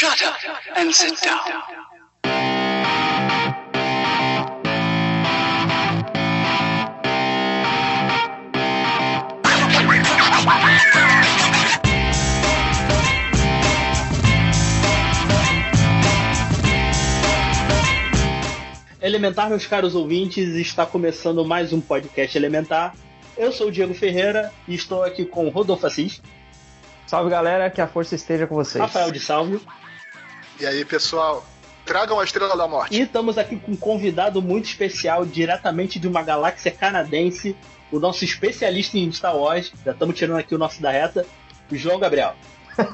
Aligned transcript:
Shut 0.00 0.22
up 0.22 0.34
and 0.78 0.90
sit 0.94 1.20
down. 1.22 1.40
Elementar, 19.02 19.50
meus 19.50 19.66
caros 19.66 19.94
ouvintes, 19.94 20.54
está 20.54 20.86
começando 20.86 21.44
mais 21.44 21.74
um 21.74 21.80
podcast 21.82 22.38
Elementar. 22.38 22.94
Eu 23.36 23.52
sou 23.52 23.68
o 23.68 23.70
Diego 23.70 23.92
Ferreira 23.92 24.50
e 24.66 24.74
estou 24.74 25.02
aqui 25.02 25.26
com 25.26 25.50
Rodolfo 25.50 25.86
Assis, 25.86 26.22
Salve 27.10 27.28
galera, 27.28 27.68
que 27.68 27.80
a 27.80 27.88
força 27.88 28.14
esteja 28.14 28.46
com 28.46 28.54
vocês. 28.54 28.80
Rafael 28.80 29.10
de 29.10 29.18
Salvio 29.18 29.60
E 30.60 30.66
aí, 30.66 30.84
pessoal, 30.84 31.42
tragam 31.86 32.20
a 32.20 32.24
Estrela 32.24 32.54
da 32.54 32.68
Morte. 32.68 32.94
e 32.94 33.00
estamos 33.00 33.38
aqui 33.38 33.56
com 33.56 33.72
um 33.72 33.76
convidado 33.76 34.42
muito 34.42 34.66
especial, 34.66 35.24
diretamente 35.24 35.98
de 35.98 36.06
uma 36.06 36.22
galáxia 36.22 36.70
canadense, 36.70 37.56
o 37.90 37.98
nosso 37.98 38.26
especialista 38.26 38.98
em 38.98 39.10
Star 39.10 39.34
Wars. 39.34 39.72
Já 39.82 39.92
estamos 39.92 40.14
tirando 40.14 40.36
aqui 40.36 40.54
o 40.54 40.58
nosso 40.58 40.82
da 40.82 40.90
reta, 40.90 41.24
o 41.72 41.76
João 41.76 41.98
Gabriel. 41.98 42.34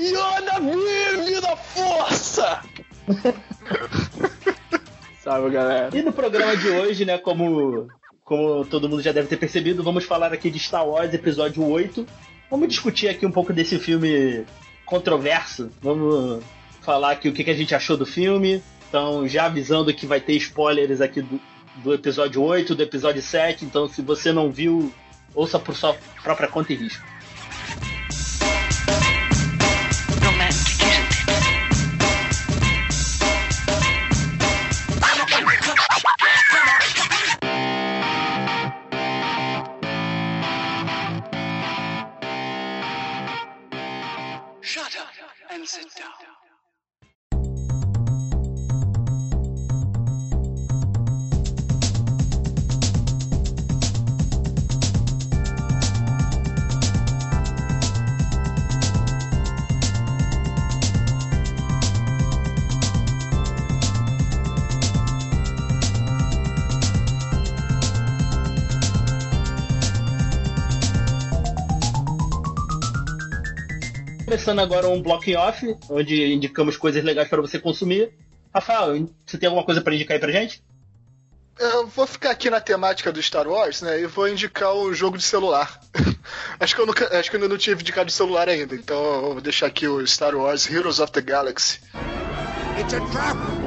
Yoda 0.00 0.58
vive 0.58 1.40
da 1.40 1.56
força! 1.56 2.60
Salve, 5.22 5.50
galera. 5.50 5.96
E 5.96 6.02
no 6.02 6.12
programa 6.12 6.56
de 6.56 6.70
hoje, 6.70 7.04
né, 7.04 7.18
como, 7.18 7.86
como 8.24 8.64
todo 8.64 8.88
mundo 8.88 9.00
já 9.00 9.12
deve 9.12 9.28
ter 9.28 9.36
percebido, 9.36 9.84
vamos 9.84 10.04
falar 10.04 10.32
aqui 10.32 10.50
de 10.50 10.58
Star 10.58 10.84
Wars 10.84 11.14
Episódio 11.14 11.64
8. 11.64 12.04
Vamos 12.50 12.68
discutir 12.68 13.08
aqui 13.08 13.24
um 13.24 13.30
pouco 13.30 13.52
desse 13.52 13.78
filme 13.78 14.44
controverso. 14.88 15.70
Vamos 15.82 16.42
falar 16.80 17.12
aqui 17.12 17.28
o 17.28 17.32
que, 17.32 17.44
que 17.44 17.50
a 17.50 17.54
gente 17.54 17.74
achou 17.74 17.96
do 17.96 18.06
filme. 18.06 18.62
Então, 18.88 19.28
já 19.28 19.44
avisando 19.44 19.92
que 19.92 20.06
vai 20.06 20.20
ter 20.20 20.32
spoilers 20.34 21.00
aqui 21.00 21.20
do, 21.20 21.38
do 21.84 21.92
episódio 21.92 22.42
8, 22.42 22.74
do 22.74 22.82
episódio 22.82 23.20
7. 23.22 23.64
Então, 23.64 23.88
se 23.88 24.00
você 24.00 24.32
não 24.32 24.50
viu, 24.50 24.92
ouça 25.34 25.58
por 25.58 25.76
sua 25.76 25.94
própria 26.22 26.48
conta 26.48 26.72
e 26.72 26.76
risco. 26.76 27.04
Começando 74.48 74.64
agora 74.64 74.88
um 74.88 75.02
bloco 75.02 75.30
off, 75.36 75.76
onde 75.90 76.32
indicamos 76.32 76.74
coisas 76.78 77.04
legais 77.04 77.28
para 77.28 77.42
você 77.42 77.58
consumir. 77.58 78.14
Rafael, 78.54 79.06
você 79.26 79.36
tem 79.36 79.46
alguma 79.46 79.62
coisa 79.62 79.82
para 79.82 79.94
indicar 79.94 80.14
aí 80.14 80.18
pra 80.18 80.32
gente? 80.32 80.62
Eu 81.58 81.86
vou 81.86 82.06
ficar 82.06 82.30
aqui 82.30 82.48
na 82.48 82.58
temática 82.58 83.12
do 83.12 83.22
Star 83.22 83.46
Wars, 83.46 83.82
né? 83.82 84.00
E 84.00 84.06
vou 84.06 84.26
indicar 84.26 84.72
o 84.72 84.94
jogo 84.94 85.18
de 85.18 85.24
celular. 85.24 85.78
acho, 86.58 86.74
que 86.74 86.80
eu 86.80 86.86
nunca, 86.86 87.18
acho 87.18 87.28
que 87.28 87.36
eu 87.36 87.42
ainda 87.42 87.52
não 87.52 87.58
tinha 87.58 87.74
indicado 87.74 88.06
de 88.06 88.14
celular 88.14 88.48
ainda. 88.48 88.74
Então 88.74 88.96
eu 89.16 89.32
vou 89.34 89.40
deixar 89.42 89.66
aqui 89.66 89.86
o 89.86 90.06
Star 90.06 90.34
Wars 90.34 90.66
Heroes 90.66 90.98
of 90.98 91.12
the 91.12 91.20
Galaxy. 91.20 91.80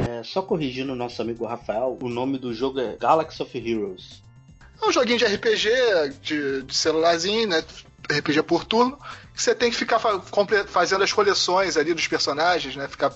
É, 0.10 0.24
só 0.24 0.42
corrigindo 0.42 0.94
o 0.94 0.96
nosso 0.96 1.22
amigo 1.22 1.46
Rafael, 1.46 1.96
o 2.02 2.10
nome 2.10 2.40
do 2.40 2.56
jogo 2.56 2.80
é 2.80 2.98
Galaxy 3.00 3.40
of 3.44 3.56
Heroes. 3.56 4.24
É 4.82 4.88
um 4.88 4.92
joguinho 4.92 5.20
de 5.20 5.26
RPG, 5.26 5.70
de, 6.24 6.64
de 6.64 6.76
celularzinho, 6.76 7.48
né? 7.48 7.64
RPG 8.10 8.42
por 8.42 8.66
turno. 8.66 8.98
Você 9.42 9.56
tem 9.56 9.72
que 9.72 9.76
ficar 9.78 10.00
fazendo 10.68 11.04
as 11.04 11.12
coleções 11.12 11.76
ali 11.78 11.94
dos 11.94 12.08
personagens, 12.08 12.76
né? 12.76 12.88
Ficar 12.88 13.12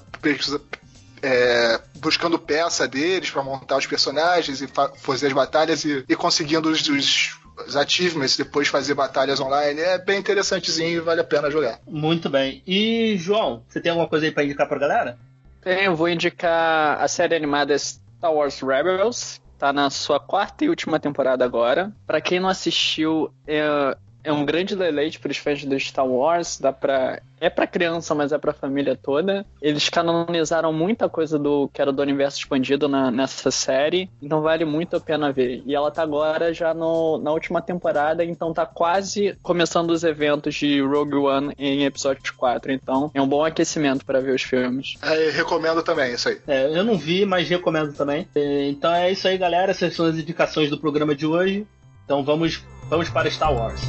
é, 1.21 1.79
buscando 1.97 2.37
peça 2.37 2.87
deles 2.87 3.29
pra 3.31 3.43
montar 3.43 3.77
os 3.77 3.85
personagens 3.87 4.61
e 4.61 4.67
fa- 4.67 4.91
fazer 4.97 5.27
as 5.27 5.33
batalhas 5.33 5.83
e, 5.85 6.03
e 6.07 6.15
conseguindo 6.15 6.69
os, 6.69 6.87
os, 6.87 7.39
os 7.67 7.75
achievements, 7.75 8.37
depois 8.37 8.67
fazer 8.67 8.93
batalhas 8.93 9.39
online. 9.39 9.79
É 9.79 9.97
bem 9.97 10.19
interessantezinho 10.19 10.97
e 10.97 10.99
vale 10.99 11.21
a 11.21 11.23
pena 11.23 11.49
jogar. 11.49 11.79
Muito 11.87 12.29
bem. 12.29 12.61
E, 12.65 13.15
João, 13.17 13.63
você 13.67 13.79
tem 13.79 13.91
alguma 13.91 14.07
coisa 14.07 14.25
aí 14.25 14.31
pra 14.31 14.43
indicar 14.43 14.67
pra 14.67 14.79
galera? 14.79 15.17
Bem, 15.63 15.85
eu 15.85 15.95
vou 15.95 16.09
indicar 16.09 17.01
a 17.01 17.07
série 17.07 17.35
animada 17.35 17.77
Star 17.77 18.31
Wars 18.33 18.59
Rebels. 18.61 19.41
Tá 19.57 19.71
na 19.71 19.89
sua 19.89 20.19
quarta 20.19 20.65
e 20.65 20.69
última 20.69 20.99
temporada 20.99 21.45
agora. 21.45 21.91
Pra 22.05 22.19
quem 22.19 22.39
não 22.39 22.49
assistiu, 22.49 23.31
é, 23.47 23.95
é 24.25 24.33
um 24.33 24.43
grande 24.45 24.75
deleite 24.75 25.19
para 25.19 25.31
os 25.31 25.37
fãs 25.37 25.63
do 25.63 25.79
Star 25.79 26.05
Wars. 26.07 26.59
Dá 26.59 26.71
pra, 26.73 27.21
é 27.39 27.49
pra 27.49 27.65
criança, 27.67 28.13
mas 28.15 28.31
é 28.31 28.37
pra 28.37 28.51
família 28.53 28.97
toda. 29.01 29.45
Eles 29.61 29.87
canonizaram 29.89 30.73
muita 30.73 31.07
coisa 31.07 31.37
do 31.39 31.69
que 31.73 31.81
era 31.81 31.91
do 31.91 32.01
universo 32.01 32.39
expandido 32.39 32.87
na- 32.87 33.11
nessa 33.11 33.51
série. 33.51 34.09
Então 34.21 34.41
vale 34.41 34.65
muito 34.65 34.95
a 34.95 34.99
pena 34.99 35.31
ver. 35.31 35.61
E 35.65 35.75
ela 35.75 35.91
tá 35.91 36.01
agora 36.03 36.53
já 36.53 36.73
no, 36.73 37.17
na 37.19 37.31
última 37.31 37.61
temporada, 37.61 38.23
então 38.23 38.53
tá 38.53 38.65
quase 38.65 39.37
começando 39.43 39.91
os 39.91 40.03
eventos 40.03 40.55
de 40.55 40.81
Rogue 40.81 41.15
One 41.15 41.53
em 41.57 41.83
episódio 41.85 42.33
4. 42.35 42.71
Então 42.71 43.11
é 43.13 43.21
um 43.21 43.27
bom 43.27 43.43
aquecimento 43.45 44.05
para 44.05 44.19
ver 44.19 44.33
os 44.35 44.41
filmes. 44.41 44.95
É, 45.01 45.29
recomendo 45.29 45.83
também 45.83 46.13
isso 46.13 46.29
aí. 46.29 46.39
É, 46.47 46.65
eu 46.77 46.83
não 46.83 46.97
vi, 46.97 47.25
mas 47.25 47.47
recomendo 47.47 47.93
também. 47.93 48.27
É, 48.35 48.67
Então 48.69 48.93
é 48.93 49.11
isso 49.11 49.27
aí, 49.27 49.37
galera. 49.37 49.71
Essas 49.71 49.93
são 49.95 50.05
as 50.05 50.15
indicações 50.17 50.69
do 50.69 50.77
programa 50.77 51.13
de 51.15 51.25
hoje. 51.25 51.65
Então 52.05 52.23
vamos, 52.23 52.63
vamos 52.89 53.09
para 53.09 53.29
Star 53.29 53.53
Wars. 53.53 53.81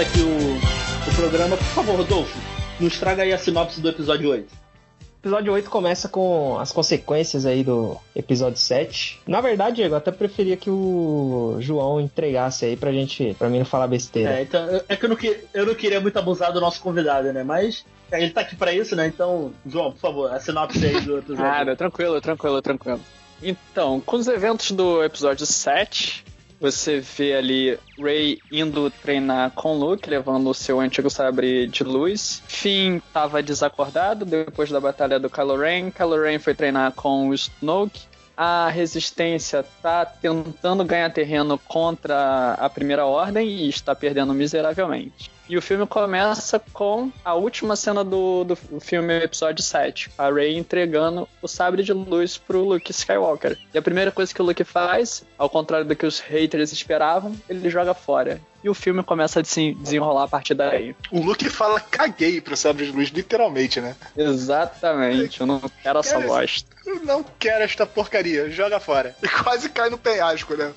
Aqui 0.00 0.20
o, 0.20 1.10
o 1.10 1.14
programa, 1.14 1.56
por 1.56 1.64
favor, 1.66 1.96
Rodolfo, 1.96 2.38
nos 2.78 2.98
traga 2.98 3.22
aí 3.22 3.32
a 3.32 3.38
sinopse 3.38 3.80
do 3.80 3.88
episódio 3.88 4.30
8. 4.30 4.46
O 4.46 5.18
episódio 5.28 5.52
8 5.54 5.70
começa 5.70 6.08
com 6.08 6.58
as 6.58 6.70
consequências 6.70 7.46
aí 7.46 7.64
do 7.64 7.96
episódio 8.14 8.58
7. 8.58 9.20
Na 9.26 9.40
verdade, 9.40 9.76
Diego, 9.76 9.94
eu 9.94 9.98
até 9.98 10.12
preferia 10.12 10.56
que 10.56 10.68
o 10.70 11.56
João 11.60 12.00
entregasse 12.00 12.64
aí 12.66 12.76
pra 12.76 12.92
gente, 12.92 13.34
pra 13.38 13.48
mim 13.48 13.58
não 13.58 13.64
falar 13.64 13.86
besteira. 13.88 14.38
É, 14.38 14.42
então, 14.42 14.80
é 14.88 14.94
que 14.96 15.04
eu 15.04 15.08
não, 15.08 15.16
que- 15.16 15.40
eu 15.54 15.66
não 15.66 15.74
queria 15.74 16.00
muito 16.00 16.18
abusar 16.18 16.52
do 16.52 16.60
nosso 16.60 16.80
convidado, 16.80 17.32
né? 17.32 17.42
Mas 17.42 17.84
é, 18.12 18.22
ele 18.22 18.30
tá 18.30 18.42
aqui 18.42 18.54
pra 18.54 18.72
isso, 18.72 18.94
né? 18.94 19.06
Então, 19.06 19.52
João, 19.66 19.90
por 19.92 19.98
favor, 20.00 20.30
a 20.32 20.38
sinopse 20.38 20.84
aí 20.84 21.00
do 21.00 21.18
episódio. 21.18 21.42
Nada, 21.50 21.74
tranquilo, 21.74 22.20
tranquilo, 22.20 22.60
tranquilo. 22.62 23.00
Então, 23.42 24.00
com 24.00 24.16
os 24.16 24.28
eventos 24.28 24.70
do 24.70 25.02
episódio 25.02 25.44
7, 25.44 26.24
você 26.60 27.00
vê 27.00 27.34
ali 27.34 27.78
Rey 27.98 28.38
indo 28.50 28.90
treinar 28.90 29.50
com 29.52 29.78
Luke, 29.78 30.08
levando 30.08 30.48
o 30.48 30.54
seu 30.54 30.80
antigo 30.80 31.10
sabre 31.10 31.66
de 31.66 31.84
luz. 31.84 32.42
Finn 32.48 32.96
estava 32.96 33.42
desacordado 33.42 34.24
depois 34.24 34.70
da 34.70 34.80
batalha 34.80 35.18
do 35.18 35.30
Kylo 35.30 35.56
Ren. 35.56 35.90
Kylo 35.90 36.22
Ren 36.22 36.38
foi 36.38 36.54
treinar 36.54 36.92
com 36.92 37.28
o 37.28 37.34
Snoke. 37.34 38.02
a 38.36 38.68
resistência 38.68 39.64
tá 39.80 40.04
tentando 40.04 40.84
ganhar 40.84 41.10
terreno 41.10 41.58
contra 41.58 42.52
a 42.52 42.68
primeira 42.68 43.06
ordem 43.06 43.48
e 43.48 43.68
está 43.68 43.94
perdendo 43.94 44.34
miseravelmente. 44.34 45.30
E 45.48 45.56
o 45.56 45.62
filme 45.62 45.86
começa 45.86 46.60
com 46.72 47.10
a 47.24 47.34
última 47.34 47.76
cena 47.76 48.02
do, 48.02 48.42
do 48.42 48.56
filme 48.80 49.16
episódio 49.22 49.62
7. 49.62 50.10
A 50.18 50.30
Rey 50.30 50.56
entregando 50.56 51.28
o 51.40 51.46
sabre 51.46 51.84
de 51.84 51.92
luz 51.92 52.36
pro 52.36 52.64
Luke 52.64 52.90
Skywalker. 52.90 53.56
E 53.72 53.78
a 53.78 53.82
primeira 53.82 54.10
coisa 54.10 54.34
que 54.34 54.42
o 54.42 54.44
Luke 54.44 54.64
faz, 54.64 55.24
ao 55.38 55.48
contrário 55.48 55.86
do 55.86 55.94
que 55.94 56.04
os 56.04 56.18
haters 56.18 56.72
esperavam, 56.72 57.32
ele 57.48 57.70
joga 57.70 57.94
fora. 57.94 58.40
E 58.64 58.68
o 58.68 58.74
filme 58.74 59.04
começa 59.04 59.40
a 59.40 59.44
se 59.44 59.74
desenrolar 59.74 60.24
a 60.24 60.28
partir 60.28 60.54
daí. 60.54 60.96
O 61.12 61.20
Luke 61.20 61.48
fala 61.48 61.78
caguei 61.78 62.40
pro 62.40 62.56
sabre 62.56 62.86
de 62.86 62.92
luz, 62.92 63.10
literalmente, 63.10 63.80
né? 63.80 63.94
Exatamente, 64.16 65.40
eu 65.40 65.46
não 65.46 65.62
quero 65.80 66.00
essa 66.00 66.18
bosta. 66.18 66.68
Eu 66.84 67.04
não 67.04 67.24
quero 67.38 67.62
esta 67.62 67.86
porcaria, 67.86 68.50
joga 68.50 68.80
fora. 68.80 69.14
E 69.22 69.28
quase 69.42 69.68
cai 69.68 69.88
no 69.88 69.98
penhasco, 69.98 70.56
né? 70.56 70.72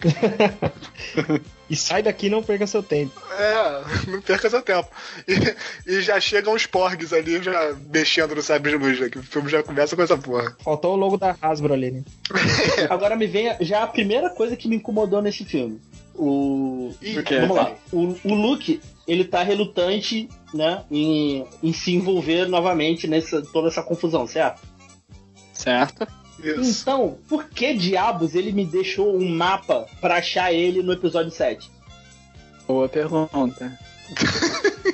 E 1.70 1.76
sai 1.76 2.02
daqui 2.02 2.26
e 2.26 2.30
não 2.30 2.42
perca 2.42 2.66
seu 2.66 2.82
tempo. 2.82 3.12
É, 3.38 4.10
não 4.10 4.20
perca 4.20 4.50
seu 4.50 4.60
tempo. 4.60 4.88
E, 5.28 5.92
e 5.92 6.00
já 6.02 6.18
chegam 6.18 6.52
os 6.52 6.66
porgs 6.66 7.12
ali, 7.12 7.40
já 7.40 7.76
mexendo 7.92 8.34
no 8.34 8.42
sabre 8.42 8.72
de 8.72 8.76
luz, 8.76 8.98
né? 8.98 9.08
Que 9.08 9.20
o 9.20 9.22
filme 9.22 9.48
já 9.48 9.62
começa 9.62 9.94
com 9.94 10.02
essa 10.02 10.18
porra. 10.18 10.56
Faltou 10.64 10.94
o 10.94 10.96
logo 10.96 11.16
da 11.16 11.36
Hasbro 11.40 11.72
ali, 11.72 11.92
né? 11.92 12.02
Agora 12.90 13.14
me 13.14 13.28
vem 13.28 13.50
a- 13.50 13.56
já 13.60 13.84
a 13.84 13.86
primeira 13.86 14.30
coisa 14.30 14.56
que 14.56 14.66
me 14.66 14.74
incomodou 14.74 15.22
nesse 15.22 15.44
filme. 15.44 15.80
O. 16.16 16.92
Vamos 17.40 17.56
lá. 17.56 17.72
O, 17.92 18.16
o 18.24 18.34
Luke, 18.34 18.80
ele 19.06 19.24
tá 19.24 19.44
relutante, 19.44 20.28
né, 20.52 20.82
em, 20.90 21.46
em 21.62 21.72
se 21.72 21.94
envolver 21.94 22.48
novamente 22.48 23.06
nessa 23.06 23.42
toda 23.42 23.68
essa 23.68 23.82
confusão, 23.82 24.26
certo? 24.26 24.60
Certo? 25.54 26.04
Isso. 26.42 26.82
Então, 26.82 27.18
por 27.28 27.44
que 27.48 27.74
diabos 27.74 28.34
ele 28.34 28.52
me 28.52 28.64
deixou 28.64 29.16
um 29.16 29.28
mapa 29.28 29.86
pra 30.00 30.16
achar 30.16 30.52
ele 30.52 30.82
no 30.82 30.92
episódio 30.92 31.30
7? 31.30 31.70
Boa 32.66 32.88
pergunta. 32.88 33.78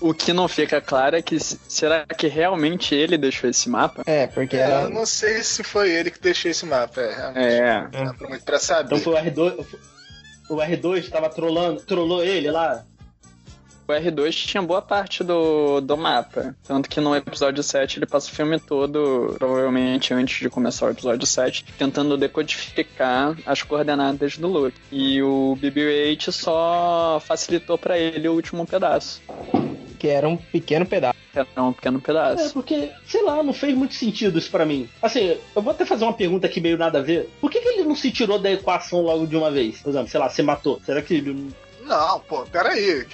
o 0.00 0.12
que 0.12 0.32
não 0.32 0.48
fica 0.48 0.80
claro 0.80 1.16
é 1.16 1.22
que 1.22 1.38
será 1.40 2.04
que 2.06 2.26
realmente 2.26 2.94
ele 2.94 3.16
deixou 3.16 3.48
esse 3.48 3.68
mapa? 3.68 4.02
É, 4.06 4.26
porque 4.26 4.56
É, 4.56 4.60
era. 4.60 4.82
eu 4.82 4.90
não 4.90 5.06
sei 5.06 5.42
se 5.42 5.62
foi 5.62 5.90
ele 5.90 6.10
que 6.10 6.20
deixou 6.20 6.50
esse 6.50 6.66
mapa, 6.66 7.00
é, 7.00 7.14
realmente. 7.14 7.46
É. 7.46 7.88
Não 8.04 8.14
dá 8.16 8.28
muito 8.28 8.44
pra 8.44 8.58
saber. 8.58 8.86
Então 8.86 8.98
foi 8.98 9.14
o 9.14 9.24
R2. 9.24 9.66
O 10.50 10.56
R2 10.56 11.08
tava 11.08 11.30
trolando, 11.30 11.80
trollou 11.82 12.22
ele 12.22 12.50
lá. 12.50 12.84
O 13.86 13.92
R2 13.92 14.32
tinha 14.46 14.62
boa 14.62 14.80
parte 14.80 15.24
do, 15.24 15.80
do 15.80 15.96
mapa. 15.96 16.54
Tanto 16.66 16.88
que 16.88 17.00
no 17.00 17.14
episódio 17.16 17.62
7 17.62 17.98
ele 17.98 18.06
passa 18.06 18.28
o 18.30 18.34
filme 18.34 18.58
todo, 18.60 19.34
provavelmente 19.38 20.14
antes 20.14 20.38
de 20.40 20.48
começar 20.48 20.86
o 20.86 20.90
episódio 20.90 21.26
7, 21.26 21.64
tentando 21.78 22.16
decodificar 22.16 23.36
as 23.44 23.62
coordenadas 23.62 24.36
do 24.38 24.48
Luke. 24.48 24.78
E 24.90 25.22
o 25.22 25.56
BB-8 25.60 26.30
só 26.30 27.20
facilitou 27.24 27.76
pra 27.76 27.98
ele 27.98 28.28
o 28.28 28.32
último 28.34 28.66
pedaço. 28.66 29.20
Que 29.98 30.08
era 30.08 30.28
um 30.28 30.36
pequeno 30.36 30.84
pedaço. 30.86 31.16
Era 31.34 31.46
um 31.62 31.72
pequeno 31.72 31.98
É, 31.98 32.00
pedaço. 32.00 32.52
porque, 32.52 32.90
sei 33.06 33.22
lá, 33.22 33.42
não 33.42 33.52
fez 33.52 33.74
muito 33.74 33.94
sentido 33.94 34.38
isso 34.38 34.50
pra 34.50 34.66
mim. 34.66 34.88
Assim, 35.00 35.36
eu 35.54 35.62
vou 35.62 35.70
até 35.70 35.86
fazer 35.86 36.04
uma 36.04 36.12
pergunta 36.12 36.46
aqui 36.46 36.60
meio 36.60 36.76
nada 36.76 36.98
a 36.98 37.02
ver. 37.02 37.30
Por 37.40 37.50
que, 37.50 37.60
que 37.60 37.68
ele 37.68 37.84
não 37.84 37.94
se 37.94 38.10
tirou 38.10 38.38
da 38.38 38.50
equação 38.50 39.00
logo 39.00 39.26
de 39.26 39.36
uma 39.36 39.50
vez? 39.50 39.80
Por 39.80 39.90
exemplo, 39.90 40.08
sei 40.08 40.18
lá, 40.20 40.28
se 40.28 40.42
matou. 40.42 40.80
Será 40.84 41.00
que 41.00 41.14
ele. 41.14 41.50
Não, 41.84 42.20
pô, 42.20 42.44
peraí. 42.46 43.06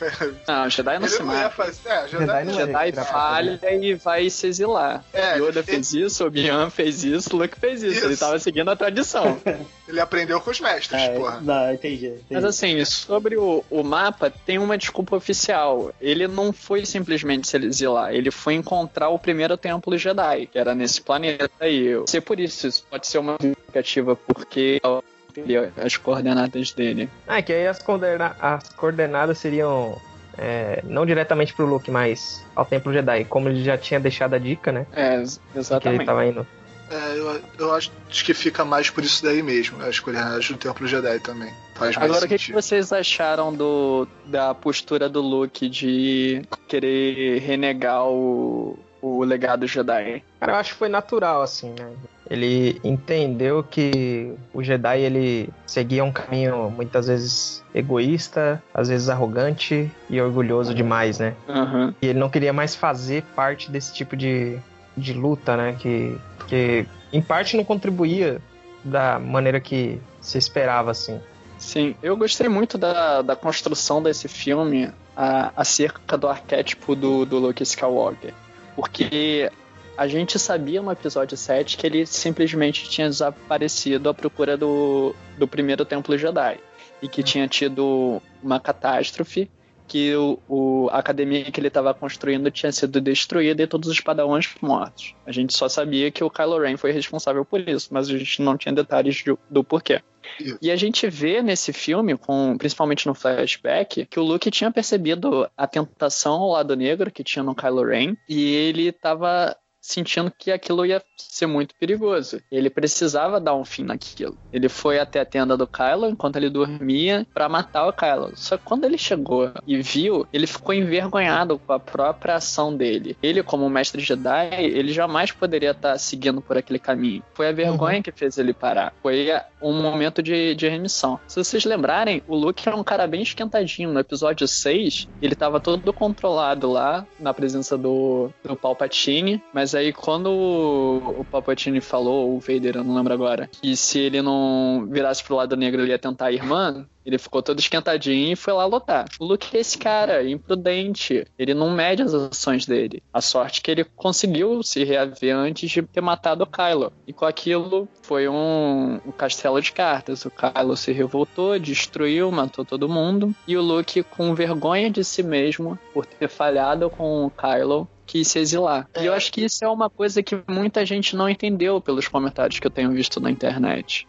Não, 0.46 0.66
o 0.66 0.70
Jedi 0.70 0.98
não 0.98 1.06
Ele 1.06 1.08
se 1.08 1.18
não 1.20 1.26
mata. 1.26 1.50
fazer. 1.50 1.88
É, 1.88 2.08
Jedi 2.08 2.26
Jedi 2.26 2.44
não. 2.44 2.54
Jedi 2.54 2.92
falha 3.04 3.60
e 3.80 3.94
vai 3.94 4.28
se 4.30 4.46
exilar. 4.46 5.04
É, 5.12 5.36
Yoda 5.38 5.60
ele- 5.60 5.62
fez 5.62 5.92
isso, 5.94 6.24
Obi-Wan 6.26 6.68
fez 6.70 7.02
isso, 7.04 7.36
Luke 7.36 7.58
fez 7.58 7.82
isso. 7.82 8.04
Ele 8.04 8.12
Isso. 8.14 8.20
tava 8.24 8.38
seguindo 8.38 8.70
a 8.70 8.76
tradição. 8.76 9.38
Ele 9.88 10.00
aprendeu 10.00 10.38
com 10.38 10.50
os 10.50 10.60
mestres, 10.60 11.00
É, 11.00 11.08
porra. 11.16 11.40
não, 11.40 11.72
entendi. 11.72 12.08
entendi. 12.08 12.24
Mas 12.30 12.44
assim, 12.44 12.84
sobre 12.84 13.38
o, 13.38 13.64
o 13.70 13.82
mapa, 13.82 14.30
tem 14.30 14.58
uma 14.58 14.76
desculpa 14.76 15.16
oficial. 15.16 15.94
Ele 15.98 16.28
não 16.28 16.52
foi 16.52 16.84
simplesmente 16.84 17.48
se 17.48 17.56
exilar, 17.56 18.12
ele 18.12 18.30
foi 18.30 18.52
encontrar 18.52 19.08
o 19.08 19.18
primeiro 19.18 19.56
templo 19.56 19.96
Jedi, 19.96 20.46
que 20.52 20.58
era 20.58 20.74
nesse 20.74 21.00
planeta 21.00 21.50
aí. 21.58 21.86
Eu 21.86 22.04
sei 22.06 22.20
por 22.20 22.38
isso, 22.38 22.66
isso 22.66 22.84
pode 22.90 23.06
ser 23.06 23.16
uma 23.16 23.38
justificativa 23.40 24.14
porque 24.14 24.78
as 25.76 25.96
coordenadas 25.96 26.72
dele. 26.72 27.08
Ah, 27.26 27.40
que 27.42 27.52
aí 27.52 27.66
as, 27.66 27.78
coordena- 27.82 28.36
as 28.40 28.68
coordenadas 28.70 29.38
seriam. 29.38 29.96
é, 30.36 30.80
não 30.84 31.04
diretamente 31.04 31.52
pro 31.54 31.66
Luke, 31.66 31.90
mas 31.90 32.44
ao 32.54 32.64
Templo 32.64 32.92
Jedi. 32.92 33.24
Como 33.24 33.48
ele 33.48 33.62
já 33.64 33.76
tinha 33.76 33.98
deixado 33.98 34.34
a 34.34 34.38
dica, 34.38 34.70
né? 34.70 34.86
É, 34.92 35.16
Que 35.16 35.22
ele 35.22 35.30
exatamente. 35.56 36.04
tava 36.04 36.24
indo. 36.26 36.46
É, 36.90 37.18
eu, 37.18 37.40
eu 37.58 37.74
acho 37.74 37.90
que 38.08 38.32
fica 38.32 38.64
mais 38.64 38.88
por 38.88 39.04
isso 39.04 39.22
daí 39.22 39.42
mesmo, 39.42 39.82
as 39.82 39.98
coordenadas 40.00 40.48
do 40.48 40.56
Templo 40.56 40.86
Jedi 40.86 41.18
também. 41.20 41.52
Faz 41.74 41.94
mais 41.96 42.10
Agora, 42.10 42.24
o 42.24 42.28
que, 42.28 42.38
que 42.38 42.52
vocês 42.52 42.92
acharam 42.94 43.52
do, 43.52 44.08
da 44.24 44.54
postura 44.54 45.06
do 45.08 45.20
Luke 45.20 45.68
de 45.68 46.40
querer 46.66 47.40
renegar 47.40 48.06
o, 48.06 48.78
o 49.02 49.22
legado 49.24 49.66
Jedi? 49.66 50.22
Cara, 50.40 50.52
eu 50.52 50.56
acho 50.56 50.72
que 50.72 50.78
foi 50.78 50.88
natural, 50.88 51.42
assim, 51.42 51.70
né? 51.78 51.90
Ele 52.30 52.78
entendeu 52.84 53.62
que 53.62 54.34
o 54.52 54.62
Jedi, 54.62 55.00
ele 55.00 55.48
seguia 55.66 56.04
um 56.04 56.12
caminho 56.12 56.70
muitas 56.70 57.06
vezes 57.06 57.64
egoísta, 57.74 58.62
às 58.74 58.88
vezes 58.88 59.08
arrogante 59.08 59.90
e 60.10 60.20
orgulhoso 60.20 60.74
demais, 60.74 61.18
né? 61.18 61.34
Aham. 61.48 61.94
E 62.02 62.06
ele 62.08 62.18
não 62.18 62.28
queria 62.28 62.52
mais 62.52 62.74
fazer 62.74 63.22
parte 63.34 63.70
desse 63.70 63.94
tipo 63.94 64.16
de, 64.16 64.58
de 64.96 65.12
luta, 65.14 65.56
né? 65.56 65.76
Que, 65.78 66.18
que 66.46 66.86
em 67.12 67.22
parte 67.22 67.56
não 67.56 67.64
contribuía 67.64 68.40
da 68.84 69.18
maneira 69.18 69.58
que 69.60 69.98
se 70.20 70.36
esperava, 70.38 70.90
assim. 70.90 71.20
Sim, 71.58 71.94
eu 72.02 72.16
gostei 72.16 72.48
muito 72.48 72.76
da, 72.78 73.22
da 73.22 73.34
construção 73.34 74.02
desse 74.02 74.28
filme 74.28 74.90
a- 75.16 75.50
acerca 75.56 76.16
do 76.16 76.28
arquétipo 76.28 76.94
do, 76.94 77.24
do 77.24 77.38
Luke 77.38 77.62
Skywalker. 77.62 78.32
Porque 78.78 79.50
a 79.96 80.06
gente 80.06 80.38
sabia 80.38 80.80
no 80.80 80.92
episódio 80.92 81.36
7 81.36 81.76
que 81.76 81.84
ele 81.84 82.06
simplesmente 82.06 82.88
tinha 82.88 83.08
desaparecido 83.08 84.08
à 84.08 84.14
procura 84.14 84.56
do, 84.56 85.16
do 85.36 85.48
primeiro 85.48 85.84
templo 85.84 86.16
Jedi. 86.16 86.60
E 87.02 87.08
que 87.08 87.24
tinha 87.24 87.48
tido 87.48 88.22
uma 88.40 88.60
catástrofe, 88.60 89.50
que 89.88 90.14
o, 90.14 90.38
o- 90.48 90.88
a 90.92 90.98
academia 90.98 91.50
que 91.50 91.58
ele 91.58 91.68
estava 91.68 91.92
construindo 91.94 92.50
tinha 92.50 92.70
sido 92.70 93.00
destruída 93.00 93.62
e 93.62 93.66
todos 93.66 93.88
os 93.88 94.00
padawans 94.00 94.48
mortos. 94.60 95.14
A 95.26 95.32
gente 95.32 95.52
só 95.54 95.68
sabia 95.68 96.10
que 96.10 96.22
o 96.22 96.30
Kylo 96.30 96.60
Ren 96.60 96.76
foi 96.76 96.92
responsável 96.92 97.44
por 97.44 97.66
isso, 97.68 97.88
mas 97.90 98.08
a 98.08 98.16
gente 98.18 98.42
não 98.42 98.56
tinha 98.56 98.74
detalhes 98.74 99.22
do, 99.24 99.38
do 99.50 99.64
porquê. 99.64 100.00
E 100.60 100.70
a 100.70 100.76
gente 100.76 101.08
vê 101.08 101.42
nesse 101.42 101.72
filme, 101.72 102.16
com, 102.16 102.56
principalmente 102.58 103.06
no 103.06 103.14
flashback, 103.14 104.04
que 104.04 104.20
o 104.20 104.22
Luke 104.22 104.50
tinha 104.50 104.70
percebido 104.70 105.48
a 105.56 105.66
tentação 105.66 106.34
ao 106.34 106.50
lado 106.50 106.76
negro 106.76 107.10
que 107.10 107.24
tinha 107.24 107.42
no 107.42 107.54
Kylo 107.54 107.82
Ren 107.84 108.14
e 108.28 108.54
ele 108.54 108.88
estava 108.88 109.56
sentindo 109.80 110.30
que 110.30 110.50
aquilo 110.50 110.84
ia 110.84 111.02
ser 111.16 111.46
muito 111.46 111.74
perigoso. 111.74 112.40
Ele 112.50 112.70
precisava 112.70 113.40
dar 113.40 113.54
um 113.54 113.64
fim 113.64 113.84
naquilo. 113.84 114.36
Ele 114.52 114.68
foi 114.68 114.98
até 114.98 115.20
a 115.20 115.24
tenda 115.24 115.56
do 115.56 115.66
Kylo 115.66 116.08
enquanto 116.08 116.36
ele 116.36 116.50
dormia 116.50 117.26
para 117.32 117.48
matar 117.48 117.86
o 117.86 117.92
Kylo. 117.92 118.32
Só 118.34 118.56
que 118.56 118.64
quando 118.64 118.84
ele 118.84 118.98
chegou 118.98 119.52
e 119.66 119.80
viu, 119.80 120.26
ele 120.32 120.46
ficou 120.46 120.74
envergonhado 120.74 121.58
com 121.58 121.72
a 121.72 121.80
própria 121.80 122.36
ação 122.36 122.74
dele. 122.76 123.16
Ele, 123.22 123.42
como 123.42 123.68
mestre 123.68 124.02
Jedi, 124.02 124.50
ele 124.60 124.92
jamais 124.92 125.32
poderia 125.32 125.70
estar 125.70 125.98
seguindo 125.98 126.40
por 126.40 126.56
aquele 126.56 126.78
caminho. 126.78 127.22
Foi 127.34 127.48
a 127.48 127.52
vergonha 127.52 128.02
que 128.02 128.12
fez 128.12 128.38
ele 128.38 128.52
parar. 128.52 128.92
Foi 129.02 129.28
um 129.60 129.80
momento 129.80 130.22
de, 130.22 130.54
de 130.54 130.68
remissão. 130.68 131.18
Se 131.26 131.42
vocês 131.42 131.64
lembrarem, 131.64 132.22
o 132.26 132.36
Luke 132.36 132.68
é 132.68 132.74
um 132.74 132.84
cara 132.84 133.06
bem 133.06 133.22
esquentadinho. 133.22 133.92
No 133.92 134.00
episódio 134.00 134.46
6, 134.46 135.08
ele 135.20 135.34
tava 135.34 135.60
todo 135.60 135.92
controlado 135.92 136.70
lá, 136.70 137.06
na 137.18 137.32
presença 137.32 137.76
do, 137.76 138.30
do 138.44 138.56
Palpatine. 138.56 139.42
Mas 139.52 139.67
aí, 139.74 139.92
quando 139.92 140.30
o, 140.30 141.24
Palpatine 141.30 141.80
falou, 141.80 142.28
ou 142.28 142.36
o 142.36 142.40
Vader, 142.40 142.76
eu 142.76 142.84
não 142.84 142.94
lembro 142.94 143.12
agora, 143.12 143.48
que 143.60 143.76
se 143.76 143.98
ele 143.98 144.22
não 144.22 144.86
virasse 144.90 145.22
pro 145.22 145.36
lado 145.36 145.56
negro, 145.56 145.82
ele 145.82 145.90
ia 145.90 145.98
tentar 145.98 146.26
a 146.26 146.32
irmã, 146.32 146.86
ele 147.08 147.16
ficou 147.16 147.42
todo 147.42 147.58
esquentadinho 147.58 148.32
e 148.32 148.36
foi 148.36 148.52
lá 148.52 148.66
lutar. 148.66 149.06
O 149.18 149.24
Luke 149.24 149.56
é 149.56 149.60
esse 149.60 149.78
cara, 149.78 150.28
imprudente. 150.28 151.26
Ele 151.38 151.54
não 151.54 151.70
mede 151.70 152.02
as 152.02 152.12
ações 152.12 152.66
dele. 152.66 153.02
A 153.10 153.22
sorte 153.22 153.62
que 153.62 153.70
ele 153.70 153.82
conseguiu 153.82 154.62
se 154.62 154.84
reaver 154.84 155.34
antes 155.34 155.70
de 155.70 155.80
ter 155.80 156.02
matado 156.02 156.44
o 156.44 156.46
Kylo. 156.46 156.92
E 157.06 157.12
com 157.14 157.24
aquilo 157.24 157.88
foi 158.02 158.28
um, 158.28 159.00
um 159.06 159.10
castelo 159.10 159.58
de 159.62 159.72
cartas. 159.72 160.26
O 160.26 160.30
Kylo 160.30 160.76
se 160.76 160.92
revoltou, 160.92 161.58
destruiu, 161.58 162.30
matou 162.30 162.62
todo 162.62 162.90
mundo. 162.90 163.34
E 163.46 163.56
o 163.56 163.62
Luke, 163.62 164.02
com 164.02 164.34
vergonha 164.34 164.90
de 164.90 165.02
si 165.02 165.22
mesmo 165.22 165.78
por 165.94 166.04
ter 166.04 166.28
falhado 166.28 166.90
com 166.90 167.24
o 167.24 167.30
Kylo, 167.30 167.88
quis 168.08 168.26
se 168.26 168.38
exilar. 168.38 168.88
E 168.98 169.04
eu 169.04 169.12
acho 169.12 169.30
que 169.30 169.44
isso 169.44 169.62
é 169.64 169.68
uma 169.68 169.90
coisa 169.90 170.22
que 170.22 170.42
muita 170.48 170.84
gente 170.84 171.14
não 171.14 171.28
entendeu 171.28 171.80
pelos 171.80 172.08
comentários 172.08 172.58
que 172.58 172.66
eu 172.66 172.70
tenho 172.70 172.90
visto 172.90 173.20
na 173.20 173.30
internet. 173.30 174.08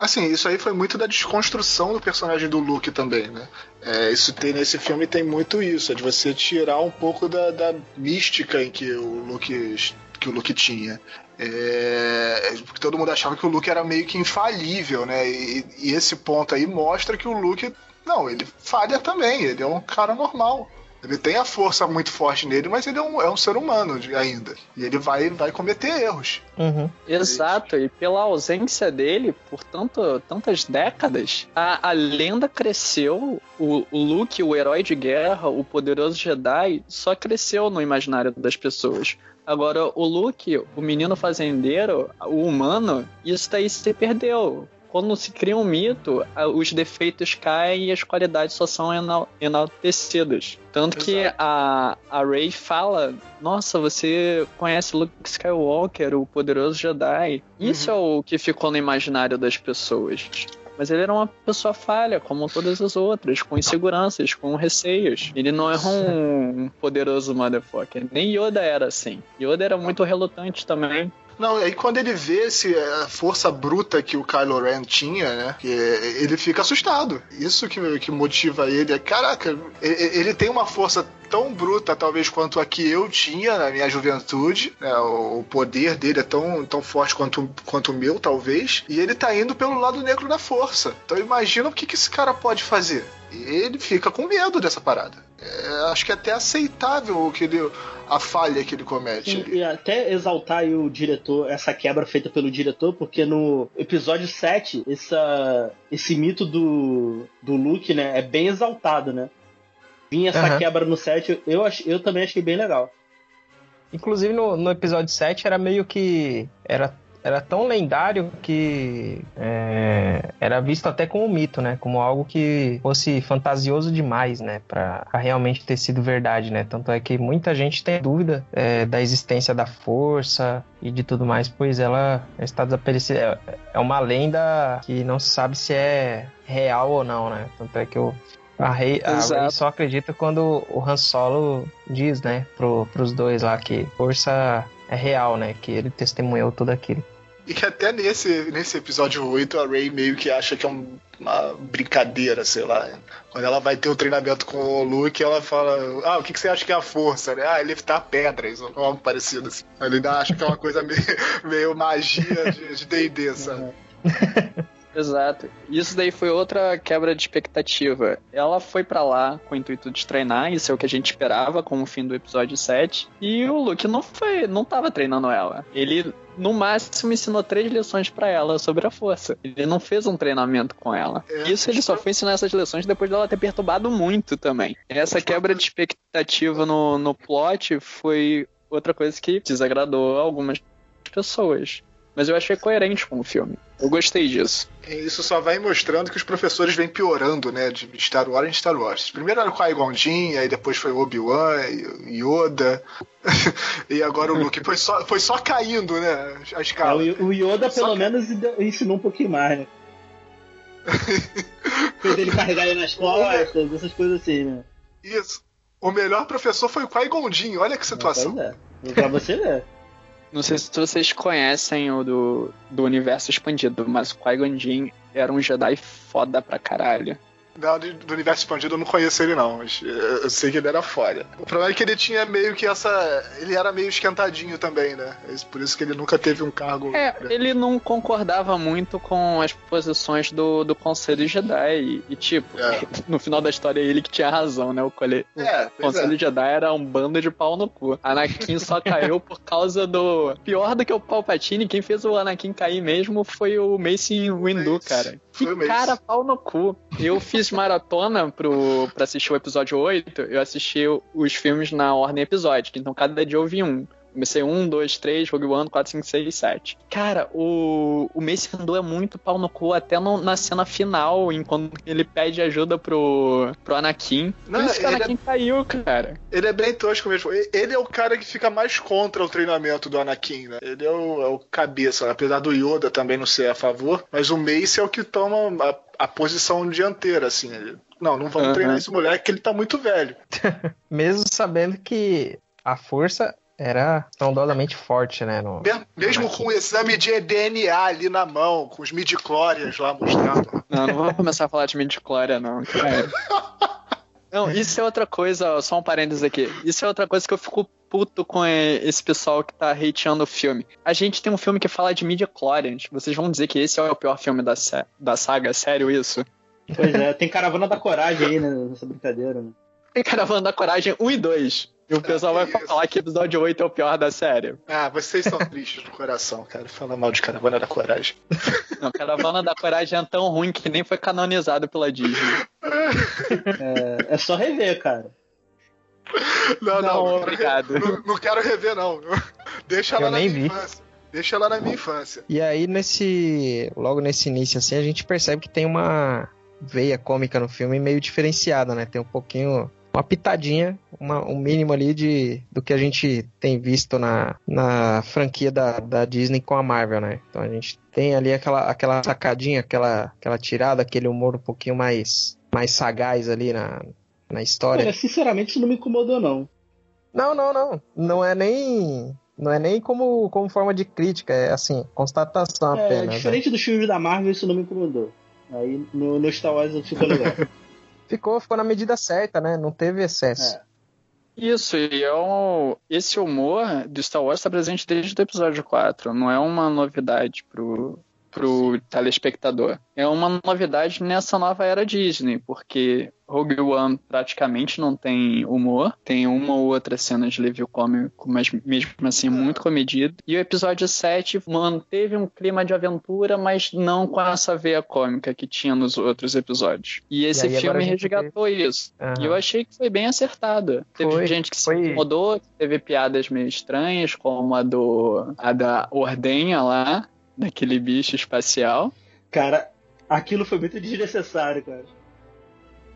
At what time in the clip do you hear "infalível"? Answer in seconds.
14.18-15.04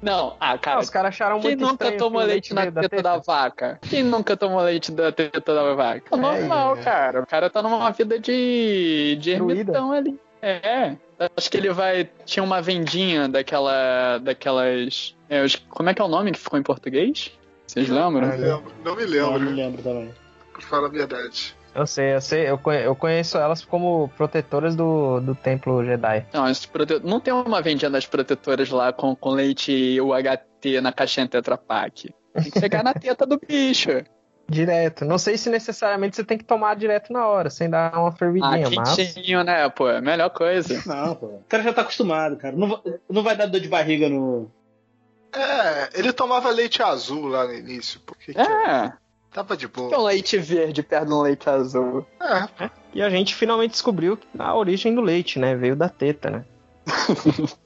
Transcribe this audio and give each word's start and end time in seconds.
Não, 0.02 0.34
ah, 0.40 0.52
Ah, 0.52 0.58
cara, 0.58 0.80
os 0.80 0.88
caras 0.88 1.08
acharam 1.10 1.40
quem 1.40 1.50
muito 1.50 1.60
nunca 1.60 1.84
estranho 1.84 1.98
tomou 1.98 2.22
o 2.22 2.24
leite 2.24 2.54
na 2.54 2.62
veio 2.70 2.88
teta, 2.88 3.02
da 3.02 3.18
vaca? 3.18 3.78
Quem 3.88 4.02
nunca 4.02 4.34
tomou 4.34 4.62
leite 4.62 4.90
da 4.90 5.12
teta 5.12 5.54
da 5.54 5.74
vaca? 5.74 6.04
É 6.10 6.16
normal, 6.16 6.76
é. 6.78 6.82
cara. 6.82 7.20
O 7.22 7.26
cara 7.26 7.50
tá 7.50 7.62
numa 7.62 7.90
vida 7.90 8.18
de, 8.18 9.18
de 9.20 9.30
ermitão 9.32 9.92
ali. 9.92 10.18
É. 10.40 10.96
Acho 11.36 11.50
que 11.50 11.58
ele 11.58 11.70
vai. 11.70 12.08
Tinha 12.24 12.42
uma 12.42 12.62
vendinha 12.62 13.28
daquela. 13.28 14.16
daquelas. 14.16 15.14
é, 15.28 15.42
os- 15.44 15.56
como 15.56 15.90
é 15.90 15.94
que 15.94 16.00
é 16.00 16.04
o 16.04 16.08
nome 16.08 16.32
que 16.32 16.38
ficou 16.38 16.58
em 16.58 16.62
português? 16.62 17.30
Vocês 17.66 17.90
Não 17.90 18.08
lembram? 18.08 18.28
me 18.30 18.36
lembro, 18.38 18.72
não 18.82 18.96
me 18.96 19.02
Não, 19.04 19.10
lembro, 19.10 19.38
não 19.40 19.52
lembro 19.52 19.82
também. 19.82 20.14
pra 20.54 20.62
falar 20.62 20.86
a 20.86 20.90
verdade. 20.90 21.54
Eu 21.74 21.86
sei, 21.86 22.14
eu 22.14 22.20
sei, 22.20 22.48
eu 22.50 22.58
conhe- 22.58 22.84
eu 22.84 22.96
conheço 22.96 23.38
elas 23.38 23.64
como 23.64 24.08
protetoras 24.16 24.74
do, 24.74 25.20
do 25.20 25.34
templo 25.34 25.84
Jedi. 25.84 26.26
Não, 26.32 26.44
as 26.44 26.66
prote... 26.66 26.98
não 27.04 27.20
tem 27.20 27.32
uma 27.32 27.62
vendinha 27.62 27.90
das 27.90 28.06
protetoras 28.06 28.70
lá 28.70 28.92
com, 28.92 29.14
com 29.14 29.30
leite 29.30 30.00
UHT 30.00 30.80
na 30.82 30.92
caixinha 30.92 31.28
Tetra 31.28 31.56
Pak. 31.56 32.12
Tem 32.34 32.50
que 32.50 32.60
pegar 32.60 32.82
na 32.82 32.92
teta 32.94 33.24
do 33.26 33.38
bicho. 33.38 33.88
Direto. 34.50 35.04
Não 35.04 35.16
sei 35.16 35.38
se 35.38 35.48
necessariamente 35.48 36.16
você 36.16 36.24
tem 36.24 36.36
que 36.36 36.42
tomar 36.44 36.74
direto 36.74 37.12
na 37.12 37.24
hora, 37.28 37.48
sem 37.50 37.70
dar 37.70 37.96
uma 37.96 38.08
Ah, 38.08 38.12
fervidinha, 38.12 38.68
mas. 38.74 38.96
quentinho, 38.96 39.44
né, 39.44 39.68
pô? 39.68 39.88
é 39.88 39.98
a 39.98 40.00
Melhor 40.00 40.28
coisa. 40.30 40.82
Não, 40.86 41.14
pô. 41.14 41.26
O 41.26 41.44
cara 41.48 41.62
já 41.62 41.72
tá 41.72 41.82
acostumado, 41.82 42.36
cara. 42.36 42.56
Não, 42.56 42.82
não 43.08 43.22
vai 43.22 43.36
dar 43.36 43.46
dor 43.46 43.60
de 43.60 43.68
barriga 43.68 44.08
no. 44.08 44.50
É, 45.32 45.90
ele 45.96 46.12
tomava 46.12 46.50
leite 46.50 46.82
azul 46.82 47.28
lá 47.28 47.46
no 47.46 47.54
início, 47.54 48.00
porque 48.04 48.32
É, 48.32 48.92
tava 49.32 49.56
de 49.56 49.68
que 49.68 49.80
é 49.80 49.84
um 49.84 49.88
boa. 49.90 50.02
leite 50.08 50.36
verde 50.38 50.82
perto 50.82 51.06
de 51.08 51.12
um 51.14 51.22
leite 51.22 51.48
azul. 51.48 52.06
É, 52.20 52.70
E 52.94 53.02
a 53.02 53.08
gente 53.10 53.34
finalmente 53.34 53.72
descobriu 53.72 54.18
a 54.38 54.56
origem 54.56 54.94
do 54.94 55.00
leite, 55.00 55.38
né? 55.38 55.54
Veio 55.54 55.76
da 55.76 55.88
teta, 55.88 56.30
né? 56.30 56.44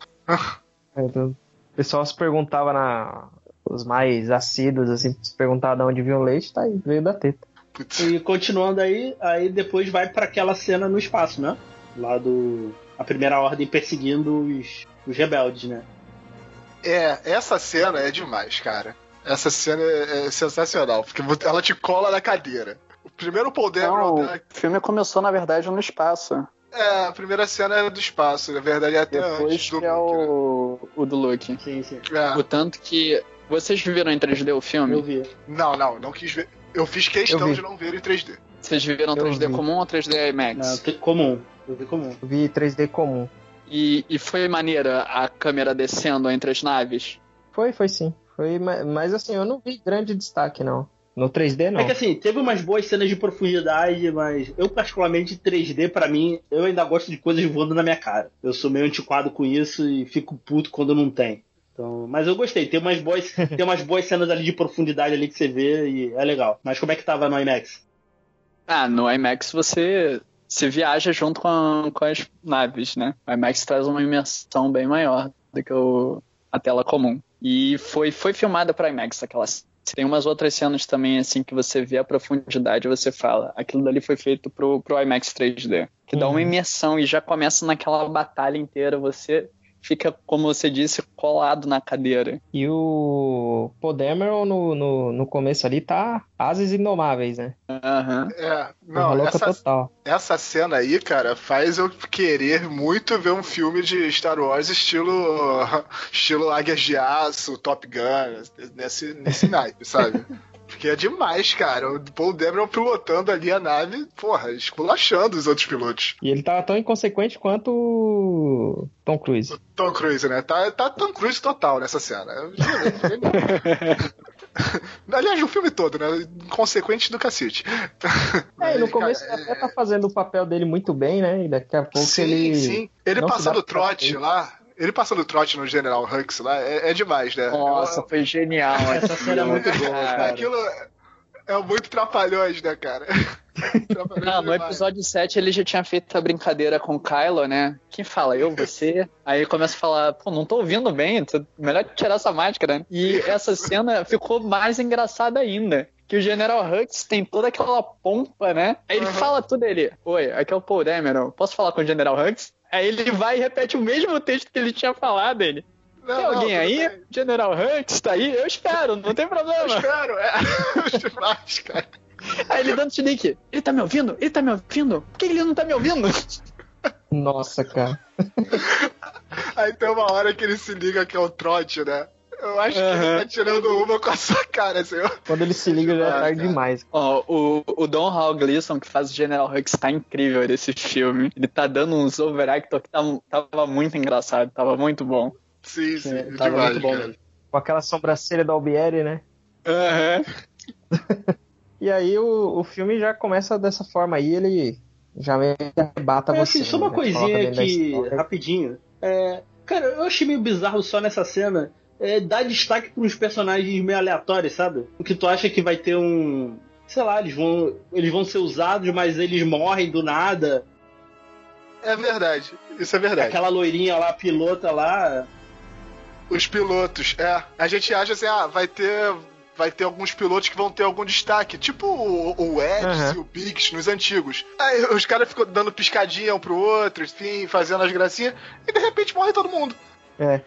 É, 0.97 1.03
então, 1.03 1.29
o 1.29 1.77
pessoal 1.77 2.05
se 2.07 2.15
perguntava 2.15 2.73
na. 2.73 3.29
Os 3.65 3.85
mais 3.85 4.31
assíduos, 4.31 4.91
assim, 4.91 5.17
se 5.23 5.35
perguntava 5.37 5.77
de 5.77 5.83
onde 5.83 6.03
vinha 6.03 6.19
o 6.19 6.23
leite, 6.23 6.53
tá 6.53 6.63
aí, 6.63 6.81
veio 6.85 7.03
da 7.03 7.15
teta. 7.15 7.47
putz. 7.73 7.99
E 8.01 8.21
continuando 8.21 8.81
aí, 8.81 9.17
aí 9.21 9.49
depois 9.49 9.89
vai 9.89 10.09
pra 10.09 10.27
aquela 10.27 10.55
cena 10.55 10.87
no 10.89 10.99
espaço, 10.99 11.41
né? 11.41 11.57
Lá 11.97 12.19
do. 12.19 12.75
A 12.99 13.03
primeira 13.05 13.41
ordem 13.41 13.67
perseguindo 13.67 14.41
os, 14.41 14.87
os 15.07 15.17
rebeldes, 15.17 15.65
né? 15.69 15.83
É, 16.85 17.19
essa 17.25 17.59
cena 17.59 17.99
é 18.01 18.11
demais, 18.11 18.61
cara. 18.61 18.95
Essa 19.25 19.51
cena 19.51 19.83
é, 19.83 20.27
é 20.27 20.31
sensacional, 20.31 21.03
porque 21.05 21.23
ela 21.47 21.63
te 21.63 21.75
cola 21.75 22.11
na 22.11 22.21
cadeira. 22.21 22.79
O 23.03 23.11
primeiro 23.11 23.51
Dameron, 23.51 24.17
Não, 24.17 24.23
né, 24.27 24.41
o 24.51 24.55
filme 24.55 24.81
começou, 24.81 25.21
na 25.23 25.31
verdade, 25.31 25.71
no 25.71 25.79
espaço. 25.79 26.47
é, 26.73 27.07
a 27.07 27.13
primeira 27.13 27.47
cena 27.47 27.77
é 27.77 27.91
do 27.91 27.99
espaço, 28.01 28.53
na 28.53 28.61
verdade 28.61 28.97
é 28.97 29.01
até 29.01 29.21
Depois 29.21 29.53
antes 29.55 29.71
do 29.71 29.81
que 29.81 29.87
é 29.87 29.89
né? 29.89 29.95
o, 29.95 30.89
o 30.97 31.07
do 31.07 31.17
Luke. 31.17 31.57
Sim, 31.63 31.83
sim. 31.83 32.01
É. 32.13 32.37
O 32.37 32.43
tanto 32.43 32.81
que. 32.81 33.23
Vocês 33.49 33.81
viram 33.83 34.11
em 34.11 34.19
3D 34.19 34.47
o 34.47 34.51
Eu 34.51 34.61
filme? 34.63 35.03
vi. 35.03 35.23
Não, 35.47 35.77
não, 35.77 35.99
não 36.01 36.13
quis 36.13 36.33
ver. 36.33 36.49
Eu 36.73 36.87
fiz 36.87 37.09
questão 37.09 37.49
Eu 37.49 37.55
de 37.55 37.63
não 37.63 37.77
ver 37.77 37.95
em 37.95 38.01
3D. 38.01 38.39
Vocês 38.61 38.83
viram 38.85 39.15
Eu 39.15 39.25
3D 39.25 39.47
vi. 39.49 39.53
comum 39.53 39.77
ou 39.79 39.87
3D 39.87 40.31
IMAX? 40.31 40.83
Não, 40.83 40.93
comum. 40.95 41.41
Eu 41.69 41.77
vi 41.77 41.85
comum. 41.85 42.17
Eu 42.23 42.29
vi 42.29 42.49
3D 42.49 42.89
comum. 42.89 43.29
E, 43.69 44.05
e 44.09 44.19
foi 44.19 44.49
maneira 44.49 45.03
a 45.03 45.29
câmera 45.29 45.75
descendo 45.75 46.31
entre 46.31 46.51
as 46.51 46.63
naves? 46.63 47.19
Foi, 47.53 47.73
foi 47.73 47.89
sim. 47.89 48.15
Foi, 48.37 48.59
ma- 48.59 48.85
mas 48.85 49.15
assim, 49.15 49.35
eu 49.35 49.45
não 49.45 49.61
vi 49.65 49.81
grande 49.85 50.15
destaque, 50.15 50.63
não. 50.65 50.89
No 51.17 51.29
3D, 51.29 51.71
não. 51.71 51.81
É 51.81 51.85
que 51.85 51.93
assim, 51.93 52.15
teve 52.17 52.39
umas 52.41 52.61
boas 52.61 52.87
cenas 52.87 53.09
de 53.09 53.15
profundidade, 53.15 54.11
mas 54.11 54.53
eu 54.57 54.69
particularmente 54.69 55.37
3D, 55.37 55.89
pra 55.89 56.09
mim, 56.09 56.41
eu 56.51 56.65
ainda 56.65 56.83
gosto 56.85 57.09
de 57.11 57.17
coisas 57.19 57.45
voando 57.45 57.73
na 57.75 57.85
minha 57.85 57.97
cara. 57.97 58.31
Eu 58.43 58.53
sou 58.53 58.69
meio 58.69 58.85
antiquado 58.87 59.31
com 59.31 59.45
isso 59.45 59.89
e 59.89 60.05
fico 60.07 60.37
puto 60.45 60.71
quando 60.71 60.93
não 60.95 61.09
tem. 61.09 61.45
Então, 61.73 62.07
mas 62.09 62.27
eu 62.27 62.35
gostei, 62.35 62.67
tem 62.67 62.81
umas 62.81 63.01
boas, 63.01 63.33
tem 63.57 63.65
umas 63.65 63.83
boas 63.83 64.05
cenas 64.07 64.29
ali 64.29 64.43
de 64.43 64.53
profundidade 64.53 65.15
ali 65.15 65.29
que 65.29 65.35
você 65.39 65.47
vê 65.47 65.89
e 65.89 66.13
é 66.15 66.25
legal. 66.25 66.59
Mas 66.65 66.81
como 66.81 66.91
é 66.91 66.97
que 66.97 67.05
tava 67.05 67.29
no 67.29 67.39
IMAX? 67.39 67.85
Ah, 68.67 68.89
no 68.89 69.09
IMAX 69.11 69.53
você, 69.53 70.21
você 70.49 70.69
viaja 70.69 71.13
junto 71.13 71.41
com, 71.41 71.49
a- 71.49 71.91
com 71.93 72.05
as 72.05 72.29
naves, 72.43 72.97
né? 72.97 73.15
O 73.29 73.33
IMAX 73.33 73.65
traz 73.65 73.87
uma 73.87 74.03
imersão 74.03 74.71
bem 74.73 74.87
maior 74.87 75.31
do 75.53 75.63
que 75.63 75.73
o- 75.73 76.21
a 76.51 76.59
tela 76.59 76.83
comum. 76.85 77.21
E 77.47 77.77
foi, 77.77 78.11
foi 78.11 78.33
filmada 78.33 78.73
para 78.73 78.89
IMAX 78.89 79.23
aquela. 79.23 79.45
Tem 79.95 80.03
umas 80.03 80.25
outras 80.25 80.55
cenas 80.55 80.87
também, 80.87 81.19
assim, 81.19 81.43
que 81.43 81.53
você 81.55 81.85
vê 81.85 81.99
a 81.99 82.05
profundidade 82.05 82.87
e 82.87 82.91
você 82.91 83.13
fala, 83.13 83.53
aquilo 83.55 83.85
dali 83.85 84.01
foi 84.01 84.17
feito 84.17 84.49
pro, 84.49 84.81
pro 84.81 84.99
IMAX 85.01 85.29
3D. 85.35 85.87
Que 86.07 86.17
dá 86.17 86.25
Uhum. 86.27 86.33
uma 86.33 86.43
imersão 86.43 86.99
e 86.99 87.05
já 87.05 87.21
começa 87.21 87.67
naquela 87.67 88.09
batalha 88.09 88.57
inteira, 88.57 88.97
você 88.99 89.51
fica, 89.85 90.15
como 90.27 90.45
você 90.45 90.71
disse, 90.71 91.03
colado 91.15 91.69
na 91.69 91.81
cadeira. 91.81 92.41
E 92.53 92.67
o 92.67 93.71
Podemeron 93.81 94.47
no, 94.47 94.75
no, 94.75 95.13
no 95.13 95.27
começo 95.27 95.67
ali 95.67 95.81
tá 95.81 96.25
ases 96.39 96.73
indomáveis, 96.73 97.37
né? 97.37 97.55
Aham. 97.69 98.29
É, 98.37 98.69
Não, 98.87 99.11
não, 99.11 99.15
louca 99.15 99.37
essa, 99.37 99.53
total. 99.53 99.93
essa 100.05 100.39
cena 100.39 100.77
aí, 100.77 100.99
cara, 100.99 101.37
faz 101.37 101.77
eu 101.77 101.91
querer 101.91 102.69
muito 102.69 103.19
ver 103.19 103.33
um 103.33 103.43
filme 103.43 103.83
de 103.83 104.11
Star 104.11 104.39
Wars 104.41 104.71
estilo 104.71 105.13
estilo 106.11 106.51
Águias 106.51 106.81
de 106.81 106.97
Aço, 106.97 107.59
Top 107.59 107.87
Gun, 107.87 108.43
nesse, 108.75 109.13
nesse 109.15 109.47
naipe, 109.49 109.85
sabe? 109.85 110.25
Porque 110.75 110.89
é 110.89 110.97
demais, 110.97 111.55
cara. 111.55 111.89
O 111.89 112.01
Paul 112.01 112.33
Dameron 112.33 112.67
pilotando 112.67 113.31
ali 113.31 113.51
a 113.51 113.61
nave, 113.61 114.07
porra, 114.17 114.51
esculachando 114.51 115.37
os 115.37 115.47
outros 115.47 115.67
pilotos. 115.67 116.17
E 116.21 116.29
ele 116.29 116.43
tá 116.43 116.61
tão 116.63 116.77
inconsequente 116.77 117.39
quanto 117.39 117.71
o 117.71 118.89
Tom 119.05 119.19
Cruise. 119.19 119.57
Tom 119.77 119.93
Cruise, 119.93 120.29
né? 120.29 120.43
Tá, 120.43 120.71
tá 120.73 120.91
Tom 120.91 121.13
Cruise 121.13 121.41
total 121.41 121.79
nessa 121.79 122.01
cena. 122.01 122.33
Aliás, 125.11 125.43
o 125.43 125.49
filme 125.49 125.71
todo, 125.71 125.97
né? 125.99 126.07
Consequente 126.51 127.11
do 127.11 127.19
cacete. 127.19 127.65
É, 128.61 128.79
no 128.79 128.89
começo 128.89 129.21
cara, 129.27 129.43
ele 129.43 129.51
até 129.51 129.61
tá 129.61 129.69
fazendo 129.75 130.07
o 130.07 130.13
papel 130.13 130.47
dele 130.47 130.65
muito 130.65 130.95
bem, 130.95 131.21
né? 131.21 131.45
E 131.45 131.49
daqui 131.49 131.77
a 131.77 131.83
pouco 131.83 132.09
sim, 132.09 132.23
ele. 132.23 132.55
sim. 132.55 132.91
Ele 133.05 133.21
passando 133.21 133.59
o 133.59 133.63
trote 133.63 134.17
lá. 134.17 134.59
Ele 134.77 134.93
passando 134.93 135.25
trote 135.25 135.57
no 135.57 135.67
General 135.67 136.03
Hux 136.05 136.41
lá 136.41 136.59
é, 136.61 136.91
é 136.91 136.95
demais, 136.95 137.37
né? 137.37 137.49
Nossa, 137.51 138.03
foi 138.03 138.25
genial. 138.25 138.77
Essa 138.93 139.15
cena 139.17 139.43
é 139.43 139.45
muito 139.45 139.71
boa, 139.79 139.91
cara. 139.91 140.27
Aquilo 140.27 140.57
é 141.47 141.57
muito 141.59 141.89
trapalhões, 141.91 142.61
né, 142.63 142.75
cara? 142.77 143.07
Não, 144.25 144.43
no 144.43 144.53
episódio 144.53 145.01
7 145.03 145.39
ele 145.39 145.53
já 145.53 145.63
tinha 145.63 145.85
feito 145.85 146.17
a 146.19 146.21
brincadeira 146.21 146.81
com 146.81 146.97
o 146.97 147.01
Kylo, 147.01 147.47
né? 147.47 147.79
Quem 147.89 148.05
fala? 148.05 148.37
Eu, 148.37 148.51
você? 148.55 149.09
Aí 149.25 149.41
ele 149.41 149.47
começa 149.47 149.77
a 149.77 149.79
falar, 149.79 150.13
pô, 150.15 150.31
não 150.31 150.45
tô 150.45 150.57
ouvindo 150.57 150.91
bem, 150.93 151.25
melhor 151.57 151.85
tirar 151.95 152.17
essa 152.17 152.33
máscara. 152.33 152.81
né? 152.81 152.87
E 152.91 153.19
essa 153.27 153.55
cena 153.55 154.05
ficou 154.05 154.41
mais 154.41 154.79
engraçada 154.81 155.39
ainda. 155.39 155.89
Que 156.07 156.17
o 156.17 156.21
General 156.21 156.63
Hux 156.67 157.05
tem 157.05 157.25
toda 157.25 157.49
aquela 157.49 157.83
pompa, 157.83 158.53
né? 158.53 158.77
Aí 158.89 158.97
ele 158.99 159.07
Uhum. 159.07 159.13
fala 159.13 159.41
tudo 159.41 159.65
ele. 159.65 159.91
Oi, 160.05 160.33
aqui 160.33 160.53
é 160.53 160.57
o 160.57 160.61
Paul 160.61 160.85
Dameron. 160.85 161.31
Posso 161.31 161.55
falar 161.55 161.73
com 161.73 161.81
o 161.81 161.87
General 161.87 162.15
Hux? 162.15 162.53
Aí 162.75 162.89
ele 162.89 163.09
vai 163.13 163.37
e 163.37 163.41
repete 163.41 163.77
o 163.77 163.81
mesmo 163.81 164.19
texto 164.19 164.51
que 164.51 164.59
ele 164.59 164.73
tinha 164.73 164.93
falado, 164.93 165.43
ele. 165.43 165.65
Não, 166.03 166.17
Tem 166.17 166.25
não, 166.25 166.33
alguém 166.35 166.49
tudo 166.49 166.61
aí? 166.61 166.89
bem. 166.89 167.03
General 167.09 167.53
Hux 167.53 168.01
tá 168.01 168.13
aí? 168.13 168.35
Eu 168.35 168.47
espero, 168.49 168.97
não 168.97 169.15
tem 169.15 169.25
Eu 169.25 169.29
problema. 169.29 169.67
espero, 169.67 170.19
é. 170.19 170.33
demais, 170.99 171.59
cara. 171.61 171.87
Aí 172.49 172.61
ele 172.61 172.75
dando 172.75 172.93
chilique. 172.93 173.39
Ele 173.53 173.63
tá 173.63 173.73
me 173.73 173.81
ouvindo? 173.81 174.17
Ele 174.21 174.31
tá 174.31 174.43
me 174.43 174.51
ouvindo? 174.51 175.03
Por 175.03 175.19
que 175.19 175.25
ele 175.27 175.45
não 175.45 175.55
tá 175.55 175.65
me 175.65 175.73
ouvindo? 175.73 176.09
Nossa, 177.13 177.65
cara. 177.65 177.99
Aí 179.55 179.73
tem 179.73 179.89
uma 179.89 180.11
hora 180.11 180.35
que 180.35 180.43
ele 180.43 180.57
se 180.59 180.75
liga 180.75 181.07
que 181.07 181.17
é 181.17 181.21
o 181.21 181.29
trote, 181.29 181.85
né? 181.85 182.09
Eu 182.41 182.61
acho 182.61 182.77
que 182.77 182.83
ele 182.83 183.19
tá 183.21 183.27
tirando 183.27 183.67
uma 183.83 183.99
com 184.01 184.11
a 184.11 184.17
sua 184.17 184.45
cara, 184.47 184.81
assim. 184.81 184.97
ó. 185.01 185.11
Quando 185.27 185.43
ele 185.43 185.55
se 185.55 185.71
liga 185.73 185.97
já 185.97 186.05
é 186.05 186.09
Ah, 186.09 186.13
tarde 186.21 186.37
cara. 186.37 186.49
demais. 186.49 186.87
Ó, 186.93 187.25
o, 187.27 187.65
o 187.67 187.87
Don 187.87 188.09
Hall 188.11 188.35
Gleason, 188.35 188.79
que 188.79 188.89
faz 188.89 189.11
o 189.11 189.15
General 189.15 189.51
Hux, 189.51 189.73
tá 189.73 189.91
incrível 189.91 190.47
nesse 190.47 190.73
filme. 190.73 191.31
Ele 191.35 191.49
tá 191.49 191.67
dando 191.67 191.97
uns 191.97 192.19
overactor 192.19 192.81
que 192.81 192.89
tava, 192.91 193.21
tava 193.29 193.67
muito 193.67 193.97
engraçado, 193.97 194.51
tava 194.51 194.77
muito 194.77 195.05
bom. 195.05 195.33
Sim, 195.63 195.99
sim, 195.99 196.15
É, 196.15 196.23
tava 196.37 196.51
demais, 196.51 196.73
muito 196.73 196.83
bom 196.83 196.93
cara. 196.93 197.15
Com 197.51 197.57
aquela 197.57 197.81
sobrancelha 197.81 198.45
do 198.45 198.53
Albieri, 198.53 199.03
né? 199.03 199.21
Aham. 199.67 200.25
E 201.81 201.91
aí 201.91 202.17
o, 202.19 202.61
o 202.61 202.65
filme 202.65 202.99
já 202.99 203.13
começa 203.13 203.59
dessa 203.59 203.85
forma 203.85 204.17
aí, 204.17 204.35
ele 204.35 204.79
já 205.19 205.37
meio 205.37 205.55
que 205.57 205.73
arrebata 205.79 206.33
É, 206.33 206.37
você. 206.37 206.59
assim, 206.59 206.65
só 206.65 206.79
uma 206.79 206.89
né? 206.89 206.95
coisinha 206.95 207.51
aqui, 207.51 207.93
rapidinho. 208.17 208.79
É, 209.03 209.43
cara, 209.67 209.85
eu 209.87 210.03
achei 210.05 210.27
meio 210.27 210.41
bizarro 210.41 210.83
só 210.83 210.99
nessa 211.01 211.25
cena 211.27 211.71
é, 212.05 212.21
dar 212.21 212.45
destaque 212.45 212.91
para 212.91 213.03
uns 213.03 213.15
personagens 213.15 213.83
meio 213.83 213.97
aleatórios, 213.97 214.53
sabe? 214.53 214.87
O 214.99 215.03
que 215.03 215.15
tu 215.15 215.27
acha 215.27 215.49
que 215.49 215.63
vai 215.63 215.77
ter 215.79 215.97
um. 215.97 216.59
Sei 216.87 217.03
lá, 217.03 217.19
eles 217.19 217.35
vão, 217.35 217.77
eles 217.95 218.13
vão 218.13 218.27
ser 218.27 218.39
usados, 218.39 218.93
mas 218.93 219.19
eles 219.19 219.43
morrem 219.43 219.91
do 219.91 220.03
nada. 220.03 220.67
É 221.83 221.97
verdade, 221.97 222.53
isso 222.79 222.95
é 222.95 222.99
verdade. 222.99 223.29
Aquela 223.29 223.49
loirinha 223.49 223.97
lá, 223.97 224.13
pilota 224.13 224.71
lá. 224.71 225.27
Os 226.29 226.47
pilotos, 226.47 227.15
é. 227.17 227.43
A 227.59 227.67
gente 227.67 227.93
acha 227.95 228.13
assim, 228.13 228.27
ah, 228.27 228.47
vai 228.47 228.69
ter. 228.69 229.15
Vai 229.57 229.71
ter 229.71 229.85
alguns 229.85 230.13
pilotos 230.13 230.49
que 230.49 230.57
vão 230.57 230.69
ter 230.69 230.83
algum 230.83 231.05
destaque, 231.05 231.57
tipo 231.57 231.87
o, 231.87 232.57
o 232.57 232.61
Ed 232.61 232.87
Aham. 232.87 233.15
e 233.15 233.19
o 233.19 233.25
Biggs 233.25 233.73
nos 233.73 233.87
antigos. 233.87 234.45
Aí 234.59 234.85
os 234.87 235.07
caras 235.07 235.29
ficam 235.29 235.47
dando 235.47 235.71
piscadinha 235.71 236.35
um 236.35 236.41
pro 236.41 236.57
outro, 236.57 237.05
enfim, 237.05 237.47
fazendo 237.47 237.85
as 237.85 237.93
gracinhas, 237.93 238.35
e 238.67 238.73
de 238.73 238.81
repente 238.81 239.15
morre 239.15 239.33
todo 239.33 239.49
mundo. 239.49 239.73
É. 240.19 240.41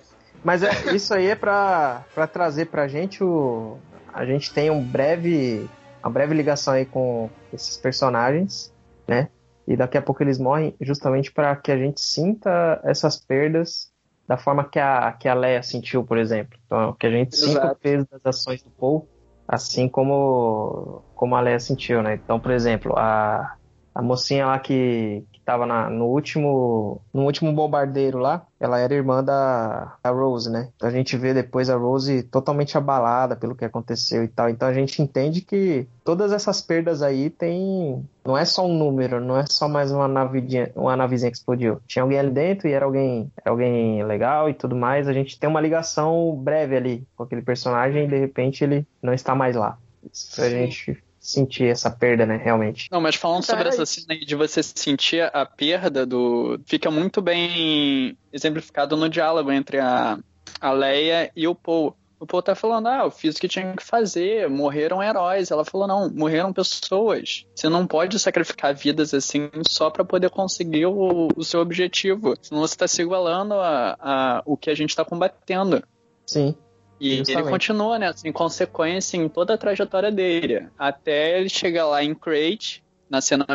Mas 0.44 0.64
é, 0.64 0.70
isso 0.96 1.14
aí 1.14 1.28
é 1.28 1.36
pra 1.36 2.04
trazer 2.32 2.66
pra 2.66 2.88
gente 2.88 3.24
o. 3.24 3.78
A 4.14 4.26
gente 4.26 4.54
tem 4.54 4.70
um 4.70 4.84
breve. 4.84 5.70
Uma 6.04 6.12
breve 6.12 6.34
ligação 6.34 6.74
aí 6.74 6.86
com 6.86 7.30
esses 7.52 7.76
personagens, 7.78 8.74
né? 9.08 9.30
E 9.68 9.76
daqui 9.76 9.98
a 9.98 10.02
pouco 10.02 10.24
eles 10.24 10.40
morrem 10.40 10.74
justamente 10.80 11.32
para 11.32 11.56
que 11.56 11.72
a 11.72 11.78
gente 11.78 12.00
sinta 12.00 12.80
essas 12.86 13.18
perdas 13.18 13.92
da 14.28 14.38
forma 14.38 14.64
que 14.64 14.80
a, 14.80 15.12
que 15.14 15.28
a 15.28 15.34
Leia 15.34 15.64
sentiu, 15.64 16.04
por 16.04 16.18
exemplo. 16.18 16.60
Então, 16.66 16.94
que 16.94 17.08
a 17.08 17.10
gente 17.12 17.36
sinta 17.36 17.60
o 17.60 17.64
Exato. 17.64 17.80
peso 17.82 18.08
das 18.12 18.22
ações 18.26 18.62
do 18.62 18.70
Paul, 18.70 19.08
assim 19.48 19.88
como, 19.88 21.02
como 21.16 21.36
a 21.36 21.42
Leia 21.42 21.60
sentiu, 21.60 22.04
né? 22.04 22.16
Então, 22.16 22.40
por 22.40 22.52
exemplo, 22.52 22.94
a, 22.98 23.56
a 23.96 24.02
mocinha 24.02 24.46
lá 24.46 24.60
que, 24.60 25.24
que 25.48 25.52
tava 25.52 25.66
na- 25.66 25.90
no 25.90 26.06
último 26.08 27.02
no 27.14 27.24
último 27.24 27.54
bombardeiro 27.54 28.18
lá, 28.18 28.46
ela 28.60 28.80
era 28.80 28.94
irmã 28.94 29.24
da, 29.24 29.96
da 30.04 30.10
Rose, 30.12 30.50
né? 30.52 30.70
Então 30.76 30.90
a 30.90 30.92
gente 30.92 31.16
vê 31.16 31.34
depois 31.34 31.70
a 31.70 31.78
Rose 31.78 32.24
totalmente 32.24 32.78
abalada 32.78 33.36
pelo 33.36 33.56
que 33.56 33.64
aconteceu 33.64 34.24
e 34.24 34.28
tal. 34.28 34.50
Então 34.50 34.68
a 34.68 34.74
gente 34.74 35.02
entende 35.02 35.40
que 35.42 35.88
todas 36.04 36.34
essas 36.34 36.62
perdas 36.62 37.02
aí 37.02 37.30
tem 37.30 38.06
não 38.26 38.38
é 38.38 38.44
só 38.44 38.66
um 38.66 38.78
número, 38.78 39.22
não 39.22 39.38
é 39.38 39.46
só 39.50 39.70
mais 39.70 39.90
uma 39.90 40.08
navidinha, 40.08 40.70
uma 40.76 40.98
navezinha 40.98 41.32
que 41.32 41.38
explodiu. 41.38 41.80
Tinha 41.88 42.04
alguém 42.04 42.20
ali 42.20 42.32
dentro 42.32 42.68
e 42.68 42.74
era 42.74 42.84
alguém, 42.84 43.32
era 43.38 43.52
alguém 43.52 44.04
legal 44.04 44.50
e 44.50 44.54
tudo 44.54 44.76
mais. 44.76 45.08
A 45.08 45.14
gente 45.14 45.40
tem 45.40 45.50
uma 45.50 45.62
ligação 45.62 46.36
breve 46.36 46.76
ali 46.76 47.08
com 47.16 47.24
aquele 47.24 47.42
personagem 47.42 48.04
e 48.04 48.08
de 48.08 48.18
repente 48.18 48.64
ele 48.66 48.86
não 49.02 49.14
está 49.14 49.34
mais 49.34 49.56
lá. 49.56 49.78
Isso 50.12 50.36
pra 50.36 50.46
Sim. 50.46 50.52
gente 50.52 51.04
sentir 51.28 51.66
essa 51.66 51.92
perda, 51.92 52.26
né, 52.26 52.38
realmente. 52.38 52.88
Não, 52.90 53.02
mas 53.02 53.16
falando 53.16 53.44
Então, 53.44 53.54
sobre 53.54 53.68
era 53.68 53.70
essa 53.70 53.86
cena 53.86 54.08
aí 54.12 54.24
de 54.24 54.34
você 54.34 54.64
sentir 54.64 55.30
a 55.34 55.46
perda 55.46 56.06
do. 56.06 56.58
Fica 56.66 56.90
muito 56.90 57.22
bem 57.22 58.18
exemplificado 58.32 58.96
no 58.96 59.10
diálogo 59.10 59.52
entre 59.52 59.78
a, 59.78 60.18
a 60.62 60.72
Leia 60.72 61.30
e 61.36 61.46
o 61.46 61.54
Paul. 61.54 61.94
O 62.20 62.26
Paul 62.26 62.42
tá 62.42 62.56
falando, 62.56 62.88
ah, 62.88 63.04
eu 63.04 63.12
fiz 63.12 63.36
o 63.36 63.40
que 63.40 63.48
tinha 63.48 63.76
que 63.76 63.84
fazer, 63.84 64.50
morreram 64.50 65.04
heróis. 65.04 65.52
Ela 65.52 65.66
falou, 65.66 65.86
não, 65.86 66.10
morreram 66.10 66.54
pessoas. 66.54 67.46
Você 67.54 67.68
não 67.68 67.86
pode 67.86 68.18
sacrificar 68.18 68.74
vidas 68.74 69.14
assim 69.14 69.52
só 69.68 69.90
pra 69.90 70.06
poder 70.06 70.30
conseguir 70.30 70.88
o, 70.88 71.28
o 71.36 71.44
seu 71.44 71.60
objetivo. 71.60 72.36
Senão 72.42 72.62
você 72.62 72.76
tá 72.76 72.88
se 72.88 73.02
igualando 73.02 73.54
a, 73.56 73.98
a 74.00 74.42
o 74.46 74.56
que 74.56 74.70
a 74.70 74.76
gente 74.76 74.96
tá 74.96 75.04
combatendo. 75.06 75.84
Sim. 76.26 76.56
E 77.00 77.18
Justamente. 77.18 77.44
ele 77.44 77.52
continua, 77.52 78.00
né, 78.00 78.12
sem 78.14 78.32
consequência 78.32 79.18
em 79.18 79.30
toda 79.30 79.54
a 79.54 79.58
trajetória 79.58 80.12
dele. 80.12 80.68
Até 80.78 81.40
ele 81.40 81.50
chegar 81.50 81.86
lá 81.86 82.04
em 82.04 82.16
Crate, 82.16 82.84
na 83.10 83.22
cena 83.22 83.46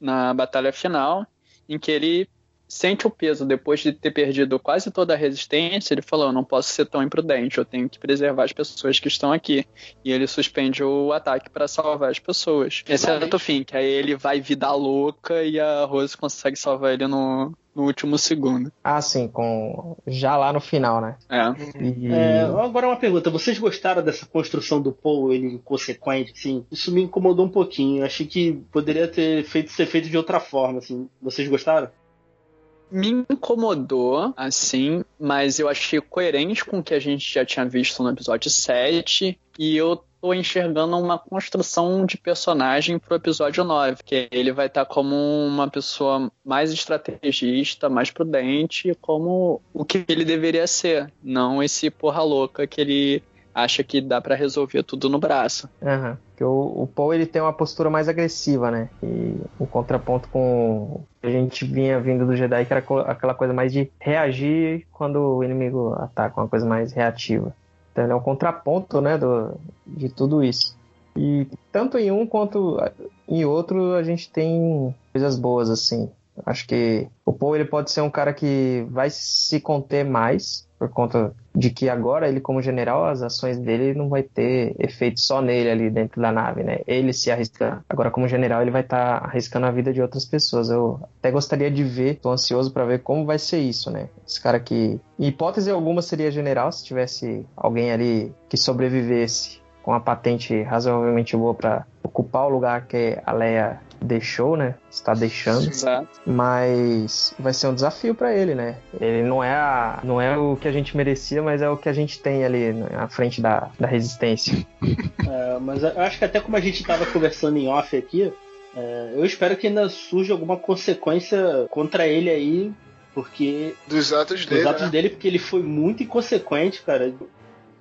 na 0.00 0.34
batalha 0.34 0.72
final, 0.72 1.26
em 1.68 1.78
que 1.78 1.90
ele 1.90 2.28
sente 2.70 3.06
o 3.06 3.10
peso 3.10 3.44
depois 3.44 3.80
de 3.80 3.92
ter 3.92 4.12
perdido 4.12 4.58
quase 4.58 4.90
toda 4.90 5.12
a 5.12 5.16
resistência. 5.16 5.92
Ele 5.92 6.02
falou: 6.02 6.26
Eu 6.26 6.32
não 6.32 6.44
posso 6.44 6.72
ser 6.72 6.86
tão 6.86 7.02
imprudente, 7.02 7.58
eu 7.58 7.64
tenho 7.64 7.88
que 7.88 7.98
preservar 7.98 8.44
as 8.44 8.52
pessoas 8.52 9.00
que 9.00 9.08
estão 9.08 9.32
aqui. 9.32 9.66
E 10.04 10.12
ele 10.12 10.26
suspende 10.26 10.82
o 10.82 11.12
ataque 11.12 11.50
para 11.50 11.66
salvar 11.66 12.10
as 12.10 12.18
pessoas. 12.18 12.84
Exceto 12.88 13.36
o 13.36 13.40
fim, 13.40 13.64
que 13.64 13.76
aí 13.76 13.84
ele 13.84 14.14
vai 14.14 14.40
vida 14.40 14.72
louca 14.72 15.42
e 15.42 15.58
a 15.58 15.84
Rose 15.84 16.16
consegue 16.16 16.56
salvar 16.56 16.92
ele 16.92 17.06
no, 17.08 17.52
no 17.74 17.84
último 17.84 18.18
segundo. 18.18 18.72
Ah, 18.82 19.00
sim, 19.00 19.28
com 19.28 19.96
já 20.06 20.36
lá 20.36 20.52
no 20.52 20.60
final, 20.60 21.00
né? 21.00 21.16
É. 21.28 21.82
E... 21.82 22.06
É, 22.08 22.40
agora 22.42 22.86
uma 22.88 22.96
pergunta, 22.96 23.30
vocês 23.30 23.58
gostaram 23.58 24.02
dessa 24.02 24.26
construção 24.26 24.80
do 24.80 24.92
Paul, 24.92 25.32
ele 25.32 25.54
inconsequente, 25.54 26.32
assim? 26.36 26.64
Isso 26.70 26.92
me 26.92 27.02
incomodou 27.02 27.46
um 27.46 27.50
pouquinho. 27.50 28.00
Eu 28.02 28.06
achei 28.06 28.26
que 28.26 28.52
poderia 28.72 29.08
ter 29.08 29.44
feito 29.44 29.70
ser 29.72 29.86
feito 29.86 30.08
de 30.08 30.16
outra 30.16 30.38
forma, 30.38 30.78
assim. 30.78 31.08
Vocês 31.20 31.48
gostaram? 31.48 31.88
Me 32.90 33.24
incomodou, 33.30 34.32
assim, 34.36 35.04
mas 35.18 35.58
eu 35.58 35.68
achei 35.68 36.00
coerente 36.00 36.64
com 36.64 36.78
o 36.78 36.82
que 36.82 36.94
a 36.94 37.00
gente 37.00 37.32
já 37.32 37.44
tinha 37.44 37.64
visto 37.64 38.02
no 38.02 38.10
episódio 38.10 38.50
7, 38.50 39.38
e 39.58 39.76
eu 39.76 40.02
tô 40.20 40.34
enxergando 40.34 40.98
uma 40.98 41.18
construção 41.18 42.04
de 42.04 42.18
personagem 42.18 42.98
pro 42.98 43.16
episódio 43.16 43.64
9, 43.64 44.02
que 44.04 44.28
ele 44.30 44.52
vai 44.52 44.66
estar 44.66 44.84
como 44.84 45.14
uma 45.46 45.68
pessoa 45.68 46.30
mais 46.44 46.72
estrategista, 46.72 47.88
mais 47.88 48.10
prudente, 48.10 48.96
como 49.00 49.62
o 49.72 49.84
que 49.84 50.04
ele 50.08 50.24
deveria 50.24 50.66
ser, 50.66 51.10
não 51.22 51.62
esse 51.62 51.90
porra 51.90 52.22
louca 52.22 52.66
que 52.66 52.80
ele 52.80 53.22
acha 53.54 53.82
que 53.82 54.00
dá 54.00 54.20
pra 54.20 54.34
resolver 54.34 54.82
tudo 54.82 55.08
no 55.08 55.18
braço. 55.18 55.68
Aham. 55.82 56.18
Porque 56.40 56.44
o, 56.44 56.84
o 56.84 56.86
Paul 56.86 57.12
ele 57.12 57.26
tem 57.26 57.42
uma 57.42 57.52
postura 57.52 57.90
mais 57.90 58.08
agressiva, 58.08 58.70
né? 58.70 58.88
E 59.02 59.36
em 59.60 59.66
contraponto 59.66 60.26
com 60.30 60.40
o 60.40 61.06
a 61.22 61.28
gente 61.28 61.66
vinha 61.66 62.00
vindo 62.00 62.24
do 62.24 62.34
Jedi, 62.34 62.64
que 62.64 62.72
era 62.72 62.82
aquela 63.06 63.34
coisa 63.34 63.52
mais 63.52 63.70
de 63.70 63.92
reagir 64.00 64.86
quando 64.90 65.16
o 65.16 65.44
inimigo 65.44 65.92
ataca, 65.98 66.40
uma 66.40 66.48
coisa 66.48 66.64
mais 66.64 66.94
reativa. 66.94 67.54
Então 67.92 68.04
ele 68.04 68.14
é 68.14 68.16
um 68.16 68.22
contraponto, 68.22 69.02
né, 69.02 69.18
do, 69.18 69.54
de 69.86 70.08
tudo 70.08 70.42
isso. 70.42 70.74
E 71.14 71.46
tanto 71.70 71.98
em 71.98 72.10
um 72.10 72.26
quanto 72.26 72.78
em 73.28 73.44
outro 73.44 73.92
a 73.92 74.02
gente 74.02 74.30
tem 74.30 74.94
coisas 75.12 75.38
boas, 75.38 75.68
assim. 75.68 76.08
Acho 76.46 76.66
que 76.66 77.06
o 77.22 77.34
Paul 77.34 77.54
ele 77.54 77.66
pode 77.66 77.90
ser 77.90 78.00
um 78.00 78.08
cara 78.08 78.32
que 78.32 78.86
vai 78.88 79.10
se 79.10 79.60
conter 79.60 80.06
mais 80.06 80.66
por 80.80 80.88
conta 80.88 81.34
de 81.54 81.68
que 81.68 81.90
agora 81.90 82.26
ele 82.26 82.40
como 82.40 82.62
general 82.62 83.04
as 83.04 83.20
ações 83.20 83.58
dele 83.58 83.92
não 83.92 84.08
vai 84.08 84.22
ter 84.22 84.74
efeito 84.78 85.20
só 85.20 85.42
nele 85.42 85.68
ali 85.68 85.90
dentro 85.90 86.22
da 86.22 86.32
nave, 86.32 86.62
né? 86.62 86.78
Ele 86.86 87.12
se 87.12 87.30
arriscando. 87.30 87.84
Agora 87.86 88.10
como 88.10 88.26
general 88.26 88.62
ele 88.62 88.70
vai 88.70 88.80
estar 88.80 89.22
arriscando 89.22 89.66
a 89.66 89.70
vida 89.70 89.92
de 89.92 90.00
outras 90.00 90.24
pessoas. 90.24 90.70
Eu 90.70 90.98
até 91.18 91.30
gostaria 91.30 91.70
de 91.70 91.84
ver, 91.84 92.14
tô 92.14 92.30
ansioso 92.30 92.72
para 92.72 92.86
ver 92.86 93.02
como 93.02 93.26
vai 93.26 93.38
ser 93.38 93.58
isso, 93.58 93.90
né? 93.90 94.08
Esse 94.26 94.40
cara 94.40 94.58
que 94.58 94.98
em 95.18 95.26
hipótese 95.26 95.70
alguma 95.70 96.00
seria 96.00 96.30
general 96.30 96.72
se 96.72 96.82
tivesse 96.82 97.44
alguém 97.54 97.92
ali 97.92 98.32
que 98.48 98.56
sobrevivesse 98.56 99.60
com 99.82 99.90
uma 99.90 100.00
patente 100.00 100.62
razoavelmente 100.62 101.36
boa 101.36 101.52
para 101.54 101.86
ocupar 102.02 102.46
o 102.46 102.48
lugar 102.48 102.86
que 102.86 103.18
a 103.26 103.32
Leia 103.32 103.80
deixou, 104.00 104.56
né? 104.56 104.74
Está 104.90 105.14
deixando. 105.14 105.68
Exato. 105.68 106.20
Mas 106.26 107.34
vai 107.38 107.52
ser 107.52 107.68
um 107.68 107.74
desafio 107.74 108.14
para 108.14 108.34
ele, 108.34 108.54
né? 108.54 108.76
Ele 109.00 109.22
não 109.22 109.42
é 109.42 109.54
a, 109.54 110.00
não 110.02 110.20
é 110.20 110.36
o 110.36 110.56
que 110.56 110.66
a 110.66 110.72
gente 110.72 110.96
merecia, 110.96 111.42
mas 111.42 111.60
é 111.62 111.68
o 111.68 111.76
que 111.76 111.88
a 111.88 111.92
gente 111.92 112.18
tem 112.20 112.44
ali 112.44 112.72
na 112.72 113.08
frente 113.08 113.40
da, 113.40 113.70
da 113.78 113.86
resistência. 113.86 114.66
É, 115.30 115.60
mas 115.60 115.84
eu 115.84 116.00
acho 116.00 116.18
que 116.18 116.24
até 116.24 116.40
como 116.40 116.56
a 116.56 116.60
gente 116.60 116.80
estava 116.80 117.06
conversando 117.06 117.56
em 117.56 117.68
off 117.68 117.96
aqui, 117.96 118.32
é, 118.74 119.12
eu 119.14 119.24
espero 119.24 119.56
que 119.56 119.68
ainda 119.68 119.88
surja 119.88 120.32
alguma 120.32 120.56
consequência 120.56 121.68
contra 121.70 122.04
ele 122.04 122.28
aí, 122.28 122.72
porque 123.14 123.74
Dos 123.86 124.12
atos 124.12 124.44
dele. 124.44 124.62
os 124.62 124.66
atos 124.66 124.82
né? 124.82 124.88
dele, 124.88 125.10
porque 125.10 125.28
ele 125.28 125.38
foi 125.38 125.62
muito 125.62 126.02
inconsequente, 126.02 126.82
cara. 126.82 127.14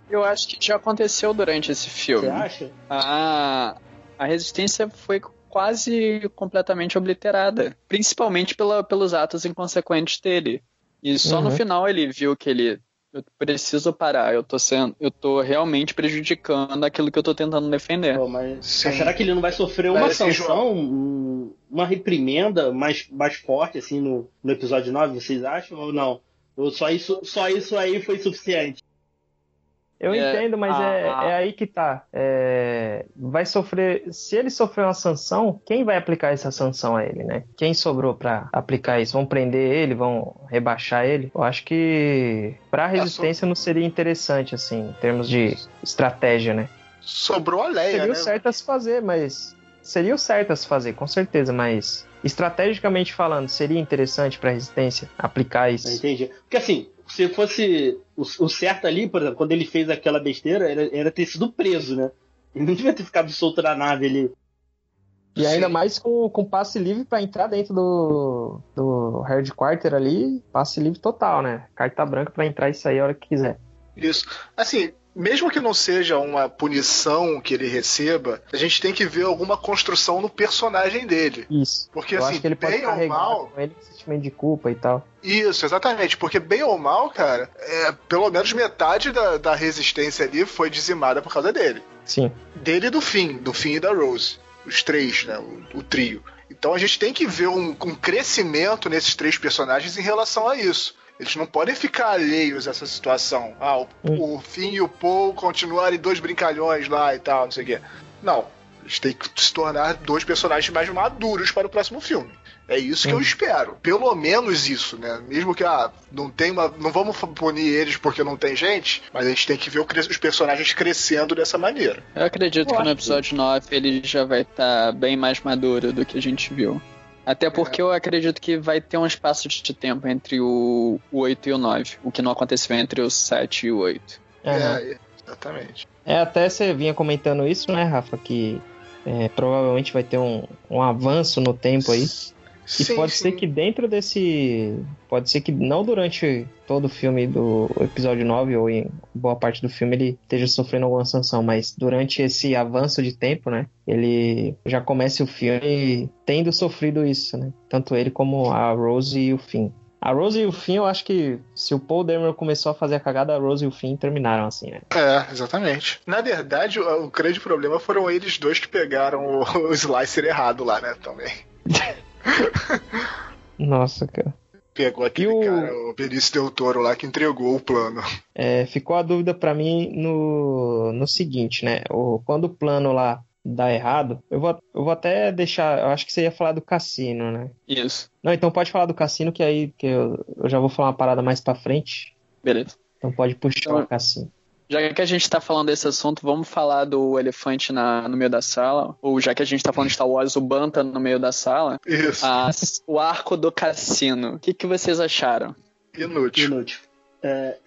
Eu 0.09 0.23
acho 0.23 0.47
que 0.47 0.57
já 0.59 0.75
aconteceu 0.75 1.33
durante 1.33 1.71
esse 1.71 1.89
filme. 1.89 2.27
Você 2.27 2.33
acha? 2.33 2.71
A, 2.89 3.75
a 4.17 4.25
resistência 4.25 4.87
foi 4.89 5.19
quase 5.49 6.29
completamente 6.35 6.97
obliterada, 6.97 7.75
principalmente 7.87 8.55
pela, 8.55 8.83
pelos 8.83 9.13
atos 9.13 9.43
inconsequentes 9.45 10.19
dele. 10.21 10.63
E 11.03 11.17
só 11.17 11.41
no 11.41 11.49
Uhum. 11.49 11.55
final 11.55 11.87
ele 11.89 12.07
viu 12.11 12.35
que 12.37 12.49
ele 12.49 12.79
eu 13.11 13.23
preciso 13.39 13.91
parar, 13.91 14.35
eu 14.35 14.43
tô 14.43 14.59
sendo, 14.59 14.95
eu 14.99 15.09
tô 15.09 15.41
realmente 15.41 15.95
prejudicando 15.95 16.83
aquilo 16.83 17.11
que 17.11 17.17
eu 17.17 17.23
tô 17.23 17.33
tentando 17.33 17.67
defender. 17.67 18.15
Pô, 18.15 18.27
mas, 18.27 18.63
será 18.63 19.11
que 19.15 19.23
ele 19.23 19.33
não 19.33 19.41
vai 19.41 19.51
sofrer 19.51 19.89
uma 19.89 20.01
Parece 20.01 20.23
que 20.23 20.33
sanção, 20.33 20.73
um- 20.77 21.55
uma 21.71 21.87
reprimenda 21.87 22.71
mais, 22.71 23.07
mais 23.09 23.35
forte 23.37 23.79
assim 23.79 23.99
no, 23.99 24.29
no 24.43 24.51
episódio 24.51 24.93
9, 24.93 25.19
vocês 25.19 25.43
acham 25.43 25.79
ou 25.79 25.91
não? 25.91 26.21
Ou 26.55 26.69
só 26.69 26.91
isso, 26.91 27.19
só 27.23 27.49
isso 27.49 27.75
aí 27.75 27.99
foi 27.99 28.19
suficiente? 28.19 28.83
Eu 29.99 30.13
É, 30.13 30.17
entendo, 30.35 30.57
mas 30.57 30.73
a- 30.75 30.83
é, 30.83 31.09
a- 31.09 31.23
é 31.25 31.33
aí 31.35 31.51
que 31.51 31.67
tá. 31.67 32.05
É, 32.13 33.05
vai 33.15 33.45
sofrer. 33.45 34.03
Se 34.13 34.37
ele 34.37 34.49
sofrer 34.49 34.83
uma 34.85 34.93
sanção, 34.93 35.61
quem 35.65 35.83
vai 35.83 35.97
aplicar 35.97 36.29
essa 36.31 36.51
sanção 36.51 36.95
a 36.95 37.03
ele, 37.05 37.23
né? 37.25 37.43
Quem 37.57 37.73
sobrou 37.73 38.13
pra 38.15 38.47
aplicar 38.53 39.01
isso? 39.01 39.11
Vão 39.13 39.25
prender 39.25 39.71
ele? 39.71 39.93
Vão 39.93 40.35
rebaixar 40.49 41.05
ele? 41.05 41.29
Eu 41.35 41.43
acho 41.43 41.65
que 41.65 42.55
pra 42.71 42.87
resistência 42.87 43.45
não 43.45 43.55
seria 43.55 43.85
interessante, 43.85 44.55
assim, 44.55 44.89
em 44.89 44.93
termos 45.01 45.27
de 45.27 45.57
estratégia, 45.83 46.53
né? 46.53 46.69
Sobrou 47.01 47.61
a 47.63 47.67
Leia, 47.67 47.91
Seria 47.91 48.05
né? 48.05 48.11
o 48.11 48.15
certo 48.15 48.47
a 48.47 48.51
se 48.53 48.63
fazer, 48.63 49.01
mas. 49.01 49.57
Seria 49.81 50.13
o 50.13 50.17
certo 50.19 50.51
a 50.51 50.55
se 50.55 50.67
fazer, 50.67 50.93
com 50.93 51.07
certeza, 51.07 51.51
mas. 51.51 52.07
Estrategicamente 52.23 53.13
falando, 53.13 53.47
seria 53.49 53.79
interessante 53.79 54.37
pra 54.39 54.51
resistência 54.51 55.09
aplicar 55.17 55.71
isso. 55.73 55.89
Entendi. 55.89 56.29
Porque 56.41 56.57
assim, 56.57 56.89
se 57.07 57.27
fosse 57.29 57.97
o, 58.19 58.45
o 58.45 58.49
certo 58.49 58.85
ali, 58.85 59.07
por 59.07 59.21
exemplo, 59.21 59.37
quando 59.37 59.53
ele 59.53 59.65
fez 59.65 59.89
aquela 59.89 60.19
besteira, 60.19 60.69
era, 60.69 60.95
era 60.95 61.11
ter 61.11 61.25
sido 61.25 61.51
preso, 61.51 61.95
né? 61.95 62.11
Ele 62.53 62.65
não 62.65 62.73
devia 62.73 62.93
ter 62.93 63.03
ficado 63.03 63.31
solto 63.31 63.61
na 63.61 63.75
nave 63.75 64.05
ali. 64.05 64.31
E 65.35 65.45
ainda 65.45 65.67
Sim. 65.67 65.71
mais 65.71 65.97
com, 65.97 66.29
com 66.29 66.43
passe 66.43 66.77
livre 66.79 67.05
pra 67.05 67.21
entrar 67.21 67.47
dentro 67.47 67.73
do, 67.73 68.61
do 68.75 69.21
headquarter 69.21 69.93
ali, 69.93 70.43
passe 70.51 70.81
livre 70.81 70.99
total, 70.99 71.41
né? 71.41 71.67
Carta 71.73 72.05
branca 72.05 72.31
pra 72.31 72.45
entrar 72.45 72.69
e 72.69 72.73
sair 72.73 72.99
a 72.99 73.05
hora 73.05 73.13
que 73.13 73.29
quiser. 73.29 73.57
Isso. 73.95 74.25
Assim, 74.57 74.91
mesmo 75.15 75.49
que 75.49 75.59
não 75.59 75.73
seja 75.73 76.17
uma 76.17 76.47
punição 76.47 77.41
que 77.41 77.53
ele 77.53 77.67
receba, 77.67 78.41
a 78.51 78.57
gente 78.57 78.79
tem 78.81 78.93
que 78.93 79.05
ver 79.05 79.23
alguma 79.23 79.57
construção 79.57 80.21
no 80.21 80.29
personagem 80.29 81.05
dele. 81.05 81.45
Isso. 81.49 81.89
Porque, 81.91 82.15
Eu 82.15 82.25
assim, 82.25 82.39
bem 82.39 82.85
ou 82.85 83.07
mal. 83.07 83.51
com 83.53 83.61
ele 83.61 83.75
sentimento 83.99 84.21
de 84.21 84.31
culpa 84.31 84.71
e 84.71 84.75
tal. 84.75 85.05
Isso, 85.21 85.65
exatamente. 85.65 86.17
Porque, 86.17 86.39
bem 86.39 86.63
ou 86.63 86.77
mal, 86.77 87.09
cara, 87.09 87.49
é, 87.59 87.91
pelo 88.07 88.29
menos 88.29 88.53
metade 88.53 89.11
da, 89.11 89.37
da 89.37 89.55
resistência 89.55 90.25
ali 90.25 90.45
foi 90.45 90.69
dizimada 90.69 91.21
por 91.21 91.31
causa 91.31 91.51
dele. 91.51 91.83
Sim. 92.05 92.31
Dele 92.55 92.87
e 92.87 92.89
do 92.89 93.01
fim, 93.01 93.37
do 93.37 93.53
fim 93.53 93.73
e 93.73 93.79
da 93.79 93.93
Rose. 93.93 94.39
Os 94.65 94.81
três, 94.81 95.25
né? 95.25 95.37
O, 95.37 95.79
o 95.79 95.83
trio. 95.83 96.23
Então 96.49 96.73
a 96.73 96.77
gente 96.77 96.97
tem 96.97 97.13
que 97.13 97.27
ver 97.27 97.47
um, 97.47 97.69
um 97.69 97.95
crescimento 97.95 98.89
nesses 98.89 99.15
três 99.15 99.37
personagens 99.37 99.97
em 99.97 100.01
relação 100.01 100.47
a 100.47 100.55
isso. 100.55 100.95
Eles 101.19 101.35
não 101.35 101.45
podem 101.45 101.75
ficar 101.75 102.11
alheios 102.11 102.67
a 102.67 102.71
essa 102.71 102.85
situação. 102.85 103.53
Ah, 103.59 103.79
o, 103.79 103.87
Hum. 104.05 104.35
o 104.35 104.39
Finn 104.39 104.71
e 104.71 104.81
o 104.81 104.87
Paul 104.87 105.33
continuarem 105.33 105.99
dois 105.99 106.19
brincalhões 106.19 106.87
lá 106.87 107.13
e 107.13 107.19
tal, 107.19 107.45
não 107.45 107.51
sei 107.51 107.63
o 107.63 107.67
quê. 107.67 107.81
Não. 108.23 108.45
Eles 108.81 108.99
têm 108.99 109.13
que 109.13 109.29
se 109.39 109.53
tornar 109.53 109.93
dois 109.95 110.23
personagens 110.23 110.73
mais 110.73 110.89
maduros 110.89 111.51
para 111.51 111.67
o 111.67 111.69
próximo 111.69 111.99
filme. 111.99 112.31
É 112.67 112.77
isso 112.77 113.07
que 113.07 113.13
eu 113.13 113.17
Hum. 113.17 113.21
espero. 113.21 113.77
Pelo 113.81 114.13
menos 114.15 114.69
isso, 114.69 114.95
né? 114.97 115.19
Mesmo 115.27 115.53
que 115.53 115.63
ah, 115.63 115.91
não 116.11 116.29
tem 116.29 116.51
uma. 116.51 116.67
Não 116.77 116.91
vamos 116.91 117.17
punir 117.17 117.67
eles 117.67 117.97
porque 117.97 118.23
não 118.23 118.37
tem 118.37 118.55
gente, 118.55 119.01
mas 119.11 119.25
a 119.25 119.29
gente 119.29 119.45
tem 119.47 119.57
que 119.57 119.69
ver 119.71 119.79
os 119.79 120.17
personagens 120.17 120.71
crescendo 120.73 121.33
dessa 121.35 121.57
maneira. 121.57 122.01
Eu 122.15 122.25
acredito 122.25 122.69
Eu 122.71 122.77
que 122.77 122.83
no 122.83 122.91
episódio 122.91 123.35
9 123.35 123.67
ele 123.75 124.01
já 124.03 124.23
vai 124.23 124.41
estar 124.41 124.91
bem 124.93 125.17
mais 125.17 125.39
maduro 125.41 125.91
do 125.91 126.05
que 126.05 126.17
a 126.17 126.21
gente 126.21 126.53
viu. 126.53 126.79
Até 127.29 127.47
porque 127.47 127.79
eu 127.79 127.91
acredito 127.91 128.41
que 128.41 128.57
vai 128.57 128.81
ter 128.81 128.97
um 128.97 129.05
espaço 129.05 129.47
de 129.47 129.71
tempo 129.71 130.07
entre 130.07 130.41
o, 130.41 130.99
o 131.11 131.19
8 131.19 131.49
e 131.49 131.53
o 131.53 131.59
9, 131.59 131.97
o 132.03 132.11
que 132.11 132.23
não 132.23 132.31
aconteceu 132.31 132.75
entre 132.75 133.01
o 133.01 133.09
7 133.11 133.67
e 133.67 133.71
o 133.71 133.77
8. 133.77 134.19
Aham. 134.43 134.79
É, 134.79 134.97
exatamente. 135.23 135.87
É, 136.03 136.17
até 136.21 136.49
você 136.49 136.73
vinha 136.73 136.91
comentando 136.91 137.45
isso, 137.45 137.71
né, 137.71 137.83
Rafa? 137.83 138.17
Que 138.17 138.59
é, 139.05 139.29
provavelmente 139.29 139.93
vai 139.93 140.01
ter 140.01 140.17
um, 140.17 140.43
um 140.71 140.81
avanço 140.81 141.39
no 141.39 141.53
tempo 141.53 141.91
aí. 141.91 142.07
E 142.77 142.83
Sim, 142.83 142.95
pode 142.95 143.13
sim. 143.13 143.23
ser 143.23 143.31
que 143.31 143.47
dentro 143.47 143.87
desse. 143.87 144.77
Pode 145.07 145.29
ser 145.29 145.41
que 145.41 145.51
não 145.51 145.83
durante 145.83 146.47
todo 146.67 146.85
o 146.85 146.89
filme 146.89 147.25
do 147.25 147.67
episódio 147.81 148.23
9 148.23 148.55
ou 148.57 148.69
em 148.69 148.87
boa 149.13 149.35
parte 149.35 149.61
do 149.61 149.69
filme 149.69 149.95
ele 149.95 150.19
esteja 150.21 150.45
sofrendo 150.45 150.85
alguma 150.85 151.03
sanção, 151.03 151.41
mas 151.41 151.73
durante 151.75 152.21
esse 152.21 152.55
avanço 152.55 153.01
de 153.01 153.17
tempo, 153.17 153.49
né? 153.49 153.65
Ele 153.87 154.55
já 154.65 154.79
comece 154.79 155.23
o 155.23 155.27
filme 155.27 156.09
tendo 156.25 156.51
sofrido 156.53 157.03
isso, 157.03 157.37
né? 157.37 157.51
Tanto 157.67 157.95
ele 157.95 158.11
como 158.11 158.51
a 158.51 158.71
Rose 158.71 159.19
e 159.19 159.33
o 159.33 159.39
Finn. 159.39 159.71
A 160.01 160.13
Rose 160.13 160.39
e 160.39 160.45
o 160.45 160.51
Finn, 160.51 160.77
eu 160.77 160.85
acho 160.85 161.03
que 161.03 161.39
se 161.53 161.73
o 161.73 161.79
Paul 161.79 162.05
Dameron 162.05 162.33
começou 162.33 162.71
a 162.71 162.75
fazer 162.75 162.95
a 162.95 162.99
cagada, 162.99 163.35
a 163.35 163.39
Rose 163.39 163.65
e 163.65 163.67
o 163.67 163.71
Finn 163.71 163.97
terminaram 163.97 164.45
assim, 164.45 164.69
né? 164.71 164.81
É, 164.95 165.31
exatamente. 165.31 165.99
Na 166.05 166.21
verdade, 166.21 166.79
o, 166.79 167.05
o 167.05 167.09
grande 167.09 167.39
problema 167.39 167.79
foram 167.79 168.09
eles 168.09 168.37
dois 168.37 168.59
que 168.59 168.67
pegaram 168.67 169.25
o, 169.25 169.69
o 169.69 169.73
slicer 169.73 170.23
errado 170.23 170.63
lá, 170.63 170.79
né? 170.79 170.95
Também. 171.01 171.33
Nossa, 173.57 174.07
cara. 174.07 174.33
Pegou 174.73 175.03
aquele 175.05 175.29
E 175.29 175.33
o- 175.33 175.41
cara, 175.41 175.73
o 175.89 175.93
Benício 175.93 176.33
Del 176.33 176.51
Toro 176.51 176.79
lá, 176.81 176.95
que 176.95 177.05
entregou 177.05 177.55
o 177.55 177.59
plano. 177.59 178.01
É, 178.33 178.65
ficou 178.65 178.95
a 178.95 179.01
dúvida 179.01 179.33
pra 179.33 179.53
mim 179.53 179.91
no, 179.95 180.93
no 180.93 181.05
seguinte, 181.07 181.65
né? 181.65 181.81
O, 181.89 182.19
quando 182.25 182.45
o 182.45 182.49
plano 182.49 182.93
lá 182.93 183.21
dá 183.43 183.73
errado, 183.73 184.21
eu 184.31 184.39
vou, 184.39 184.49
eu 184.73 184.83
vou 184.83 184.91
até 184.91 185.31
deixar. 185.31 185.79
Eu 185.79 185.87
acho 185.87 186.05
que 186.05 186.13
você 186.13 186.21
ia 186.21 186.31
falar 186.31 186.53
do 186.53 186.61
cassino, 186.61 187.31
né? 187.31 187.49
Isso, 187.67 188.09
Não, 188.23 188.31
então 188.31 188.51
pode 188.51 188.71
falar 188.71 188.85
do 188.85 188.93
cassino, 188.93 189.31
que 189.33 189.43
aí 189.43 189.73
que 189.77 189.87
eu, 189.87 190.23
eu 190.37 190.49
já 190.49 190.59
vou 190.59 190.69
falar 190.69 190.89
uma 190.89 190.97
parada 190.97 191.21
mais 191.21 191.41
pra 191.41 191.55
frente. 191.55 192.15
beleza. 192.43 192.75
Então 192.97 193.11
pode 193.11 193.35
puxar 193.35 193.71
Então- 193.71 193.81
o 193.81 193.87
cassino. 193.87 194.31
Já 194.71 194.93
que 194.93 195.01
a 195.01 195.05
gente 195.05 195.27
tá 195.27 195.41
falando 195.41 195.67
desse 195.67 195.87
assunto, 195.87 196.21
vamos 196.21 196.47
falar 196.47 196.85
do 196.85 197.17
elefante 197.19 197.73
na, 197.73 198.07
no 198.07 198.15
meio 198.15 198.29
da 198.29 198.39
sala. 198.41 198.95
Ou 199.01 199.19
já 199.19 199.33
que 199.33 199.41
a 199.41 199.45
gente 199.45 199.63
tá 199.63 199.73
falando 199.73 199.87
de 199.89 199.95
Star 199.95 200.07
Wars, 200.07 200.35
o 200.35 200.41
Banta 200.41 200.83
no 200.83 200.99
meio 200.99 201.17
da 201.19 201.31
sala. 201.31 201.79
Isso. 201.87 202.23
a- 202.23 202.51
o 202.85 202.99
arco 202.99 203.35
do 203.35 203.51
cassino. 203.51 204.35
O 204.35 204.39
que, 204.39 204.53
que 204.53 204.67
vocês 204.67 204.99
acharam? 204.99 205.55
Inútil. 205.97 206.45
Inútil. 206.45 206.79
É, 207.23 207.57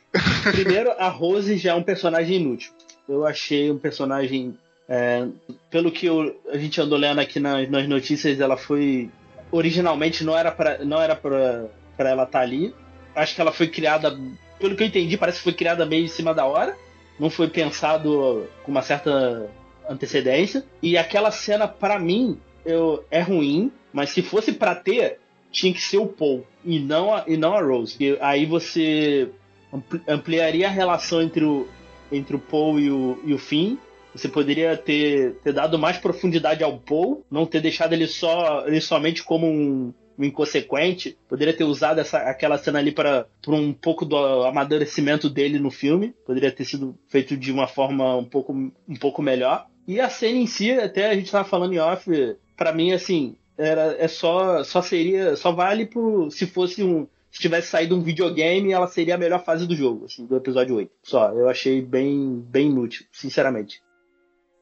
primeiro, 0.52 0.92
a 0.92 1.08
Rose 1.08 1.56
já 1.58 1.72
é 1.72 1.74
um 1.74 1.82
personagem 1.82 2.36
inútil. 2.36 2.72
Eu 3.08 3.26
achei 3.26 3.70
um 3.70 3.78
personagem. 3.78 4.56
é, 4.88 5.26
pelo 5.70 5.90
que 5.90 6.06
eu- 6.06 6.40
a 6.50 6.56
gente 6.58 6.80
andou 6.80 6.98
lendo 6.98 7.18
aqui 7.20 7.40
nas, 7.40 7.68
nas 7.68 7.88
notícias, 7.88 8.38
ela 8.38 8.56
foi. 8.56 9.10
Originalmente 9.50 10.22
não 10.22 10.36
era 10.38 10.50
pra, 10.52 10.78
não 10.84 11.00
era 11.00 11.16
pra, 11.16 11.64
pra 11.96 12.10
ela 12.10 12.22
estar 12.24 12.40
ali. 12.40 12.72
Acho 13.14 13.34
que 13.34 13.40
ela 13.40 13.52
foi 13.52 13.66
criada. 13.68 14.16
Pelo 14.58 14.76
que 14.76 14.82
eu 14.82 14.86
entendi, 14.86 15.16
parece 15.16 15.38
que 15.38 15.44
foi 15.44 15.52
criada 15.52 15.84
meio 15.84 16.04
em 16.04 16.08
cima 16.08 16.32
da 16.32 16.44
hora. 16.46 16.76
Não 17.18 17.30
foi 17.30 17.48
pensado 17.48 18.46
com 18.64 18.70
uma 18.70 18.82
certa 18.82 19.48
antecedência. 19.88 20.64
E 20.82 20.96
aquela 20.96 21.30
cena, 21.30 21.68
pra 21.68 21.98
mim, 21.98 22.38
eu, 22.64 23.04
é 23.10 23.20
ruim, 23.20 23.70
mas 23.92 24.10
se 24.10 24.22
fosse 24.22 24.52
pra 24.52 24.74
ter, 24.74 25.18
tinha 25.50 25.72
que 25.72 25.80
ser 25.80 25.98
o 25.98 26.06
Paul 26.06 26.44
e 26.64 26.78
não 26.78 27.14
a, 27.14 27.24
e 27.26 27.36
não 27.36 27.54
a 27.54 27.60
Rose. 27.60 27.96
E 28.00 28.16
aí 28.20 28.46
você 28.46 29.28
ampli- 29.72 30.02
ampliaria 30.08 30.66
a 30.66 30.70
relação 30.70 31.20
entre 31.22 31.44
o, 31.44 31.68
entre 32.10 32.36
o 32.36 32.38
Paul 32.38 32.78
e 32.80 32.90
o, 32.90 33.18
e 33.24 33.34
o 33.34 33.38
Finn. 33.38 33.76
Você 34.14 34.28
poderia 34.28 34.76
ter, 34.76 35.36
ter 35.42 35.52
dado 35.54 35.78
mais 35.78 35.96
profundidade 35.96 36.62
ao 36.62 36.78
Paul, 36.78 37.24
não 37.30 37.46
ter 37.46 37.60
deixado 37.62 37.94
ele 37.94 38.06
só 38.06 38.64
ele 38.66 38.80
somente 38.80 39.22
como 39.22 39.46
um 39.46 39.92
inconsequente. 40.18 41.16
Poderia 41.28 41.54
ter 41.54 41.64
usado 41.64 42.00
essa, 42.00 42.18
aquela 42.18 42.58
cena 42.58 42.78
ali 42.78 42.92
para 42.92 43.26
um 43.48 43.72
pouco 43.72 44.04
do 44.04 44.16
amadurecimento 44.44 45.28
dele 45.28 45.58
no 45.58 45.70
filme. 45.70 46.14
Poderia 46.24 46.50
ter 46.50 46.64
sido 46.64 46.98
feito 47.08 47.36
de 47.36 47.52
uma 47.52 47.66
forma 47.66 48.16
um 48.16 48.24
pouco, 48.24 48.52
um 48.52 48.96
pouco 49.00 49.22
melhor. 49.22 49.66
E 49.86 50.00
a 50.00 50.08
cena 50.08 50.38
em 50.38 50.46
si, 50.46 50.72
até 50.72 51.10
a 51.10 51.14
gente 51.14 51.30
tava 51.30 51.48
falando 51.48 51.74
em 51.74 51.78
off, 51.78 52.10
pra 52.56 52.72
mim, 52.72 52.92
assim, 52.92 53.36
era, 53.58 53.96
é 53.98 54.08
só, 54.08 54.62
só 54.62 54.80
seria, 54.80 55.36
só 55.36 55.52
vale 55.52 55.86
pro, 55.86 56.30
se 56.30 56.46
fosse 56.46 56.82
um, 56.82 57.06
se 57.32 57.40
tivesse 57.40 57.68
saído 57.68 57.96
um 57.96 58.02
videogame, 58.02 58.72
ela 58.72 58.86
seria 58.86 59.14
a 59.14 59.18
melhor 59.18 59.42
fase 59.42 59.66
do 59.66 59.74
jogo, 59.74 60.04
assim, 60.04 60.26
do 60.26 60.36
episódio 60.36 60.76
8. 60.76 60.90
Só, 61.02 61.32
eu 61.32 61.48
achei 61.48 61.80
bem, 61.80 62.44
bem 62.46 62.68
inútil, 62.68 63.06
sinceramente. 63.10 63.82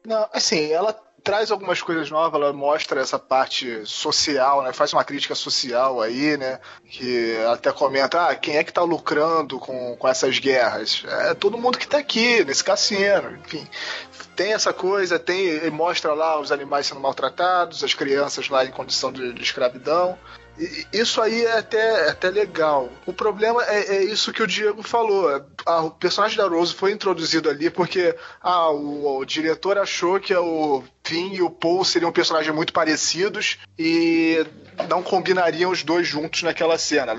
Não, 0.05 0.27
assim, 0.33 0.71
ela 0.71 0.97
traz 1.23 1.51
algumas 1.51 1.81
coisas 1.81 2.09
novas, 2.09 2.41
ela 2.41 2.53
mostra 2.53 3.01
essa 3.01 3.19
parte 3.19 3.85
social, 3.85 4.63
né? 4.63 4.73
Faz 4.73 4.91
uma 4.93 5.03
crítica 5.03 5.35
social 5.35 6.01
aí, 6.01 6.37
né? 6.37 6.59
Que 6.89 7.37
até 7.51 7.71
comenta, 7.71 8.27
ah, 8.27 8.35
quem 8.35 8.57
é 8.57 8.63
que 8.63 8.73
tá 8.73 8.81
lucrando 8.81 9.59
com, 9.59 9.95
com 9.95 10.07
essas 10.07 10.39
guerras? 10.39 11.03
É 11.07 11.33
todo 11.33 11.57
mundo 11.57 11.77
que 11.77 11.87
tá 11.87 11.99
aqui, 11.99 12.43
nesse 12.43 12.63
cassino, 12.63 13.37
enfim. 13.45 13.67
Tem 14.35 14.53
essa 14.53 14.73
coisa, 14.73 15.19
tem, 15.19 15.69
mostra 15.69 16.13
lá 16.13 16.39
os 16.39 16.51
animais 16.51 16.87
sendo 16.87 16.99
maltratados, 16.99 17.83
as 17.83 17.93
crianças 17.93 18.49
lá 18.49 18.65
em 18.65 18.71
condição 18.71 19.11
de, 19.11 19.33
de 19.33 19.41
escravidão. 19.41 20.17
Isso 20.91 21.21
aí 21.21 21.45
é 21.45 21.57
até, 21.57 22.07
é 22.07 22.09
até 22.09 22.29
legal. 22.29 22.89
O 23.05 23.13
problema 23.13 23.63
é, 23.65 23.95
é, 23.95 24.03
isso 24.03 24.31
que 24.31 24.43
o 24.43 24.47
Diego 24.47 24.83
falou. 24.83 25.43
Ah, 25.65 25.83
o 25.83 25.91
personagem 25.91 26.37
da 26.37 26.47
Rose 26.47 26.73
foi 26.73 26.91
introduzido 26.91 27.49
ali 27.49 27.69
porque 27.69 28.15
ah, 28.41 28.69
o, 28.69 29.17
o, 29.17 29.25
diretor 29.25 29.77
achou 29.77 30.19
que 30.19 30.35
o 30.35 30.83
Finn 31.03 31.33
e 31.33 31.41
o 31.41 31.49
Paul 31.49 31.83
seriam 31.83 32.11
personagens 32.11 32.53
muito 32.53 32.73
parecidos 32.73 33.57
e 33.77 34.45
não 34.87 35.01
combinariam 35.01 35.71
os 35.71 35.83
dois 35.83 36.07
juntos 36.07 36.43
naquela 36.43 36.77
cena. 36.77 37.13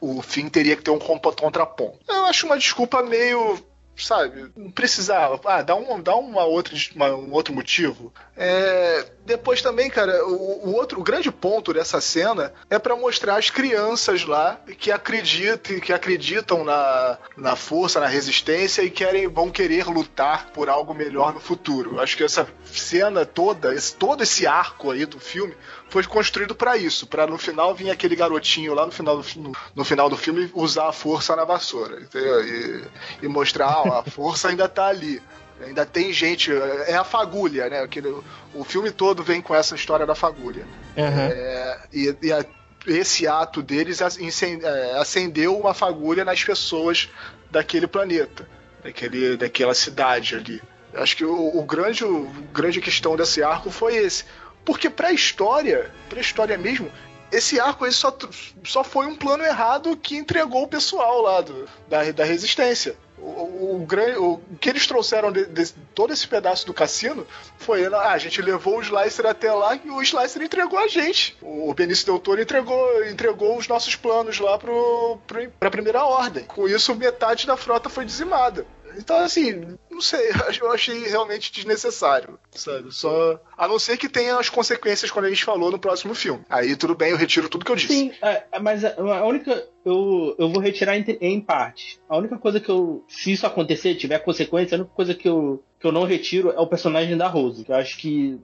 O, 0.00 0.18
o 0.18 0.22
Finn 0.22 0.48
teria 0.48 0.76
que 0.76 0.82
ter 0.82 0.90
um 0.90 0.98
contraponto. 0.98 1.98
Eu 2.08 2.26
acho 2.26 2.46
uma 2.46 2.58
desculpa 2.58 3.02
meio 3.02 3.58
sabe? 4.04 4.50
Não 4.56 4.70
precisava. 4.70 5.40
Ah, 5.44 5.62
dá, 5.62 5.74
um, 5.74 6.00
dá 6.00 6.14
uma 6.14 6.44
outra, 6.44 6.74
uma, 6.94 7.08
um 7.14 7.32
outro 7.32 7.54
motivo. 7.54 8.12
É, 8.40 9.04
depois 9.26 9.60
também, 9.60 9.90
cara, 9.90 10.24
o, 10.24 10.68
o, 10.68 10.74
outro 10.76 11.00
o 11.00 11.02
grande 11.02 11.28
ponto 11.28 11.72
dessa 11.72 12.00
cena 12.00 12.52
é 12.70 12.78
para 12.78 12.94
mostrar 12.94 13.36
as 13.36 13.50
crianças 13.50 14.24
lá 14.24 14.60
que 14.78 14.92
acreditam, 14.92 15.80
que 15.80 15.92
acreditam 15.92 16.62
na, 16.62 17.18
na 17.36 17.56
força, 17.56 17.98
na 17.98 18.06
resistência 18.06 18.82
e 18.82 18.90
querem 18.90 19.26
vão 19.26 19.50
querer 19.50 19.86
lutar 19.86 20.50
por 20.52 20.68
algo 20.68 20.94
melhor 20.94 21.34
no 21.34 21.40
futuro. 21.40 22.00
Acho 22.00 22.16
que 22.16 22.22
essa 22.22 22.48
cena 22.64 23.26
toda, 23.26 23.74
esse, 23.74 23.92
todo 23.96 24.22
esse 24.22 24.46
arco 24.46 24.92
aí 24.92 25.04
do 25.04 25.18
filme 25.18 25.56
foi 25.90 26.04
construído 26.04 26.54
para 26.54 26.76
isso, 26.76 27.06
para 27.08 27.26
no 27.26 27.38
final 27.38 27.74
vir 27.74 27.90
aquele 27.90 28.14
garotinho 28.14 28.72
lá 28.72 28.86
no 28.86 28.92
final 28.92 29.20
do, 29.20 29.40
no, 29.40 29.52
no, 29.74 29.84
final 29.84 30.08
do 30.08 30.16
filme 30.16 30.48
usar 30.54 30.88
a 30.88 30.92
força 30.92 31.34
na 31.34 31.44
vassoura? 31.44 32.06
E, 32.14 33.24
e 33.24 33.28
mostrar, 33.28 33.66
ah, 33.66 33.98
a 33.98 34.10
força 34.10 34.48
ainda 34.48 34.68
tá 34.68 34.86
ali. 34.86 35.20
Ainda 35.64 35.84
tem 35.84 36.12
gente. 36.12 36.50
É 36.86 36.96
a 36.96 37.04
fagulha, 37.04 37.68
né? 37.68 37.80
Aquele, 37.80 38.14
o 38.54 38.64
filme 38.64 38.90
todo 38.90 39.22
vem 39.22 39.40
com 39.40 39.54
essa 39.54 39.74
história 39.74 40.06
da 40.06 40.14
fagulha. 40.14 40.66
Uhum. 40.96 41.28
É, 41.30 41.80
e, 41.92 42.16
e 42.22 42.32
a, 42.32 42.44
esse 42.86 43.26
ato 43.26 43.62
deles 43.62 44.00
é, 44.00 44.98
acendeu 44.98 45.58
uma 45.58 45.74
fagulha 45.74 46.24
nas 46.24 46.42
pessoas 46.42 47.08
daquele 47.50 47.86
planeta, 47.86 48.48
daquele, 48.82 49.36
daquela 49.36 49.74
cidade 49.74 50.36
ali. 50.36 50.62
Acho 50.94 51.16
que 51.16 51.24
o, 51.24 51.58
o 51.58 51.62
grande, 51.64 52.04
o 52.04 52.24
grande 52.52 52.80
questão 52.80 53.16
desse 53.16 53.42
arco 53.42 53.70
foi 53.70 53.96
esse. 53.96 54.24
Porque 54.64 54.88
pra 54.88 55.12
história, 55.12 55.90
pra 56.08 56.20
história 56.20 56.56
mesmo, 56.56 56.90
esse 57.30 57.60
arco 57.60 57.84
aí 57.84 57.92
só, 57.92 58.16
só 58.64 58.82
foi 58.82 59.06
um 59.06 59.14
plano 59.14 59.44
errado 59.44 59.96
que 59.96 60.16
entregou 60.16 60.64
o 60.64 60.68
pessoal 60.68 61.22
lá 61.22 61.40
do, 61.40 61.68
da, 61.88 62.10
da 62.12 62.24
resistência. 62.24 62.96
O, 63.20 63.26
o, 63.26 63.86
o, 63.86 64.32
o, 64.32 64.56
que 64.60 64.68
eles 64.68 64.86
trouxeram 64.86 65.32
de, 65.32 65.46
de, 65.46 65.72
todo 65.94 66.12
esse 66.12 66.26
pedaço 66.26 66.66
do 66.66 66.74
cassino 66.74 67.26
foi 67.56 67.86
ah, 67.86 68.12
a 68.12 68.18
gente 68.18 68.40
levou 68.40 68.78
o 68.78 68.82
Slicer 68.82 69.26
até 69.26 69.52
lá 69.52 69.74
e 69.74 69.90
o 69.90 70.02
Slicer 70.02 70.42
entregou 70.42 70.78
a 70.78 70.88
gente. 70.88 71.36
O 71.42 71.72
Benício 71.74 72.06
Del 72.06 72.18
Toro 72.18 72.40
entregou, 72.40 73.04
entregou 73.06 73.56
os 73.56 73.66
nossos 73.68 73.96
planos 73.96 74.38
lá 74.38 74.58
pro, 74.58 75.18
pra 75.58 75.70
primeira 75.70 76.04
ordem. 76.04 76.44
Com 76.44 76.68
isso, 76.68 76.94
metade 76.94 77.46
da 77.46 77.56
frota 77.56 77.88
foi 77.88 78.04
dizimada. 78.04 78.66
Então, 78.98 79.18
assim, 79.18 79.78
não 79.90 80.00
sei, 80.00 80.30
eu 80.60 80.70
achei 80.72 81.06
realmente 81.08 81.52
desnecessário, 81.52 82.38
sabe? 82.50 82.92
Só. 82.92 83.40
A 83.56 83.68
não 83.68 83.78
ser 83.78 83.96
que 83.96 84.08
tenha 84.08 84.36
as 84.38 84.48
consequências 84.48 85.10
quando 85.10 85.26
a 85.26 85.28
gente 85.28 85.44
falou 85.44 85.70
no 85.70 85.78
próximo 85.78 86.14
filme. 86.14 86.44
Aí 86.50 86.74
tudo 86.76 86.94
bem, 86.94 87.10
eu 87.10 87.16
retiro 87.16 87.48
tudo 87.48 87.64
que 87.64 87.70
eu 87.70 87.76
disse. 87.76 87.94
Sim, 87.94 88.12
é, 88.20 88.44
é 88.52 88.58
mas 88.58 88.84
a 88.84 89.24
única. 89.24 89.66
Eu, 89.84 90.34
eu 90.38 90.50
vou 90.50 90.60
retirar 90.60 90.98
em, 90.98 91.04
em 91.20 91.40
parte. 91.40 91.98
A 92.08 92.16
única 92.16 92.36
coisa 92.36 92.60
que 92.60 92.68
eu. 92.68 93.04
Se 93.08 93.32
isso 93.32 93.46
acontecer, 93.46 93.94
tiver 93.94 94.18
consequência, 94.18 94.76
a 94.76 94.80
única 94.80 94.94
coisa 94.94 95.14
que 95.14 95.28
eu, 95.28 95.62
que 95.80 95.86
eu 95.86 95.92
não 95.92 96.04
retiro 96.04 96.50
é 96.50 96.60
o 96.60 96.66
personagem 96.66 97.16
da 97.16 97.28
Rose. 97.28 97.64
Que 97.64 97.72
eu 97.72 97.76
acho 97.76 97.96
que 97.96 98.38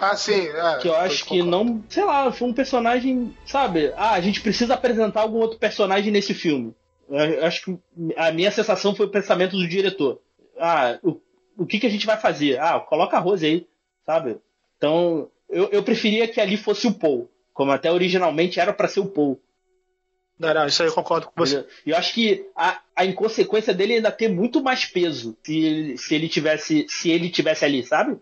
ah, 0.00 0.16
sim. 0.16 0.48
É, 0.48 0.78
que 0.78 0.88
eu 0.88 0.96
acho 0.96 1.26
que 1.26 1.42
não. 1.42 1.84
Sei 1.88 2.02
lá, 2.02 2.32
foi 2.32 2.48
um 2.48 2.54
personagem. 2.54 3.36
Sabe? 3.44 3.92
Ah, 3.96 4.12
a 4.12 4.20
gente 4.20 4.40
precisa 4.40 4.72
apresentar 4.74 5.20
algum 5.20 5.38
outro 5.38 5.58
personagem 5.58 6.10
nesse 6.10 6.32
filme. 6.32 6.74
Eu 7.10 7.44
acho 7.44 7.64
que 7.64 7.78
a 8.16 8.30
minha 8.30 8.50
sensação 8.50 8.94
foi 8.94 9.06
o 9.06 9.10
pensamento 9.10 9.56
do 9.56 9.66
diretor. 9.66 10.20
Ah, 10.58 10.98
o, 11.02 11.20
o 11.58 11.66
que, 11.66 11.80
que 11.80 11.86
a 11.86 11.90
gente 11.90 12.06
vai 12.06 12.16
fazer? 12.16 12.60
Ah, 12.60 12.78
coloca 12.78 13.16
a 13.16 13.20
Rose 13.20 13.44
aí, 13.44 13.66
sabe? 14.06 14.38
Então, 14.76 15.28
eu, 15.48 15.68
eu 15.70 15.82
preferia 15.82 16.28
que 16.28 16.40
ali 16.40 16.56
fosse 16.56 16.86
o 16.86 16.94
Paul, 16.94 17.28
como 17.52 17.72
até 17.72 17.90
originalmente 17.90 18.60
era 18.60 18.72
para 18.72 18.86
ser 18.86 19.00
o 19.00 19.06
Paul. 19.06 19.40
Não, 20.38 20.54
não, 20.54 20.66
isso 20.66 20.82
aí 20.82 20.88
eu 20.88 20.94
concordo 20.94 21.26
com 21.26 21.32
você. 21.36 21.66
Eu 21.84 21.96
acho 21.96 22.14
que 22.14 22.46
a, 22.56 22.80
a 22.96 23.04
inconsequência 23.04 23.74
dele 23.74 23.94
ainda 23.94 24.12
tem 24.12 24.28
muito 24.28 24.62
mais 24.62 24.86
peso 24.86 25.36
se 25.42 25.58
ele, 25.58 25.98
se 25.98 26.14
ele 26.14 26.28
tivesse 26.28 26.86
se 26.88 27.10
ele 27.10 27.28
tivesse 27.28 27.64
ali, 27.64 27.82
sabe? 27.82 28.18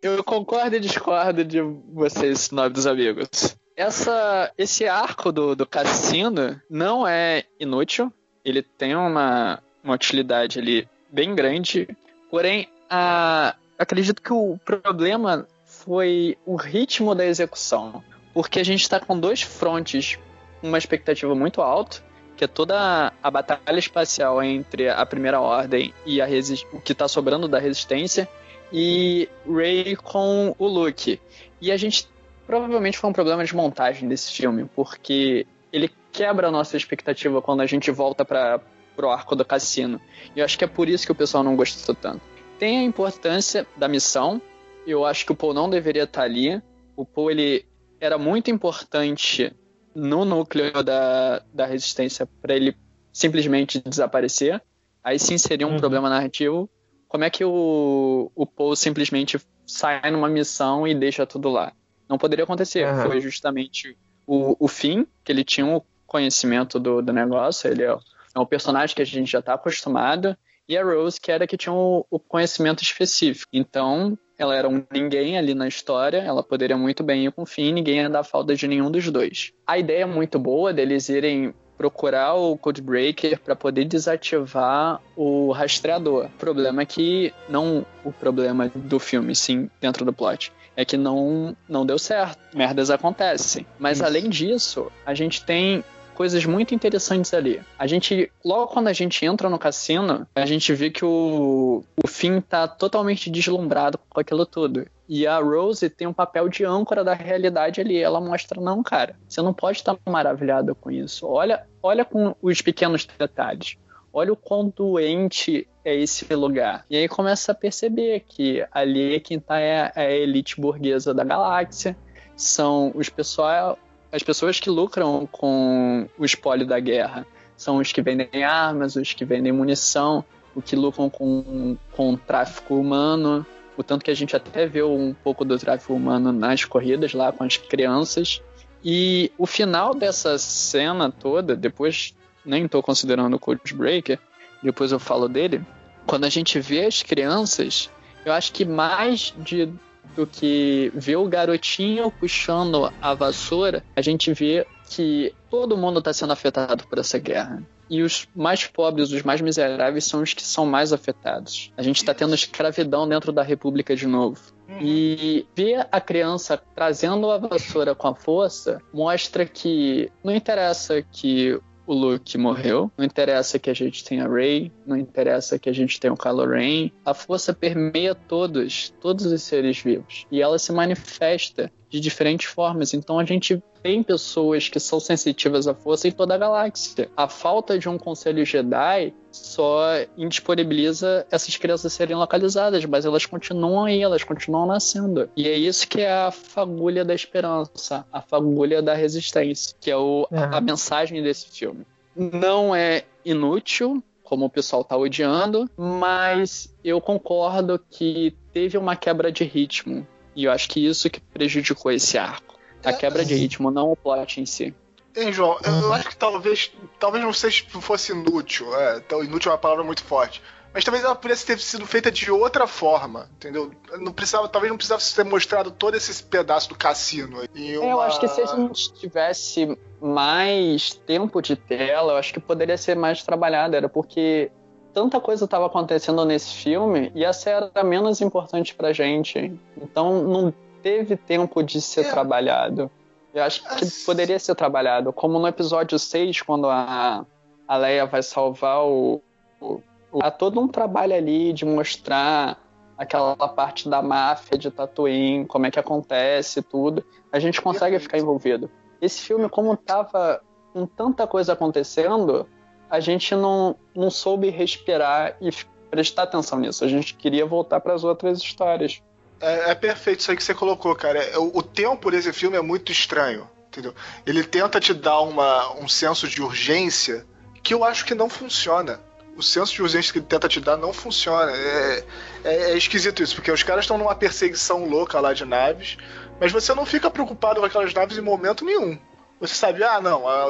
Eu 0.00 0.22
concordo 0.22 0.76
e 0.76 0.80
discordo 0.80 1.42
de 1.42 1.60
vocês, 1.60 2.50
nobres 2.50 2.86
amigos 2.86 3.56
essa, 3.76 4.52
esse 4.56 4.86
arco 4.86 5.32
do, 5.32 5.54
do 5.54 5.66
cassino 5.66 6.60
não 6.68 7.06
é 7.06 7.44
inútil. 7.58 8.12
Ele 8.44 8.62
tem 8.62 8.94
uma, 8.94 9.62
uma 9.82 9.94
utilidade 9.94 10.58
ali 10.58 10.88
bem 11.10 11.34
grande. 11.34 11.88
Porém, 12.30 12.68
a, 12.88 13.54
acredito 13.78 14.22
que 14.22 14.32
o 14.32 14.58
problema 14.64 15.46
foi 15.64 16.36
o 16.46 16.56
ritmo 16.56 17.14
da 17.14 17.24
execução. 17.24 18.02
Porque 18.32 18.58
a 18.58 18.64
gente 18.64 18.82
está 18.82 18.98
com 18.98 19.18
dois 19.18 19.42
frontes, 19.42 20.18
uma 20.62 20.78
expectativa 20.78 21.34
muito 21.34 21.60
alta, 21.60 22.02
que 22.36 22.44
é 22.44 22.48
toda 22.48 23.12
a 23.22 23.30
batalha 23.30 23.78
espacial 23.78 24.42
entre 24.42 24.88
a 24.88 25.06
Primeira 25.06 25.40
Ordem 25.40 25.94
e 26.04 26.20
a 26.20 26.26
o 26.72 26.80
que 26.80 26.92
está 26.92 27.06
sobrando 27.06 27.46
da 27.46 27.60
Resistência, 27.60 28.28
e 28.72 29.28
Rey 29.48 29.94
com 29.94 30.54
o 30.58 30.66
Luke. 30.66 31.20
E 31.60 31.70
a 31.70 31.76
gente 31.76 32.08
Provavelmente 32.46 32.98
foi 32.98 33.10
um 33.10 33.12
problema 33.12 33.44
de 33.44 33.54
montagem 33.54 34.08
desse 34.08 34.32
filme, 34.32 34.66
porque 34.74 35.46
ele 35.72 35.90
quebra 36.12 36.48
a 36.48 36.50
nossa 36.50 36.76
expectativa 36.76 37.40
quando 37.42 37.60
a 37.60 37.66
gente 37.66 37.90
volta 37.90 38.24
para 38.24 38.60
pro 38.94 39.10
arco 39.10 39.34
do 39.34 39.44
cassino. 39.44 40.00
E 40.34 40.38
eu 40.38 40.44
acho 40.44 40.56
que 40.56 40.64
é 40.64 40.68
por 40.68 40.88
isso 40.88 41.04
que 41.04 41.12
o 41.12 41.16
pessoal 41.16 41.42
não 41.42 41.56
gostou 41.56 41.94
tanto. 41.94 42.22
Tem 42.58 42.78
a 42.78 42.82
importância 42.82 43.66
da 43.76 43.88
missão. 43.88 44.40
Eu 44.86 45.04
acho 45.04 45.26
que 45.26 45.32
o 45.32 45.34
Paul 45.34 45.52
não 45.52 45.68
deveria 45.68 46.04
estar 46.04 46.22
ali. 46.22 46.62
O 46.96 47.04
Paul 47.04 47.30
ele 47.30 47.66
era 48.00 48.18
muito 48.18 48.50
importante 48.50 49.52
no 49.94 50.24
núcleo 50.24 50.82
da, 50.82 51.42
da 51.52 51.66
resistência 51.66 52.28
para 52.40 52.54
ele 52.54 52.76
simplesmente 53.12 53.80
desaparecer. 53.80 54.62
Aí 55.02 55.18
sim 55.18 55.38
seria 55.38 55.66
um 55.66 55.72
uhum. 55.72 55.78
problema 55.78 56.08
narrativo. 56.08 56.68
Como 57.08 57.24
é 57.24 57.30
que 57.30 57.44
o, 57.44 58.30
o 58.34 58.46
Paul 58.46 58.74
simplesmente 58.74 59.38
sai 59.66 60.10
numa 60.10 60.28
missão 60.28 60.86
e 60.86 60.94
deixa 60.94 61.26
tudo 61.26 61.48
lá? 61.48 61.72
Não 62.08 62.18
poderia 62.18 62.44
acontecer. 62.44 62.86
Uhum. 62.86 63.02
Foi 63.02 63.20
justamente 63.20 63.96
o, 64.26 64.56
o 64.58 64.68
fim, 64.68 65.06
que 65.22 65.32
ele 65.32 65.44
tinha 65.44 65.66
o 65.66 65.82
conhecimento 66.06 66.78
do, 66.78 67.02
do 67.02 67.12
negócio, 67.12 67.70
ele 67.70 67.82
é, 67.82 67.96
é 68.34 68.38
um 68.38 68.46
personagem 68.46 68.94
que 68.94 69.02
a 69.02 69.06
gente 69.06 69.30
já 69.30 69.40
está 69.40 69.54
acostumado, 69.54 70.36
e 70.68 70.78
a 70.78 70.84
Rose, 70.84 71.20
que 71.20 71.30
era 71.30 71.46
que 71.46 71.56
tinha 71.56 71.74
o, 71.74 72.06
o, 72.10 72.18
conhecimento 72.18 72.82
específico. 72.82 73.50
Então, 73.52 74.18
ela 74.38 74.56
era 74.56 74.68
um 74.68 74.82
ninguém 74.90 75.36
ali 75.36 75.54
na 75.54 75.68
história, 75.68 76.18
ela 76.18 76.42
poderia 76.42 76.76
muito 76.76 77.02
bem 77.02 77.26
ir 77.26 77.32
com 77.32 77.42
o 77.42 77.46
Finn, 77.46 77.72
ninguém 77.74 77.96
ia 77.96 78.08
dar 78.08 78.24
falta 78.24 78.54
de 78.54 78.66
nenhum 78.66 78.90
dos 78.90 79.10
dois. 79.10 79.52
A 79.66 79.78
ideia 79.78 80.02
é 80.02 80.06
muito 80.06 80.38
boa 80.38 80.72
deles 80.72 81.08
irem 81.08 81.54
procurar 81.76 82.34
o 82.34 82.56
Codebreaker 82.56 83.38
para 83.40 83.56
poder 83.56 83.84
desativar 83.84 85.02
o 85.16 85.50
rastreador. 85.50 86.26
O 86.26 86.38
problema 86.38 86.82
é 86.82 86.86
que 86.86 87.34
não 87.48 87.84
o 88.04 88.12
problema 88.12 88.70
do 88.74 88.98
filme, 88.98 89.34
sim, 89.34 89.68
dentro 89.80 90.04
do 90.04 90.12
plot 90.12 90.52
é 90.76 90.84
que 90.84 90.96
não, 90.96 91.56
não 91.68 91.86
deu 91.86 91.98
certo. 91.98 92.38
Merdas 92.54 92.90
acontecem. 92.90 93.66
Mas 93.78 93.98
Isso. 93.98 94.06
além 94.06 94.28
disso, 94.28 94.92
a 95.04 95.14
gente 95.14 95.44
tem 95.44 95.84
coisas 96.14 96.44
muito 96.46 96.74
interessantes 96.74 97.34
ali. 97.34 97.60
A 97.78 97.86
gente, 97.86 98.30
logo 98.44 98.68
quando 98.68 98.88
a 98.88 98.92
gente 98.92 99.24
entra 99.26 99.50
no 99.50 99.58
cassino, 99.58 100.26
a 100.34 100.46
gente 100.46 100.72
vê 100.72 100.90
que 100.90 101.04
o, 101.04 101.84
o 102.02 102.06
Finn 102.06 102.40
tá 102.40 102.66
totalmente 102.68 103.30
deslumbrado 103.30 103.98
com 104.08 104.20
aquilo 104.20 104.46
tudo. 104.46 104.86
E 105.06 105.26
a 105.26 105.38
Rose 105.38 105.90
tem 105.90 106.06
um 106.06 106.12
papel 106.12 106.48
de 106.48 106.64
âncora 106.64 107.04
da 107.04 107.12
realidade 107.12 107.80
ali. 107.80 107.98
Ela 107.98 108.20
mostra, 108.20 108.60
não, 108.60 108.82
cara, 108.82 109.16
você 109.28 109.42
não 109.42 109.52
pode 109.52 109.78
estar 109.78 109.96
maravilhado 110.08 110.74
com 110.74 110.90
isso. 110.90 111.26
Olha, 111.26 111.66
olha 111.82 112.04
com 112.04 112.34
os 112.40 112.62
pequenos 112.62 113.06
detalhes. 113.18 113.76
Olha 114.12 114.32
o 114.32 114.36
quão 114.36 114.72
doente 114.74 115.66
é 115.84 115.94
esse 115.94 116.32
lugar. 116.34 116.84
E 116.88 116.96
aí 116.96 117.08
começa 117.08 117.52
a 117.52 117.54
perceber 117.54 118.24
que 118.26 118.64
ali 118.72 119.20
quem 119.20 119.38
tá 119.38 119.58
é, 119.60 119.92
a 119.94 120.10
elite 120.10 120.60
burguesa 120.60 121.12
da 121.12 121.22
galáxia, 121.22 121.96
são 122.36 122.90
os 122.94 123.08
pessoal, 123.08 123.78
as 124.10 124.22
pessoas 124.22 124.58
que 124.58 124.70
lucram 124.70 125.28
com 125.30 126.08
o 126.18 126.24
espólio 126.24 126.66
da 126.66 126.80
guerra. 126.80 127.26
São 127.56 127.76
os 127.76 127.92
que 127.92 128.02
vendem 128.02 128.42
armas, 128.42 128.96
os 128.96 129.12
que 129.12 129.24
vendem 129.24 129.52
munição, 129.52 130.24
os 130.54 130.64
que 130.64 130.74
lucram 130.74 131.08
com, 131.08 131.76
com 131.92 132.16
tráfico 132.16 132.74
humano. 132.74 133.46
O 133.76 133.82
tanto 133.82 134.04
que 134.04 134.10
a 134.10 134.14
gente 134.14 134.34
até 134.34 134.66
vê 134.66 134.82
um 134.82 135.14
pouco 135.14 135.44
do 135.44 135.58
tráfico 135.58 135.94
humano 135.94 136.32
nas 136.32 136.64
corridas 136.64 137.12
lá 137.12 137.30
com 137.32 137.44
as 137.44 137.56
crianças. 137.56 138.40
E 138.84 139.32
o 139.38 139.46
final 139.46 139.94
dessa 139.94 140.38
cena 140.38 141.10
toda, 141.10 141.56
depois 141.56 142.14
nem 142.44 142.66
estou 142.66 142.82
considerando 142.82 143.34
o 143.34 143.38
Code 143.38 143.72
Breaker, 143.72 144.18
depois 144.62 144.92
eu 144.92 144.98
falo 144.98 145.28
dele. 145.28 145.62
Quando 146.06 146.24
a 146.24 146.28
gente 146.28 146.58
vê 146.60 146.86
as 146.86 147.02
crianças, 147.02 147.90
eu 148.24 148.32
acho 148.32 148.52
que 148.52 148.64
mais 148.64 149.34
de, 149.38 149.72
do 150.14 150.26
que 150.26 150.90
ver 150.94 151.16
o 151.16 151.28
garotinho 151.28 152.10
puxando 152.10 152.92
a 153.00 153.14
vassoura, 153.14 153.84
a 153.96 154.00
gente 154.00 154.32
vê 154.32 154.66
que 154.88 155.34
todo 155.50 155.76
mundo 155.76 155.98
está 155.98 156.12
sendo 156.12 156.32
afetado 156.32 156.86
por 156.86 156.98
essa 156.98 157.18
guerra. 157.18 157.62
E 157.88 158.02
os 158.02 158.26
mais 158.34 158.66
pobres, 158.66 159.12
os 159.12 159.22
mais 159.22 159.40
miseráveis, 159.40 160.04
são 160.04 160.22
os 160.22 160.32
que 160.32 160.42
são 160.42 160.64
mais 160.64 160.92
afetados. 160.92 161.70
A 161.76 161.82
gente 161.82 161.98
está 161.98 162.14
tendo 162.14 162.34
escravidão 162.34 163.06
dentro 163.06 163.30
da 163.30 163.42
República 163.42 163.94
de 163.94 164.06
novo. 164.06 164.40
E 164.80 165.46
ver 165.54 165.86
a 165.92 166.00
criança 166.00 166.60
trazendo 166.74 167.30
a 167.30 167.36
vassoura 167.36 167.94
com 167.94 168.08
a 168.08 168.14
força 168.14 168.80
mostra 168.92 169.44
que 169.44 170.10
não 170.22 170.34
interessa 170.34 171.02
que 171.02 171.60
o 171.86 171.94
Luke 171.94 172.36
morreu, 172.38 172.90
não 172.96 173.04
interessa 173.04 173.58
que 173.58 173.70
a 173.70 173.74
gente 173.74 174.04
tenha 174.04 174.28
Rey, 174.28 174.72
não 174.86 174.96
interessa 174.96 175.58
que 175.58 175.68
a 175.68 175.72
gente 175.72 175.98
tenha 176.00 176.12
o 176.12 176.16
Kylo 176.16 176.46
Ren. 176.46 176.90
A 177.04 177.14
força 177.14 177.52
permeia 177.52 178.14
todos, 178.14 178.94
todos 179.00 179.26
os 179.26 179.42
seres 179.42 179.78
vivos. 179.80 180.26
E 180.30 180.40
ela 180.40 180.58
se 180.58 180.72
manifesta 180.72 181.70
de 181.88 182.00
diferentes 182.00 182.46
formas. 182.46 182.92
Então 182.94 183.18
a 183.18 183.24
gente 183.24 183.62
tem 183.82 184.02
pessoas 184.02 184.68
que 184.68 184.80
são 184.80 184.98
sensitivas 184.98 185.66
à 185.68 185.74
força 185.74 186.08
em 186.08 186.10
toda 186.12 186.34
a 186.34 186.38
galáxia. 186.38 187.08
A 187.16 187.28
falta 187.28 187.78
de 187.78 187.88
um 187.88 187.98
conselho 187.98 188.44
Jedi 188.44 189.12
só 189.30 189.82
indisponibiliza 190.16 191.26
essas 191.30 191.56
crianças 191.56 191.92
serem 191.92 192.16
localizadas, 192.16 192.84
mas 192.84 193.04
elas 193.04 193.26
continuam 193.26 193.84
aí, 193.84 194.00
elas 194.02 194.22
continuam 194.22 194.66
nascendo. 194.66 195.28
E 195.36 195.48
é 195.48 195.56
isso 195.56 195.88
que 195.88 196.00
é 196.00 196.12
a 196.12 196.30
fagulha 196.30 197.04
da 197.04 197.14
esperança, 197.14 198.06
a 198.12 198.20
fagulha 198.20 198.80
da 198.82 198.94
resistência, 198.94 199.74
que 199.80 199.90
é 199.90 199.96
o, 199.96 200.26
Uhum. 200.30 200.38
a 200.52 200.60
mensagem 200.60 201.22
desse 201.22 201.48
filme. 201.50 201.84
Não 202.16 202.74
é 202.74 203.04
inútil, 203.24 204.02
como 204.22 204.46
o 204.46 204.50
pessoal 204.50 204.82
tá 204.84 204.96
odiando, 204.96 205.68
mas 205.76 206.72
eu 206.82 207.00
concordo 207.00 207.78
que 207.90 208.34
teve 208.52 208.78
uma 208.78 208.96
quebra 208.96 209.30
de 209.30 209.44
ritmo. 209.44 210.06
E 210.34 210.44
eu 210.44 210.52
acho 210.52 210.68
que 210.68 210.84
isso 210.84 211.08
que 211.10 211.20
prejudicou 211.20 211.92
esse 211.92 212.18
arco. 212.18 212.54
A 212.84 212.92
quebra 212.92 213.24
de 213.24 213.34
ritmo, 213.34 213.70
não 213.70 213.90
o 213.90 213.96
plot 213.96 214.40
em 214.40 214.46
si. 214.46 214.74
Hein, 215.16 215.32
João, 215.32 215.58
eu 215.64 215.92
acho 215.92 216.08
que 216.08 216.16
talvez, 216.16 216.72
talvez 216.98 217.24
não 217.24 217.32
seja 217.32 217.64
fosse 217.80 218.12
inútil. 218.12 218.74
É, 218.76 218.98
então, 218.98 219.22
inútil 219.22 219.50
é 219.50 219.54
uma 219.54 219.60
palavra 219.60 219.84
muito 219.84 220.02
forte. 220.02 220.42
Mas 220.74 220.82
talvez 220.82 221.04
ela 221.04 221.14
pudesse 221.14 221.46
ter 221.46 221.58
sido 221.60 221.86
feita 221.86 222.10
de 222.10 222.32
outra 222.32 222.66
forma, 222.66 223.30
entendeu? 223.36 223.70
Não 224.00 224.12
precisava, 224.12 224.48
talvez 224.48 224.72
não 224.72 224.76
precisasse 224.76 225.14
ter 225.14 225.24
mostrado 225.24 225.70
todo 225.70 225.96
esse 225.96 226.20
pedaço 226.24 226.68
do 226.68 226.74
cassino. 226.74 227.44
É, 227.44 227.78
uma... 227.78 227.90
Eu 227.90 228.00
acho 228.00 228.18
que 228.18 228.26
se 228.26 228.40
a 228.40 228.46
gente 228.46 228.92
tivesse 228.94 229.78
mais 230.02 230.94
tempo 231.06 231.40
de 231.40 231.54
tela, 231.54 232.14
eu 232.14 232.16
acho 232.16 232.34
que 232.34 232.40
poderia 232.40 232.76
ser 232.76 232.96
mais 232.96 233.22
trabalhado. 233.22 233.76
Era 233.76 233.88
porque 233.88 234.50
tanta 234.94 235.20
coisa 235.20 235.44
estava 235.44 235.66
acontecendo 235.66 236.24
nesse 236.24 236.54
filme 236.54 237.10
e 237.14 237.24
essa 237.24 237.50
era 237.50 237.84
menos 237.84 238.20
importante 238.20 238.74
pra 238.74 238.92
gente. 238.92 239.52
Então 239.76 240.22
não 240.22 240.54
teve 240.82 241.16
tempo 241.16 241.62
de 241.62 241.80
ser 241.80 242.06
É. 242.06 242.10
trabalhado. 242.10 242.90
Eu 243.34 243.42
acho 243.42 243.62
que 243.76 243.84
poderia 244.06 244.38
ser 244.38 244.54
trabalhado. 244.54 245.12
Como 245.12 245.38
no 245.38 245.48
episódio 245.48 245.98
6, 245.98 246.42
quando 246.42 246.68
a, 246.68 247.26
a 247.66 247.76
Leia 247.76 248.06
vai 248.06 248.22
salvar 248.22 248.84
o, 248.84 249.20
o, 249.60 249.80
o- 250.12 250.20
Há 250.22 250.30
todo 250.30 250.60
um 250.60 250.68
trabalho 250.68 251.14
ali 251.14 251.52
de 251.52 251.64
mostrar 251.64 252.62
aquela 252.96 253.34
parte 253.48 253.88
da 253.88 254.00
máfia 254.00 254.56
de 254.56 254.70
Tatooine, 254.70 255.44
como 255.46 255.66
é 255.66 255.70
que 255.72 255.80
acontece 255.80 256.62
tudo. 256.62 257.04
A 257.32 257.40
gente 257.40 257.60
consegue 257.60 257.98
ficar 257.98 258.18
envolvido. 258.18 258.70
Esse 259.02 259.20
filme, 259.22 259.48
como 259.48 259.76
tava 259.76 260.40
com 260.72 260.86
tanta 260.86 261.26
coisa 261.26 261.54
acontecendo, 261.54 262.46
a 262.90 263.00
gente 263.00 263.34
não, 263.34 263.76
não 263.94 264.10
soube 264.10 264.50
respirar 264.50 265.36
e 265.40 265.50
prestar 265.90 266.24
atenção 266.24 266.58
nisso. 266.58 266.84
A 266.84 266.88
gente 266.88 267.14
queria 267.14 267.46
voltar 267.46 267.80
para 267.80 267.94
as 267.94 268.04
outras 268.04 268.38
histórias. 268.38 269.00
É, 269.40 269.70
é 269.70 269.74
perfeito 269.74 270.20
isso 270.20 270.30
aí 270.30 270.36
que 270.36 270.42
você 270.44 270.54
colocou, 270.54 270.94
cara. 270.94 271.22
É, 271.22 271.38
O, 271.38 271.58
o 271.58 271.62
tempo 271.62 272.10
desse 272.10 272.32
filme 272.32 272.56
é 272.56 272.62
muito 272.62 272.90
estranho, 272.92 273.48
entendeu? 273.68 273.94
Ele 274.26 274.42
tenta 274.44 274.80
te 274.80 274.94
dar 274.94 275.20
uma, 275.20 275.72
um 275.78 275.88
senso 275.88 276.26
de 276.28 276.42
urgência 276.42 277.26
que 277.62 277.72
eu 277.74 277.84
acho 277.84 278.04
que 278.04 278.14
não 278.14 278.28
funciona. 278.28 279.00
O 279.36 279.42
senso 279.42 279.72
de 279.74 279.82
urgência 279.82 280.12
que 280.12 280.18
ele 280.20 280.26
tenta 280.26 280.48
te 280.48 280.60
dar 280.60 280.76
não 280.76 280.92
funciona. 280.92 281.50
É, 281.52 282.04
é- 282.44 282.70
é 282.72 282.76
esquisito 282.76 283.22
isso, 283.22 283.34
porque 283.34 283.50
os 283.50 283.62
caras 283.62 283.84
estão 283.84 283.98
numa 283.98 284.14
perseguição 284.14 284.88
louca 284.88 285.18
lá 285.18 285.32
de 285.32 285.44
naves, 285.44 285.96
mas 286.40 286.52
você 286.52 286.72
não 286.74 286.86
fica 286.86 287.10
preocupado 287.10 287.58
com 287.60 287.66
aquelas 287.66 287.92
naves 287.92 288.16
em 288.16 288.20
momento 288.20 288.64
nenhum. 288.64 288.96
Você 289.40 289.54
sabe, 289.54 289.82
ah, 289.82 290.00
não, 290.00 290.28
a, 290.28 290.46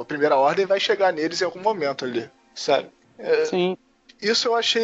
a 0.00 0.04
primeira 0.04 0.36
ordem 0.36 0.66
vai 0.66 0.80
chegar 0.80 1.12
neles 1.12 1.40
em 1.40 1.44
algum 1.44 1.60
momento 1.60 2.04
ali, 2.04 2.28
sabe? 2.54 2.90
Sim. 3.46 3.76
Isso 4.20 4.48
eu 4.48 4.54
achei 4.54 4.82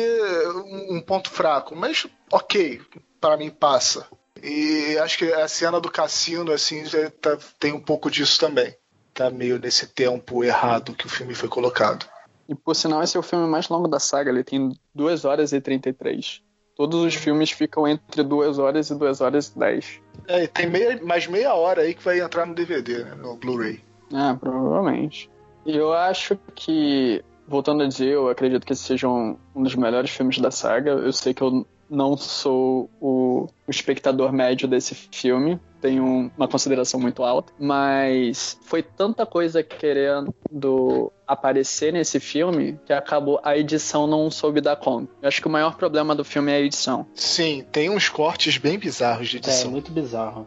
um, 0.48 0.96
um 0.96 1.00
ponto 1.00 1.30
fraco, 1.30 1.74
mas 1.74 2.06
ok, 2.30 2.80
para 3.20 3.36
mim 3.36 3.50
passa. 3.50 4.06
E 4.42 4.96
acho 4.98 5.18
que 5.18 5.32
a 5.32 5.46
cena 5.48 5.80
do 5.80 5.90
cassino, 5.90 6.52
assim, 6.52 6.84
já 6.84 7.10
tá- 7.10 7.38
tem 7.58 7.72
um 7.72 7.80
pouco 7.80 8.10
disso 8.10 8.38
também. 8.38 8.74
Tá 9.12 9.28
meio 9.30 9.58
nesse 9.58 9.86
tempo 9.88 10.44
errado 10.44 10.94
que 10.94 11.06
o 11.06 11.10
filme 11.10 11.34
foi 11.34 11.48
colocado. 11.48 12.06
E 12.48 12.54
por 12.54 12.74
sinal, 12.74 13.02
esse 13.02 13.16
é 13.16 13.20
o 13.20 13.22
filme 13.22 13.46
mais 13.46 13.68
longo 13.68 13.86
da 13.86 14.00
saga. 14.00 14.30
Ele 14.30 14.42
tem 14.42 14.72
2 14.94 15.24
horas 15.24 15.52
e 15.52 15.60
33. 15.60 16.42
Todos 16.80 17.04
os 17.04 17.14
filmes 17.14 17.50
ficam 17.50 17.86
entre 17.86 18.22
2 18.22 18.58
horas 18.58 18.88
e 18.88 18.94
2 18.94 19.20
horas 19.20 19.48
e 19.48 19.58
10. 19.58 20.00
É, 20.26 20.44
e 20.44 20.48
tem 20.48 20.66
meia, 20.66 20.98
mais 21.02 21.26
meia 21.26 21.52
hora 21.52 21.82
aí 21.82 21.92
que 21.92 22.02
vai 22.02 22.18
entrar 22.18 22.46
no 22.46 22.54
DVD, 22.54 23.04
né, 23.04 23.14
no 23.16 23.36
Blu-ray. 23.36 23.84
Ah, 24.10 24.34
provavelmente. 24.40 25.28
E 25.66 25.76
eu 25.76 25.92
acho 25.92 26.38
que, 26.54 27.22
voltando 27.46 27.82
a 27.82 27.86
dizer, 27.86 28.14
eu 28.14 28.30
acredito 28.30 28.64
que 28.64 28.72
esse 28.72 28.82
seja 28.82 29.06
um, 29.06 29.36
um 29.54 29.62
dos 29.62 29.74
melhores 29.74 30.10
filmes 30.10 30.38
da 30.38 30.50
saga. 30.50 30.92
Eu 30.92 31.12
sei 31.12 31.34
que 31.34 31.42
eu 31.42 31.66
não 31.90 32.16
sou 32.16 32.88
o, 33.00 33.48
o 33.66 33.70
espectador 33.70 34.32
médio 34.32 34.68
desse 34.68 34.94
filme, 34.94 35.58
tenho 35.80 36.30
uma 36.36 36.46
consideração 36.46 37.00
muito 37.00 37.24
alta, 37.24 37.52
mas 37.58 38.58
foi 38.62 38.82
tanta 38.82 39.26
coisa 39.26 39.62
querendo 39.62 41.12
aparecer 41.26 41.92
nesse 41.92 42.20
filme 42.20 42.78
que 42.86 42.92
acabou 42.92 43.40
a 43.42 43.56
edição 43.56 44.06
não 44.06 44.30
soube 44.30 44.60
dar 44.60 44.76
conta. 44.76 45.10
Eu 45.22 45.28
acho 45.28 45.40
que 45.40 45.48
o 45.48 45.50
maior 45.50 45.76
problema 45.76 46.14
do 46.14 46.24
filme 46.24 46.52
é 46.52 46.56
a 46.56 46.60
edição. 46.60 47.06
Sim, 47.14 47.64
tem 47.72 47.90
uns 47.90 48.08
cortes 48.08 48.56
bem 48.58 48.78
bizarros 48.78 49.28
de 49.28 49.36
É, 49.36 49.40
edição. 49.40 49.70
muito 49.70 49.90
bizarro. 49.90 50.46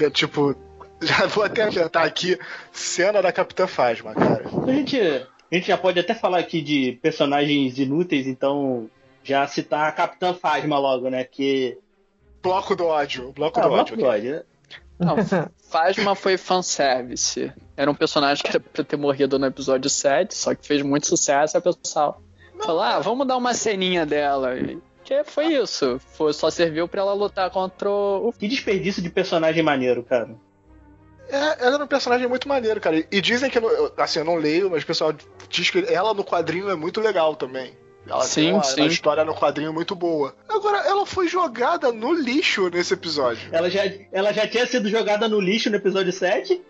É 0.00 0.08
tipo, 0.10 0.56
já 1.00 1.26
vou 1.26 1.44
até 1.44 1.62
adiantar 1.64 2.06
aqui, 2.06 2.38
cena 2.72 3.20
da 3.20 3.30
Capitã 3.32 3.66
Phasma, 3.66 4.14
cara. 4.14 4.44
A 4.66 4.72
gente, 4.72 4.98
a 4.98 5.54
gente 5.54 5.66
já 5.66 5.76
pode 5.76 6.00
até 6.00 6.14
falar 6.14 6.38
aqui 6.38 6.60
de 6.62 6.98
personagens 7.02 7.78
inúteis, 7.78 8.26
então 8.26 8.88
já 9.22 9.46
citar 9.46 9.88
a 9.88 9.92
Capitã 9.92 10.34
Phasma 10.34 10.78
logo, 10.78 11.08
né? 11.10 11.24
Que. 11.24 11.78
Bloco 12.42 12.74
do 12.74 12.86
ódio, 12.86 13.32
bloco 13.32 13.60
Ah, 13.60 13.62
do 13.64 13.68
bloco 13.68 13.82
ódio. 13.92 13.96
do 13.96 14.04
ódio, 14.06 14.30
né? 14.32 14.42
Não, 14.98 15.16
Phasma 15.70 16.14
foi 16.14 16.36
fanservice. 16.36 17.52
Era 17.76 17.90
um 17.90 17.94
personagem 17.94 18.42
que 18.42 18.50
era 18.50 18.60
pra 18.60 18.84
ter 18.84 18.96
morrido 18.96 19.38
no 19.38 19.46
episódio 19.46 19.88
7, 19.90 20.34
só 20.34 20.54
que 20.54 20.66
fez 20.66 20.82
muito 20.82 21.06
sucesso 21.06 21.56
e 21.56 21.58
a 21.58 21.60
pessoal 21.60 22.20
falou: 22.62 22.82
ah, 22.82 22.98
vamos 23.00 23.26
dar 23.26 23.36
uma 23.36 23.54
ceninha 23.54 24.04
dela. 24.06 24.54
Que 25.04 25.24
foi 25.24 25.46
isso. 25.54 26.00
Foi, 26.14 26.32
só 26.32 26.50
serviu 26.50 26.86
pra 26.86 27.00
ela 27.02 27.12
lutar 27.14 27.50
contra 27.50 27.90
o. 27.90 28.32
Que 28.38 28.46
desperdício 28.48 29.02
de 29.02 29.10
personagem 29.10 29.62
maneiro, 29.62 30.02
cara. 30.02 30.30
É, 31.28 31.64
ela 31.64 31.74
era 31.76 31.84
um 31.84 31.88
personagem 31.88 32.26
muito 32.26 32.48
maneiro, 32.48 32.80
cara. 32.80 33.04
E 33.10 33.20
dizem 33.20 33.48
que, 33.50 33.58
assim, 33.96 34.18
eu 34.18 34.24
não 34.24 34.34
leio, 34.36 34.70
mas 34.70 34.82
o 34.82 34.86
pessoal 34.86 35.14
diz 35.48 35.70
que 35.70 35.84
ela 35.92 36.12
no 36.12 36.24
quadrinho 36.24 36.68
é 36.70 36.74
muito 36.74 37.00
legal 37.00 37.36
também. 37.36 37.72
Ela 38.10 38.24
Sim, 38.24 38.40
tem 38.42 38.52
uma, 38.52 38.62
sim. 38.64 38.80
uma 38.80 38.86
história 38.88 39.24
no 39.24 39.34
quadrinho 39.34 39.72
muito 39.72 39.94
boa. 39.94 40.34
Agora, 40.48 40.78
ela 40.78 41.06
foi 41.06 41.28
jogada 41.28 41.92
no 41.92 42.12
lixo 42.12 42.68
nesse 42.68 42.92
episódio. 42.94 43.48
Ela 43.52 43.70
já, 43.70 43.82
ela 44.12 44.32
já 44.32 44.46
tinha 44.48 44.66
sido 44.66 44.88
jogada 44.88 45.28
no 45.28 45.38
lixo 45.40 45.70
no 45.70 45.76
episódio 45.76 46.12
7. 46.12 46.60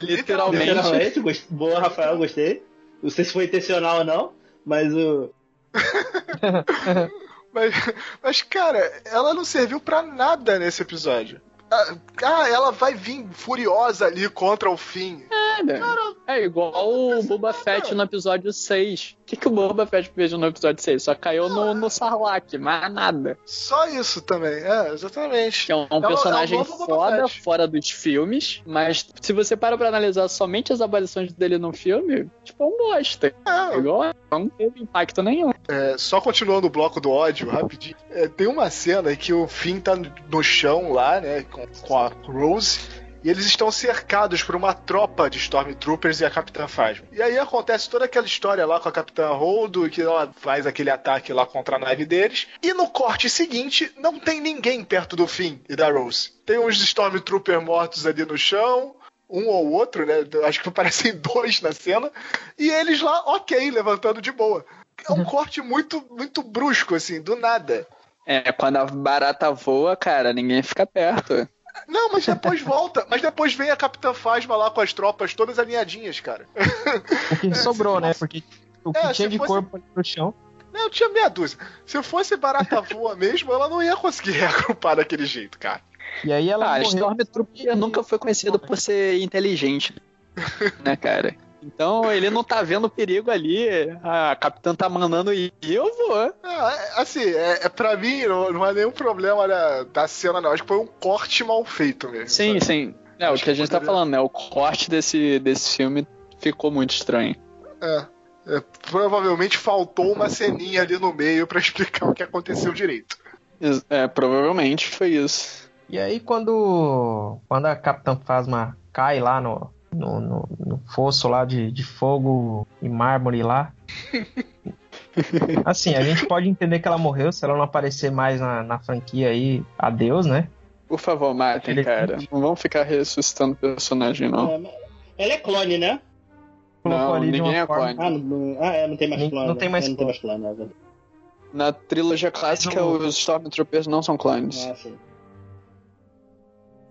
Literalmente. 0.00 0.64
Literalmente. 0.64 1.20
Gost- 1.20 1.46
Boa, 1.50 1.80
Rafael, 1.80 2.16
gostei. 2.18 2.62
Não 3.02 3.10
sei 3.10 3.24
se 3.24 3.32
foi 3.32 3.44
intencional 3.44 3.98
ou 3.98 4.04
não, 4.04 4.32
mas 4.64 4.92
o. 4.94 5.30
Mas, 7.52 7.74
mas, 8.22 8.42
cara, 8.42 9.02
ela 9.06 9.32
não 9.34 9.44
serviu 9.44 9.80
pra 9.80 10.02
nada 10.02 10.58
nesse 10.58 10.82
episódio. 10.82 11.40
Ah, 11.70 11.94
ah, 12.22 12.48
ela 12.48 12.70
vai 12.70 12.94
vir 12.94 13.26
furiosa 13.32 14.06
ali 14.06 14.28
contra 14.28 14.70
o 14.70 14.76
fim. 14.76 15.24
Nada. 15.30 15.80
É 16.26 16.44
igual 16.44 16.72
o 16.88 17.22
Boba 17.22 17.52
Fett 17.52 17.94
no 17.94 18.02
episódio 18.02 18.52
6. 18.52 19.16
Que, 19.28 19.36
que 19.36 19.46
o 19.46 19.50
Boba 19.50 19.86
Fett 19.86 20.10
fez 20.14 20.32
no 20.32 20.46
episódio 20.46 20.82
6? 20.82 21.02
Só 21.02 21.14
caiu 21.14 21.50
no, 21.50 21.74
no 21.74 21.90
Sarlacc, 21.90 22.56
mais 22.58 22.90
nada. 22.90 23.38
Só 23.44 23.86
isso 23.88 24.22
também, 24.22 24.54
é, 24.54 24.92
exatamente. 24.92 25.66
Que 25.66 25.72
é 25.72 25.76
um, 25.76 25.86
É 25.90 26.00
personagem 26.00 26.58
é 26.58 26.62
o 26.62 26.64
novo 26.64 26.86
Boba 26.86 27.10
foda, 27.10 27.28
fora 27.28 27.68
dos 27.68 27.90
filmes, 27.90 28.62
mas 28.64 29.06
se 29.20 29.32
você 29.34 29.54
para 29.54 29.76
pra 29.76 29.88
analisar 29.88 30.26
somente 30.28 30.72
as 30.72 30.80
aparições 30.80 31.32
dele 31.32 31.58
no 31.58 31.72
filme, 31.74 32.30
tipo, 32.42 32.62
é 32.62 32.66
um 32.66 32.76
bosta. 32.78 33.34
É, 33.46 33.76
Igual, 33.76 34.14
não 34.30 34.48
teve 34.48 34.82
impacto 34.82 35.22
nenhum. 35.22 35.52
É, 35.68 35.96
só 35.98 36.20
continuando 36.20 36.66
o 36.66 36.70
bloco 36.70 36.98
do 36.98 37.10
ódio, 37.10 37.50
rapidinho. 37.50 37.96
É, 38.10 38.28
tem 38.28 38.46
uma 38.46 38.70
cena 38.70 39.12
em 39.12 39.16
que 39.16 39.32
o 39.32 39.46
Finn 39.46 39.78
tá 39.80 39.94
no 39.94 40.42
chão 40.42 40.92
lá, 40.92 41.20
né, 41.20 41.42
com, 41.42 41.66
com 41.82 41.98
a 41.98 42.10
Rose, 42.24 42.80
e 43.22 43.30
eles 43.30 43.46
estão 43.46 43.70
cercados 43.70 44.42
por 44.42 44.54
uma 44.54 44.72
tropa 44.72 45.28
de 45.28 45.38
Stormtroopers 45.38 46.20
e 46.20 46.24
a 46.24 46.30
Capitã 46.30 46.68
Phasma. 46.68 47.06
E 47.12 47.20
aí 47.20 47.38
acontece 47.38 47.90
toda 47.90 48.04
aquela 48.04 48.26
história 48.26 48.64
lá 48.66 48.78
com 48.78 48.88
a 48.88 48.92
Capitã 48.92 49.30
Holdo, 49.30 49.88
que 49.90 50.02
ela 50.02 50.32
faz 50.36 50.66
aquele 50.66 50.90
ataque 50.90 51.32
lá 51.32 51.44
contra 51.44 51.76
a 51.76 51.78
nave 51.78 52.04
deles. 52.04 52.46
E 52.62 52.72
no 52.72 52.88
corte 52.88 53.28
seguinte, 53.28 53.92
não 53.96 54.18
tem 54.18 54.40
ninguém 54.40 54.84
perto 54.84 55.16
do 55.16 55.26
Finn 55.26 55.58
e 55.68 55.74
da 55.74 55.90
Rose. 55.90 56.32
Tem 56.46 56.58
uns 56.58 56.80
Stormtroopers 56.80 57.62
mortos 57.62 58.06
ali 58.06 58.24
no 58.24 58.38
chão, 58.38 58.94
um 59.28 59.46
ou 59.46 59.72
outro, 59.72 60.06
né? 60.06 60.24
Acho 60.44 60.62
que 60.62 60.70
parecem 60.72 61.16
dois 61.16 61.60
na 61.60 61.72
cena. 61.72 62.10
E 62.58 62.70
eles 62.70 63.00
lá, 63.00 63.22
ok, 63.26 63.70
levantando 63.70 64.22
de 64.22 64.32
boa. 64.32 64.64
É 65.08 65.12
um 65.12 65.24
corte 65.24 65.60
muito, 65.60 66.04
muito 66.10 66.42
brusco, 66.42 66.94
assim, 66.94 67.20
do 67.20 67.36
nada. 67.36 67.86
É, 68.26 68.52
quando 68.52 68.76
a 68.76 68.84
barata 68.84 69.50
voa, 69.52 69.96
cara, 69.96 70.32
ninguém 70.32 70.62
fica 70.62 70.86
perto. 70.86 71.48
Não, 71.88 72.12
mas 72.12 72.26
depois 72.26 72.60
volta. 72.60 73.06
Mas 73.08 73.22
depois 73.22 73.54
vem 73.54 73.70
a 73.70 73.76
Capitã 73.76 74.12
Phasma 74.12 74.54
lá 74.56 74.70
com 74.70 74.80
as 74.82 74.92
tropas 74.92 75.34
todas 75.34 75.58
alinhadinhas, 75.58 76.20
cara. 76.20 76.46
O 77.32 77.36
que 77.36 77.54
sobrou, 77.56 77.98
né? 77.98 78.12
Porque 78.14 78.42
o 78.84 78.92
que 78.92 78.98
É, 78.98 79.12
tinha 79.12 79.28
de 79.28 79.38
fosse- 79.38 79.48
corpo 79.48 79.76
ali 79.76 79.84
no 79.96 80.04
chão. 80.04 80.34
Não, 80.72 80.82
eu 80.82 80.90
tinha 80.90 81.08
meia 81.08 81.28
dúzia. 81.30 81.58
Se 81.86 82.00
fosse 82.02 82.36
barata 82.36 82.80
voa 82.82 83.16
mesmo, 83.16 83.52
ela 83.52 83.68
não 83.70 83.82
ia 83.82 83.96
conseguir 83.96 84.32
reagrupar 84.38 84.96
daquele 84.96 85.24
jeito, 85.24 85.58
cara. 85.58 85.80
E 86.22 86.30
aí 86.32 86.50
ela 86.50 86.66
Ah, 86.66 86.78
morreu. 86.78 86.88
Stormtrooper 86.88 87.76
nunca 87.76 88.02
foi 88.02 88.18
conhecido 88.18 88.58
por 88.58 88.76
ser 88.76 89.20
inteligente, 89.22 89.94
né, 90.84 90.94
cara? 90.94 91.34
Então 91.62 92.10
ele 92.12 92.30
não 92.30 92.44
tá 92.44 92.62
vendo 92.62 92.88
perigo 92.88 93.30
ali, 93.30 93.66
a 94.02 94.36
capitã 94.36 94.74
tá 94.74 94.88
mandando 94.88 95.32
ir, 95.32 95.52
eu 95.62 95.84
vou. 95.96 96.32
Ah, 96.42 96.72
é, 96.96 97.00
assim, 97.00 97.24
é, 97.24 97.64
é, 97.64 97.68
pra 97.68 97.96
mim 97.96 98.22
não, 98.26 98.52
não 98.52 98.66
é 98.66 98.72
nenhum 98.72 98.92
problema 98.92 99.46
da, 99.48 99.82
da 99.84 100.06
cena, 100.08 100.40
não. 100.40 100.52
Acho 100.52 100.62
que 100.62 100.68
foi 100.68 100.78
um 100.78 100.86
corte 100.86 101.42
mal 101.42 101.64
feito 101.64 102.08
mesmo. 102.08 102.28
Sim, 102.28 102.54
sabe? 102.60 102.64
sim. 102.64 102.94
É, 103.18 103.28
o 103.28 103.32
Acho 103.32 103.42
que 103.42 103.50
a 103.50 103.52
que 103.52 103.58
gente 103.58 103.68
tá 103.70 103.78
poderia- 103.78 103.94
falando, 103.94 104.10
né? 104.10 104.20
O 104.20 104.28
corte 104.28 104.88
desse, 104.88 105.40
desse 105.40 105.76
filme 105.76 106.06
ficou 106.38 106.70
muito 106.70 106.90
estranho. 106.92 107.34
É. 107.80 108.06
É, 108.50 108.62
provavelmente 108.90 109.58
faltou 109.58 110.10
uma 110.12 110.30
ceninha 110.30 110.80
ali 110.82 110.98
no 110.98 111.12
meio 111.12 111.46
pra 111.46 111.58
explicar 111.60 112.08
o 112.08 112.14
que 112.14 112.22
aconteceu 112.22 112.72
direito. 112.72 113.18
É, 113.90 114.06
provavelmente 114.06 114.88
foi 114.88 115.08
isso. 115.08 115.68
E 115.88 115.98
aí 115.98 116.20
quando, 116.20 117.38
quando 117.48 117.66
a 117.66 117.74
Capitã 117.76 118.16
Phasma 118.24 118.78
cai 118.92 119.20
lá 119.20 119.40
no, 119.40 119.70
no, 119.92 120.20
no, 120.20 120.48
no 120.58 120.78
fosso 120.94 121.28
lá 121.28 121.44
de, 121.44 121.70
de 121.72 121.84
fogo 121.84 122.66
e 122.82 122.88
mármore 122.88 123.42
lá. 123.42 123.72
Assim, 125.64 125.94
a 125.94 126.02
gente 126.02 126.26
pode 126.26 126.48
entender 126.48 126.78
que 126.78 126.86
ela 126.86 126.98
morreu 126.98 127.32
se 127.32 127.44
ela 127.44 127.54
não 127.54 127.62
aparecer 127.62 128.10
mais 128.10 128.40
na, 128.40 128.62
na 128.62 128.78
franquia 128.78 129.28
aí. 129.30 129.62
Adeus, 129.78 130.26
né? 130.26 130.48
Por 130.86 130.98
favor, 130.98 131.34
matem, 131.34 131.72
Ele- 131.74 131.84
cara. 131.84 132.18
Não 132.30 132.40
vamos 132.40 132.60
ficar 132.60 132.82
ressuscitando 132.84 133.54
personagem, 133.56 134.30
não. 134.30 134.48
É, 134.50 134.60
Ela 135.18 135.32
é 135.34 135.38
clone, 135.38 135.78
né? 135.78 136.00
Não, 136.84 137.18
ninguém 137.20 137.56
é 137.56 137.66
forma- 137.66 137.94
clone. 137.94 138.06
Ah, 138.06 138.10
não, 138.10 138.18
não- 138.18 138.56
ah, 138.62 138.72
é, 138.72 138.86
não 138.86 138.96
tem 138.96 139.08
mais 139.08 139.20
Nem- 139.20 139.30
clone. 139.30 139.46
não 139.48 139.54
tem 139.56 139.68
né? 139.68 139.72
mais 139.72 139.84
É, 139.84 139.88
não 139.88 139.96
tem 139.96 140.06
mais 140.06 140.18
clone, 140.18 140.44
é 140.44 140.48
verdade. 140.48 140.70
Na 141.52 141.72
trilogia 141.72 142.30
clássica, 142.30 142.82
o- 142.82 142.98
os 142.98 143.16
Stormtroopers 143.18 143.86
não 143.86 144.02
são 144.02 144.16
clones. 144.16 144.66
Ah, 144.70 144.74
sim. 144.76 144.94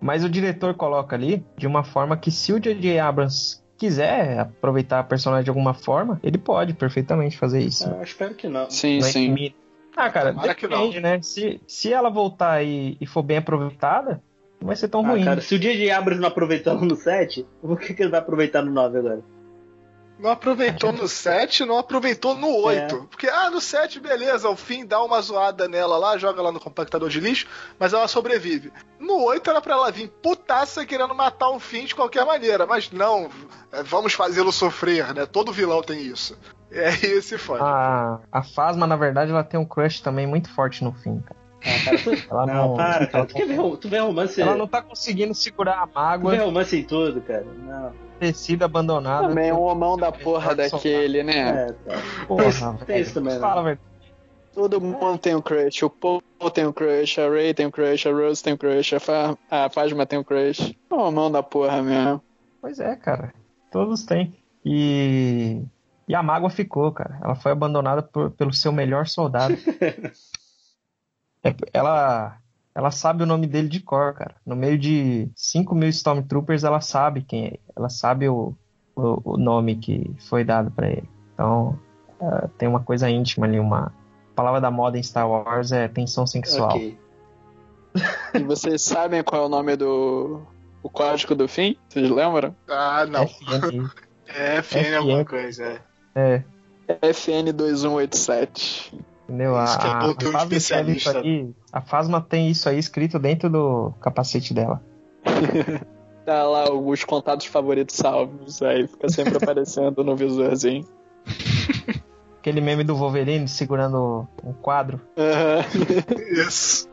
Mas 0.00 0.22
o 0.24 0.28
diretor 0.28 0.74
coloca 0.74 1.16
ali 1.16 1.44
de 1.56 1.66
uma 1.66 1.82
forma 1.82 2.16
que 2.16 2.30
se 2.30 2.52
o 2.52 2.60
J.J. 2.60 2.98
Abrams 3.00 3.60
quiser 3.76 4.38
aproveitar 4.40 5.00
a 5.00 5.04
personagem 5.04 5.44
de 5.44 5.50
alguma 5.50 5.74
forma, 5.74 6.18
ele 6.22 6.38
pode 6.38 6.72
perfeitamente 6.74 7.36
fazer 7.38 7.60
isso. 7.60 7.88
Ah, 7.88 7.96
eu 7.98 8.02
espero 8.02 8.34
que 8.34 8.48
não. 8.48 8.68
Sim, 8.70 8.98
é 8.98 9.02
sim. 9.02 9.34
que- 9.34 9.54
Ah, 9.96 10.10
cara, 10.10 10.30
Tomara 10.32 10.54
depende, 10.54 11.00
né? 11.00 11.20
Se, 11.22 11.60
se 11.66 11.92
ela 11.92 12.08
voltar 12.10 12.62
e, 12.64 12.96
e 13.00 13.06
for 13.06 13.22
bem 13.22 13.38
aproveitada, 13.38 14.22
não 14.60 14.68
vai 14.68 14.76
ser 14.76 14.88
tão 14.88 15.04
Ah, 15.04 15.10
ruim. 15.10 15.24
cara, 15.24 15.40
se 15.40 15.54
o 15.54 15.58
J.J. 15.58 15.90
Abrams 15.90 16.20
não 16.20 16.28
aproveitou 16.28 16.74
no 16.80 16.94
7, 16.94 17.44
por 17.60 17.78
que, 17.80 17.94
que 17.94 18.02
ele 18.02 18.10
vai 18.10 18.20
aproveitar 18.20 18.62
no 18.62 18.70
9 18.72 18.98
agora? 18.98 19.20
Não 20.18 20.30
aproveitou 20.30 20.92
no 20.92 21.06
7, 21.06 21.64
não 21.64 21.78
aproveitou 21.78 22.34
no 22.34 22.48
8. 22.64 23.06
Porque, 23.08 23.28
ah, 23.28 23.50
no 23.50 23.60
7, 23.60 24.00
beleza, 24.00 24.48
o 24.48 24.56
fim 24.56 24.84
dá 24.84 25.00
uma 25.02 25.20
zoada 25.20 25.68
nela 25.68 25.96
lá, 25.96 26.18
joga 26.18 26.42
lá 26.42 26.50
no 26.50 26.58
compactador 26.58 27.08
de 27.08 27.20
lixo, 27.20 27.46
mas 27.78 27.92
ela 27.92 28.08
sobrevive. 28.08 28.72
No 28.98 29.22
8 29.24 29.48
era 29.48 29.60
pra 29.60 29.74
ela 29.74 29.92
vir 29.92 30.08
putaça 30.20 30.84
querendo 30.84 31.14
matar 31.14 31.50
o 31.50 31.60
fim 31.60 31.84
de 31.84 31.94
qualquer 31.94 32.26
maneira, 32.26 32.66
mas 32.66 32.90
não, 32.90 33.30
é, 33.70 33.82
vamos 33.84 34.12
fazê-lo 34.12 34.52
sofrer, 34.52 35.14
né? 35.14 35.24
Todo 35.24 35.52
vilão 35.52 35.82
tem 35.82 36.00
isso. 36.02 36.36
E 36.70 36.80
aí 36.80 36.98
esse 37.02 37.38
fode. 37.38 37.62
A, 37.62 38.18
a 38.32 38.42
Fasma, 38.42 38.86
na 38.86 38.96
verdade, 38.96 39.30
ela 39.30 39.44
tem 39.44 39.58
um 39.58 39.64
crush 39.64 40.00
também 40.00 40.26
muito 40.26 40.52
forte 40.52 40.82
no 40.82 40.92
fim, 40.92 41.20
cara. 41.20 41.38
Ah, 41.64 41.84
cara, 41.84 41.98
tu... 41.98 42.10
Ela 42.30 42.46
não, 42.46 42.54
não, 42.68 42.76
para, 42.76 43.06
cara. 43.06 43.10
ela, 43.18 43.26
Tu, 43.26 43.34
quer 43.34 43.46
ver, 43.46 43.76
tu 43.78 43.88
vê 43.88 43.98
romance. 43.98 44.40
ela 44.40 44.56
não 44.56 44.66
tá 44.66 44.82
conseguindo 44.82 45.34
segurar 45.34 45.82
a 45.82 45.86
Tu 45.86 45.94
mágoa, 45.94 46.30
vê 46.32 46.38
romance 46.38 46.76
em 46.76 46.84
tudo, 46.84 47.20
cara. 47.20 47.44
Não. 47.44 48.07
Ter 48.18 48.34
sido 48.34 48.62
abandonada. 48.64 49.28
Também 49.28 49.48
é 49.50 49.54
um 49.54 49.62
homão 49.62 49.96
da 49.96 50.10
porra 50.12 50.54
daquele, 50.54 51.22
né? 51.22 51.66
É, 51.68 51.72
cara. 51.72 52.02
Porra, 52.26 52.78
Tem 52.86 53.00
isso 53.00 53.14
também, 53.14 53.34
né? 53.34 53.40
Fala, 53.40 53.62
velho. 53.62 53.78
Todo 54.52 54.80
mundo 54.80 55.18
tem 55.18 55.34
um 55.36 55.40
crush. 55.42 55.84
O 55.84 55.90
Paul 55.90 56.20
tem 56.52 56.66
um 56.66 56.72
crush, 56.72 57.18
a 57.20 57.28
Ray 57.28 57.54
tem 57.54 57.66
um 57.66 57.70
crush, 57.70 58.06
a 58.08 58.12
Rose 58.12 58.42
tem 58.42 58.54
um 58.54 58.56
crush, 58.56 58.94
a, 58.94 58.98
Fa 59.00 59.38
a 59.50 59.68
Phasma 59.70 60.04
tem 60.04 60.18
um 60.18 60.24
crush. 60.24 60.74
É 60.90 60.94
um 60.94 60.98
homão 61.00 61.30
da 61.30 61.42
porra 61.42 61.80
mesmo. 61.82 62.20
Pois 62.60 62.80
é, 62.80 62.96
cara. 62.96 63.32
Todos 63.70 64.04
têm. 64.04 64.34
E. 64.64 65.62
E 66.08 66.14
a 66.14 66.22
mágoa 66.22 66.48
ficou, 66.50 66.90
cara. 66.90 67.20
Ela 67.22 67.34
foi 67.36 67.52
abandonada 67.52 68.02
por- 68.02 68.30
pelo 68.32 68.52
seu 68.52 68.72
melhor 68.72 69.06
soldado. 69.06 69.54
É, 71.44 71.54
ela. 71.72 72.36
Ela 72.74 72.90
sabe 72.90 73.22
o 73.22 73.26
nome 73.26 73.46
dele 73.46 73.68
de 73.68 73.80
cor, 73.80 74.14
cara. 74.14 74.36
No 74.46 74.54
meio 74.54 74.78
de 74.78 75.28
5 75.34 75.74
mil 75.74 75.88
Stormtroopers, 75.88 76.64
ela 76.64 76.80
sabe 76.80 77.22
quem 77.22 77.46
é. 77.46 77.58
Ela 77.76 77.88
sabe 77.88 78.28
o, 78.28 78.54
o, 78.94 79.32
o 79.32 79.36
nome 79.36 79.76
que 79.76 80.14
foi 80.28 80.44
dado 80.44 80.70
pra 80.70 80.88
ele. 80.88 81.08
Então, 81.34 81.78
é, 82.20 82.48
tem 82.58 82.68
uma 82.68 82.80
coisa 82.80 83.10
íntima 83.10 83.46
ali, 83.46 83.58
uma. 83.58 83.92
A 84.32 84.34
palavra 84.34 84.60
da 84.60 84.70
moda 84.70 84.96
em 84.98 85.02
Star 85.02 85.28
Wars 85.28 85.72
é 85.72 85.88
tensão 85.88 86.26
sexual. 86.26 86.76
Ok. 86.76 86.96
E 88.34 88.38
vocês 88.44 88.82
sabem 88.86 89.24
qual 89.24 89.42
é 89.42 89.46
o 89.46 89.48
nome 89.48 89.74
do. 89.76 90.42
O 90.82 90.88
código 90.88 91.34
do 91.34 91.48
fim? 91.48 91.76
Vocês 91.88 92.08
lembram? 92.08 92.54
Ah, 92.68 93.04
não. 93.06 93.24
FN. 93.24 93.90
É 94.28 94.58
FN 94.62 94.94
alguma 94.98 95.24
coisa, 95.24 95.80
é. 96.14 96.44
É, 96.86 97.00
FN2187. 97.10 98.92
Entendeu? 99.28 99.56
A, 99.56 99.64
Isso 99.64 99.78
que 99.78 99.86
é 99.86 99.90
a, 99.90 99.98
bom 99.98 100.14
ter 100.14 100.28
um 100.28 100.38
especialista. 100.38 101.18
aí, 101.18 101.50
a 101.72 101.80
Fasma 101.80 102.20
tem 102.20 102.48
isso 102.50 102.68
aí 102.68 102.78
escrito 102.78 103.18
dentro 103.18 103.50
do 103.50 103.92
capacete 104.00 104.54
dela. 104.54 104.82
Tá 106.28 106.42
lá 106.42 106.70
os 106.70 107.04
contatos 107.04 107.46
favoritos 107.46 107.96
salvos. 107.96 108.60
Aí 108.60 108.86
fica 108.86 109.08
sempre 109.08 109.38
aparecendo 109.42 110.04
no 110.04 110.14
visorzinho. 110.14 110.86
Aquele 112.38 112.60
meme 112.60 112.84
do 112.84 112.94
Wolverine 112.94 113.48
segurando 113.48 114.28
um 114.44 114.52
quadro. 114.52 115.00
Isso. 116.30 116.87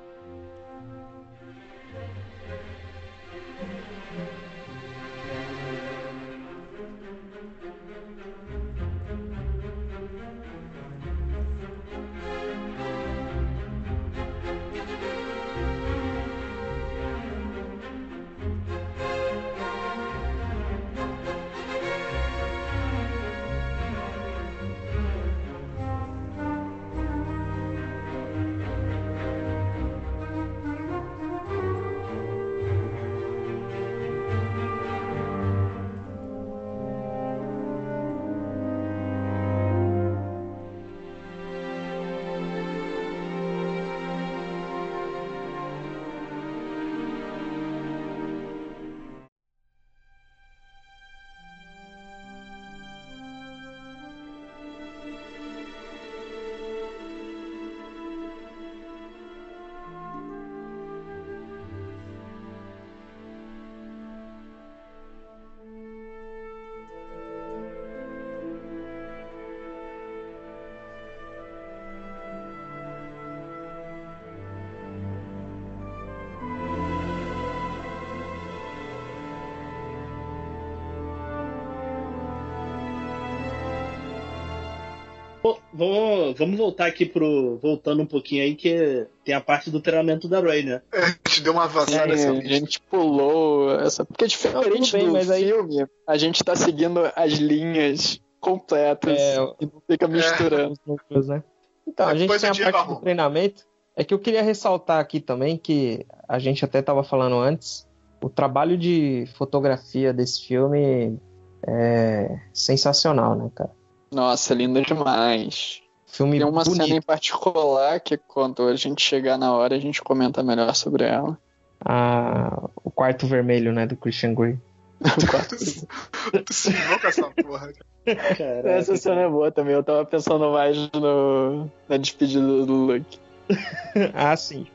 Vamos, 85.76 86.38
vamos 86.38 86.57
voltar 86.57 86.86
aqui 86.88 87.05
pro. 87.05 87.57
Voltando 87.61 88.01
um 88.01 88.05
pouquinho 88.05 88.43
aí, 88.43 88.55
que 88.55 89.05
tem 89.23 89.36
a 89.36 89.41
parte 89.41 89.69
do 89.69 89.80
treinamento 89.82 90.28
da 90.28 90.39
Ray, 90.39 90.63
né? 90.63 90.82
A 90.91 91.30
gente 91.30 91.41
deu 91.43 91.53
uma 91.53 91.65
avançada 91.65 92.11
É, 92.11 92.13
essa 92.15 92.32
a 92.32 92.41
gente 92.41 92.80
pulou 92.82 93.71
essa. 93.80 94.05
Porque 94.05 94.28
diferente 94.28 94.91
tudo 94.91 94.97
bem, 94.99 95.07
do 95.07 95.13
mas 95.13 95.30
aí- 95.30 95.45
filme, 95.45 95.86
a 96.07 96.17
gente 96.17 96.43
tá 96.43 96.55
seguindo 96.55 96.99
as 97.15 97.34
linhas 97.34 98.19
completas 98.39 99.19
É, 99.19 99.36
e 99.61 99.65
não 99.65 99.82
fica 99.89 100.07
misturando. 100.07 100.76
núcleos, 100.86 101.28
né? 101.28 101.43
Então, 101.88 102.07
a 102.07 102.15
gente 102.15 102.30
tem 102.39 102.49
a 102.67 102.71
parte 102.71 102.88
do 102.89 102.95
treinamento. 103.01 103.63
É 103.95 104.03
que 104.03 104.13
eu 104.13 104.19
queria 104.19 104.41
ressaltar 104.41 104.99
aqui 104.99 105.19
também 105.19 105.57
que 105.57 106.05
a 106.28 106.38
gente 106.39 106.65
até 106.65 106.80
estava 106.80 107.03
falando 107.03 107.38
antes, 107.38 107.88
o 108.21 108.30
trabalho 108.30 108.78
de 108.78 109.26
fotografia 109.38 110.11
desse 110.13 110.45
filme 110.45 111.17
é 111.65 112.39
sensacional, 112.53 113.36
né, 113.36 113.49
cara? 113.55 113.71
Nossa, 114.16 114.53
linda 114.53 114.82
demais. 114.82 115.82
Filme 116.07 116.38
Tem 116.38 116.47
uma 116.47 116.63
bonito. 116.63 116.86
cena 116.86 116.97
em 116.97 117.01
particular 117.01 117.99
que 117.99 118.16
quando 118.16 118.66
a 118.66 118.76
gente 118.78 119.01
chegar 119.01 119.38
na 119.38 119.51
hora 119.53 119.76
a 119.76 119.80
gente 119.80 120.01
comenta 120.01 120.41
melhor 120.41 120.74
sobre 120.74 121.03
ela. 121.03 121.38
Ah, 121.84 122.70
o 122.82 122.89
quarto 122.89 123.28
vermelho, 123.28 123.74
né, 123.74 123.86
do 123.86 123.97
Christian 123.97 124.34
Grey. 124.34 124.57
Tu 126.45 126.53
se 126.53 126.72
com 127.01 127.07
essa 127.07 127.30
porra. 127.30 127.74
Caraca. 128.05 128.70
Essa 128.70 128.95
cena 128.95 129.24
é 129.24 129.30
boa 129.30 129.51
também, 129.51 129.74
eu 129.74 129.84
tava 129.84 130.05
pensando 130.05 130.49
mais 130.49 130.78
no, 130.93 131.70
na 131.89 131.97
despedida 131.97 132.66
do 132.66 132.74
Luke. 132.74 133.20
ah, 134.16 134.38
sim. 134.38 134.66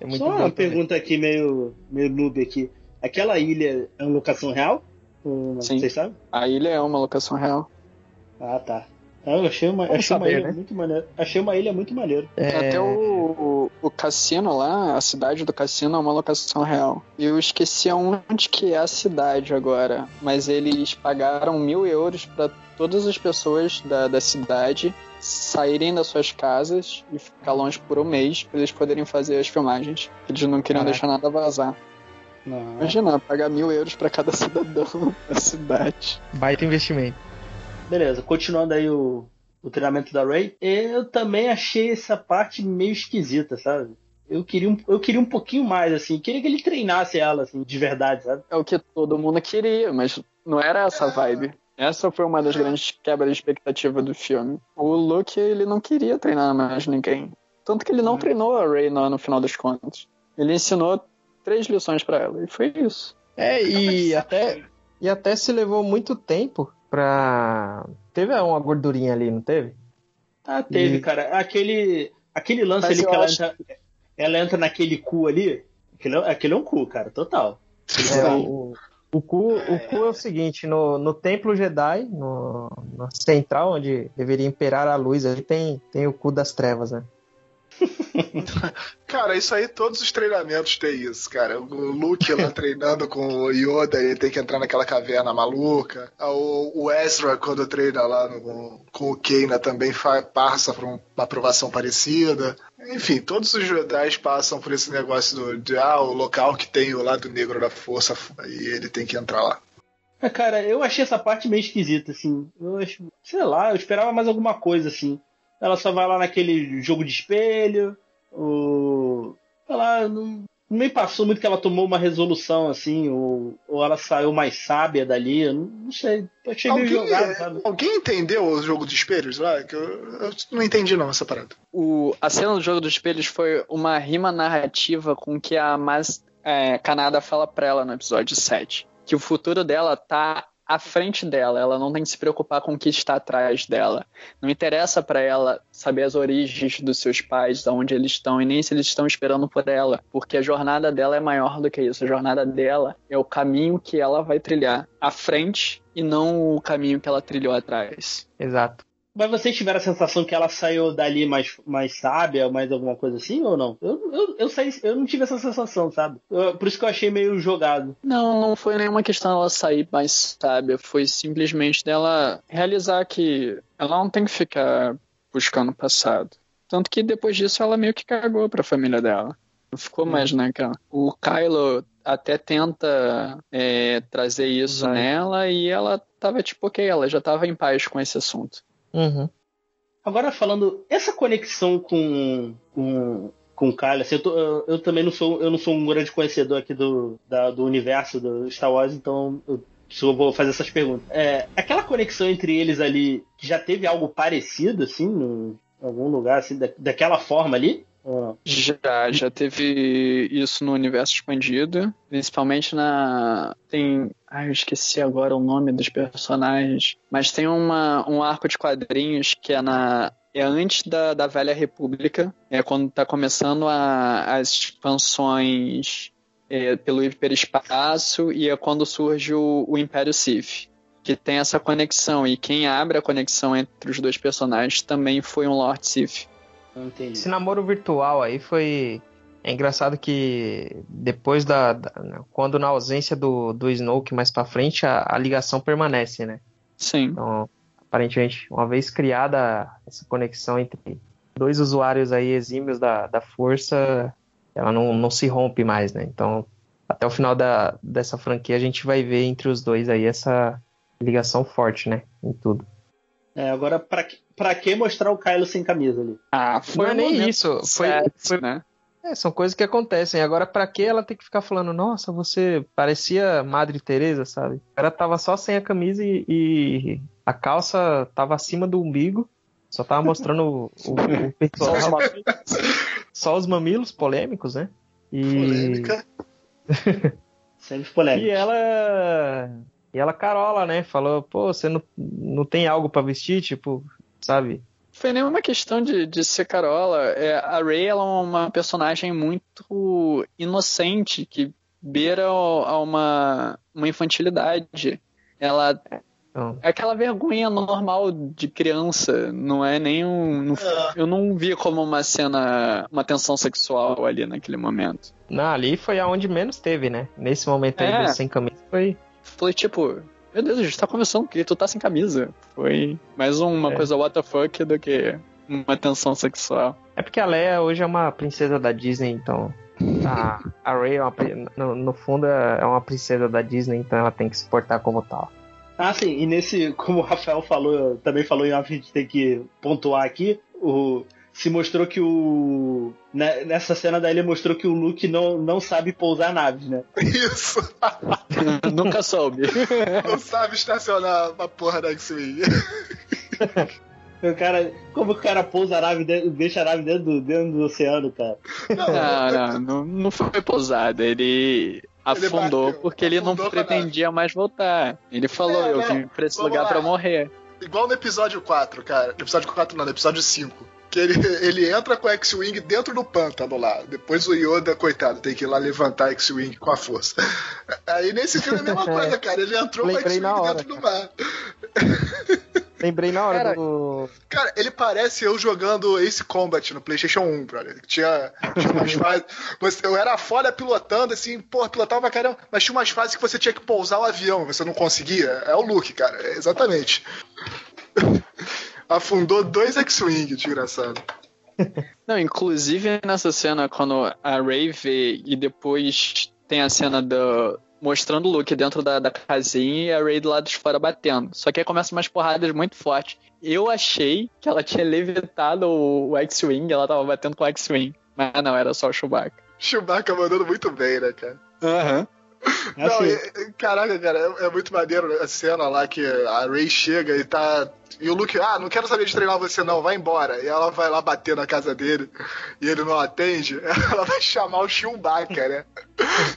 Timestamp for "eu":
9.36-9.46, 17.16-17.38, 40.62-41.04, 44.30-44.42, 44.88-44.98, 110.62-110.82, 112.60-112.78, 113.70-113.76, 125.42-125.52, 126.44-126.52, 129.76-129.82, 129.82-130.30, 163.80-164.10, 164.12-164.36, 164.38-164.48, 164.82-164.96, 166.30-166.56, 166.84-166.88, 194.16-194.22, 194.38-194.64, 194.66-194.78, 195.40-195.50, 199.46-199.62, 214.48-214.52, 310.94-311.06, 365.72-365.78, 385.24-385.38, 389.86-389.96, 413.42-413.68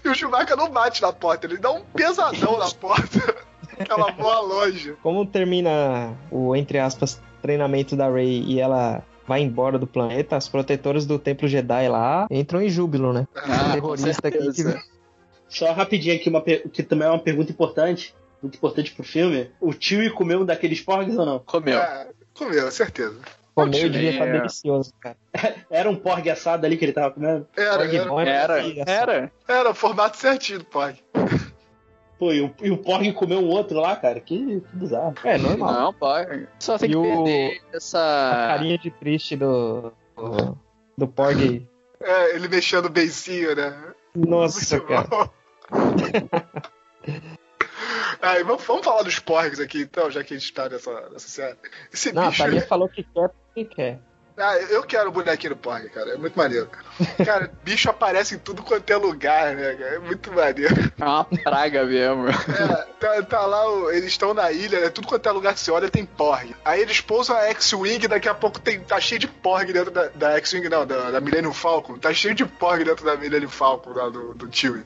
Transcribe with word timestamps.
E 0.03 0.09
o 0.09 0.13
Chewbacca 0.13 0.55
não 0.55 0.69
bate 0.69 1.01
na 1.01 1.11
porta, 1.11 1.47
ele 1.47 1.57
dá 1.57 1.71
um 1.71 1.81
pesadão 1.81 2.59
na 2.59 2.69
porta. 2.69 3.35
Ela 3.89 4.11
voa 4.11 4.41
longe. 4.41 4.95
Como 5.01 5.25
termina 5.25 6.15
o, 6.29 6.55
entre 6.55 6.77
aspas, 6.77 7.19
treinamento 7.41 7.95
da 7.95 8.09
Rey 8.09 8.43
e 8.43 8.59
ela 8.59 9.03
vai 9.27 9.41
embora 9.41 9.77
do 9.77 9.87
planeta, 9.87 10.35
as 10.35 10.47
protetoras 10.47 11.05
do 11.05 11.17
Templo 11.17 11.47
Jedi 11.47 11.89
lá 11.89 12.27
entram 12.29 12.61
em 12.61 12.69
júbilo, 12.69 13.11
né? 13.11 13.27
Ah, 13.35 13.65
com 13.65 13.71
terrorista 13.73 14.27
aqui 14.27 14.53
que. 14.53 14.94
Só 15.47 15.71
rapidinho 15.71 16.15
aqui, 16.15 16.29
uma, 16.29 16.41
que 16.41 16.83
também 16.83 17.07
é 17.07 17.11
uma 17.11 17.19
pergunta 17.19 17.51
importante, 17.51 18.13
muito 18.41 18.55
importante 18.57 18.91
pro 18.93 19.03
filme. 19.03 19.49
O 19.59 19.73
tio 19.73 20.13
comeu 20.13 20.41
um 20.41 20.45
daqueles 20.45 20.81
porgs 20.81 21.17
ou 21.17 21.25
não? 21.25 21.39
Comeu. 21.39 21.79
Ah, 21.79 22.07
comeu, 22.33 22.69
certeza. 22.71 23.17
comeu 23.53 23.85
É. 23.85 23.89
devia 23.89 24.11
estar 24.11 24.25
delicioso, 24.25 24.93
cara. 24.99 25.17
Era 25.69 25.89
um 25.89 25.95
porg 25.95 26.27
assado 26.29 26.65
ali 26.65 26.77
que 26.77 26.85
ele 26.85 26.93
tava 26.93 27.11
comendo? 27.11 27.47
Era, 27.55 27.77
Porg 27.77 27.95
era, 27.95 28.05
bom 28.09 28.21
é 28.21 28.29
Era, 28.29 28.61
era. 28.85 29.31
era 29.47 29.69
o 29.69 29.73
formato 29.75 30.17
certinho 30.17 30.59
do 30.59 30.65
Pog. 30.65 30.95
Pô, 32.17 32.31
e 32.31 32.39
o, 32.41 32.53
e 32.61 32.71
o 32.71 32.77
porg 32.77 33.11
comeu 33.11 33.39
um 33.39 33.49
outro 33.49 33.77
lá, 33.79 33.93
cara? 33.97 34.21
Que, 34.21 34.61
que 34.61 34.75
bizarro. 34.77 35.13
É 35.25 35.37
normal. 35.37 35.73
Não, 35.73 35.93
pode. 35.93 36.47
Só 36.59 36.77
tem 36.77 36.89
E 36.89 36.91
que 36.93 36.97
o- 36.97 37.03
perder 37.03 37.61
A 37.73 37.77
essa. 37.77 37.99
carinha 38.47 38.77
de 38.77 38.89
triste 38.89 39.35
do. 39.35 39.91
do, 40.15 40.57
do 40.97 41.07
Porg. 41.09 41.67
É, 41.99 42.35
ele 42.35 42.47
mexendo 42.47 42.85
o 42.85 42.89
beicinho, 42.89 43.53
né? 43.53 43.73
Nossa, 44.15 44.79
cara. 44.79 45.29
Aí, 48.21 48.43
vamos, 48.43 48.63
vamos 48.63 48.85
falar 48.85 49.03
dos 49.03 49.19
porgs 49.19 49.59
aqui, 49.59 49.81
então, 49.81 50.09
já 50.09 50.23
que 50.23 50.33
a 50.33 50.37
gente 50.37 50.51
tá 50.53 50.69
nessa, 50.69 51.09
nessa 51.09 51.27
série. 51.27 51.57
Esse 51.93 52.11
Não, 52.11 52.23
a 52.23 52.29
bicho. 52.29 52.41
Thalia 52.43 52.65
falou 52.65 52.89
que 52.89 53.03
quer 53.03 53.29
porque 53.29 53.65
quer. 53.65 53.99
Ah, 54.37 54.57
eu 54.57 54.83
quero 54.83 55.07
o 55.09 55.11
bonequinho 55.13 55.53
do 55.53 55.59
porg, 55.59 55.87
cara. 55.89 56.11
É 56.11 56.17
muito 56.17 56.35
maneiro. 56.37 56.67
Cara, 57.25 57.49
bicho 57.63 57.89
aparece 57.89 58.35
em 58.35 58.37
tudo 58.37 58.63
quanto 58.63 58.89
é 58.89 58.97
lugar, 58.97 59.55
né, 59.55 59.73
cara? 59.75 59.95
É 59.95 59.99
muito 59.99 60.31
maneiro. 60.33 60.75
É 60.99 61.03
uma 61.05 61.23
praga 61.23 61.85
mesmo. 61.85 62.27
É, 62.27 62.85
tá, 62.99 63.23
tá 63.23 63.45
lá, 63.45 63.69
o- 63.71 63.89
eles 63.91 64.07
estão 64.07 64.33
na 64.33 64.51
ilha, 64.51 64.81
né? 64.81 64.89
Tudo 64.89 65.07
quanto 65.07 65.27
é 65.29 65.31
lugar 65.31 65.53
que 65.53 65.59
você 65.61 65.71
olha 65.71 65.89
tem 65.89 66.05
porg. 66.05 66.53
Aí 66.65 66.81
eles 66.81 66.99
pousam 66.99 67.35
a 67.35 67.43
X-Wing, 67.49 68.07
daqui 68.09 68.27
a 68.27 68.33
pouco 68.35 68.59
tem, 68.59 68.79
tá 68.81 68.99
cheio 68.99 69.19
de 69.19 69.27
porg 69.27 69.71
dentro 69.71 69.91
da, 69.91 70.07
da 70.13 70.31
X-Wing, 70.37 70.67
não, 70.67 70.85
da, 70.85 71.11
da 71.11 71.21
Millennium 71.21 71.53
Falcon. 71.53 71.97
Tá 71.97 72.13
cheio 72.13 72.35
de 72.35 72.45
porg 72.45 72.83
dentro 72.83 73.05
da 73.05 73.15
Millennium 73.15 73.49
Falcon, 73.49 73.91
lá 73.93 74.09
do, 74.09 74.33
do 74.33 74.49
Chewie. 74.53 74.83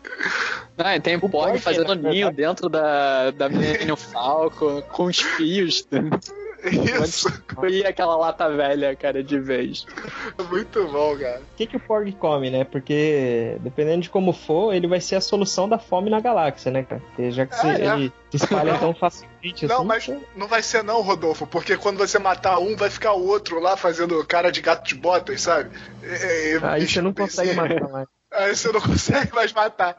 Ah, 0.78 0.96
e 0.96 1.00
tem 1.00 1.16
o 1.18 1.28
Porg 1.30 1.58
fazendo 1.60 1.94
ninho 1.96 2.32
dentro 2.32 2.70
da, 2.70 3.32
da 3.32 3.50
Millennium 3.50 3.96
Falcon, 3.98 4.82
com 4.84 5.06
os 5.06 5.20
fios. 5.20 5.86
Isso, 6.64 7.28
E 7.70 7.86
aquela 7.86 8.16
lata 8.18 8.50
velha, 8.50 8.96
cara, 8.96 9.24
de 9.24 9.40
vez. 9.40 9.86
muito 10.50 10.86
bom, 10.88 11.18
cara. 11.18 11.40
O 11.40 11.56
que, 11.56 11.66
que 11.68 11.78
o 11.78 11.80
Porg 11.80 12.12
come, 12.14 12.50
né? 12.50 12.64
Porque 12.64 13.58
dependendo 13.62 14.02
de 14.02 14.10
como 14.10 14.34
for, 14.34 14.74
ele 14.74 14.88
vai 14.88 15.00
ser 15.00 15.16
a 15.16 15.22
solução 15.22 15.68
da 15.70 15.80
fome 15.80 16.10
na 16.10 16.20
galáxia, 16.20 16.72
né, 16.72 16.84
cara? 16.84 17.02
Porque 17.02 17.32
já 17.32 17.46
que 17.46 17.56
se- 17.56 17.68
É, 17.68 17.86
é. 17.86 17.94
ele 17.96 18.14
se 18.32 18.38
espalha 18.38 18.78
tão 18.78 18.94
facilmente 18.94 19.66
Não, 19.68 19.78
assim. 19.78 19.86
mas 19.86 20.12
não 20.36 20.48
vai 20.48 20.62
ser 20.62 20.84
não, 20.84 21.02
Rodolfo, 21.02 21.48
porque 21.48 21.78
quando 21.78 21.98
você 21.98 22.20
matar 22.20 22.60
um, 22.60 22.76
vai 22.76 22.90
ficar 22.90 23.14
o 23.14 23.26
outro 23.26 23.60
lá 23.60 23.78
fazendo 23.78 24.24
cara 24.26 24.52
de 24.52 24.62
gato 24.62 24.86
de 24.88 24.96
botas, 24.96 25.42
sabe? 25.42 25.70
É, 26.04 26.52
é, 26.56 26.60
Aí 26.64 26.82
bicho 26.82 26.94
você 26.96 27.02
não 27.02 27.14
consegue 27.14 27.54
matar 27.56 27.90
mais. 27.90 28.08
Aí 28.32 28.56
você 28.56 28.72
não 28.72 28.82
consegue 28.82 29.34
mais 29.34 29.52
matar. 29.54 29.96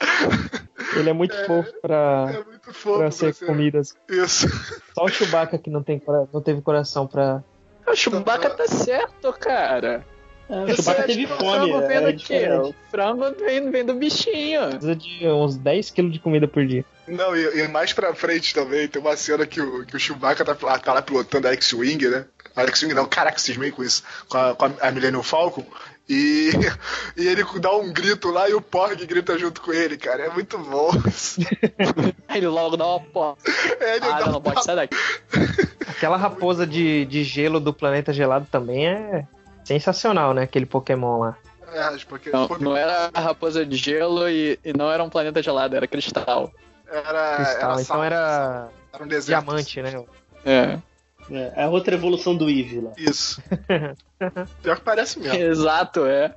Ele 0.96 1.10
é 1.10 1.12
muito 1.12 1.34
fofo 1.46 1.72
pra, 1.80 2.26
É 2.32 2.44
muito 2.44 2.72
fofo 2.72 2.88
pra 2.90 2.98
pra 2.98 3.10
ser 3.10 3.34
ser- 3.34 3.46
comidas. 3.46 3.94
Isso. 4.08 4.46
Só 4.94 5.04
o 5.04 5.08
Chewbacca 5.08 5.58
que 5.58 5.70
não, 5.70 5.82
tem, 5.82 6.02
não 6.32 6.40
teve 6.40 6.60
coração 6.62 7.06
pra. 7.06 7.42
O 7.86 7.94
Chewbacca 7.94 8.50
tá 8.50 8.66
certo, 8.66 9.32
cara. 9.34 10.04
É, 10.48 10.64
o 10.64 10.74
Chewbacca 10.74 11.02
teve 11.04 11.26
que 11.26 11.32
o 11.32 11.36
fome. 11.36 11.70
frango 11.70 11.86
vem 11.86 11.96
É 11.96 12.00
do 12.00 12.06
quê? 12.06 12.12
diferente. 12.16 12.68
O 12.70 12.74
frango 12.90 13.34
vem, 13.38 13.70
vem 13.70 13.84
do 13.84 13.94
bichinho. 13.94 14.68
Precisa 14.70 14.96
de 14.96 15.26
uns 15.28 15.56
10 15.56 15.90
quilos 15.90 16.12
de 16.12 16.18
comida 16.18 16.48
por 16.48 16.66
dia. 16.66 16.84
Não, 17.06 17.36
e, 17.36 17.60
e 17.64 17.68
mais 17.68 17.92
pra 17.92 18.14
frente 18.14 18.52
também, 18.54 18.86
tem 18.88 19.00
uma 19.00 19.16
cena 19.16 19.46
que 19.46 19.60
o, 19.60 19.84
que 19.86 19.96
o 19.96 20.00
Chewbacca 20.00 20.44
tá, 20.44 20.56
lá- 20.62 20.78
tá 20.78 20.92
lá 20.92 21.02
pilotando 21.02 21.46
a 21.48 21.52
X-Wing, 21.52 22.08
né? 22.08 22.24
A 22.56 22.62
X-Wing 22.62 22.94
não, 22.94 23.06
caraca, 23.06 23.38
cismei 23.38 23.70
com 23.70 23.82
isso. 23.82 24.02
Com 24.28 24.36
a, 24.38 24.54
com 24.54 24.64
a 24.80 24.90
Millennium 24.90 25.22
Falcon. 25.22 25.64
E, 26.10 26.50
e 27.16 27.28
ele 27.28 27.44
dá 27.60 27.72
um 27.76 27.92
grito 27.92 28.30
lá 28.32 28.50
e 28.50 28.54
o 28.54 28.60
Porg 28.60 29.06
grita 29.06 29.38
junto 29.38 29.60
com 29.60 29.72
ele, 29.72 29.96
cara. 29.96 30.24
É 30.24 30.28
muito 30.30 30.58
bom. 30.58 30.90
Aí 32.26 32.38
ele 32.38 32.48
logo 32.48 32.76
dá 32.76 32.84
uma 32.84 33.00
porta. 33.00 33.48
É, 33.78 33.96
ele 33.96 34.06
Ah, 34.06 34.18
dá 34.18 34.24
não, 34.26 34.32
não 34.32 34.38
um 34.40 34.42
pode 34.42 34.64
sair 34.64 34.74
daqui. 34.74 34.96
Aquela 35.86 36.16
raposa 36.16 36.66
de, 36.66 37.04
de 37.04 37.22
gelo 37.22 37.60
do 37.60 37.72
planeta 37.72 38.12
gelado 38.12 38.46
também 38.50 38.88
é 38.88 39.24
sensacional, 39.64 40.34
né? 40.34 40.42
Aquele 40.42 40.66
Pokémon 40.66 41.20
lá. 41.20 41.36
É, 41.72 41.96
porque 42.08 42.30
Não, 42.30 42.48
não 42.58 42.76
era 42.76 43.08
a 43.14 43.20
raposa 43.20 43.64
de 43.64 43.76
gelo 43.76 44.28
e, 44.28 44.58
e 44.64 44.72
não 44.72 44.90
era 44.90 45.04
um 45.04 45.08
planeta 45.08 45.40
gelado, 45.40 45.76
era 45.76 45.86
cristal. 45.86 46.50
era, 46.90 47.36
Cristal. 47.36 47.70
era 47.72 47.80
então 47.82 48.04
era 48.04 48.68
era 48.92 49.04
um 49.04 49.06
deserto. 49.06 49.44
diamante, 49.44 49.80
né? 49.80 50.04
É. 50.44 50.76
É, 51.30 51.52
é 51.56 51.62
a 51.64 51.70
outra 51.70 51.94
evolução 51.94 52.34
do 52.36 52.48
Eve 52.50 52.80
lá. 52.80 52.92
Isso. 52.96 53.42
Pior 54.62 54.76
que 54.76 54.84
parece 54.84 55.18
mesmo. 55.18 55.38
Exato, 55.38 56.04
é. 56.06 56.34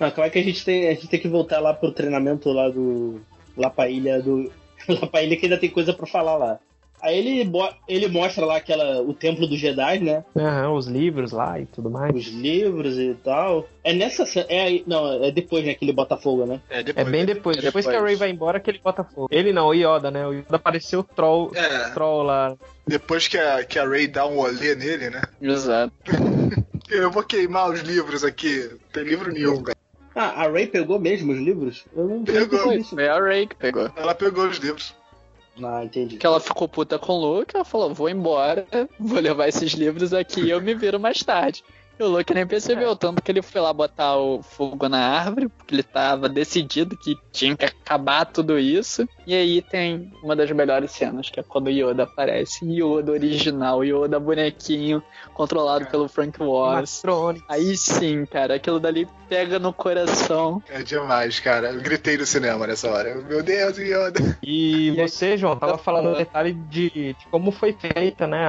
Não, 0.00 0.10
como 0.10 0.26
é 0.26 0.30
que 0.30 0.38
a 0.38 0.42
gente 0.42 0.64
tem. 0.64 0.88
A 0.88 0.94
gente 0.94 1.08
tem 1.08 1.20
que 1.20 1.28
voltar 1.28 1.60
lá 1.60 1.74
pro 1.74 1.92
treinamento 1.92 2.50
lá 2.50 2.68
do. 2.68 3.20
Lá 3.56 3.70
pra 3.70 3.88
ilha 3.88 4.20
do. 4.20 4.50
Lá 4.88 5.06
pra 5.06 5.22
ilha 5.22 5.36
que 5.36 5.46
ainda 5.46 5.58
tem 5.58 5.70
coisa 5.70 5.92
pra 5.92 6.06
falar 6.06 6.36
lá. 6.36 6.58
Aí 7.02 7.18
ele, 7.18 7.44
bo- 7.44 7.68
ele 7.88 8.06
mostra 8.08 8.46
lá 8.46 8.56
aquela. 8.58 9.02
o 9.02 9.12
templo 9.12 9.46
dos 9.46 9.58
Jedi, 9.58 9.98
né? 9.98 10.24
Aham, 10.36 10.72
os 10.74 10.86
livros 10.86 11.32
lá 11.32 11.58
e 11.58 11.66
tudo 11.66 11.90
mais. 11.90 12.14
Os 12.14 12.26
livros 12.28 12.96
e 12.96 13.14
tal. 13.24 13.68
É 13.82 13.92
nessa 13.92 14.24
cena. 14.24 14.46
É, 14.48 14.60
aí- 14.62 14.84
não, 14.86 15.24
é 15.24 15.30
depois, 15.32 15.64
né? 15.64 15.74
Que 15.74 15.84
ele 15.84 15.92
bota 15.92 16.16
fogo, 16.16 16.46
né? 16.46 16.60
É, 16.70 16.78
É 16.80 16.82
depois, 16.84 17.08
bem 17.08 17.24
depois. 17.24 17.56
É 17.58 17.60
Depois 17.62 17.84
que 17.84 17.90
a 17.90 17.94
depois. 17.94 18.10
Ray 18.12 18.16
vai 18.16 18.30
embora 18.30 18.60
que 18.60 18.70
ele 18.70 18.80
bota 18.82 19.02
fogo. 19.02 19.28
Ele 19.30 19.52
não, 19.52 19.66
o 19.68 19.74
Yoda, 19.74 20.10
né? 20.10 20.26
O 20.26 20.32
Yoda 20.32 20.56
apareceu 20.56 21.00
o 21.00 21.04
troll, 21.04 21.50
É, 21.56 21.90
troll 21.90 22.22
lá. 22.22 22.54
depois 22.86 23.26
que 23.26 23.36
a, 23.36 23.64
que 23.64 23.78
a 23.78 23.84
Ray 23.88 24.06
dá 24.06 24.24
um 24.26 24.38
olê 24.38 24.74
nele, 24.76 25.10
né? 25.10 25.22
Exato. 25.40 25.92
Eu 26.90 27.10
vou 27.10 27.22
queimar 27.22 27.70
os 27.70 27.80
livros 27.80 28.22
aqui. 28.22 28.68
Não 28.70 28.78
tem 28.92 29.02
livro 29.04 29.32
nenhum, 29.32 29.62
cara. 29.62 29.76
Ah, 30.14 30.42
a 30.44 30.48
Ray 30.48 30.66
pegou 30.66 30.98
mesmo 31.00 31.32
os 31.32 31.38
livros? 31.38 31.84
Eu 31.96 32.06
não 32.06 32.22
Pegou. 32.22 32.70
isso. 32.74 32.94
Foi 32.94 33.08
a 33.08 33.18
Ray 33.18 33.46
que 33.46 33.56
pegou. 33.56 33.90
Ela 33.96 34.14
pegou 34.14 34.46
os 34.46 34.58
livros. 34.58 34.94
Ah, 35.62 35.84
entendi. 35.84 36.16
Que 36.16 36.26
ela 36.26 36.40
ficou 36.40 36.68
puta 36.68 36.98
com 36.98 37.12
o 37.12 37.38
Luke, 37.38 37.54
ela 37.54 37.64
falou, 37.64 37.92
vou 37.92 38.08
embora, 38.08 38.66
vou 38.98 39.20
levar 39.20 39.48
esses 39.48 39.72
livros 39.72 40.14
aqui 40.14 40.40
e 40.42 40.50
eu 40.50 40.60
me 40.60 40.74
viro 40.74 40.98
mais 40.98 41.22
tarde. 41.22 41.64
E 41.98 42.02
o 42.02 42.08
Luke 42.08 42.34
nem 42.34 42.46
percebeu, 42.46 42.96
tanto 42.96 43.22
que 43.22 43.30
ele 43.30 43.42
foi 43.42 43.60
lá 43.60 43.72
botar 43.72 44.16
o 44.16 44.42
fogo 44.42 44.88
na 44.88 44.98
árvore, 44.98 45.48
porque 45.48 45.74
ele 45.74 45.82
tava 45.82 46.28
decidido 46.28 46.96
que 46.96 47.16
tinha 47.30 47.56
que 47.56 47.64
acabar 47.64 48.24
tudo 48.24 48.58
isso. 48.58 49.06
E 49.26 49.34
aí 49.34 49.62
tem 49.62 50.12
uma 50.22 50.34
das 50.34 50.50
melhores 50.50 50.90
cenas, 50.90 51.30
que 51.30 51.38
é 51.38 51.42
quando 51.42 51.66
o 51.66 51.70
Yoda 51.70 52.04
aparece. 52.04 52.64
Yoda 52.64 53.12
original, 53.12 53.84
Yoda 53.84 54.18
bonequinho, 54.18 55.02
controlado 55.34 55.86
pelo 55.86 56.08
Frank. 56.08 56.32
Matrone. 56.42 57.42
Aí 57.48 57.76
sim, 57.76 58.24
cara, 58.24 58.54
aquilo 58.54 58.80
dali 58.80 59.06
pega 59.28 59.58
no 59.58 59.72
coração. 59.72 60.62
É 60.68 60.82
demais, 60.82 61.40
cara. 61.40 61.70
Eu 61.70 61.80
gritei 61.80 62.16
no 62.16 62.26
cinema 62.26 62.66
nessa 62.66 62.90
hora. 62.90 63.14
Meu 63.14 63.42
Deus, 63.42 63.76
Yoda. 63.78 64.38
E 64.42 64.90
você, 64.92 65.36
João, 65.36 65.56
tava 65.56 65.78
falando 65.78 66.10
um 66.10 66.18
detalhe 66.18 66.54
de, 66.54 66.90
de 66.90 67.16
como 67.30 67.52
foi 67.52 67.72
feita, 67.72 68.26
né, 68.26 68.44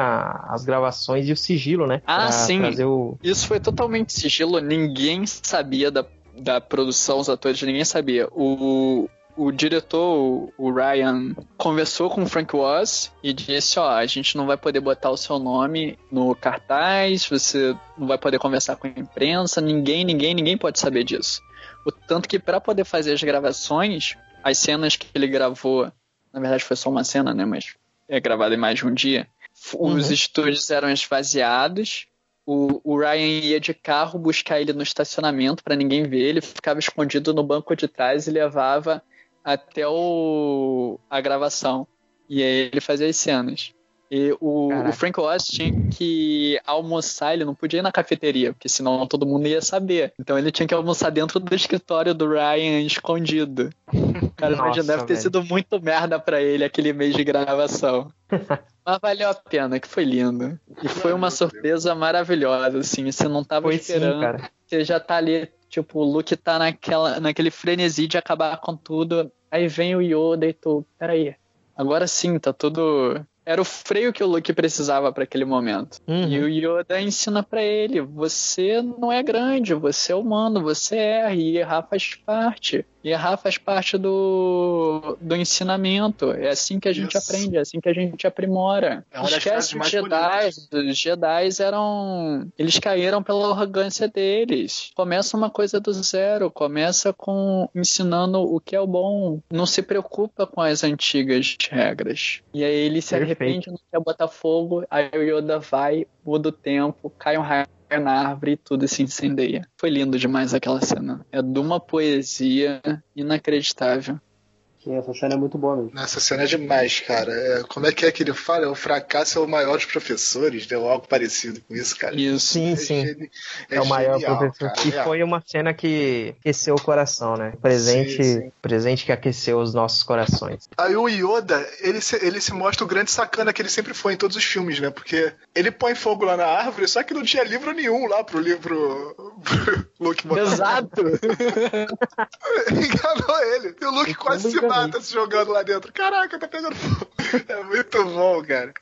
as 0.47 0.63
gravações 0.63 1.27
e 1.27 1.31
o 1.31 1.37
sigilo, 1.37 1.85
né? 1.85 2.01
Ah, 2.05 2.23
pra 2.23 2.31
sim. 2.31 2.59
Trazer 2.59 2.85
o... 2.85 3.17
Isso 3.21 3.32
foi 3.41 3.59
totalmente 3.59 4.11
sigilo, 4.11 4.59
ninguém 4.59 5.25
sabia 5.25 5.89
da, 5.89 6.05
da 6.37 6.59
produção, 6.59 7.19
os 7.19 7.29
atores, 7.29 7.61
ninguém 7.61 7.85
sabia. 7.85 8.27
O, 8.31 9.09
o 9.37 9.51
diretor, 9.51 10.51
o- 10.57 10.71
Ryan, 10.71 11.33
conversou 11.57 12.09
com 12.09 12.23
o 12.23 12.27
Frank 12.27 12.53
Oz 12.55 13.11
e 13.23 13.31
disse: 13.31 13.79
Ó, 13.79 13.87
a 13.89 14.05
gente 14.05 14.35
não 14.35 14.45
vai 14.45 14.57
poder 14.57 14.79
botar 14.81 15.09
o 15.09 15.17
seu 15.17 15.39
nome 15.39 15.97
no 16.11 16.35
cartaz, 16.35 17.25
você 17.25 17.73
não 17.97 18.07
vai 18.07 18.17
poder 18.17 18.39
conversar 18.39 18.75
com 18.75 18.87
a 18.87 18.89
imprensa, 18.89 19.61
ninguém, 19.61 20.03
ninguém, 20.03 20.33
ninguém 20.35 20.57
pode 20.57 20.77
saber 20.79 21.03
disso. 21.03 21.41
O 21.85 21.91
tanto 21.91 22.27
que 22.27 22.37
para 22.37 22.59
poder 22.61 22.83
fazer 22.83 23.13
as 23.13 23.23
gravações, 23.23 24.15
as 24.43 24.57
cenas 24.57 24.95
que 24.95 25.07
ele 25.15 25.27
gravou, 25.27 25.91
na 26.33 26.39
verdade 26.39 26.63
foi 26.63 26.75
só 26.75 26.89
uma 26.89 27.03
cena, 27.03 27.33
né? 27.33 27.45
Mas 27.45 27.75
é 28.09 28.19
gravada 28.19 28.53
em 28.53 28.57
mais 28.57 28.75
de 28.79 28.85
um 28.85 28.93
dia. 28.93 29.27
Os 29.79 30.07
Uhum. 30.07 30.13
estúdios 30.13 30.69
eram 30.71 30.89
esvaziados, 30.89 32.05
o, 32.45 32.81
o 32.83 32.99
Ryan 32.99 33.27
ia 33.27 33.59
de 33.59 33.73
carro 33.73 34.19
buscar 34.19 34.59
ele 34.59 34.73
no 34.73 34.83
estacionamento 34.83 35.63
para 35.63 35.75
ninguém 35.75 36.03
ver. 36.03 36.21
Ele 36.21 36.41
ficava 36.41 36.79
escondido 36.79 37.33
no 37.33 37.43
banco 37.43 37.75
de 37.75 37.87
trás 37.87 38.27
e 38.27 38.31
levava 38.31 39.01
até 39.43 39.87
o, 39.87 40.99
a 41.09 41.21
gravação. 41.21 41.87
E 42.27 42.41
aí 42.41 42.69
ele 42.71 42.81
fazia 42.81 43.07
as 43.07 43.15
cenas. 43.15 43.73
E 44.15 44.31
o, 44.39 44.69
o 44.71 44.93
Frank 44.93 45.19
Oz 45.19 45.43
tinha 45.43 45.73
que 45.89 46.61
almoçar, 46.67 47.33
ele 47.33 47.43
não 47.43 47.55
podia 47.55 47.79
ir 47.79 47.81
na 47.81 47.91
cafeteria, 47.91 48.53
porque 48.53 48.69
senão 48.69 49.07
todo 49.07 49.25
mundo 49.25 49.47
ia 49.47 49.59
saber. 49.59 50.13
Então 50.19 50.37
ele 50.37 50.51
tinha 50.51 50.67
que 50.67 50.73
almoçar 50.75 51.09
dentro 51.09 51.39
do 51.39 51.55
escritório 51.55 52.13
do 52.13 52.29
Ryan 52.29 52.81
escondido. 52.81 53.71
Cara, 54.35 54.55
Nossa, 54.55 54.65
imagina, 54.65 54.83
deve 54.85 55.03
ter 55.05 55.13
velho. 55.13 55.21
sido 55.23 55.43
muito 55.43 55.81
merda 55.81 56.19
pra 56.19 56.39
ele 56.39 56.63
aquele 56.63 56.93
mês 56.93 57.15
de 57.15 57.23
gravação. 57.23 58.11
Mas 58.85 58.99
valeu 59.01 59.31
a 59.31 59.33
pena, 59.33 59.79
que 59.79 59.87
foi 59.87 60.03
lindo. 60.03 60.59
E 60.83 60.87
foi 60.87 61.11
uma 61.11 61.31
surpresa 61.31 61.95
maravilhosa, 61.95 62.77
assim. 62.77 63.11
Você 63.11 63.27
não 63.27 63.43
tava 63.43 63.63
Foi 63.63 63.79
sim, 63.79 63.93
esperando. 63.93 64.21
cara. 64.21 64.49
Você 64.67 64.83
já 64.83 64.99
tá 64.99 65.15
ali, 65.15 65.49
tipo, 65.67 65.99
o 65.99 66.03
Luke 66.03 66.35
tá 66.35 66.59
naquela, 66.59 67.19
naquele 67.19 67.49
frenesi 67.49 68.05
de 68.05 68.15
acabar 68.19 68.55
com 68.57 68.75
tudo. 68.75 69.31
Aí 69.49 69.67
vem 69.67 69.95
o 69.95 70.01
Yoda 70.03 70.45
e 70.45 70.53
tu, 70.53 70.85
peraí. 70.99 71.35
Agora 71.75 72.05
sim, 72.05 72.37
tá 72.37 72.53
tudo. 72.53 73.25
Era 73.45 73.61
o 73.61 73.65
freio 73.65 74.13
que 74.13 74.23
o 74.23 74.27
Luke 74.27 74.53
precisava 74.53 75.11
pra 75.11 75.23
aquele 75.23 75.43
momento. 75.43 75.99
Uhum. 76.07 76.27
E 76.27 76.39
o 76.39 76.47
Yoda 76.47 77.01
ensina 77.01 77.43
pra 77.43 77.61
ele: 77.61 78.01
você 78.01 78.81
não 78.81 79.11
é 79.11 79.21
grande, 79.21 79.73
você 79.73 80.13
é 80.13 80.15
humano, 80.15 80.61
você 80.61 80.95
erra, 80.95 81.33
e 81.33 81.57
errar 81.57 81.83
faz 81.83 82.15
parte. 82.15 82.85
E 83.03 83.09
errar 83.09 83.37
faz 83.37 83.57
parte 83.57 83.97
do, 83.97 85.17
do 85.19 85.35
ensinamento. 85.35 86.31
É 86.31 86.49
assim 86.49 86.79
que 86.79 86.87
a 86.87 86.93
gente 86.93 87.17
Isso. 87.17 87.31
aprende, 87.31 87.57
é 87.57 87.59
assim 87.59 87.79
que 87.79 87.89
a 87.89 87.93
gente 87.93 88.25
aprimora. 88.25 89.05
É 89.11 89.21
Esquece 89.21 89.77
os 89.77 89.89
Jedi. 89.89 90.49
Os 90.71 90.97
Jedi 90.97 91.49
eram. 91.59 92.47
Eles 92.57 92.79
caíram 92.79 93.21
pela 93.21 93.49
arrogância 93.49 94.07
deles. 94.07 94.91
Começa 94.95 95.35
uma 95.35 95.49
coisa 95.49 95.79
do 95.79 95.91
zero, 95.91 96.49
começa 96.49 97.11
com 97.11 97.69
ensinando 97.75 98.39
o 98.39 98.59
que 98.59 98.75
é 98.75 98.79
o 98.79 98.87
bom. 98.87 99.41
Não 99.51 99.65
se 99.65 99.81
preocupa 99.81 100.47
com 100.47 100.61
as 100.61 100.83
antigas 100.83 101.57
regras. 101.69 102.41
E 102.53 102.63
aí 102.63 102.73
ele 102.73 103.01
se 103.01 103.17
Perfeito. 103.17 103.41
arrepende, 103.41 103.69
não 103.69 103.79
quer 103.91 103.99
botar 103.99 104.27
fogo, 104.27 104.85
aí 104.89 105.09
o 105.13 105.21
Yoda 105.21 105.59
vai, 105.59 106.05
muda 106.25 106.49
o 106.49 106.51
tempo, 106.51 107.09
cai 107.17 107.37
um 107.37 107.41
raio 107.41 107.67
na 107.99 108.29
árvore 108.29 108.53
e 108.53 108.57
tudo 108.57 108.87
se 108.87 109.03
incendeia. 109.03 109.67
Foi 109.77 109.89
lindo 109.89 110.17
demais 110.17 110.53
aquela 110.53 110.81
cena. 110.81 111.25
É 111.31 111.41
de 111.41 111.59
uma 111.59 111.79
poesia 111.79 112.81
inacreditável. 113.15 114.19
Sim, 114.83 114.97
essa 114.97 115.13
cena 115.13 115.35
é 115.35 115.37
muito 115.37 115.57
boa 115.57 115.77
mesmo. 115.77 115.91
Nessa 115.93 116.19
cena 116.19 116.43
é 116.43 116.45
demais, 116.45 116.99
cara. 116.99 117.31
É, 117.31 117.63
como 117.63 117.87
é 117.87 117.91
que 117.93 118.05
é 118.05 118.11
que 118.11 118.21
ele 118.23 118.33
fala? 118.33 118.69
O 118.69 118.75
fracasso 118.75 119.39
é 119.39 119.41
o 119.41 119.47
maior 119.47 119.75
dos 119.77 119.85
professores, 119.85 120.67
né? 120.67 120.77
Ou 120.77 120.89
algo 120.89 121.07
parecido 121.07 121.61
com 121.61 121.73
isso, 121.73 121.97
cara. 121.97 122.13
Isso. 122.15 122.47
Sim, 122.53 122.75
sim. 122.75 123.05
geni- 123.05 123.31
É, 123.69 123.79
o 123.79 123.85
maior 123.85 124.19
genial, 124.19 124.37
professor. 124.39 124.73
cara, 124.73 124.87
E 124.87 124.91
é. 124.93 125.03
foi 125.03 125.23
uma 125.23 125.41
cena 125.45 125.73
que 125.73 126.35
aqueceu 126.41 126.75
o 126.75 126.81
coração, 126.81 127.37
né? 127.37 127.53
Presente, 127.61 128.21
Sim, 128.23 128.41
sim. 128.41 128.51
presente 128.61 129.05
que 129.05 129.11
aqueceu 129.11 129.59
os 129.59 129.73
nossos 129.73 130.03
corações. 130.03 130.67
Aí 130.77 130.95
o 130.95 131.07
Yoda, 131.07 131.65
ele 131.79 132.01
se, 132.01 132.15
ele 132.25 132.41
se 132.41 132.51
mostra 132.53 132.83
o 132.83 132.87
grande 132.87 133.09
sacana 133.11 133.53
que 133.53 133.61
ele 133.61 133.69
sempre 133.69 133.93
foi 133.93 134.13
em 134.13 134.17
todos 134.17 134.35
os 134.35 134.43
filmes, 134.43 134.79
né? 134.79 134.89
Porque 134.89 135.31
ele 135.55 135.71
põe 135.71 135.95
fogo 135.95 136.25
lá 136.25 136.35
na 136.35 136.45
árvore, 136.45 136.87
só 136.89 137.03
que 137.03 137.13
não 137.13 137.23
tinha 137.23 137.43
livro 137.43 137.71
nenhum 137.71 138.05
lá 138.07 138.23
pro 138.23 138.39
livro. 138.39 139.15
pro 139.43 139.85
Luke. 139.99 140.27
Exato! 140.37 141.01
Enganou 142.69 143.39
ele. 143.55 143.75
E 143.81 143.85
o 143.85 143.91
Luke 143.91 144.13
quase 144.15 144.51
se. 144.51 144.59
Mata 144.81 145.01
se 145.01 145.13
jogando 145.13 145.51
lá 145.51 145.63
dentro. 145.63 145.91
Caraca, 145.91 146.39
tá 146.39 146.47
pegando 146.47 146.75
fogo. 146.75 147.11
É 147.47 147.63
muito 147.63 148.03
bom, 148.05 148.43
cara. 148.43 148.73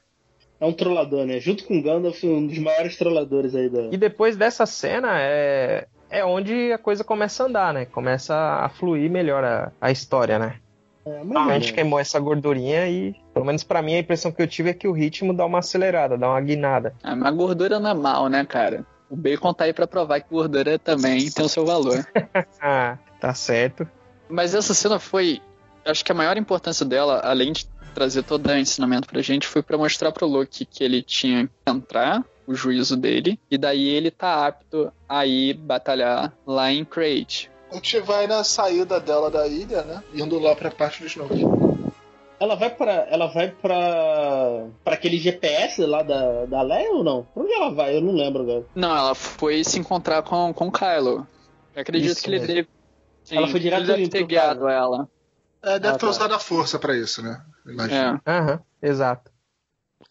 É 0.60 0.66
um 0.66 0.74
trollador, 0.74 1.26
né? 1.26 1.40
Junto 1.40 1.64
com 1.64 1.80
o 1.80 1.82
Gandalf, 1.82 2.24
um 2.24 2.46
dos 2.46 2.58
maiores 2.60 2.98
trolladores 2.98 3.56
aí 3.56 3.70
da. 3.70 3.84
E 3.84 3.98
depois 3.98 4.36
dessa 4.36 4.66
cena 4.66 5.20
é, 5.20 5.88
é 6.10 6.24
onde 6.26 6.72
a 6.72 6.78
coisa 6.78 7.04
começa 7.04 7.44
a 7.44 7.46
andar, 7.48 7.74
né? 7.74 7.86
Começa 7.86 8.36
a 8.36 8.70
fluir 8.70 9.10
melhor 9.10 9.44
a, 9.44 9.72
a 9.80 9.90
história, 9.90 10.38
né? 10.38 10.60
É, 11.06 11.24
mas 11.24 11.32
Realmente 11.32 11.68
não. 11.70 11.76
queimou 11.76 12.00
essa 12.00 12.20
gordurinha 12.20 12.88
e, 12.88 13.16
pelo 13.34 13.46
menos 13.46 13.64
pra 13.64 13.82
mim, 13.82 13.96
a 13.96 14.00
impressão 14.00 14.32
que 14.32 14.42
eu 14.42 14.48
tive 14.48 14.70
é 14.70 14.74
que 14.74 14.88
o 14.88 14.92
ritmo 14.92 15.34
dá 15.34 15.46
uma 15.46 15.60
acelerada, 15.60 16.18
dá 16.18 16.30
uma 16.30 16.42
guinada. 16.42 16.94
Ah, 17.02 17.16
mas 17.16 17.34
gordura 17.34 17.80
não 17.80 17.90
é 17.90 17.94
mal, 17.94 18.28
né, 18.28 18.46
cara? 18.46 18.86
O 19.10 19.16
bacon 19.16 19.54
tá 19.54 19.64
aí 19.64 19.74
pra 19.74 19.88
provar 19.88 20.22
que 20.22 20.30
gordura 20.30 20.78
também 20.78 21.30
tem 21.30 21.44
o 21.44 21.50
seu 21.50 21.66
valor. 21.66 22.06
Ah, 22.62 22.98
tá 23.20 23.34
certo. 23.34 23.88
Mas 24.30 24.54
essa 24.54 24.74
cena 24.74 25.00
foi 25.00 25.42
acho 25.86 26.04
que 26.06 26.12
a 26.12 26.16
maior 26.16 26.38
importância 26.38 26.86
dela, 26.86 27.22
além 27.24 27.52
de 27.52 27.66
trazer 27.94 28.24
todo 28.24 28.48
o 28.48 28.58
ensinamento 28.58 29.08
pra 29.08 29.22
gente, 29.22 29.48
foi 29.48 29.62
pra 29.62 29.78
mostrar 29.78 30.12
pro 30.12 30.28
Luke 30.28 30.66
que 30.66 30.84
ele 30.84 31.02
tinha 31.02 31.48
que 31.48 31.72
entrar 31.72 32.24
o 32.48 32.56
juízo 32.56 32.98
dele, 32.98 33.40
e 33.50 33.58
daí 33.58 33.88
ele 33.88 34.10
tá 34.12 34.48
apto 34.48 34.92
a 35.08 35.26
ir 35.26 35.54
batalhar 35.54 36.34
lá 36.46 36.72
em 36.72 36.84
Crate. 36.84 37.50
A 37.72 37.76
gente 37.76 38.00
vai 38.02 38.28
na 38.28 38.44
saída 38.44 39.00
dela 39.00 39.30
da 39.32 39.48
ilha, 39.48 39.84
né? 39.84 40.04
Indo 40.14 40.38
lá 40.40 40.56
pra 40.56 40.70
parte 40.72 41.02
do 41.02 41.08
Snoke. 41.08 41.42
Ela 42.40 42.56
vai 42.56 42.70
pra. 42.72 43.08
Ela 43.10 43.28
vai 43.28 43.50
pra. 43.52 44.66
pra 44.84 44.96
aquele 44.96 45.18
GPS 45.20 45.86
lá 45.86 46.02
da, 46.02 46.46
da 46.46 46.62
Leia 46.64 46.92
ou 46.92 47.04
não? 47.04 47.24
Pra 47.34 47.44
onde 47.44 47.54
ela 47.54 47.70
vai? 47.70 47.96
Eu 47.96 48.02
não 48.02 48.14
lembro 48.14 48.42
agora. 48.42 48.66
Não, 48.74 48.90
ela 48.98 49.14
foi 49.14 49.64
se 49.64 49.78
encontrar 49.80 50.24
com, 50.24 50.52
com 50.52 50.68
o 50.68 50.72
Kylo. 50.72 51.28
Eu 51.76 51.82
acredito 51.84 52.12
Isso 52.12 52.24
que 52.24 52.30
ele 52.30 52.40
mesmo. 52.40 52.56
deve. 52.56 52.68
Sim, 53.24 53.38
Ela 53.38 53.48
foi 53.48 53.60
direto 53.60 53.84
ele 53.84 53.88
deve 53.88 54.08
ter 54.10 54.24
guiado 54.24 54.68
ela. 54.68 55.08
É, 55.64 55.80
deve 55.80 55.90
Ah, 55.96 55.98
ter 55.98 56.00
tá. 56.06 56.10
usado 56.10 56.34
a 56.34 56.40
força 56.40 56.80
pra 56.80 56.96
isso, 56.96 57.22
né? 57.22 57.42
Imagina. 57.66 58.22
É, 58.26 58.32
Aham, 58.32 58.60
exato. 58.82 59.32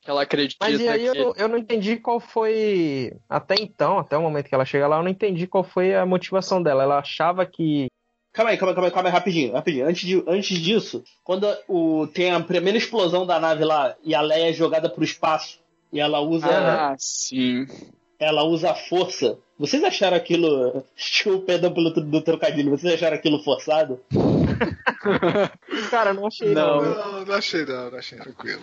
que 0.00 0.08
ela 0.10 0.22
acredita 0.22 0.56
Mas 0.64 0.80
e 0.80 0.88
aí 0.88 1.04
eu, 1.04 1.12
que. 1.12 1.18
não- 1.24 1.34
eu 1.36 1.48
não 1.48 1.58
entendi 1.58 1.96
qual 1.96 2.20
foi. 2.20 3.12
Até 3.28 3.56
então, 3.58 3.98
até 3.98 4.16
o 4.16 4.22
momento 4.22 4.48
que 4.48 4.54
ela 4.54 4.64
chega 4.64 4.86
lá, 4.86 4.98
eu 4.98 5.02
não 5.02 5.10
entendi 5.10 5.46
qual 5.46 5.64
foi 5.64 5.94
a 5.94 6.06
motivação 6.06 6.62
dela. 6.62 6.84
Ela 6.84 6.98
achava 6.98 7.44
que. 7.44 7.88
Calma 8.32 8.52
aí, 8.52 8.56
calma 8.56 8.70
aí, 8.70 8.74
calma 8.76 8.88
aí, 8.88 8.92
calma 8.94 9.08
aí, 9.08 9.12
rapidinho, 9.12 9.52
rapidinho. 9.52 9.88
Antes, 9.88 10.06
de, 10.08 10.24
antes 10.28 10.56
disso, 10.58 11.02
quando 11.24 11.48
o, 11.66 12.06
tem 12.06 12.30
a 12.30 12.38
primeira 12.40 12.78
explosão 12.78 13.26
da 13.26 13.40
nave 13.40 13.64
lá 13.64 13.96
e 14.04 14.14
a 14.14 14.20
Leia 14.20 14.50
é 14.50 14.52
jogada 14.52 14.88
pro 14.88 15.02
espaço 15.02 15.58
e 15.92 15.98
ela 15.98 16.20
usa, 16.20 16.46
Ah, 16.48 16.94
sim. 16.96 17.66
ela 18.20 18.44
usa 18.44 18.70
a 18.70 18.74
força. 18.76 19.36
Vocês 19.58 19.82
acharam 19.82 20.16
aquilo. 20.16 20.84
Desculpa, 20.96 21.46
perdão 21.46 21.74
pelo 21.74 21.90
do 21.90 22.22
trocadilho, 22.22 22.70
vocês 22.70 22.94
acharam 22.94 23.16
aquilo 23.16 23.42
forçado? 23.42 24.00
Cara, 25.90 26.12
não 26.14 26.26
achei 26.26 26.52
não. 26.54 26.82
Não. 26.82 26.94
Não, 26.94 27.24
não 27.26 27.34
achei 27.34 27.64
não, 27.64 27.90
não 27.90 27.98
achei 27.98 28.18
tranquilo. 28.18 28.60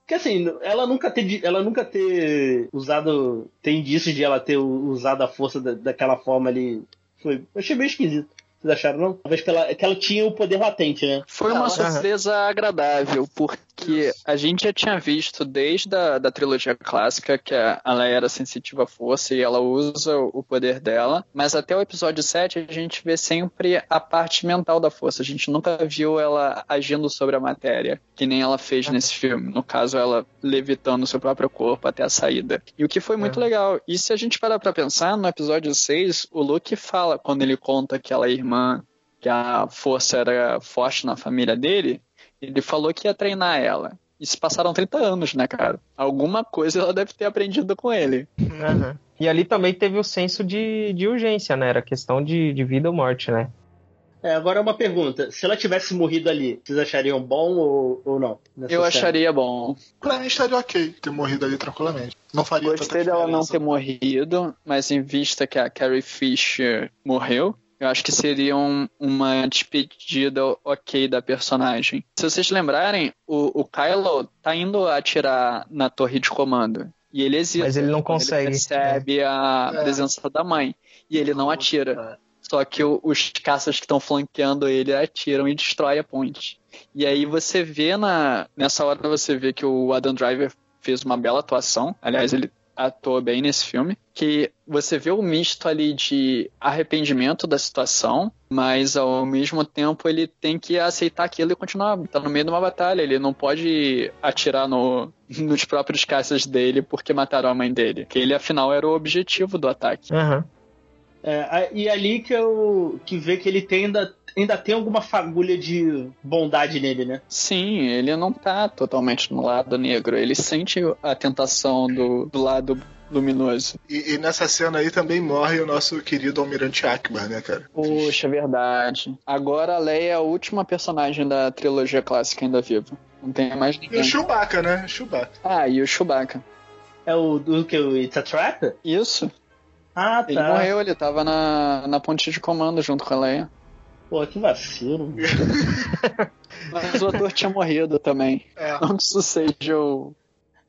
Porque 0.00 0.14
assim, 0.14 0.52
ela 0.62 0.86
nunca 0.86 1.10
ter, 1.10 1.40
ela 1.44 1.62
nunca 1.62 1.84
ter 1.84 2.68
usado. 2.72 3.50
Tem 3.62 3.78
indícios 3.80 4.14
de 4.14 4.22
ela 4.22 4.38
ter 4.38 4.56
usado 4.58 5.22
a 5.22 5.28
força 5.28 5.60
da- 5.60 5.72
daquela 5.72 6.16
forma 6.16 6.50
ali. 6.50 6.82
Foi, 7.22 7.36
eu 7.54 7.58
achei 7.58 7.74
meio 7.74 7.88
esquisito. 7.88 8.28
Vocês 8.60 8.72
acharam, 8.72 8.98
não? 8.98 9.12
Talvez 9.14 9.42
pela, 9.42 9.74
que 9.74 9.84
ela 9.84 9.94
tinha 9.96 10.24
o 10.26 10.32
poder 10.32 10.58
latente, 10.58 11.06
né? 11.06 11.22
Foi 11.26 11.52
uma 11.52 11.68
surpresa 11.68 12.34
agradável, 12.34 13.28
porque 13.34 13.58
a 14.24 14.36
gente 14.36 14.64
já 14.64 14.72
tinha 14.72 14.98
visto 14.98 15.44
desde 15.44 15.94
a 15.94 16.18
da 16.18 16.30
trilogia 16.30 16.74
clássica 16.74 17.36
que 17.36 17.54
a 17.54 17.80
a 17.84 17.92
Leia 17.92 18.16
era 18.16 18.28
sensitiva 18.28 18.84
à 18.84 18.86
força 18.86 19.34
e 19.34 19.40
ela 19.40 19.60
usa 19.60 20.16
o 20.16 20.42
poder 20.42 20.80
dela, 20.80 21.24
mas 21.32 21.54
até 21.54 21.76
o 21.76 21.80
episódio 21.80 22.22
7 22.22 22.66
a 22.68 22.72
gente 22.72 23.02
vê 23.04 23.16
sempre 23.16 23.82
a 23.88 24.00
parte 24.00 24.46
mental 24.46 24.80
da 24.80 24.90
força. 24.90 25.22
A 25.22 25.24
gente 25.24 25.50
nunca 25.50 25.78
viu 25.84 26.18
ela 26.18 26.64
agindo 26.68 27.08
sobre 27.10 27.36
a 27.36 27.40
matéria, 27.40 28.00
que 28.14 28.26
nem 28.26 28.42
ela 28.42 28.58
fez 28.58 28.88
nesse 28.88 29.14
filme. 29.14 29.52
No 29.52 29.62
caso, 29.62 29.98
ela 29.98 30.26
levitando 30.42 31.06
seu 31.06 31.20
próprio 31.20 31.50
corpo 31.50 31.86
até 31.86 32.02
a 32.02 32.08
saída. 32.08 32.62
E 32.78 32.84
o 32.84 32.88
que 32.88 33.00
foi 33.00 33.16
muito 33.16 33.38
Aham. 33.38 33.44
legal. 33.44 33.80
E 33.86 33.98
se 33.98 34.12
a 34.12 34.16
gente 34.16 34.38
parar 34.38 34.58
pra 34.58 34.72
pensar, 34.72 35.16
no 35.16 35.28
episódio 35.28 35.74
6, 35.74 36.28
o 36.32 36.42
Luke 36.42 36.74
fala, 36.76 37.18
quando 37.18 37.42
ele 37.42 37.56
conta 37.56 37.98
que 37.98 38.12
ela 38.12 38.26
é 38.26 38.30
irmã 38.30 38.82
que 39.20 39.28
a 39.28 39.66
força 39.68 40.18
era 40.18 40.60
forte 40.60 41.06
na 41.06 41.16
família 41.16 41.56
dele, 41.56 42.02
ele 42.44 42.62
falou 42.62 42.92
que 42.92 43.06
ia 43.06 43.14
treinar 43.14 43.60
ela. 43.60 43.98
E 44.18 44.26
se 44.26 44.36
passaram 44.36 44.72
30 44.72 44.98
anos, 44.98 45.34
né, 45.34 45.46
cara? 45.46 45.78
Alguma 45.96 46.44
coisa 46.44 46.80
ela 46.80 46.92
deve 46.94 47.12
ter 47.12 47.24
aprendido 47.24 47.74
com 47.74 47.92
ele. 47.92 48.28
Aham. 48.62 48.96
E 49.18 49.28
ali 49.28 49.44
também 49.44 49.72
teve 49.74 49.98
o 49.98 50.04
senso 50.04 50.42
de, 50.42 50.92
de 50.92 51.06
urgência, 51.06 51.56
né? 51.56 51.68
Era 51.68 51.82
questão 51.82 52.22
de, 52.22 52.52
de 52.52 52.64
vida 52.64 52.88
ou 52.88 52.94
morte, 52.94 53.30
né? 53.30 53.50
É, 54.24 54.34
agora 54.34 54.58
uma 54.58 54.72
pergunta. 54.72 55.30
Se 55.30 55.44
ela 55.44 55.54
tivesse 55.54 55.92
morrido 55.92 56.30
ali, 56.30 56.58
vocês 56.64 56.78
achariam 56.78 57.20
bom 57.20 57.56
ou, 57.56 58.02
ou 58.06 58.18
não? 58.18 58.38
nessa 58.56 58.72
Eu 58.72 58.78
cena? 58.80 58.88
acharia 58.88 59.30
bom. 59.30 59.76
Pra 60.00 60.18
mim 60.18 60.26
estaria 60.26 60.56
ok 60.56 60.94
ter 61.00 61.10
morrido 61.10 61.44
ali 61.44 61.58
tranquilamente. 61.58 62.16
Não 62.32 62.42
faria 62.42 62.70
Gostei 62.70 63.04
dela 63.04 63.26
não 63.26 63.44
ter 63.44 63.60
morrido, 63.60 64.56
mas 64.64 64.90
em 64.90 65.02
vista 65.02 65.46
que 65.46 65.58
a 65.58 65.68
Carrie 65.68 66.00
Fisher 66.00 66.90
morreu, 67.04 67.54
eu 67.80 67.88
acho 67.88 68.02
que 68.04 68.12
seria 68.12 68.56
um- 68.56 68.88
uma 68.98 69.46
despedida 69.46 70.42
ok 70.64 71.08
da 71.08 71.20
personagem. 71.22 72.04
Se 72.18 72.28
vocês 72.28 72.50
lembrarem, 72.50 73.12
o, 73.26 73.60
o 73.60 73.64
Kylo 73.64 74.28
tá 74.42 74.54
indo 74.54 74.86
atirar 74.86 75.66
na 75.70 75.90
torre 75.90 76.18
de 76.18 76.30
comando. 76.30 76.92
E 77.12 77.22
ele 77.22 77.36
hesita. 77.36 77.64
Mas 77.64 77.76
ele 77.76 77.88
não 77.90 78.02
consegue. 78.02 78.42
Ele 78.42 78.50
percebe 78.50 79.22
a 79.22 79.70
É. 79.74 79.82
presença 79.82 80.28
da 80.30 80.42
mãe. 80.42 80.74
E 81.08 81.16
ele 81.16 81.32
não 81.34 81.48
atira. 81.50 82.18
Só 82.40 82.64
que 82.64 82.82
o- 82.82 83.00
os 83.02 83.30
caças 83.42 83.76
que 83.76 83.84
estão 83.84 84.00
flanqueando 84.00 84.68
ele 84.68 84.92
atiram 84.94 85.48
e 85.48 85.54
destrói 85.54 85.98
a 85.98 86.04
ponte. 86.04 86.58
E 86.94 87.06
aí 87.06 87.24
você 87.24 87.62
vê 87.62 87.96
na. 87.96 88.48
Nessa 88.56 88.84
hora 88.84 89.08
você 89.08 89.36
vê 89.36 89.52
que 89.52 89.64
o 89.64 89.92
Adam 89.92 90.12
Driver 90.12 90.52
fez 90.80 91.02
uma 91.04 91.16
bela 91.16 91.38
atuação. 91.40 91.94
Aliás, 92.02 92.32
ele 92.32 92.50
atuou 92.76 93.20
bem 93.20 93.42
nesse 93.42 93.66
filme. 93.66 93.96
Que 94.12 94.50
você 94.66 94.98
vê 94.98 95.10
o 95.10 95.22
misto 95.22 95.68
ali 95.68 95.92
de 95.92 96.50
arrependimento 96.60 97.46
da 97.46 97.58
situação, 97.58 98.30
mas 98.48 98.96
ao 98.96 99.26
mesmo 99.26 99.64
tempo 99.64 100.08
ele 100.08 100.26
tem 100.26 100.58
que 100.58 100.78
aceitar 100.78 101.24
aquilo 101.24 101.52
e 101.52 101.56
continuar. 101.56 101.98
Tá 102.08 102.20
no 102.20 102.30
meio 102.30 102.44
de 102.44 102.50
uma 102.50 102.60
batalha. 102.60 103.02
Ele 103.02 103.18
não 103.18 103.32
pode 103.32 104.12
atirar 104.22 104.68
no, 104.68 105.12
nos 105.28 105.64
próprios 105.64 106.04
caças 106.04 106.46
dele 106.46 106.82
porque 106.82 107.12
mataram 107.12 107.48
a 107.48 107.54
mãe 107.54 107.72
dele. 107.72 108.06
Que 108.06 108.18
ele, 108.18 108.34
afinal, 108.34 108.72
era 108.72 108.86
o 108.86 108.94
objetivo 108.94 109.58
do 109.58 109.68
ataque. 109.68 110.14
Aham. 110.14 110.44
É, 111.26 111.70
e 111.72 111.88
ali 111.88 112.20
que 112.20 112.34
eu 112.34 113.00
que 113.06 113.16
vê 113.16 113.38
que 113.38 113.48
ele 113.48 113.62
tem 113.62 113.86
ainda, 113.86 114.14
ainda 114.36 114.56
tem 114.56 114.74
alguma 114.74 115.00
fagulha 115.00 115.56
de 115.56 116.08
bondade 116.22 116.80
nele, 116.80 117.04
né? 117.04 117.20
Sim, 117.28 117.86
ele 117.86 118.14
não 118.16 118.32
tá 118.32 118.68
totalmente 118.68 119.32
no 119.32 119.42
lado 119.42 119.78
negro. 119.78 120.16
Ele 120.16 120.34
sente 120.34 120.80
a 121.02 121.14
tentação 121.14 121.86
do, 121.86 122.26
do 122.26 122.42
lado 122.42 122.80
luminoso. 123.10 123.78
E, 123.88 124.14
e 124.14 124.18
nessa 124.18 124.48
cena 124.48 124.78
aí 124.78 124.90
também 124.90 125.20
morre 125.20 125.60
o 125.60 125.66
nosso 125.66 126.00
querido 126.02 126.40
Almirante 126.40 126.86
Akbar, 126.86 127.28
né, 127.28 127.40
cara? 127.40 127.64
Poxa, 127.72 128.26
é 128.26 128.30
verdade. 128.30 129.14
Agora 129.26 129.74
a 129.76 129.78
Leia 129.78 130.10
é 130.10 130.14
a 130.14 130.20
última 130.20 130.64
personagem 130.64 131.26
da 131.28 131.50
trilogia 131.50 132.02
clássica 132.02 132.44
ainda 132.44 132.60
viva. 132.60 132.96
Não 133.22 133.32
tem 133.32 133.54
mais 133.56 133.76
E 133.76 133.78
o 133.78 133.82
ninguém. 133.82 134.02
Chewbacca, 134.04 134.62
né? 134.62 134.86
Chewbacca. 134.88 135.32
Ah, 135.44 135.68
e 135.68 135.80
o 135.80 135.86
Chewbacca. 135.86 136.42
É 137.06 137.14
o 137.14 137.38
do 137.38 137.64
que 137.64 137.78
o 137.78 137.96
It's 137.96 138.16
a 138.16 138.22
Trap? 138.22 138.72
Isso. 138.84 139.30
Ah, 139.94 140.24
Ele 140.26 140.36
tá. 140.36 140.48
morreu, 140.48 140.80
ele 140.80 140.94
tava 140.94 141.22
na, 141.22 141.86
na 141.86 142.00
ponte 142.00 142.30
de 142.30 142.40
comando 142.40 142.82
junto 142.82 143.04
com 143.04 143.14
a 143.14 143.20
Leia. 143.20 143.50
Pô, 144.08 144.26
que 144.26 144.38
vacilo. 144.38 145.12
Mas 146.70 147.02
o 147.02 147.08
ator 147.08 147.32
tinha 147.32 147.50
morrido 147.50 147.98
também. 147.98 148.44
É. 148.56 148.72
Não 148.80 148.96
que 148.96 149.02
isso 149.02 149.22
seja 149.22 149.78
o. 149.78 150.14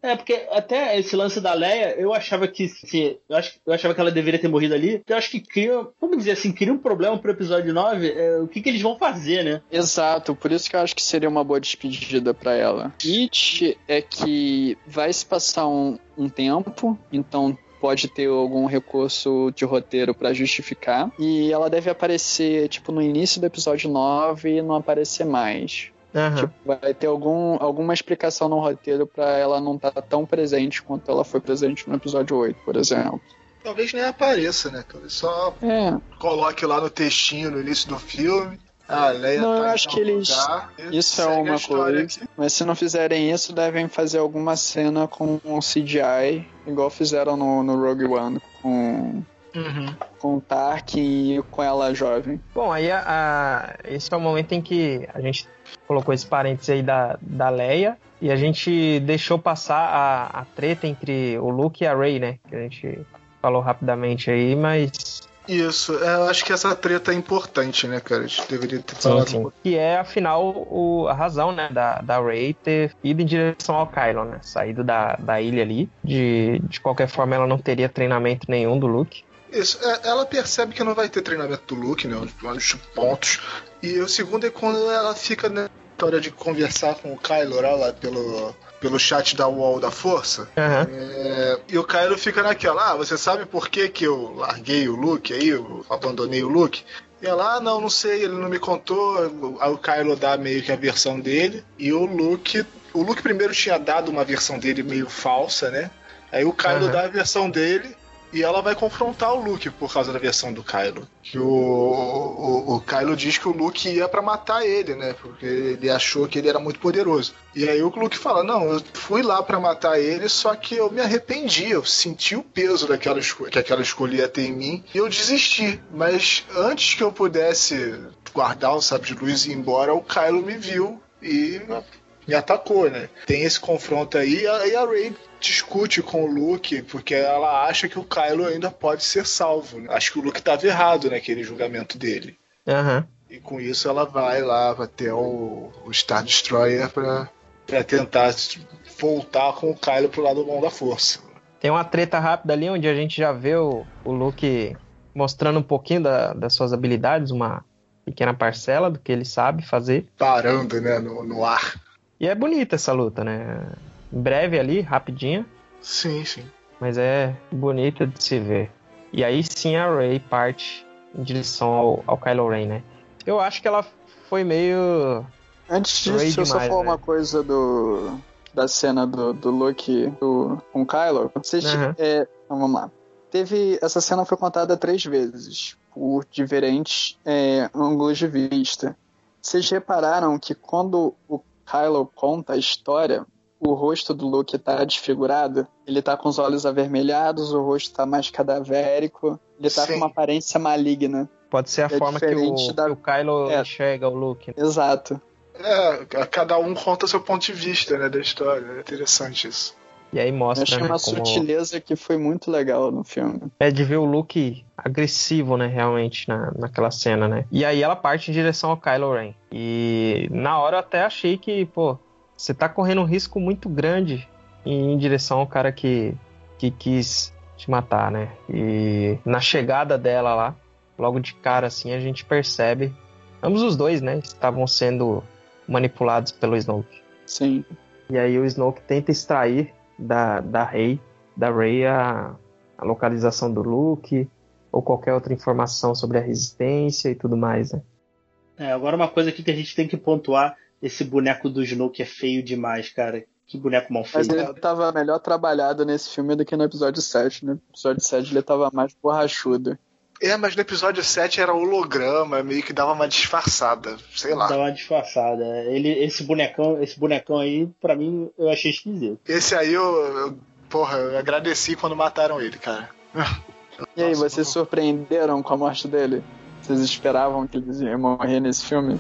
É, 0.05 0.15
porque 0.15 0.45
até 0.51 0.99
esse 0.99 1.15
lance 1.15 1.41
da 1.41 1.53
Leia, 1.53 1.95
eu 1.97 2.13
achava 2.13 2.47
que 2.47 2.67
se. 2.67 3.17
Eu, 3.27 3.37
acho, 3.37 3.59
eu 3.65 3.73
achava 3.73 3.93
que 3.93 3.99
ela 3.99 4.11
deveria 4.11 4.39
ter 4.39 4.47
morrido 4.47 4.75
ali. 4.75 4.99
porque 4.99 5.11
Eu 5.13 5.17
acho 5.17 5.31
que 5.31 5.39
cria. 5.39 5.87
Vamos 5.99 6.17
dizer 6.17 6.31
assim, 6.31 6.51
cria 6.51 6.71
um 6.71 6.77
problema 6.77 7.17
pro 7.17 7.31
episódio 7.31 7.73
9. 7.73 8.07
é, 8.11 8.37
o 8.37 8.47
que, 8.47 8.61
que 8.61 8.69
eles 8.69 8.83
vão 8.83 8.99
fazer, 8.99 9.43
né? 9.43 9.61
Exato, 9.71 10.35
por 10.35 10.51
isso 10.51 10.69
que 10.69 10.75
eu 10.75 10.79
acho 10.79 10.95
que 10.95 11.01
seria 11.01 11.27
uma 11.27 11.43
boa 11.43 11.59
despedida 11.59 12.35
pra 12.35 12.53
ela. 12.53 12.93
It 13.03 13.77
é 13.87 13.99
que 13.99 14.77
vai 14.85 15.11
se 15.11 15.25
passar 15.25 15.67
um, 15.67 15.97
um 16.15 16.29
tempo, 16.29 16.97
então 17.11 17.57
pode 17.85 18.07
ter 18.07 18.27
algum 18.27 18.65
recurso 18.65 19.51
de 19.55 19.63
roteiro 19.63 20.15
pra 20.15 20.33
justificar. 20.33 21.11
E 21.19 21.51
ela 21.51 21.69
deve 21.69 21.87
aparecer, 21.87 22.67
tipo, 22.67 22.91
no 22.91 22.99
início 22.99 23.39
do 23.39 23.45
episódio 23.45 23.87
9 23.87 24.57
e 24.57 24.61
não 24.63 24.73
aparecer 24.73 25.23
mais. 25.23 25.91
Aham. 26.15 26.47
Tipo, 26.47 26.53
vai 26.65 26.93
ter 26.95 27.05
algum, 27.05 27.57
alguma 27.59 27.93
explicação 27.93 28.49
no 28.49 28.59
roteiro 28.59 29.05
pra 29.05 29.37
ela 29.37 29.61
não 29.61 29.75
estar 29.75 29.91
tão 30.01 30.25
presente 30.25 30.81
quanto 30.81 31.11
ela 31.11 31.23
foi 31.23 31.39
presente 31.39 31.87
no 31.87 31.95
episódio 31.95 32.35
8, 32.35 32.57
por 32.65 32.75
exemplo. 32.75 33.21
Talvez 33.63 33.93
nem 33.93 34.03
apareça, 34.03 34.71
né, 34.71 34.83
cara? 34.87 35.07
Só 35.07 35.53
É, 35.61 35.95
coloque 36.17 36.65
lá 36.65 36.81
no 36.81 36.89
textinho 36.89 37.51
no 37.51 37.61
início 37.61 37.87
do 37.87 37.99
filme. 37.99 38.59
Ah, 38.87 39.09
Leia 39.09 39.41
Não, 39.41 39.53
tá 39.55 39.59
eu 39.59 39.65
acho 39.65 39.87
que 39.89 39.99
eles- 39.99 40.29
lugar, 40.29 40.69
isso 40.91 41.21
é 41.21 41.25
uma 41.25 41.59
coisa. 41.59 42.01
aqui. 42.03 42.19
Mas 42.37 42.53
se 42.53 42.63
não 42.63 42.75
fizerem 42.75 43.31
isso, 43.31 43.51
devem 43.53 43.87
fazer 43.87 44.19
alguma 44.19 44.55
cena 44.55 45.07
com 45.07 45.39
um 45.43 45.59
CGI, 45.59 46.45
igual 46.67 46.89
fizeram 46.89 47.35
no, 47.35 47.63
no 47.63 47.75
Rogue 47.81 48.05
One, 48.05 48.39
com, 48.61 49.23
Uhum. 49.55 49.95
com 50.19 50.35
o 50.37 50.41
Tarkin 50.41 51.37
e 51.39 51.41
com 51.49 51.63
ela 51.63 51.93
jovem. 51.95 52.39
Bom, 52.53 52.71
aí 52.71 52.91
a, 52.91 53.03
a- 53.07 53.75
esse 53.85 54.13
é 54.13 54.17
o 54.17 54.19
momento 54.21 54.51
em 54.51 54.61
que 54.61 55.07
a 55.13 55.19
gente 55.21 55.47
colocou 55.87 56.13
esse 56.13 56.25
parênteses 56.27 56.69
aí 56.69 56.83
da, 56.83 57.17
da 57.21 57.49
Leia 57.49 57.97
e 58.21 58.31
a 58.31 58.35
gente 58.35 58.99
deixou 58.99 59.39
passar 59.39 59.77
a, 59.79 60.41
a 60.41 60.45
treta 60.45 60.85
entre 60.87 61.37
o 61.39 61.49
Luke 61.49 61.83
e 61.83 61.87
a 61.87 61.95
Rey, 61.95 62.19
né? 62.19 62.37
Que 62.49 62.55
a 62.55 62.59
gente 62.59 62.99
falou 63.41 63.61
rapidamente 63.61 64.29
aí, 64.29 64.55
mas. 64.55 65.14
Isso, 65.47 65.97
é, 66.03 66.15
eu 66.15 66.23
acho 66.27 66.43
que 66.43 66.51
essa 66.53 66.75
treta 66.75 67.11
é 67.11 67.15
importante, 67.15 67.87
né, 67.87 67.99
cara? 67.99 68.23
A 68.23 68.27
gente 68.27 68.47
deveria 68.49 68.79
ter 68.79 68.95
Sim, 68.95 69.01
falado 69.09 69.29
sim. 69.29 69.47
Que 69.63 69.75
é, 69.75 69.97
afinal, 69.99 70.43
o- 70.69 71.07
a 71.07 71.13
razão, 71.13 71.51
né, 71.51 71.69
da, 71.71 71.99
da 72.01 72.19
Rey 72.21 72.53
ter 72.53 72.95
ido 73.03 73.21
em 73.21 73.25
direção 73.25 73.75
ao 73.75 73.87
Kylo, 73.87 74.25
né? 74.25 74.39
Saído 74.41 74.83
da, 74.83 75.15
da 75.17 75.39
ilha 75.41 75.61
ali. 75.61 75.89
De, 76.03 76.59
de 76.67 76.79
qualquer 76.79 77.07
forma, 77.07 77.35
ela 77.35 77.47
não 77.47 77.57
teria 77.57 77.87
treinamento 77.89 78.45
nenhum 78.49 78.79
do 78.79 78.87
Luke. 78.87 79.23
Isso, 79.51 79.79
é, 79.83 80.07
ela 80.09 80.25
percebe 80.25 80.73
que 80.73 80.83
não 80.83 80.93
vai 80.95 81.07
ter 81.07 81.21
treinamento 81.21 81.73
do 81.75 81.79
Luke, 81.81 82.07
né? 82.07 82.15
Os, 82.17 82.31
os 82.57 82.73
pontos. 82.93 83.39
E 83.81 83.99
o 83.99 84.07
segundo 84.09 84.45
é 84.45 84.49
quando 84.49 84.89
ela 84.89 85.13
fica 85.15 85.47
na 85.47 85.69
história 85.91 86.19
de 86.19 86.31
conversar 86.31 86.95
com 86.95 87.13
o 87.13 87.17
Kylo 87.17 87.61
lá 87.61 87.93
pelo, 87.93 88.53
pelo 88.85 88.99
chat 88.99 89.35
da 89.35 89.47
Wall 89.47 89.79
da 89.79 89.89
Força. 89.89 90.47
Aham. 90.55 90.87
É, 90.91 91.59
e 91.69 91.77
o 91.79 91.83
Kylo 91.83 92.15
fica 92.19 92.43
naquela, 92.43 92.91
ah, 92.91 92.95
você 92.95 93.17
sabe 93.17 93.43
por 93.43 93.67
que, 93.67 93.89
que 93.89 94.03
eu 94.03 94.35
larguei 94.35 94.87
o 94.87 94.95
Luke 94.95 95.33
aí, 95.33 95.47
eu 95.47 95.83
abandonei 95.89 96.43
o 96.43 96.47
Luke? 96.47 96.83
E 97.19 97.25
ela, 97.25 97.55
ah, 97.55 97.59
não, 97.59 97.81
não 97.81 97.89
sei, 97.89 98.25
ele 98.25 98.33
não 98.33 98.47
me 98.47 98.59
contou. 98.59 99.57
Aí 99.59 99.71
o 99.71 99.77
Kylo 99.79 100.15
dá 100.15 100.37
meio 100.37 100.61
que 100.61 100.71
a 100.71 100.75
versão 100.75 101.19
dele. 101.19 101.63
E 101.79 101.91
o 101.91 102.05
Luke. 102.05 102.63
O 102.93 103.01
Luke 103.01 103.23
primeiro 103.23 103.53
tinha 103.53 103.79
dado 103.79 104.11
uma 104.11 104.23
versão 104.23 104.59
dele 104.59 104.83
meio 104.83 105.09
falsa, 105.09 105.71
né? 105.71 105.89
Aí 106.31 106.45
o 106.45 106.53
Kylo 106.53 106.85
Aham. 106.85 106.91
dá 106.91 107.05
a 107.05 107.07
versão 107.07 107.49
dele. 107.49 107.95
E 108.33 108.43
ela 108.43 108.61
vai 108.61 108.75
confrontar 108.75 109.33
o 109.33 109.43
Luke 109.43 109.69
por 109.69 109.91
causa 109.91 110.11
da 110.11 110.19
versão 110.19 110.51
do 110.51 110.63
Kylo. 110.63 111.07
Que 111.23 111.39
o, 111.39 111.45
o, 111.47 112.75
o 112.75 112.81
Kylo 112.81 113.15
diz 113.15 113.37
que 113.37 113.47
o 113.47 113.51
Luke 113.51 113.87
ia 113.87 114.07
pra 114.07 114.21
matar 114.21 114.65
ele, 114.65 114.95
né? 114.95 115.13
Porque 115.13 115.45
ele 115.45 115.89
achou 115.89 116.27
que 116.27 116.39
ele 116.39 116.49
era 116.49 116.59
muito 116.59 116.79
poderoso. 116.79 117.33
E 117.55 117.67
aí 117.67 117.81
o 117.81 117.89
Luke 117.89 118.17
fala: 118.17 118.43
Não, 118.43 118.63
eu 118.65 118.81
fui 118.93 119.21
lá 119.21 119.41
pra 119.41 119.59
matar 119.59 119.99
ele, 119.99 120.27
só 120.27 120.55
que 120.55 120.75
eu 120.75 120.91
me 120.91 121.01
arrependi. 121.01 121.69
Eu 121.69 121.85
senti 121.85 122.35
o 122.35 122.43
peso 122.43 122.87
daquela 122.87 123.19
que 123.19 123.59
aquela 123.59 123.81
escolha 123.81 124.17
ia 124.17 124.27
ter 124.27 124.43
em 124.43 124.53
mim 124.53 124.83
e 124.93 124.97
eu 124.97 125.07
desisti. 125.07 125.81
Mas 125.91 126.43
antes 126.55 126.93
que 126.93 127.03
eu 127.03 127.11
pudesse 127.11 127.95
guardar 128.33 128.75
o 128.75 128.81
sabre 128.81 129.07
de 129.07 129.13
luz 129.15 129.45
e 129.45 129.51
ir 129.51 129.53
embora, 129.53 129.93
o 129.93 130.03
Kylo 130.03 130.41
me 130.41 130.57
viu 130.57 131.01
e 131.21 131.61
me 132.27 132.33
atacou, 132.33 132.89
né? 132.89 133.09
Tem 133.25 133.43
esse 133.43 133.59
confronto 133.59 134.17
aí 134.17 134.41
e 134.41 134.47
a, 134.47 134.67
e 134.67 134.75
a 134.75 134.85
Rey 134.85 135.15
discute 135.39 136.01
com 136.01 136.23
o 136.23 136.27
Luke 136.31 136.81
porque 136.83 137.13
ela 137.13 137.65
acha 137.67 137.87
que 137.87 137.99
o 137.99 138.03
Kylo 138.03 138.45
ainda 138.45 138.71
pode 138.71 139.03
ser 139.03 139.25
salvo. 139.25 139.79
né? 139.79 139.87
Acho 139.91 140.11
que 140.13 140.19
o 140.19 140.21
Luke 140.23 140.39
estava 140.39 140.65
errado 140.65 141.09
naquele 141.09 141.43
julgamento 141.43 141.97
dele. 141.97 142.37
Aham. 142.67 143.07
E 143.29 143.39
com 143.39 143.59
isso 143.59 143.87
ela 143.89 144.05
vai 144.05 144.41
lá 144.41 144.71
até 144.71 145.13
o, 145.13 145.71
o 145.85 145.93
Star 145.93 146.23
Destroyer 146.23 146.89
pra, 146.89 147.29
pra 147.67 147.83
tentar 147.83 148.33
voltar 148.99 149.53
com 149.53 149.71
o 149.71 149.75
Kylo 149.75 150.09
pro 150.09 150.21
lado 150.21 150.43
bom 150.45 150.61
da 150.61 150.69
força. 150.69 151.19
Tem 151.59 151.71
uma 151.71 151.83
treta 151.83 152.19
rápida 152.19 152.53
ali 152.53 152.69
onde 152.69 152.87
a 152.87 152.93
gente 152.93 153.17
já 153.17 153.31
vê 153.31 153.55
o, 153.55 153.83
o 154.03 154.11
Luke 154.11 154.75
mostrando 155.13 155.59
um 155.59 155.63
pouquinho 155.63 156.03
da- 156.03 156.33
das 156.33 156.53
suas 156.53 156.73
habilidades, 156.73 157.31
uma 157.31 157.63
pequena 158.05 158.33
parcela 158.33 158.89
do 158.91 158.99
que 158.99 159.11
ele 159.11 159.25
sabe 159.25 159.65
fazer. 159.65 160.05
Parando, 160.17 160.79
né, 160.79 160.99
no, 160.99 161.23
no 161.23 161.43
ar. 161.43 161.73
E 162.19 162.27
é 162.27 162.35
bonita 162.35 162.75
essa 162.75 162.93
luta, 162.93 163.23
né? 163.23 163.67
Breve 164.11 164.59
ali, 164.59 164.81
rapidinha, 164.81 165.45
Sim, 165.81 166.23
sim. 166.23 166.45
mas 166.79 166.97
é 166.97 167.35
bonita 167.51 168.07
de 168.07 168.23
se 168.23 168.39
ver. 168.39 168.71
E 169.11 169.23
aí 169.23 169.43
sim 169.43 169.75
a 169.75 169.93
Rey 169.93 170.19
parte 170.19 170.85
em 171.13 171.23
direção 171.23 171.73
ao, 171.73 172.03
ao 172.07 172.17
Kylo 172.17 172.49
Ren, 172.49 172.67
né? 172.67 172.83
Eu 173.25 173.39
acho 173.39 173.61
que 173.61 173.67
ela 173.67 173.85
foi 174.29 174.43
meio. 174.43 175.25
Antes 175.69 176.05
Ray 176.07 176.27
disso, 176.27 176.41
eu 176.41 176.45
só 176.45 176.59
falar 176.59 176.83
né? 176.83 176.89
uma 176.89 176.97
coisa 176.97 177.43
do 177.43 178.19
da 178.53 178.67
cena 178.67 179.05
do, 179.05 179.33
do 179.33 179.51
Luke 179.51 180.07
do, 180.19 180.61
com 180.71 180.83
o 180.83 180.85
Kylo. 180.85 181.29
Vocês, 181.35 181.65
Aham. 181.65 181.95
é, 181.97 182.27
então, 182.45 182.57
vamos 182.57 182.79
lá. 182.81 182.89
Teve 183.29 183.77
essa 183.81 183.99
cena 183.99 184.23
foi 184.23 184.37
contada 184.37 184.77
três 184.77 185.03
vezes 185.03 185.75
por 185.93 186.25
diferentes 186.31 187.17
é, 187.25 187.69
ângulos 187.75 188.17
de 188.17 188.27
vista. 188.27 188.95
Vocês 189.41 189.69
repararam 189.69 190.39
que 190.39 190.55
quando 190.55 191.13
o 191.27 191.39
Kylo 191.65 192.09
conta 192.15 192.53
a 192.53 192.57
história, 192.57 193.25
o 193.59 193.73
rosto 193.73 194.13
do 194.13 194.27
Luke 194.27 194.57
tá 194.57 194.83
desfigurado? 194.83 195.67
Ele 195.87 196.01
tá 196.01 196.15
com 196.15 196.29
os 196.29 196.37
olhos 196.39 196.65
avermelhados, 196.65 197.53
o 197.53 197.61
rosto 197.61 197.93
tá 197.95 198.05
mais 198.05 198.29
cadavérico, 198.29 199.39
ele 199.59 199.69
tá 199.69 199.81
Sim. 199.85 199.93
com 199.93 199.97
uma 199.97 200.07
aparência 200.07 200.59
maligna. 200.59 201.29
Pode 201.49 201.69
ser 201.69 201.83
a 201.83 201.85
É 201.85 201.97
forma 201.97 202.19
que 202.19 202.25
o, 202.25 202.73
da- 202.73 202.85
que 202.85 202.91
o 202.91 202.95
Kylo 202.95 203.49
É. 203.49 203.61
enxerga 203.61 204.07
o 204.09 204.13
Luke. 204.15 204.53
Exato. 204.57 205.19
É, 205.57 206.05
cada 206.25 206.57
um 206.57 206.73
conta 206.73 207.07
seu 207.07 207.21
ponto 207.21 207.45
de 207.45 207.53
vista, 207.53 207.97
né, 207.97 208.09
da 208.09 208.19
história. 208.19 208.65
É 208.75 208.79
interessante 208.81 209.47
isso. 209.47 209.73
E 210.15 210.19
aí 210.19 210.29
Eu 210.29 210.35
mostra, 210.35 210.63
achei 210.63 210.77
né, 210.77 210.85
uma 210.85 210.97
como... 210.97 211.25
sutileza 211.25 211.81
que 211.81 211.93
foi 211.97 212.17
muito 212.17 212.49
legal 212.49 212.89
no 212.89 213.03
filme. 213.03 213.41
É 213.59 213.69
de 213.69 213.83
ver 213.83 213.97
o 213.97 214.05
Luke 214.05 214.63
agressivo, 214.77 215.57
né, 215.57 215.67
realmente, 215.67 216.29
na, 216.29 216.53
naquela 216.57 216.89
cena, 216.89 217.27
né? 217.27 217.43
E 217.51 217.65
aí 217.65 217.83
ela 217.83 217.97
parte 217.97 218.31
em 218.31 218.33
direção 218.33 218.69
ao 218.69 218.77
Kylo 218.77 219.13
Ren. 219.13 219.33
E 219.51 220.29
na 220.31 220.57
hora 220.57 220.77
eu 220.77 220.79
até 220.79 221.03
achei 221.03 221.37
que, 221.37 221.65
pô, 221.65 221.97
você 222.37 222.53
tá 222.53 222.69
correndo 222.69 223.01
um 223.01 223.05
risco 223.05 223.41
muito 223.41 223.67
grande 223.67 224.25
em, 224.65 224.93
em 224.93 224.97
direção 224.97 225.39
ao 225.39 225.47
cara 225.47 225.69
que, 225.69 226.15
que 226.57 226.71
quis 226.71 227.33
te 227.57 227.69
matar, 227.69 228.09
né? 228.09 228.29
E 228.49 229.17
na 229.25 229.41
chegada 229.41 229.97
dela 229.97 230.33
lá, 230.33 230.55
logo 230.97 231.19
de 231.19 231.33
cara, 231.33 231.67
assim, 231.67 231.91
a 231.91 231.99
gente 231.99 232.23
percebe. 232.23 232.95
Ambos 233.43 233.61
os 233.61 233.75
dois, 233.75 234.01
né, 234.01 234.17
estavam 234.23 234.65
sendo 234.65 235.21
manipulados 235.67 236.31
pelo 236.31 236.55
Snoke. 236.55 237.01
Sim. 237.25 237.65
E 238.09 238.17
aí 238.17 238.39
o 238.39 238.45
Snoke 238.45 238.79
tenta 238.81 239.11
extrair 239.11 239.73
da, 239.97 240.39
da 240.41 240.63
Rey, 240.63 240.99
da 241.35 241.51
Rey 241.51 241.85
a, 241.85 242.35
a 242.77 242.85
localização 242.85 243.51
do 243.53 243.61
Luke 243.61 244.29
ou 244.71 244.81
qualquer 244.81 245.13
outra 245.13 245.33
informação 245.33 245.95
sobre 245.95 246.17
a 246.17 246.21
resistência 246.21 247.09
e 247.09 247.15
tudo 247.15 247.37
mais, 247.37 247.71
né? 247.71 247.81
É, 248.57 248.71
agora 248.71 248.95
uma 248.95 249.07
coisa 249.07 249.29
aqui 249.29 249.43
que 249.43 249.51
a 249.51 249.55
gente 249.55 249.75
tem 249.75 249.87
que 249.87 249.97
pontuar: 249.97 250.57
esse 250.81 251.03
boneco 251.03 251.49
do 251.49 251.63
Snoke 251.63 252.01
é 252.01 252.05
feio 252.05 252.43
demais, 252.43 252.89
cara. 252.89 253.25
Que 253.47 253.59
boneco 253.59 253.93
mal 253.93 254.03
Mas 254.11 254.27
feito. 254.27 254.33
ele 254.33 254.59
tava 254.59 254.91
melhor 254.91 255.19
trabalhado 255.19 255.85
nesse 255.85 256.09
filme 256.09 256.35
do 256.35 256.43
que 256.43 256.55
no 256.57 256.63
episódio 256.63 257.01
7. 257.01 257.45
No 257.45 257.61
episódio 257.69 258.01
7 258.03 258.31
ele 258.31 258.41
tava 258.41 258.71
mais 258.73 258.95
borrachudo. 259.01 259.77
É, 260.21 260.37
mas 260.37 260.55
no 260.55 260.61
episódio 260.61 261.03
7 261.03 261.41
era 261.41 261.53
holograma, 261.53 262.41
meio 262.41 262.63
que 262.63 262.71
dava 262.71 262.93
uma 262.93 263.07
disfarçada, 263.07 263.97
sei 264.15 264.33
lá. 264.33 264.47
Dá 264.47 264.57
uma 264.57 264.71
disfarçada. 264.71 265.43
Ele, 265.65 265.89
esse 266.03 266.23
bonecão, 266.23 266.81
esse 266.81 266.97
bonecão 266.99 267.37
aí, 267.37 267.67
pra 267.81 267.95
mim, 267.95 268.29
eu 268.37 268.49
achei 268.49 268.71
esquisito. 268.71 269.19
Esse 269.27 269.53
aí 269.55 269.73
eu, 269.73 269.83
eu- 269.83 270.37
porra, 270.69 270.97
eu 270.97 271.17
agradeci 271.17 271.75
quando 271.75 271.95
mataram 271.95 272.39
ele, 272.41 272.57
cara. 272.57 272.89
E 273.97 274.01
aí, 274.03 274.09
Nossa, 274.11 274.29
vocês 274.29 274.47
não- 274.47 274.53
surpreenderam 274.53 275.43
com 275.43 275.53
a 275.53 275.57
morte 275.57 275.87
dele? 275.87 276.23
Vocês 276.61 276.79
esperavam 276.79 277.45
que 277.45 277.57
ele 277.57 277.71
ia 277.83 277.97
morrer 277.97 278.39
nesse 278.39 278.65
filme? 278.65 278.99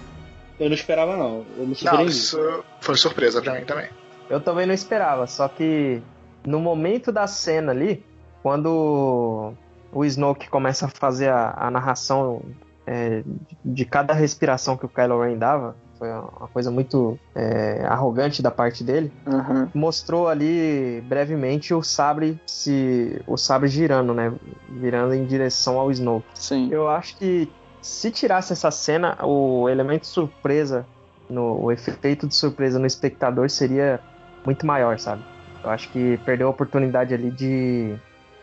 Eu 0.59 0.67
não 0.67 0.75
esperava, 0.75 1.15
não. 1.17 1.45
Eu 1.57 1.63
me 1.63 1.67
Não, 1.67 1.75
surpreendi. 1.75 2.11
isso 2.11 2.63
foi 2.81 2.95
surpresa 2.97 3.41
pra 3.41 3.53
mim 3.53 3.65
também. 3.65 3.89
Eu 4.29 4.39
também 4.41 4.65
não 4.65 4.73
esperava, 4.73 5.27
só 5.27 5.47
que 5.47 6.01
no 6.45 6.59
momento 6.59 7.11
da 7.11 7.25
cena 7.25 7.71
ali, 7.71 8.03
quando 8.43 9.53
o 9.95 10.03
Snoke 10.03 10.49
começa 10.49 10.87
a 10.87 10.89
fazer 10.89 11.29
a, 11.29 11.55
a 11.57 11.71
narração 11.71 12.41
é, 12.85 13.23
de 13.63 13.85
cada 13.85 14.13
respiração 14.13 14.75
que 14.75 14.85
o 14.85 14.89
Kylo 14.89 15.21
Ren 15.21 15.37
dava, 15.37 15.73
foi 15.97 16.09
uma 16.11 16.49
coisa 16.51 16.69
muito 16.69 17.17
é, 17.33 17.85
arrogante 17.87 18.41
da 18.41 18.51
parte 18.51 18.83
dele. 18.83 19.09
Aham. 19.25 19.71
mostrou 19.73 20.27
ali 20.27 21.01
brevemente 21.07 21.73
o 21.73 21.81
sabre 21.81 22.37
se 22.45 23.21
o 23.25 23.37
sabre 23.37 23.69
girando, 23.69 24.13
né, 24.13 24.33
virando 24.69 25.13
em 25.13 25.25
direção 25.25 25.79
ao 25.79 25.89
Snoke. 25.89 26.27
Sim. 26.33 26.67
Eu 26.69 26.89
acho 26.89 27.15
que 27.15 27.49
se 27.81 28.11
tirasse 28.11 28.51
essa 28.51 28.69
cena, 28.71 29.17
o 29.23 29.69
elemento 29.69 30.05
surpresa, 30.05 30.85
no, 31.29 31.63
o 31.63 31.71
efeito 31.71 32.27
de 32.27 32.35
surpresa 32.35 32.77
no 32.77 32.85
espectador 32.85 33.49
seria 33.49 34.01
muito 34.45 34.65
maior, 34.65 34.99
sabe? 34.99 35.23
Eu 35.63 35.69
acho 35.69 35.89
que 35.89 36.19
perdeu 36.25 36.47
a 36.47 36.51
oportunidade 36.51 37.13
ali 37.13 37.31
de 37.31 37.95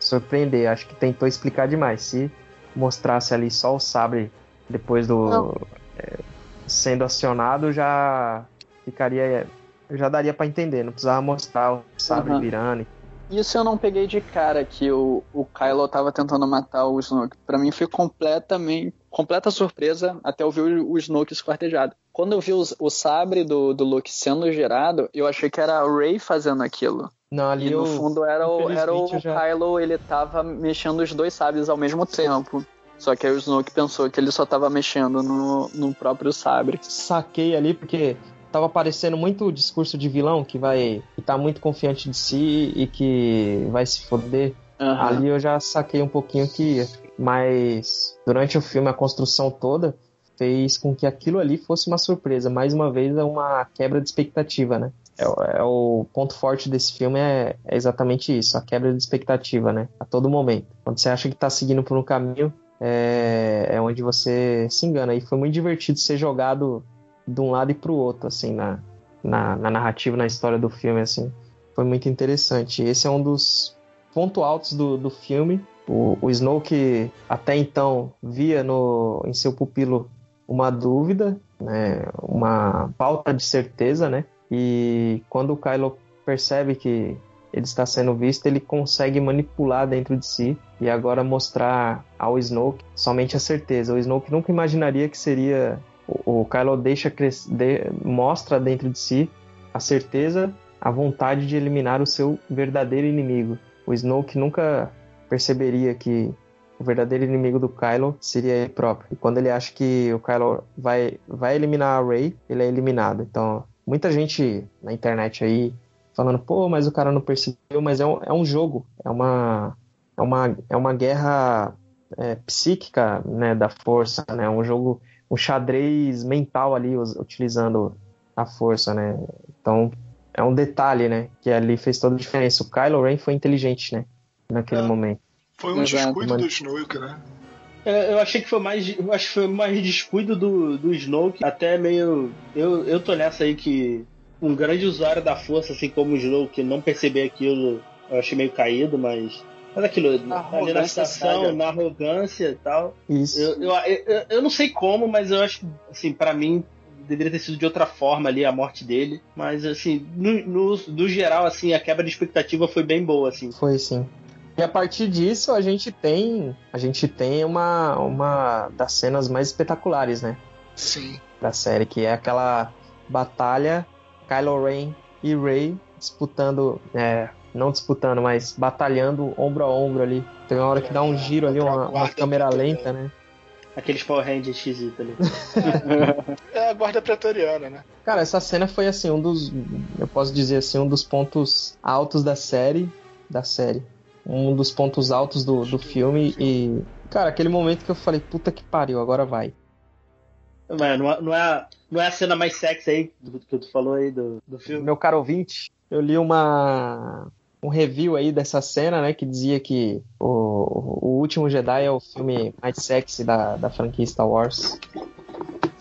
surpreender. 0.03 0.69
Acho 0.69 0.87
que 0.87 0.95
tentou 0.95 1.27
explicar 1.27 1.67
demais. 1.67 2.01
Se 2.01 2.31
mostrasse 2.75 3.33
ali 3.33 3.49
só 3.51 3.75
o 3.75 3.79
sabre 3.79 4.31
depois 4.69 5.07
do 5.07 5.53
é, 5.97 6.19
sendo 6.67 7.03
acionado, 7.03 7.71
já 7.71 8.45
ficaria, 8.85 9.47
já 9.91 10.09
daria 10.09 10.33
pra 10.33 10.45
entender. 10.45 10.83
Não 10.83 10.91
precisava 10.91 11.21
mostrar 11.21 11.73
o 11.73 11.83
sabre 11.97 12.31
Aham. 12.33 12.41
virando. 12.41 12.87
Isso 13.29 13.57
eu 13.57 13.63
não 13.63 13.77
peguei 13.77 14.05
de 14.05 14.19
cara 14.21 14.63
que 14.63 14.91
o, 14.91 15.23
o 15.33 15.45
Kylo 15.45 15.87
tava 15.87 16.11
tentando 16.11 16.45
matar 16.45 16.85
o 16.85 16.99
Snoke. 16.99 17.37
Pra 17.47 17.57
mim 17.57 17.71
foi 17.71 17.87
completamente 17.87 18.93
completa 19.09 19.49
surpresa 19.49 20.19
até 20.23 20.43
eu 20.43 20.51
ver 20.51 20.61
o, 20.79 20.91
o 20.91 20.97
Snoke 20.97 21.33
esquartejado. 21.33 21.95
Quando 22.11 22.33
eu 22.33 22.41
vi 22.41 22.51
os- 22.53 22.75
o, 22.79 22.89
sabre 22.89 23.43
do, 23.43 23.73
do 23.73 23.83
Luke 23.83 24.11
sendo 24.11 24.51
girado, 24.51 25.09
eu 25.13 25.25
achei 25.25 25.49
que 25.49 25.59
era 25.59 25.79
a 25.79 25.97
Rey 25.97 26.19
fazendo 26.19 26.61
aquilo. 26.63 27.09
Não, 27.33 27.49
ali 27.49 27.65
E 27.67 27.71
no 27.71 27.79
eu, 27.79 27.85
fundo 27.87 28.23
era 28.23 28.47
o, 28.47 28.69
era 28.69 28.93
o 28.93 29.07
já- 29.17 29.33
Kylo, 29.49 29.79
ele 29.79 29.97
tava 29.97 30.43
mexendo 30.43 30.99
os 30.99 31.11
dois 31.15 31.33
sabres 31.33 31.67
ao 31.67 31.75
mesmo 31.75 32.05
tempo. 32.05 32.63
Só 32.99 33.15
que 33.15 33.25
aí 33.25 33.33
o 33.33 33.37
Snoke 33.39 33.71
pensou 33.71 34.07
que 34.07 34.19
ele 34.19 34.31
só 34.31 34.45
tava 34.45 34.69
mexendo 34.69 35.23
no, 35.23 35.67
no 35.73 35.95
próprio 35.95 36.31
sabre. 36.31 36.77
saquei 36.83 37.55
ali 37.55 37.73
porque 37.73 38.15
tava 38.51 38.69
parecendo 38.69 39.17
muito 39.17 39.45
o 39.45 39.51
discurso 39.51 39.97
de 39.97 40.07
vilão 40.07 40.43
que 40.43 40.59
vai 40.59 41.01
que 41.15 41.21
tá 41.23 41.35
muito 41.35 41.59
confiante 41.59 42.07
de 42.07 42.15
si 42.15 42.71
e 42.75 42.85
que 42.85 43.67
vai 43.71 43.83
se 43.83 44.05
foder. 44.05 44.53
Aham. 44.79 45.07
Ali 45.07 45.27
eu 45.29 45.39
já 45.39 45.59
saquei 45.59 46.03
um 46.03 46.07
pouquinho 46.07 46.47
que 46.47 46.85
mas 47.17 48.15
durante 48.27 48.57
o 48.59 48.61
filme 48.61 48.89
a 48.89 48.93
construção 48.93 49.49
toda 49.49 49.95
fez 50.37 50.77
com 50.77 50.95
que 50.95 51.05
aquilo 51.07 51.39
ali 51.39 51.57
fosse 51.57 51.87
uma 51.87 51.97
surpresa, 51.97 52.47
mais 52.49 52.73
uma 52.75 52.91
vez 52.91 53.17
é 53.17 53.23
uma 53.23 53.65
quebra 53.73 53.99
de 53.99 54.07
expectativa, 54.07 54.77
né? 54.77 54.91
É, 55.17 55.27
o- 55.27 55.33
é 55.43 55.63
o 55.63 56.05
ponto 56.13 56.33
forte 56.35 56.69
desse 56.69 56.93
filme 56.93 57.19
é, 57.19 57.55
é 57.65 57.75
exatamente 57.75 58.35
isso, 58.37 58.57
a 58.57 58.61
quebra 58.61 58.91
de 58.91 58.97
expectativa, 58.97 59.71
né? 59.71 59.87
A 59.99 60.05
todo 60.05 60.29
momento. 60.29 60.67
Quando 60.83 60.97
você 60.99 61.09
acha 61.09 61.29
que 61.29 61.35
tá 61.35 61.49
seguindo 61.49 61.83
por 61.83 61.97
um 61.97 62.03
caminho, 62.03 62.51
é, 62.81 63.67
é 63.69 63.81
onde 63.81 64.01
você 64.01 64.67
se 64.69 64.85
engana. 64.85 65.13
E 65.13 65.21
foi 65.21 65.37
muito 65.37 65.53
divertido 65.53 65.99
ser 65.99 66.17
jogado 66.17 66.83
de 67.27 67.39
um 67.39 67.51
lado 67.51 67.71
e 67.71 67.73
pro 67.75 67.93
outro, 67.93 68.27
assim, 68.27 68.53
na, 68.53 68.79
na, 69.23 69.55
na 69.55 69.69
narrativa, 69.69 70.17
na 70.17 70.25
história 70.25 70.57
do 70.57 70.69
filme, 70.69 71.01
assim. 71.01 71.31
Foi 71.75 71.83
muito 71.85 72.09
interessante. 72.09 72.83
Esse 72.83 73.07
é 73.07 73.09
um 73.09 73.21
dos 73.21 73.77
pontos 74.13 74.43
altos 74.43 74.73
do, 74.73 74.97
do 74.97 75.09
filme. 75.09 75.63
O, 75.87 76.17
o 76.21 76.29
Snoke 76.29 77.11
até 77.27 77.55
então 77.55 78.13
via 78.21 78.63
no, 78.63 79.21
em 79.25 79.33
seu 79.33 79.53
pupilo 79.53 80.09
uma 80.47 80.69
dúvida, 80.69 81.37
né, 81.59 82.05
uma 82.21 82.89
falta 82.97 83.33
de 83.33 83.43
certeza, 83.43 84.09
né? 84.09 84.25
E 84.55 85.23
quando 85.31 85.53
o 85.53 85.57
Kylo 85.57 85.97
percebe 86.23 86.75
que 86.75 87.17
ele 87.51 87.65
está 87.65 87.87
sendo 87.87 88.13
visto, 88.13 88.45
ele 88.45 88.59
consegue 88.59 89.19
manipular 89.19 89.87
dentro 89.87 90.15
de 90.15 90.27
si 90.27 90.55
e 90.79 90.87
agora 90.87 91.23
mostrar 91.23 92.05
ao 92.19 92.37
Snoke 92.37 92.85
somente 92.95 93.35
a 93.35 93.39
certeza. 93.39 93.95
O 93.95 93.97
Snoke 93.97 94.31
nunca 94.31 94.51
imaginaria 94.51 95.09
que 95.09 95.17
seria 95.17 95.79
o, 96.07 96.45
Kylo 96.45 96.77
deixa 96.77 97.09
de, 97.09 97.89
mostra 98.05 98.59
dentro 98.59 98.89
de 98.91 98.99
si 98.99 99.27
a 99.73 99.79
certeza, 99.79 100.53
a 100.79 100.91
vontade 100.91 101.47
de 101.47 101.55
eliminar 101.55 101.99
o 101.99 102.05
seu 102.05 102.37
verdadeiro 102.47 103.07
inimigo. 103.07 103.57
O 103.87 103.93
Snoke 103.93 104.37
nunca 104.37 104.91
perceberia 105.27 105.95
que 105.95 106.31
o 106.77 106.83
verdadeiro 106.83 107.23
inimigo 107.23 107.57
do 107.57 107.69
Kylo 107.69 108.15
seria 108.21 108.53
ele 108.53 108.69
próprio. 108.69 109.07
E 109.11 109.15
quando 109.15 109.39
ele 109.39 109.49
acha 109.49 109.73
que 109.73 110.13
o 110.13 110.19
Kylo 110.19 110.63
vai, 110.77 111.17
vai 111.27 111.55
eliminar 111.55 111.99
a 111.99 112.07
Rey, 112.07 112.35
ele 112.47 112.61
é 112.61 112.67
eliminado. 112.67 113.23
Então, 113.23 113.63
muita 113.85 114.11
gente 114.11 114.65
na 114.81 114.93
internet 114.93 115.43
aí 115.43 115.73
falando, 116.15 116.39
pô, 116.39 116.69
mas 116.69 116.87
o 116.87 116.91
cara 116.91 117.11
não 117.11 117.21
percebeu, 117.21 117.81
mas 117.81 117.99
é 117.99 118.05
um, 118.05 118.19
é 118.23 118.33
um 118.33 118.45
jogo, 118.45 118.85
é 119.03 119.09
uma, 119.09 119.75
é 120.17 120.21
uma, 120.21 120.57
é 120.69 120.77
uma 120.77 120.93
guerra 120.93 121.75
é, 122.17 122.35
psíquica 122.35 123.21
né, 123.25 123.55
da 123.55 123.69
força, 123.69 124.25
né? 124.29 124.49
Um 124.49 124.63
jogo, 124.63 125.01
um 125.29 125.35
xadrez 125.35 126.23
mental 126.23 126.75
ali, 126.75 126.95
utilizando 126.97 127.95
a 128.35 128.45
força, 128.45 128.93
né? 128.93 129.17
Então, 129.59 129.91
é 130.33 130.43
um 130.43 130.53
detalhe, 130.53 131.09
né? 131.09 131.29
Que 131.41 131.51
ali 131.51 131.77
fez 131.77 131.99
toda 131.99 132.15
a 132.15 132.19
diferença. 132.19 132.63
O 132.63 132.69
Kylo 132.69 133.03
Ren 133.03 133.17
foi 133.17 133.33
inteligente, 133.33 133.93
né? 133.93 134.05
Naquele 134.51 134.81
é. 134.81 134.85
momento. 134.85 135.19
Foi 135.57 135.73
um 135.73 135.81
Exato, 135.81 136.05
descuido 136.05 136.37
do 136.37 136.45
Snoke, 136.45 136.99
né? 136.99 137.19
É, 137.85 138.13
eu 138.13 138.19
achei 138.19 138.41
que 138.41 138.49
foi 138.49 138.59
mais, 138.59 138.97
eu 138.97 139.11
acho 139.11 139.27
que 139.27 139.33
foi 139.33 139.47
mais 139.47 139.81
descuido 139.81 140.35
do, 140.35 140.77
do 140.77 140.93
Snoke, 140.93 141.43
até 141.43 141.77
meio. 141.77 142.31
Eu, 142.55 142.85
eu 142.85 142.99
tô 142.99 143.13
nessa 143.13 143.43
aí 143.43 143.55
que 143.55 144.05
um 144.41 144.55
grande 144.55 144.85
usuário 144.85 145.21
da 145.21 145.35
força, 145.35 145.73
assim 145.73 145.89
como 145.89 146.13
o 146.13 146.17
Snoke, 146.17 146.63
não 146.63 146.81
perceber 146.81 147.23
aquilo, 147.23 147.81
eu 148.09 148.19
achei 148.19 148.37
meio 148.37 148.51
caído, 148.51 148.97
mas. 148.97 149.43
Mas 149.75 149.85
aquilo, 149.85 150.19
na 150.19 150.47
ali 150.51 150.71
na 150.71 150.87
situação, 150.87 151.51
na 151.53 151.69
arrogância 151.69 152.49
e 152.49 152.55
tal. 152.55 152.95
Isso. 153.09 153.39
Eu, 153.39 153.63
eu, 153.63 154.03
eu, 154.05 154.25
eu, 154.29 154.41
não 154.41 154.49
sei 154.49 154.69
como, 154.69 155.07
mas 155.07 155.31
eu 155.31 155.41
acho 155.41 155.61
que, 155.61 155.67
assim, 155.89 156.13
para 156.13 156.31
mim, 156.31 156.63
deveria 157.07 157.31
ter 157.31 157.39
sido 157.39 157.57
de 157.57 157.65
outra 157.65 157.87
forma 157.87 158.29
ali 158.29 158.45
a 158.45 158.51
morte 158.51 158.85
dele. 158.85 159.19
Mas, 159.35 159.65
assim, 159.65 160.05
no, 160.15 160.45
no, 160.45 160.77
no 160.89 161.09
geral, 161.09 161.45
assim, 161.45 161.73
a 161.73 161.79
quebra 161.79 162.03
de 162.03 162.11
expectativa 162.11 162.67
foi 162.67 162.83
bem 162.83 163.03
boa, 163.03 163.29
assim. 163.29 163.51
Foi 163.51 163.79
sim. 163.79 164.05
E 164.57 164.61
a 164.61 164.67
partir 164.67 165.07
disso 165.07 165.51
a 165.51 165.61
gente 165.61 165.91
tem 165.91 166.55
a 166.71 166.77
gente 166.77 167.07
tem 167.07 167.43
uma, 167.43 167.97
uma 167.97 168.69
das 168.69 168.93
cenas 168.93 169.27
mais 169.27 169.47
espetaculares, 169.47 170.21
né? 170.21 170.37
Sim. 170.75 171.19
Da 171.41 171.51
série, 171.51 171.85
que 171.85 172.05
é 172.05 172.13
aquela 172.13 172.71
batalha 173.09 173.85
Kylo 174.27 174.63
Ren 174.63 174.93
e 175.21 175.35
Rey 175.35 175.77
disputando, 175.97 176.79
é, 176.93 177.29
não 177.53 177.71
disputando, 177.71 178.21
mas 178.21 178.53
batalhando 178.57 179.33
ombro 179.37 179.63
a 179.63 179.69
ombro 179.69 180.03
ali. 180.03 180.23
Tem 180.47 180.57
uma 180.57 180.67
hora 180.67 180.81
que 180.81 180.93
dá 180.93 181.01
um 181.01 181.17
giro 181.17 181.47
ali, 181.47 181.59
uma, 181.59 181.89
uma 181.89 182.09
câmera 182.09 182.49
lenta, 182.49 182.93
né? 182.93 183.11
Aqueles 183.75 184.03
Power 184.03 184.23
Rangers 184.23 184.55
esquisitos 184.55 184.99
ali. 184.99 185.15
é 186.53 186.69
a 186.69 186.73
guarda 186.73 187.01
pretoriana, 187.01 187.69
né? 187.71 187.83
Cara, 188.05 188.21
essa 188.21 188.39
cena 188.39 188.67
foi 188.67 188.85
assim, 188.87 189.09
um 189.09 189.19
dos. 189.19 189.51
Eu 189.97 190.07
posso 190.07 190.31
dizer 190.31 190.57
assim, 190.57 190.77
um 190.77 190.87
dos 190.87 191.03
pontos 191.03 191.75
altos 191.81 192.23
da 192.23 192.35
série. 192.35 192.87
Da 193.27 193.41
série 193.41 193.81
um 194.25 194.55
dos 194.55 194.71
pontos 194.71 195.11
altos 195.11 195.43
do, 195.43 195.65
do 195.65 195.77
filme 195.77 196.35
e, 196.39 196.81
cara, 197.09 197.29
aquele 197.29 197.49
momento 197.49 197.83
que 197.83 197.91
eu 197.91 197.95
falei, 197.95 198.19
puta 198.19 198.51
que 198.51 198.63
pariu, 198.63 198.99
agora 198.99 199.25
vai. 199.25 199.53
Mas 200.69 200.79
não, 200.79 201.11
é, 201.11 201.21
não, 201.21 201.33
é, 201.33 201.67
não 201.91 202.01
é 202.01 202.07
a 202.07 202.11
cena 202.11 202.35
mais 202.35 202.55
sexy 202.55 202.89
aí 202.89 203.13
do 203.19 203.39
que 203.39 203.57
tu 203.57 203.71
falou 203.71 203.95
aí 203.95 204.11
do, 204.11 204.41
do 204.47 204.57
filme? 204.57 204.83
Meu 204.83 204.95
caro 204.95 205.17
ouvinte, 205.17 205.71
eu 205.91 206.01
li 206.01 206.17
uma 206.17 207.27
um 207.61 207.69
review 207.69 208.17
aí 208.17 208.31
dessa 208.31 208.61
cena, 208.61 209.01
né, 209.01 209.13
que 209.13 209.25
dizia 209.25 209.57
que 209.59 210.03
o, 210.19 211.07
o 211.07 211.19
Último 211.19 211.49
Jedi 211.49 211.85
é 211.85 211.91
o 211.91 211.99
filme 211.99 212.53
mais 212.61 212.75
sexy 212.77 213.23
da, 213.23 213.55
da 213.55 213.69
franquia 213.69 214.05
Star 214.05 214.27
Wars. 214.27 214.77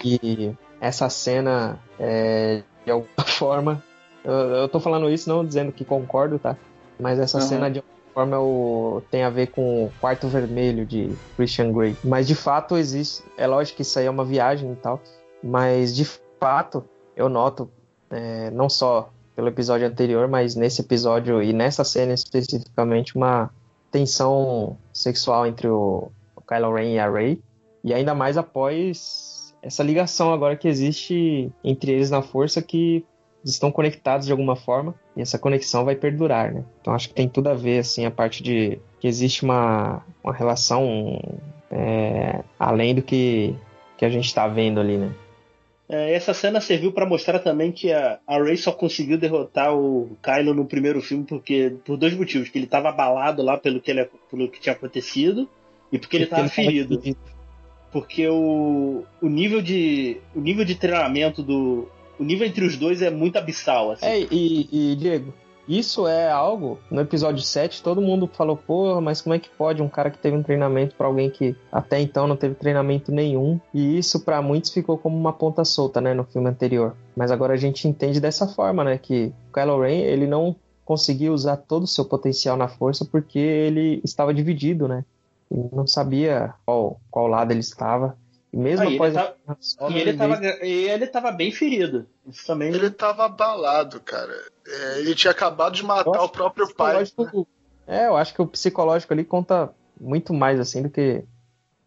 E 0.05 0.53
essa 0.81 1.09
cena, 1.09 1.79
é, 1.99 2.63
de 2.85 2.93
alguma 2.93 3.09
forma, 3.27 3.83
eu, 4.25 4.33
eu 4.33 4.69
tô 4.69 4.79
falando 4.79 5.11
isso 5.11 5.29
não 5.29 5.45
dizendo 5.45 5.73
que 5.73 5.85
concordo, 5.85 6.39
tá? 6.39 6.57
Mas 7.01 7.19
essa 7.19 7.39
uhum. 7.39 7.45
cena 7.45 7.71
de 7.71 7.83
forma 8.15 8.39
o, 8.39 9.03
tem 9.11 9.23
a 9.23 9.31
ver 9.31 9.49
com 9.49 9.87
o 9.87 9.93
Quarto 10.01 10.29
Vermelho 10.29 10.87
de 10.87 11.13
Christian 11.37 11.73
Grey. 11.73 11.97
Mas 12.05 12.27
de 12.27 12.35
fato 12.35 12.77
existe. 12.77 13.25
É 13.37 13.47
lógico 13.47 13.77
que 13.77 13.83
isso 13.83 13.99
aí 13.99 14.07
é 14.07 14.11
uma 14.11 14.25
viagem 14.25 14.73
e 14.73 14.77
tal. 14.77 15.01
Mas 15.43 15.95
de 15.95 16.05
fato 16.39 16.85
eu 17.17 17.29
noto, 17.29 17.71
é, 18.11 18.51
não 18.51 18.69
só 18.69 19.11
pelo 19.35 19.49
episódio 19.49 19.87
anterior, 19.87 20.29
mas 20.29 20.55
nesse 20.55 20.83
episódio 20.83 21.43
e 21.43 21.53
nessa 21.53 21.85
cena 21.85 22.13
especificamente, 22.13 23.17
uma 23.17 23.51
tensão 23.91 24.77
sexual 24.93 25.47
entre 25.47 25.69
o, 25.69 26.11
o 26.37 26.41
Kylo 26.43 26.75
Ren 26.75 26.93
e 26.93 26.99
a 26.99 27.11
Rey. 27.11 27.41
E 27.85 27.93
ainda 27.93 28.15
mais 28.15 28.37
após 28.37 29.55
essa 29.63 29.83
ligação 29.83 30.33
agora 30.33 30.57
que 30.57 30.69
existe 30.69 31.53
entre 31.63 31.93
eles 31.93 32.11
na 32.11 32.23
força 32.23 32.61
que 32.61 33.05
estão 33.45 33.71
conectados 33.73 34.27
de 34.27 34.33
alguma 34.33 34.57
forma 34.57 34.95
e 35.17 35.23
essa 35.23 35.39
conexão 35.39 35.85
vai 35.85 35.97
perdurar, 35.97 36.53
né? 36.53 36.65
Então 36.81 36.95
acho 36.95 37.09
que 37.09 37.15
tem 37.15 37.29
tudo 37.29 37.49
a 37.49 37.55
ver, 37.55 37.79
assim, 37.79 38.05
a 38.05 38.11
parte 38.11 38.43
de 38.43 38.79
que 39.01 39.09
existe 39.09 39.43
uma, 39.43 40.05
uma 40.23 40.33
relação 40.33 41.21
é, 41.71 42.43
além 42.59 42.95
do 42.95 43.03
que, 43.03 43.55
que 43.97 44.05
a 44.05 44.11
gente 44.11 44.27
está 44.27 44.47
vendo 44.47 44.79
ali, 44.79 44.97
né? 44.97 45.13
É, 45.89 46.15
essa 46.15 46.33
cena 46.33 46.61
serviu 46.61 46.93
para 46.93 47.05
mostrar 47.05 47.39
também 47.41 47.73
que 47.73 47.93
a, 47.93 48.19
a 48.27 48.43
Rey 48.43 48.57
só 48.57 48.73
conseguiu 48.73 49.19
derrotar 49.19 49.75
o 49.75 50.17
Kylo 50.23 50.55
no 50.55 50.65
primeiro 50.65 51.03
filme 51.03 51.25
porque 51.25 51.77
por 51.85 51.97
dois 51.97 52.15
motivos, 52.15 52.49
que 52.49 52.59
ele 52.59 52.65
estava 52.67 52.89
abalado 52.89 53.43
lá 53.43 53.59
pelo 53.59 53.81
que, 53.81 53.91
ele, 53.91 54.09
pelo 54.31 54.49
que 54.49 54.61
tinha 54.61 54.75
acontecido 54.75 55.49
e 55.91 55.99
porque 55.99 56.17
ele 56.17 56.25
estava 56.25 56.49
ferido. 56.49 56.99
ferido. 56.99 57.19
Porque 57.91 58.27
o, 58.27 59.05
o 59.21 59.29
nível 59.29 59.61
de 59.61 60.17
o 60.35 60.41
nível 60.41 60.65
de 60.65 60.77
treinamento 60.77 61.43
do 61.43 61.91
o 62.19 62.25
nível 62.25 62.47
entre 62.47 62.65
os 62.65 62.77
dois 62.77 63.03
é 63.03 63.11
muito 63.11 63.37
abissal. 63.37 63.93
Assim. 63.93 64.07
É, 64.07 64.21
e, 64.21 64.69
e, 64.73 64.97
Diego, 64.97 65.33
isso 65.69 66.07
é 66.07 66.31
algo. 66.31 66.79
No 66.91 67.01
episódio 67.01 67.43
7, 67.43 67.83
todo 67.83 68.01
mundo 68.01 68.29
falou, 68.33 68.57
porra, 68.57 69.01
mas 69.01 69.21
como 69.21 69.35
é 69.35 69.39
que 69.39 69.49
pode 69.49 69.83
um 69.83 69.89
cara 69.89 70.11
que 70.11 70.19
teve 70.19 70.37
um 70.37 70.43
treinamento 70.43 70.95
para 70.97 71.07
alguém 71.07 71.31
que 71.31 71.55
até 71.71 72.01
então 72.01 72.27
não 72.27 72.37
teve 72.37 72.55
treinamento 72.55 73.13
nenhum? 73.13 73.61
E 73.73 73.99
isso 73.99 74.21
para 74.21 74.43
muitos 74.43 74.73
ficou 74.73 74.99
como 74.99 75.17
uma 75.17 75.33
ponta 75.33 75.65
solta, 75.65 76.01
né, 76.01 76.15
no 76.15 76.25
filme 76.25 76.49
anterior. 76.49 76.97
Mas 77.17 77.31
agora 77.31 77.55
a 77.55 77.57
gente 77.57 77.87
entende 77.87 78.21
dessa 78.21 78.47
forma, 78.47 78.83
né, 78.85 78.99
que 78.99 79.33
o 79.49 79.53
Kylo 79.53 79.81
Ren, 79.81 80.01
ele 80.01 80.27
não 80.27 80.57
conseguiu 80.85 81.33
usar 81.33 81.57
todo 81.57 81.85
o 81.85 81.89
seu 81.89 82.05
potencial 82.05 82.57
na 82.57 82.69
força 82.69 83.05
porque 83.05 83.39
ele 83.39 84.01
estava 84.05 84.35
dividido, 84.35 84.89
né? 84.89 85.05
Ele 85.51 85.69
não 85.73 85.87
sabia 85.87 86.55
qual, 86.65 87.01
qual 87.11 87.27
lado 87.27 87.53
ele 87.53 87.61
estava. 87.61 88.17
E 88.53 88.57
mesmo 88.57 88.87
Aí, 88.87 88.95
após. 88.95 89.15
Ele 89.15 89.25
tá... 89.25 89.89
E 89.89 89.99
ele, 89.99 90.13
tava, 90.13 90.45
ele 90.61 91.07
tava 91.07 91.33
bem 91.33 91.51
ferido. 91.51 92.07
Isso 92.27 92.47
também. 92.47 92.73
Ele 92.73 92.91
tava 92.91 93.25
abalado, 93.25 93.99
cara. 94.01 94.33
É, 94.67 95.01
ele 95.01 95.15
tinha 95.15 95.31
acabado 95.31 95.75
de 95.75 95.85
matar 95.85 96.23
o 96.23 96.29
próprio 96.29 96.73
pai. 96.75 97.03
Né? 97.03 97.45
É, 97.87 98.07
eu 98.07 98.17
acho 98.17 98.35
que 98.35 98.43
o 98.43 98.47
psicológico 98.47 99.13
ali 99.13 99.25
conta 99.25 99.73
muito 99.99 100.35
mais 100.35 100.61
assim 100.61 100.83
do 100.83 100.91
que 100.91 101.25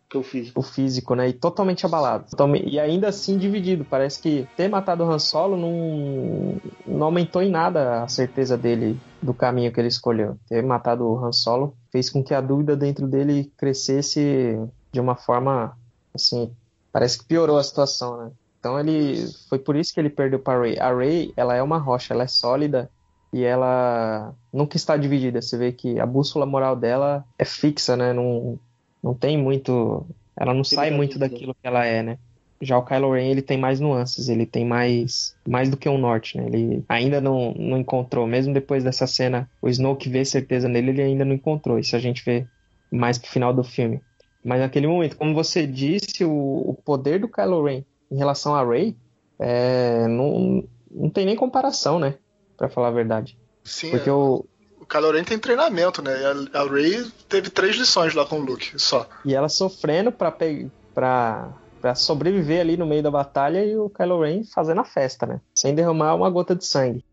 que 0.09 0.17
o 0.17 0.23
físico. 0.23 0.59
O 0.59 0.63
físico, 0.63 1.15
né? 1.15 1.29
E 1.29 1.33
totalmente 1.33 1.85
abalado. 1.85 2.25
E 2.63 2.79
ainda 2.79 3.09
assim 3.09 3.37
dividido. 3.37 3.85
Parece 3.85 4.21
que 4.21 4.47
ter 4.55 4.67
matado 4.67 5.03
o 5.03 5.11
Han 5.11 5.19
Solo 5.19 5.57
não, 5.57 6.61
não 6.85 7.07
aumentou 7.07 7.41
em 7.41 7.49
nada 7.49 8.03
a 8.03 8.07
certeza 8.07 8.57
dele 8.57 8.99
do 9.21 9.33
caminho 9.33 9.71
que 9.71 9.79
ele 9.79 9.87
escolheu. 9.87 10.37
Ter 10.47 10.61
matado 10.63 11.05
o 11.05 11.17
Han 11.17 11.31
Solo 11.31 11.75
fez 11.91 12.09
com 12.09 12.23
que 12.23 12.33
a 12.33 12.41
dúvida 12.41 12.75
dentro 12.75 13.07
dele 13.07 13.51
crescesse 13.57 14.59
de 14.91 14.99
uma 14.99 15.15
forma 15.15 15.75
assim, 16.15 16.51
parece 16.91 17.17
que 17.17 17.25
piorou 17.25 17.57
a 17.57 17.63
situação, 17.63 18.17
né? 18.17 18.31
Então 18.59 18.79
ele 18.79 19.27
foi 19.47 19.59
por 19.59 19.75
isso 19.75 19.93
que 19.93 19.99
ele 19.99 20.09
perdeu 20.09 20.39
para 20.39 20.59
Ray. 20.59 20.79
A 20.79 20.91
Ray, 20.91 21.31
ela 21.37 21.55
é 21.55 21.61
uma 21.61 21.77
rocha, 21.77 22.13
ela 22.13 22.23
é 22.23 22.27
sólida 22.27 22.89
e 23.31 23.43
ela 23.43 24.33
nunca 24.51 24.75
está 24.75 24.97
dividida. 24.97 25.41
Você 25.41 25.55
vê 25.55 25.71
que 25.71 25.99
a 25.99 26.05
bússola 26.05 26.45
moral 26.45 26.75
dela 26.75 27.23
é 27.37 27.45
fixa, 27.45 27.95
né? 27.95 28.11
Não, 28.11 28.57
não 29.03 29.13
tem 29.13 29.37
muito, 29.37 30.03
ela 30.35 30.51
não 30.51 30.63
sai 30.63 30.89
muito 30.89 31.19
daquilo 31.19 31.53
que 31.53 31.67
ela 31.67 31.85
é, 31.85 32.01
né? 32.01 32.17
Já 32.59 32.77
o 32.77 32.83
Kylo 32.83 33.13
Ren, 33.13 33.29
ele 33.29 33.41
tem 33.43 33.57
mais 33.57 33.79
nuances, 33.79 34.29
ele 34.29 34.45
tem 34.45 34.65
mais 34.65 35.35
mais 35.47 35.69
do 35.69 35.77
que 35.77 35.87
um 35.87 35.97
norte, 35.97 36.37
né? 36.37 36.47
Ele 36.47 36.83
ainda 36.89 37.21
não, 37.21 37.53
não 37.53 37.77
encontrou, 37.77 38.25
mesmo 38.25 38.53
depois 38.53 38.83
dessa 38.83 39.05
cena, 39.05 39.47
o 39.61 39.69
Snoke 39.69 40.09
vê 40.09 40.25
certeza 40.25 40.67
nele, 40.67 40.89
ele 40.89 41.01
ainda 41.03 41.25
não 41.25 41.35
encontrou. 41.35 41.77
Isso 41.77 41.95
a 41.95 41.99
gente 41.99 42.23
vê 42.25 42.47
mais 42.89 43.19
pro 43.19 43.29
final 43.29 43.53
do 43.53 43.63
filme. 43.63 44.01
Mas 44.45 44.59
naquele 44.61 44.85
momento, 44.87 45.17
como 45.17 45.33
você 45.33 45.65
disse, 45.65 46.23
o, 46.23 46.31
o 46.31 46.77
poder 46.85 47.19
do 47.19 47.27
Kylo 47.27 47.63
Ren 47.65 47.83
em 48.11 48.17
relação 48.17 48.53
a 48.55 48.63
Rey 48.63 48.95
é, 49.39 50.07
não, 50.07 50.63
não 50.91 51.09
tem 51.09 51.25
nem 51.25 51.35
comparação, 51.35 51.97
né? 51.99 52.15
Pra 52.55 52.69
falar 52.69 52.89
a 52.89 52.91
verdade. 52.91 53.37
Sim, 53.63 53.89
Porque 53.89 54.07
é. 54.09 54.13
o, 54.13 54.45
o 54.79 54.85
Kylo 54.85 55.11
Ren 55.11 55.23
tem 55.23 55.39
treinamento, 55.39 56.01
né? 56.01 56.13
A, 56.53 56.59
a 56.61 56.67
Rey 56.69 57.05
teve 57.27 57.49
três 57.49 57.75
lições 57.75 58.13
lá 58.13 58.23
com 58.25 58.39
o 58.39 58.45
Luke, 58.45 58.79
só. 58.79 59.09
E 59.25 59.33
ela 59.33 59.49
sofrendo 59.49 60.11
pra, 60.11 60.31
pe- 60.31 60.69
pra, 60.93 61.49
pra 61.81 61.95
sobreviver 61.95 62.61
ali 62.61 62.77
no 62.77 62.85
meio 62.85 63.01
da 63.01 63.09
batalha 63.11 63.65
e 63.65 63.75
o 63.75 63.89
Kylo 63.89 64.21
Ren 64.21 64.43
fazendo 64.43 64.81
a 64.81 64.85
festa, 64.85 65.25
né? 65.25 65.41
Sem 65.55 65.73
derramar 65.73 66.13
uma 66.15 66.29
gota 66.29 66.55
de 66.55 66.65
sangue. 66.65 67.03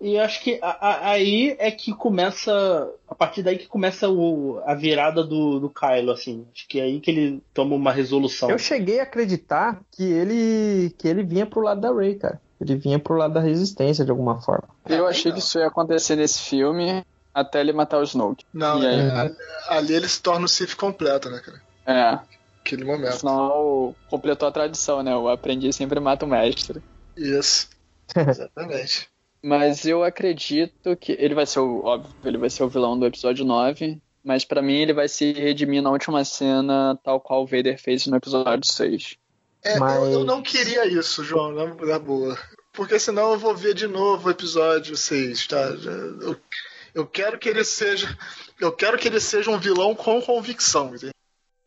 E 0.00 0.14
eu 0.14 0.22
acho 0.22 0.42
que 0.42 0.58
a- 0.62 0.78
a- 0.80 1.10
aí 1.10 1.54
é 1.58 1.70
que 1.70 1.92
começa. 1.92 2.90
A 3.08 3.14
partir 3.14 3.42
daí 3.42 3.58
que 3.58 3.66
começa 3.66 4.08
o- 4.08 4.60
a 4.64 4.74
virada 4.74 5.22
do, 5.22 5.60
do 5.60 5.68
Kylo, 5.68 6.10
assim. 6.10 6.46
Acho 6.54 6.66
que 6.68 6.80
é 6.80 6.84
aí 6.84 7.00
que 7.00 7.10
ele 7.10 7.42
toma 7.52 7.74
uma 7.76 7.92
resolução. 7.92 8.48
Eu 8.50 8.58
cheguei 8.58 8.98
a 9.00 9.02
acreditar 9.02 9.80
que 9.92 10.02
ele 10.02 10.90
que 10.96 11.06
ele 11.06 11.22
vinha 11.22 11.44
pro 11.44 11.60
lado 11.60 11.80
da 11.82 11.92
Rey, 11.92 12.14
cara. 12.14 12.40
Ele 12.60 12.76
vinha 12.76 12.98
pro 12.98 13.14
lado 13.16 13.34
da 13.34 13.40
resistência 13.40 14.04
de 14.04 14.10
alguma 14.10 14.40
forma. 14.40 14.68
Eu 14.88 15.06
achei 15.06 15.30
não. 15.30 15.36
que 15.38 15.44
isso 15.44 15.58
ia 15.58 15.66
acontecer 15.66 16.16
nesse 16.16 16.40
filme 16.42 17.04
até 17.34 17.60
ele 17.60 17.72
matar 17.72 17.98
o 17.98 18.02
Snoke. 18.02 18.44
Não, 18.54 18.78
aí? 18.80 18.86
é, 18.86 19.10
ali- 19.10 19.36
ali 19.68 19.94
ele 19.94 20.08
se 20.08 20.20
torna 20.22 20.46
o 20.46 20.48
Sith 20.48 20.74
completo, 20.76 21.28
né, 21.30 21.40
cara? 21.40 21.62
É, 21.86 22.18
Aquele 22.64 22.84
momento. 22.84 23.08
afinal 23.14 23.94
completou 24.08 24.48
a 24.48 24.52
tradição, 24.52 25.02
né? 25.02 25.14
O 25.16 25.28
aprendiz 25.28 25.76
sempre 25.76 26.00
mata 26.00 26.24
o 26.24 26.28
mestre. 26.28 26.82
Isso. 27.16 27.68
Exatamente. 28.16 29.08
Mas 29.42 29.86
eu 29.86 30.04
acredito 30.04 30.96
que 30.96 31.12
ele 31.12 31.34
vai 31.34 31.46
ser 31.46 31.60
o, 31.60 31.84
óbvio, 31.84 32.12
ele 32.24 32.38
vai 32.38 32.50
ser 32.50 32.62
o 32.62 32.68
vilão 32.68 32.98
do 32.98 33.06
episódio 33.06 33.44
9, 33.44 34.00
mas 34.22 34.44
pra 34.44 34.60
mim 34.60 34.74
ele 34.74 34.92
vai 34.92 35.08
se 35.08 35.32
redimir 35.32 35.82
na 35.82 35.90
última 35.90 36.24
cena, 36.24 36.98
tal 37.02 37.20
qual 37.20 37.42
o 37.42 37.46
Vader 37.46 37.80
fez 37.80 38.06
no 38.06 38.16
episódio 38.16 38.70
6. 38.70 39.16
É, 39.62 39.78
Mas- 39.78 40.02
eu, 40.02 40.10
eu 40.12 40.24
não 40.24 40.42
queria 40.42 40.86
isso, 40.86 41.24
João, 41.24 41.52
na, 41.52 41.74
na 41.74 41.98
boa. 41.98 42.38
Porque 42.72 42.98
senão 42.98 43.32
eu 43.32 43.38
vou 43.38 43.54
ver 43.54 43.74
de 43.74 43.86
novo 43.86 44.28
o 44.28 44.30
episódio 44.30 44.96
6, 44.96 45.46
tá? 45.46 45.60
Eu, 46.22 46.36
eu 46.94 47.06
quero 47.06 47.38
que 47.38 47.48
ele 47.48 47.64
seja. 47.64 48.16
Eu 48.60 48.72
quero 48.72 48.96
que 48.98 49.08
ele 49.08 49.20
seja 49.20 49.50
um 49.50 49.58
vilão 49.58 49.94
com 49.94 50.20
convicção, 50.22 50.88
entendeu? 50.88 51.10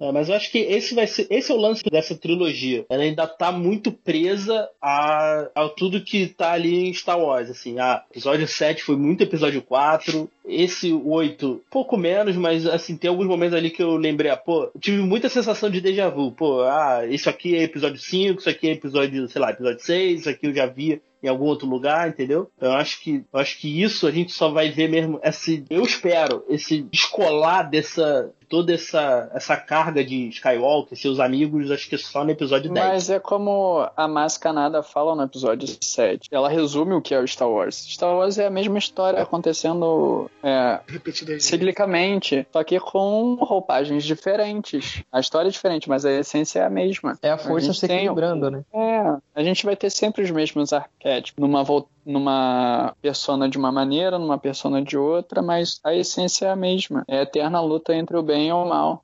É, 0.03 0.11
mas 0.11 0.27
eu 0.27 0.35
acho 0.35 0.51
que 0.51 0.57
esse 0.57 0.93
vai 0.93 1.07
ser. 1.07 1.27
Esse 1.29 1.49
é 1.49 1.55
o 1.55 1.57
lance 1.57 1.81
dessa 1.89 2.13
trilogia. 2.13 2.85
Ela 2.89 3.03
ainda 3.03 3.25
tá 3.25 3.53
muito 3.53 3.89
presa 3.89 4.69
a, 4.81 5.47
a 5.55 5.69
tudo 5.69 6.03
que 6.03 6.27
tá 6.27 6.51
ali 6.51 6.89
em 6.89 6.93
Star 6.93 7.17
Wars. 7.17 7.49
Assim, 7.49 7.79
ah, 7.79 8.03
episódio 8.11 8.45
7 8.45 8.83
foi 8.83 8.97
muito 8.97 9.23
episódio 9.23 9.61
4. 9.61 10.29
Esse 10.45 10.91
8, 10.91 11.61
pouco 11.71 11.95
menos, 11.95 12.35
mas 12.35 12.65
assim, 12.65 12.97
tem 12.97 13.09
alguns 13.09 13.27
momentos 13.27 13.55
ali 13.55 13.69
que 13.69 13.81
eu 13.81 13.95
lembrei, 13.95 14.29
ah, 14.29 14.37
pô, 14.37 14.69
tive 14.79 15.01
muita 15.01 15.29
sensação 15.29 15.69
de 15.69 15.79
déjà 15.79 16.09
vu. 16.09 16.31
Pô, 16.31 16.61
ah, 16.63 17.05
isso 17.07 17.29
aqui 17.29 17.55
é 17.55 17.63
episódio 17.63 17.99
5, 17.99 18.39
isso 18.39 18.49
aqui 18.49 18.67
é 18.67 18.71
episódio, 18.73 19.27
sei 19.29 19.41
lá, 19.41 19.51
episódio 19.51 19.79
6, 19.79 20.21
isso 20.21 20.29
aqui 20.29 20.47
eu 20.47 20.53
já 20.53 20.65
vi 20.65 21.01
em 21.23 21.29
algum 21.29 21.45
outro 21.45 21.65
lugar, 21.65 22.09
entendeu? 22.09 22.51
Eu 22.59 22.73
acho 22.73 23.01
que 23.01 23.23
eu 23.31 23.39
acho 23.39 23.57
que 23.57 23.81
isso 23.81 24.05
a 24.05 24.11
gente 24.11 24.33
só 24.33 24.49
vai 24.49 24.69
ver 24.69 24.89
mesmo 24.89 25.19
esse, 25.23 25.63
eu 25.69 25.81
espero, 25.81 26.43
esse 26.49 26.81
descolar 26.81 27.69
dessa 27.69 28.29
toda 28.49 28.73
essa 28.73 29.31
essa 29.33 29.55
carga 29.55 30.03
de 30.03 30.27
Skywalker, 30.27 30.97
seus 30.97 31.19
amigos, 31.19 31.71
acho 31.71 31.89
que 31.89 31.97
só 31.97 32.25
no 32.25 32.31
episódio 32.31 32.71
10. 32.71 32.85
Mas 32.85 33.09
é 33.09 33.19
como 33.19 33.89
a 33.95 34.07
Mascanada 34.07 34.83
fala 34.83 35.15
no 35.15 35.23
episódio 35.23 35.67
7. 35.81 36.27
Ela 36.29 36.49
resume 36.49 36.93
o 36.93 37.01
que 37.01 37.15
é 37.15 37.19
o 37.19 37.27
Star 37.27 37.49
Wars. 37.49 37.85
Star 37.87 38.13
Wars 38.13 38.37
é 38.37 38.45
a 38.45 38.51
mesma 38.51 38.77
história 38.77 39.21
acontecendo 39.21 40.29
é, 40.43 40.79
Repetidamente. 40.85 41.43
ciclicamente, 41.43 42.45
só 42.51 42.63
que 42.63 42.79
com 42.79 43.35
roupagens 43.35 44.03
diferentes. 44.03 45.01
A 45.11 45.19
história 45.19 45.47
é 45.47 45.51
diferente, 45.51 45.87
mas 45.89 46.05
a 46.05 46.11
essência 46.11 46.59
é 46.59 46.65
a 46.65 46.69
mesma. 46.69 47.17
É 47.21 47.29
a 47.31 47.37
força 47.37 47.67
gente 47.67 47.79
se 47.79 47.87
tem- 47.87 47.97
equilibrando, 47.99 48.51
né? 48.51 48.63
É, 48.73 49.15
a 49.33 49.43
gente 49.43 49.65
vai 49.65 49.75
ter 49.75 49.89
sempre 49.89 50.21
os 50.23 50.29
mesmos 50.31 50.73
arquétipos. 50.73 51.41
Numa, 51.41 51.63
numa 52.05 52.95
persona 53.01 53.47
de 53.49 53.57
uma 53.57 53.71
maneira, 53.71 54.19
numa 54.19 54.37
persona 54.37 54.81
de 54.81 54.97
outra, 54.97 55.41
mas 55.41 55.79
a 55.83 55.93
essência 55.95 56.45
é 56.47 56.49
a 56.51 56.55
mesma. 56.55 57.03
É 57.07 57.19
a 57.19 57.23
eterna 57.23 57.61
luta 57.61 57.95
entre 57.95 58.15
o 58.17 58.23
bem 58.23 58.49
e 58.49 58.51
o 58.51 58.65
mal. 58.65 59.03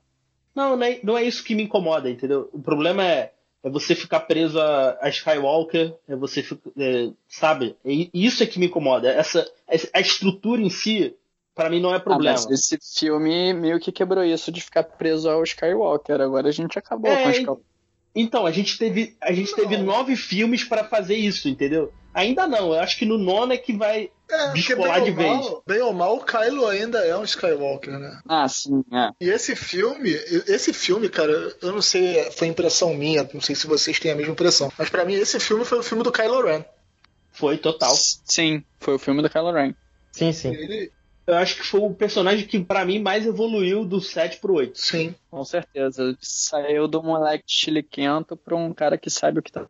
Não, 0.54 0.76
não 0.76 0.84
é, 0.86 1.00
não 1.02 1.16
é 1.18 1.22
isso 1.24 1.44
que 1.44 1.54
me 1.54 1.62
incomoda, 1.62 2.10
entendeu? 2.10 2.50
O 2.52 2.58
problema 2.60 3.04
é, 3.04 3.32
é 3.62 3.70
você 3.70 3.94
ficar 3.94 4.20
preso 4.20 4.60
a, 4.60 4.98
a 5.00 5.08
Skywalker, 5.08 5.94
é 6.08 6.16
você 6.16 6.42
ficar, 6.42 6.70
é, 6.78 7.08
sabe? 7.28 7.76
E 7.84 8.10
isso 8.12 8.42
é 8.42 8.46
que 8.46 8.58
me 8.58 8.66
incomoda. 8.66 9.08
Essa, 9.10 9.46
essa- 9.68 9.88
a 9.94 10.00
estrutura 10.00 10.60
em 10.60 10.68
si, 10.70 11.14
pra 11.54 11.70
mim 11.70 11.80
não 11.80 11.94
é 11.94 11.98
problema. 11.98 12.38
Ah, 12.38 12.42
mas 12.48 12.50
esse 12.50 12.78
filme 12.98 13.52
meio 13.52 13.78
que 13.80 13.92
quebrou 13.92 14.24
isso 14.24 14.50
de 14.50 14.60
ficar 14.60 14.84
preso 14.84 15.28
ao 15.28 15.42
Skywalker. 15.42 16.20
Agora 16.20 16.48
a 16.48 16.52
gente 16.52 16.78
acabou 16.78 17.10
É, 17.10 17.22
com 17.22 17.28
o 17.28 17.32
Skywalker. 17.32 17.64
Então, 18.14 18.44
a 18.44 18.50
gente 18.50 18.76
teve, 18.76 19.16
a 19.20 19.32
gente 19.32 19.54
teve 19.54 19.76
nove 19.76 20.16
filmes 20.16 20.64
pra 20.64 20.82
fazer 20.84 21.14
isso, 21.14 21.48
entendeu? 21.48 21.92
Ainda 22.12 22.46
não, 22.48 22.74
eu 22.74 22.80
acho 22.80 22.98
que 22.98 23.06
no 23.06 23.16
nono 23.16 23.52
é 23.52 23.56
que 23.56 23.72
vai. 23.72 24.10
É, 24.28 24.52
descolar 24.52 25.00
de 25.02 25.10
vez. 25.12 25.28
mal, 25.28 25.62
bem 25.66 25.80
ou 25.80 25.92
mal, 25.92 26.16
o 26.16 26.24
Kylo 26.24 26.66
ainda 26.66 26.98
é 27.04 27.16
um 27.16 27.22
Skywalker, 27.24 27.98
né? 27.98 28.20
Ah, 28.28 28.48
sim, 28.48 28.84
é. 28.92 29.10
E 29.20 29.28
esse 29.28 29.54
filme, 29.54 30.10
esse 30.46 30.72
filme, 30.72 31.08
cara, 31.08 31.32
eu 31.60 31.72
não 31.72 31.82
sei, 31.82 32.30
foi 32.32 32.48
impressão 32.48 32.94
minha, 32.94 33.28
não 33.32 33.40
sei 33.40 33.54
se 33.54 33.66
vocês 33.66 33.98
têm 33.98 34.10
a 34.12 34.16
mesma 34.16 34.32
impressão, 34.32 34.72
mas 34.76 34.88
pra 34.88 35.04
mim 35.04 35.14
esse 35.14 35.38
filme 35.40 35.64
foi 35.64 35.78
o 35.78 35.82
filme 35.82 36.02
do 36.02 36.12
Kylo 36.12 36.44
Ren. 36.44 36.64
Foi 37.32 37.58
total. 37.58 37.94
Sim, 37.94 38.64
foi 38.78 38.94
o 38.94 38.98
filme 38.98 39.22
do 39.22 39.30
Kylo 39.30 39.52
Ren. 39.52 39.72
Sim, 40.12 40.32
sim. 40.32 40.52
Ele, 40.54 40.92
Eu 41.30 41.36
acho 41.36 41.56
que 41.56 41.62
foi 41.62 41.80
o 41.80 41.94
personagem 41.94 42.44
que 42.44 42.58
pra 42.58 42.84
mim 42.84 42.98
mais 42.98 43.24
evoluiu 43.24 43.84
do 43.84 44.00
7 44.00 44.38
pro 44.38 44.54
8. 44.54 44.76
sim. 44.76 45.14
Com 45.30 45.44
certeza. 45.44 46.16
Saiu 46.20 46.88
do 46.88 47.00
moleque 47.00 47.44
chiliquento 47.46 48.36
pra 48.36 48.56
um 48.56 48.74
cara 48.74 48.98
que 48.98 49.08
sabe 49.08 49.38
o 49.38 49.42
que 49.42 49.52
tá. 49.52 49.66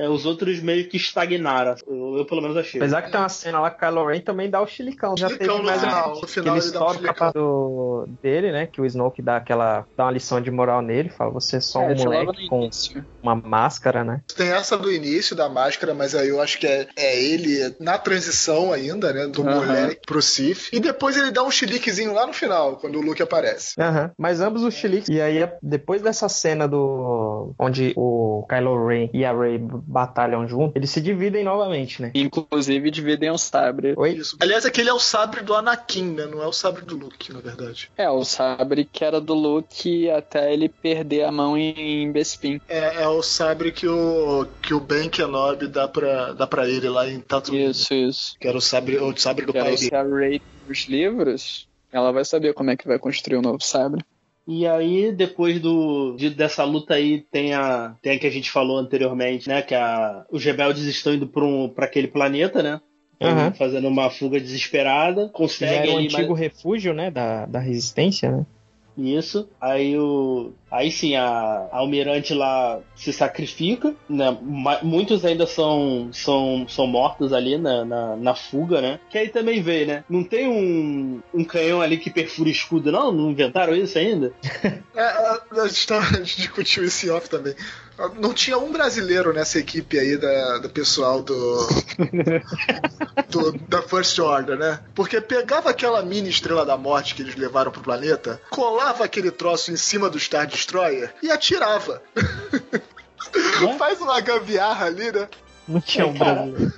É, 0.00 0.08
os 0.08 0.24
outros 0.26 0.60
meio 0.60 0.88
que 0.88 0.96
estagnaram. 0.96 1.74
Eu, 1.86 2.18
eu 2.18 2.24
pelo 2.24 2.40
menos 2.40 2.56
achei. 2.56 2.80
Apesar 2.80 3.02
que 3.02 3.10
tem 3.10 3.20
uma 3.20 3.28
cena 3.28 3.60
lá 3.60 3.70
que 3.70 3.76
o 3.76 3.88
Kylo 3.88 4.06
Ren 4.06 4.20
também 4.20 4.48
dá 4.50 4.60
o 4.60 4.66
chilicão. 4.66 5.16
Já 5.16 5.28
Chilicão 5.28 5.56
teve 5.56 5.58
no 5.60 5.64
mais 5.66 5.80
final, 5.80 6.12
uma- 6.12 6.20
no 6.20 6.26
final 6.28 6.54
Ele 6.56 6.64
um 6.64 6.66
estoura 6.66 6.98
o 6.98 7.02
capa 7.02 7.32
do, 7.32 8.06
dele, 8.22 8.52
né? 8.52 8.66
Que 8.66 8.80
o 8.80 8.86
Snoke 8.86 9.22
dá 9.22 9.36
aquela. 9.36 9.84
dá 9.96 10.04
uma 10.04 10.10
lição 10.12 10.40
de 10.40 10.50
moral 10.50 10.82
nele. 10.82 11.10
Fala, 11.10 11.30
você 11.30 11.56
é 11.56 11.60
só 11.60 11.80
um 11.80 11.90
É, 11.90 11.96
falava 11.96 12.24
moleque 12.24 12.48
com 12.48 12.62
início. 12.62 13.04
uma 13.22 13.34
máscara, 13.34 14.02
né? 14.04 14.20
Tem 14.36 14.48
essa 14.50 14.76
do 14.76 14.90
início 14.90 15.36
da 15.36 15.48
máscara, 15.48 15.94
mas 15.94 16.14
aí 16.14 16.28
eu 16.28 16.40
acho 16.40 16.58
que 16.58 16.66
é, 16.66 16.86
é 16.96 17.22
ele 17.22 17.74
na 17.78 17.98
transição 17.98 18.72
ainda, 18.72 19.12
né? 19.12 19.26
Do 19.26 19.44
moleque 19.44 20.00
pro 20.06 20.22
Sif. 20.22 20.70
E 20.72 20.80
depois 20.80 21.16
ele 21.16 21.30
dá 21.30 21.42
um 21.42 21.50
chiliquezinho 21.50 22.12
lá 22.12 22.26
no 22.26 22.32
final, 22.32 22.76
quando 22.76 22.98
o 22.98 23.02
Luke 23.02 23.22
aparece. 23.22 23.74
Mas 24.18 24.40
ambos 24.40 24.62
os 24.62 24.74
chiliques. 24.74 25.08
E 25.08 25.20
aí, 25.20 25.48
depois 25.62 26.00
dessa 26.02 26.28
cena 26.28 26.66
do. 26.66 27.54
onde 27.58 27.92
o 27.96 28.46
Kylo 28.48 28.86
Ren 28.86 29.10
e 29.12 29.24
a 29.24 29.32
Rey 29.32 29.58
batalham 29.90 30.46
junto, 30.46 30.76
eles 30.76 30.90
se 30.90 31.00
dividem 31.00 31.42
novamente, 31.42 32.00
né? 32.00 32.12
Inclusive 32.14 32.90
dividem 32.90 33.30
o 33.30 33.38
sabre. 33.38 33.94
Oi? 33.96 34.12
Isso. 34.12 34.36
Aliás, 34.38 34.64
aquele 34.64 34.88
é 34.88 34.92
o 34.92 35.00
sabre 35.00 35.42
do 35.42 35.54
Anakin, 35.54 36.12
né? 36.12 36.26
Não 36.26 36.42
é 36.42 36.46
o 36.46 36.52
sabre 36.52 36.84
do 36.84 36.96
Luke, 36.96 37.32
na 37.32 37.40
verdade. 37.40 37.90
É, 37.96 38.08
o 38.08 38.24
sabre 38.24 38.84
que 38.84 39.04
era 39.04 39.20
do 39.20 39.34
Luke 39.34 40.08
até 40.10 40.52
ele 40.52 40.68
perder 40.68 41.24
a 41.24 41.32
mão 41.32 41.58
em 41.58 42.10
Bespin. 42.12 42.60
É, 42.68 43.02
é 43.02 43.08
o 43.08 43.22
sabre 43.22 43.72
que 43.72 43.88
o, 43.88 44.46
que 44.62 44.72
o 44.72 44.80
Ben 44.80 45.08
Kenobi 45.08 45.66
dá 45.66 45.88
pra, 45.88 46.32
dá 46.32 46.46
pra 46.46 46.68
ele 46.68 46.88
lá 46.88 47.08
em 47.08 47.20
Tatooine. 47.20 47.70
Isso, 47.70 47.92
isso. 47.92 48.36
Que 48.38 48.46
era 48.46 48.56
o 48.56 48.60
sabre, 48.60 48.96
o 48.98 49.16
sabre 49.16 49.44
do 49.44 49.52
pai 49.52 49.64
dele. 49.64 49.76
se 49.76 49.94
a 49.94 50.02
Rey 50.02 50.40
nos 50.68 50.86
livros, 50.86 51.68
ela 51.92 52.12
vai 52.12 52.24
saber 52.24 52.54
como 52.54 52.70
é 52.70 52.76
que 52.76 52.86
vai 52.86 52.98
construir 52.98 53.38
o 53.38 53.42
novo 53.42 53.60
sabre. 53.60 54.04
E 54.52 54.66
aí, 54.66 55.12
depois 55.12 55.60
do, 55.60 56.16
de- 56.16 56.30
dessa 56.30 56.64
luta 56.64 56.94
aí, 56.94 57.20
tem 57.30 57.54
a, 57.54 57.94
tem 58.02 58.16
a 58.16 58.18
que 58.18 58.26
a 58.26 58.30
gente 58.30 58.50
falou 58.50 58.78
anteriormente, 58.78 59.48
né? 59.48 59.62
Que 59.62 59.76
a, 59.76 60.26
os 60.28 60.44
rebeldes 60.44 60.82
estão 60.86 61.14
indo 61.14 61.28
pra, 61.28 61.44
um, 61.44 61.72
aquele 61.76 62.08
planeta, 62.08 62.60
né? 62.60 62.80
Aham. 63.22 63.52
Fazendo 63.52 63.86
uma 63.86 64.10
fuga 64.10 64.40
desesperada. 64.40 65.26
Já 65.26 65.28
Consegue 65.28 65.74
era 65.74 65.92
o 65.92 65.96
ali 65.98 66.06
antigo 66.06 66.32
refúgio, 66.34 66.92
né? 66.92 67.12
Da, 67.12 67.46
da 67.46 67.60
resistência, 67.60 68.28
né? 68.32 68.46
Isso. 68.98 69.48
Aí 69.60 69.96
o. 69.96 70.52
Aí 70.70 70.90
sim, 70.92 71.16
a, 71.16 71.24
a 71.72 71.78
almirante 71.78 72.32
lá 72.32 72.78
se 72.94 73.12
sacrifica. 73.12 73.94
Né? 74.08 74.36
Muitos 74.82 75.24
ainda 75.24 75.46
são, 75.46 76.08
são, 76.12 76.66
são 76.68 76.86
mortos 76.86 77.32
ali 77.32 77.58
na, 77.58 77.84
na, 77.84 78.16
na 78.16 78.34
fuga, 78.34 78.80
né? 78.80 79.00
Que 79.10 79.18
aí 79.18 79.28
também 79.28 79.60
vê, 79.62 79.84
né? 79.84 80.04
Não 80.08 80.22
tem 80.22 80.48
um, 80.48 81.20
um 81.34 81.44
canhão 81.44 81.80
ali 81.80 81.96
que 81.98 82.08
perfura 82.10 82.48
escudo, 82.50 82.92
não? 82.92 83.10
Não 83.10 83.30
inventaram 83.30 83.74
isso 83.74 83.98
ainda? 83.98 84.32
É, 84.92 85.02
a, 85.02 85.40
a 85.62 85.68
gente, 85.68 85.86
tá- 85.86 85.98
a 85.98 86.16
gente 86.18 86.36
discutiu 86.36 86.84
esse 86.84 87.08
off 87.08 87.30
também. 87.30 87.54
Não 88.20 88.34
tinha 88.34 88.58
um 88.58 88.70
brasileiro 88.72 89.32
nessa 89.32 89.58
equipe 89.58 89.98
aí 89.98 90.16
da, 90.18 90.58
do 90.58 90.68
pessoal 90.68 91.22
do, 91.22 91.66
do- 93.30 93.52
da 93.68 93.82
First 93.82 94.18
Order, 94.18 94.58
né? 94.58 94.80
Porque 94.94 95.20
pegava 95.20 95.70
aquela 95.70 96.02
mini 96.02 96.28
estrela 96.28 96.64
da 96.66 96.76
morte 96.76 97.14
que 97.14 97.22
eles 97.22 97.36
levaram 97.36 97.70
pro 97.70 97.80
planeta, 97.82 98.40
colava 98.50 99.04
aquele 99.04 99.30
troço 99.30 99.70
em 99.72 99.76
cima 99.76 100.10
do 100.10 100.18
Star 100.18 100.46
Destroyer 100.60 101.12
e 101.22 101.30
atirava. 101.30 102.02
Faz 103.78 104.00
uma 104.00 104.20
gambiarra 104.20 104.86
ali, 104.86 105.10
né? 105.10 105.28
Não 105.66 105.80
tinha 105.80 106.04
É, 106.04 106.06
um 106.06 106.12
brasileiro. 106.12 106.72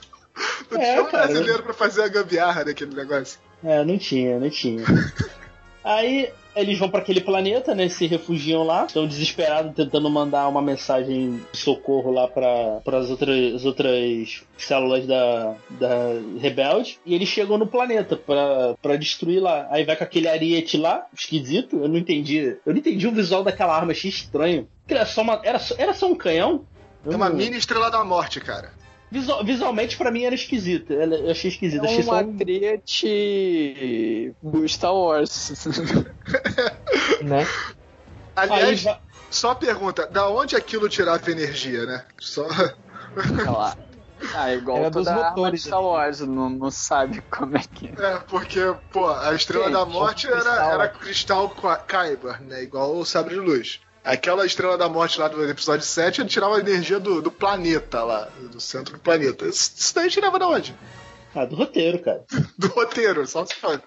Não 0.71 0.81
É, 0.81 0.85
tinha 0.93 1.03
um 1.03 1.07
cara, 1.11 1.27
brasileiro 1.27 1.63
pra 1.63 1.75
fazer 1.75 2.03
a 2.03 2.09
gambiarra 2.09 2.65
daquele 2.65 2.95
negócio. 2.95 3.39
É, 3.65 3.85
não 3.85 3.99
tinha, 3.99 4.39
não 4.39 4.51
tinha. 4.51 4.85
Aí 5.85 6.31
eles 6.55 6.79
vão 6.79 6.89
pra 6.89 7.01
aquele 7.01 7.21
planeta, 7.21 7.75
né? 7.75 7.89
Se 7.89 8.07
refugiam 8.07 8.63
lá, 8.63 8.85
estão 8.85 9.07
desesperados 9.07 9.75
tentando 9.75 10.09
mandar 10.11 10.49
uma 10.49 10.61
mensagem 10.61 11.41
de 11.51 11.59
socorro 11.59 12.13
lá 12.13 12.29
para 12.29 12.81
as 12.99 13.11
outras, 13.11 13.55
as 13.55 13.65
outras 13.65 14.45
células 14.57 15.07
da, 15.07 15.55
da 15.71 15.97
rebelde. 16.39 16.99
E 17.07 17.15
eles 17.15 17.29
chegam 17.29 17.59
no 17.59 17.67
planeta 17.67 18.17
pra 18.17 18.97
destruir 18.97 19.41
lá. 19.41 19.67
Aí 19.71 19.85
vai 19.85 19.97
com 19.97 20.05
aquele 20.05 20.29
ariete 20.29 20.77
lá, 20.77 21.07
esquisito. 21.15 21.77
Eu 21.77 21.89
não 21.89 21.97
entendi. 21.97 22.57
Eu 22.67 22.73
não 22.73 22.79
entendi 22.79 23.07
o 23.07 23.13
visual 23.13 23.43
daquela 23.43 23.75
arma, 23.75 23.93
achei 23.93 24.11
estranho. 24.11 24.69
Era 24.89 25.07
só, 25.07 25.23
uma, 25.23 25.41
era, 25.43 25.61
era 25.79 25.95
só 25.95 26.07
um 26.07 26.15
canhão? 26.15 26.67
É 27.05 27.17
uma 27.17 27.31
mini 27.31 27.57
estrela 27.57 27.91
da 27.91 28.05
morte, 28.05 28.41
cara. 28.41 28.73
Visual- 29.13 29.45
visualmente, 29.45 29.97
pra 29.99 30.11
mim, 30.11 30.25
era 30.25 30.35
esquisito. 30.35 30.91
Eu 30.95 31.31
achei 31.31 31.51
esquisito. 31.51 31.85
É 31.85 31.89
achei 31.89 31.99
um 31.99 32.03
um- 32.09 32.37
do 34.43 34.67
Star 34.67 34.95
Wars. 34.95 35.67
né? 37.23 37.47
Aí 38.35 38.51
Aliás, 38.51 38.83
vai- 38.83 38.99
só 39.31 39.55
pergunta, 39.55 40.07
da 40.07 40.31
onde 40.31 40.57
aquilo 40.57 40.89
tirava 40.89 41.31
energia, 41.31 41.85
né? 41.85 42.07
Só. 42.19 42.47
Lá. 43.47 43.77
Ah, 44.35 44.55
igual 44.55 44.79
Era 44.79 44.91
dos 44.91 45.05
toda 45.05 45.17
de 45.17 45.23
motores 45.29 45.63
Star 45.65 45.83
Wars, 45.83 46.21
não, 46.21 46.49
não 46.49 46.71
sabe 46.71 47.21
como 47.31 47.57
é 47.57 47.61
que 47.61 47.89
é. 47.89 48.13
É, 48.15 48.17
porque, 48.21 48.61
pô, 48.93 49.11
a 49.11 49.35
estrela 49.35 49.67
Sim, 49.67 49.73
da 49.73 49.85
morte 49.85 50.27
cristal. 50.29 50.55
era, 50.55 50.73
era 50.73 50.89
cristal 50.89 51.51
Kyber, 51.77 52.41
né? 52.43 52.63
Igual 52.63 52.97
o 52.97 53.05
sabre 53.05 53.35
de 53.35 53.41
luz. 53.41 53.81
Aquela 54.05 54.45
estrela 54.45 54.77
da 54.77 54.89
morte 54.89 55.21
lá 55.21 55.29
do 55.29 55.49
episódio 55.49 55.87
7, 55.87 56.21
ele 56.23 56.29
tirava 56.29 56.57
a 56.57 56.61
energia 56.61 56.99
do, 56.99 57.23
do 57.23 57.31
planeta 57.31 58.03
lá, 58.03 58.29
do 58.51 58.61
centro 58.61 58.95
do 58.95 59.01
planeta. 59.01 59.47
Isso 59.47 59.73
isso 59.77 59.95
daí 59.95 60.11
tirava 60.11 60.39
da 60.39 60.49
onde? 60.49 60.75
Ah, 61.35 61.45
do 61.45 61.55
roteiro, 61.57 61.99
cara. 62.01 62.25
Do 62.59 62.67
roteiro, 62.69 63.27
só 63.27 63.47
se 63.47 63.55
fala. 63.55 63.83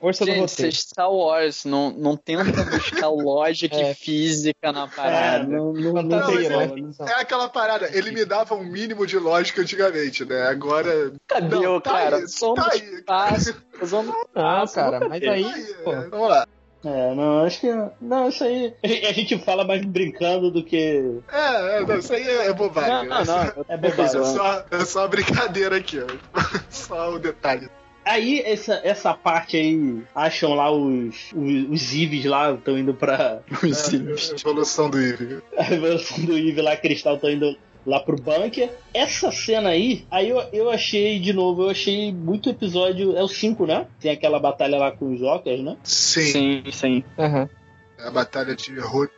Força 0.00 0.24
do 0.24 0.28
Gente, 0.30 0.40
roteiro. 0.40 0.48
vocês 0.72 0.78
Star 0.80 1.10
Wars, 1.12 1.64
não, 1.64 1.90
não 1.90 2.16
tenta 2.16 2.64
buscar 2.64 3.08
lógica 3.10 3.76
É. 3.76 3.90
e 3.92 3.94
física 3.94 4.72
na 4.72 4.84
É, 4.84 4.88
parada. 4.88 5.44
não, 5.44 5.72
não, 5.72 5.92
não 6.02 6.10
Fantasia, 6.20 6.48
tem. 6.68 6.84
Ficção. 6.86 7.06
É 7.08 7.12
aquela 7.20 7.48
parada, 7.48 7.88
ele 7.96 8.10
me 8.12 8.24
dava 8.24 8.54
um 8.56 8.64
mínimo 8.64 9.06
de 9.06 9.18
lógica 9.18 9.60
antigamente, 9.62 10.24
né? 10.24 10.48
Agora. 10.48 11.12
Cadê 11.28 11.56
Não, 11.60 11.76
o 11.76 11.80
tá 11.80 11.90
cara? 11.92 12.16
aí, 12.16 12.28
Somos 12.28 12.64
tá 12.64 12.70
aí. 12.72 12.80
espaço, 12.94 13.54
usando 13.80 14.12
Ah, 14.34 14.64
espaço, 14.64 14.74
cara, 14.74 15.08
mas 15.08 15.22
aí, 15.22 15.44
Aí, 15.44 15.74
pô, 15.84 15.92
é, 15.92 16.08
vamos 16.08 16.28
lá. 16.28 16.46
É, 16.84 17.14
não, 17.14 17.44
acho 17.44 17.60
que. 17.60 17.66
Não, 18.00 18.28
isso 18.28 18.44
aí. 18.44 18.74
A 18.82 19.12
gente, 19.12 19.34
a 19.34 19.38
fala 19.38 19.64
mais 19.64 19.84
brincando 19.84 20.50
do 20.50 20.62
que. 20.62 21.20
É, 21.30 21.78
é, 21.78 21.84
não, 21.84 21.98
isso 21.98 22.12
aí 22.12 22.22
é, 22.22 22.46
é 22.46 22.52
bobagem. 22.52 22.90
Não, 22.90 23.04
não, 23.04 23.24
não. 23.24 23.44
eu 23.44 23.66
É 23.68 23.76
bobagem. 23.76 23.98
É 24.18 24.24
só, 24.24 24.64
é 24.70 24.84
só 24.84 25.00
uma 25.00 25.08
brincadeira 25.08 25.76
aqui, 25.76 25.98
ó. 26.00 26.38
Só 26.70 27.14
o 27.14 27.18
detalhe. 27.18 27.68
Aí, 28.04 28.40
essa, 28.40 28.80
essa 28.82 29.12
parte 29.12 29.56
aí, 29.56 30.02
acham 30.14 30.54
lá 30.54 30.70
os, 30.70 31.30
os, 31.34 31.70
os 31.70 31.94
Ives 31.94 32.24
lá, 32.24 32.52
estão 32.52 32.78
indo 32.78 32.94
pra. 32.94 33.40
É, 33.50 34.34
evolução 34.34 34.88
do 34.88 34.98
Eve. 34.98 35.42
A 35.58 35.72
evolução 35.72 36.24
do 36.24 36.36
Eve 36.36 36.62
lá, 36.62 36.74
Cristal, 36.76 37.16
estão 37.16 37.30
indo 37.30 37.54
lá 37.88 38.00
pro 38.00 38.16
bunker. 38.16 38.70
Essa 38.92 39.32
cena 39.32 39.70
aí, 39.70 40.04
aí 40.10 40.28
eu, 40.28 40.38
eu 40.52 40.70
achei, 40.70 41.18
de 41.18 41.32
novo, 41.32 41.62
eu 41.64 41.70
achei 41.70 42.12
muito 42.12 42.50
episódio. 42.50 43.16
É 43.16 43.22
o 43.22 43.28
5, 43.28 43.66
né? 43.66 43.86
Tem 43.98 44.10
aquela 44.12 44.38
batalha 44.38 44.78
lá 44.78 44.92
com 44.92 45.12
os 45.12 45.18
Jokers, 45.18 45.60
né? 45.62 45.76
Sim, 45.82 46.32
Sim, 46.32 46.62
sim. 46.70 47.04
aham. 47.18 47.48
a 47.98 48.10
batalha 48.10 48.54
de 48.54 48.78
Ruth. 48.78 49.10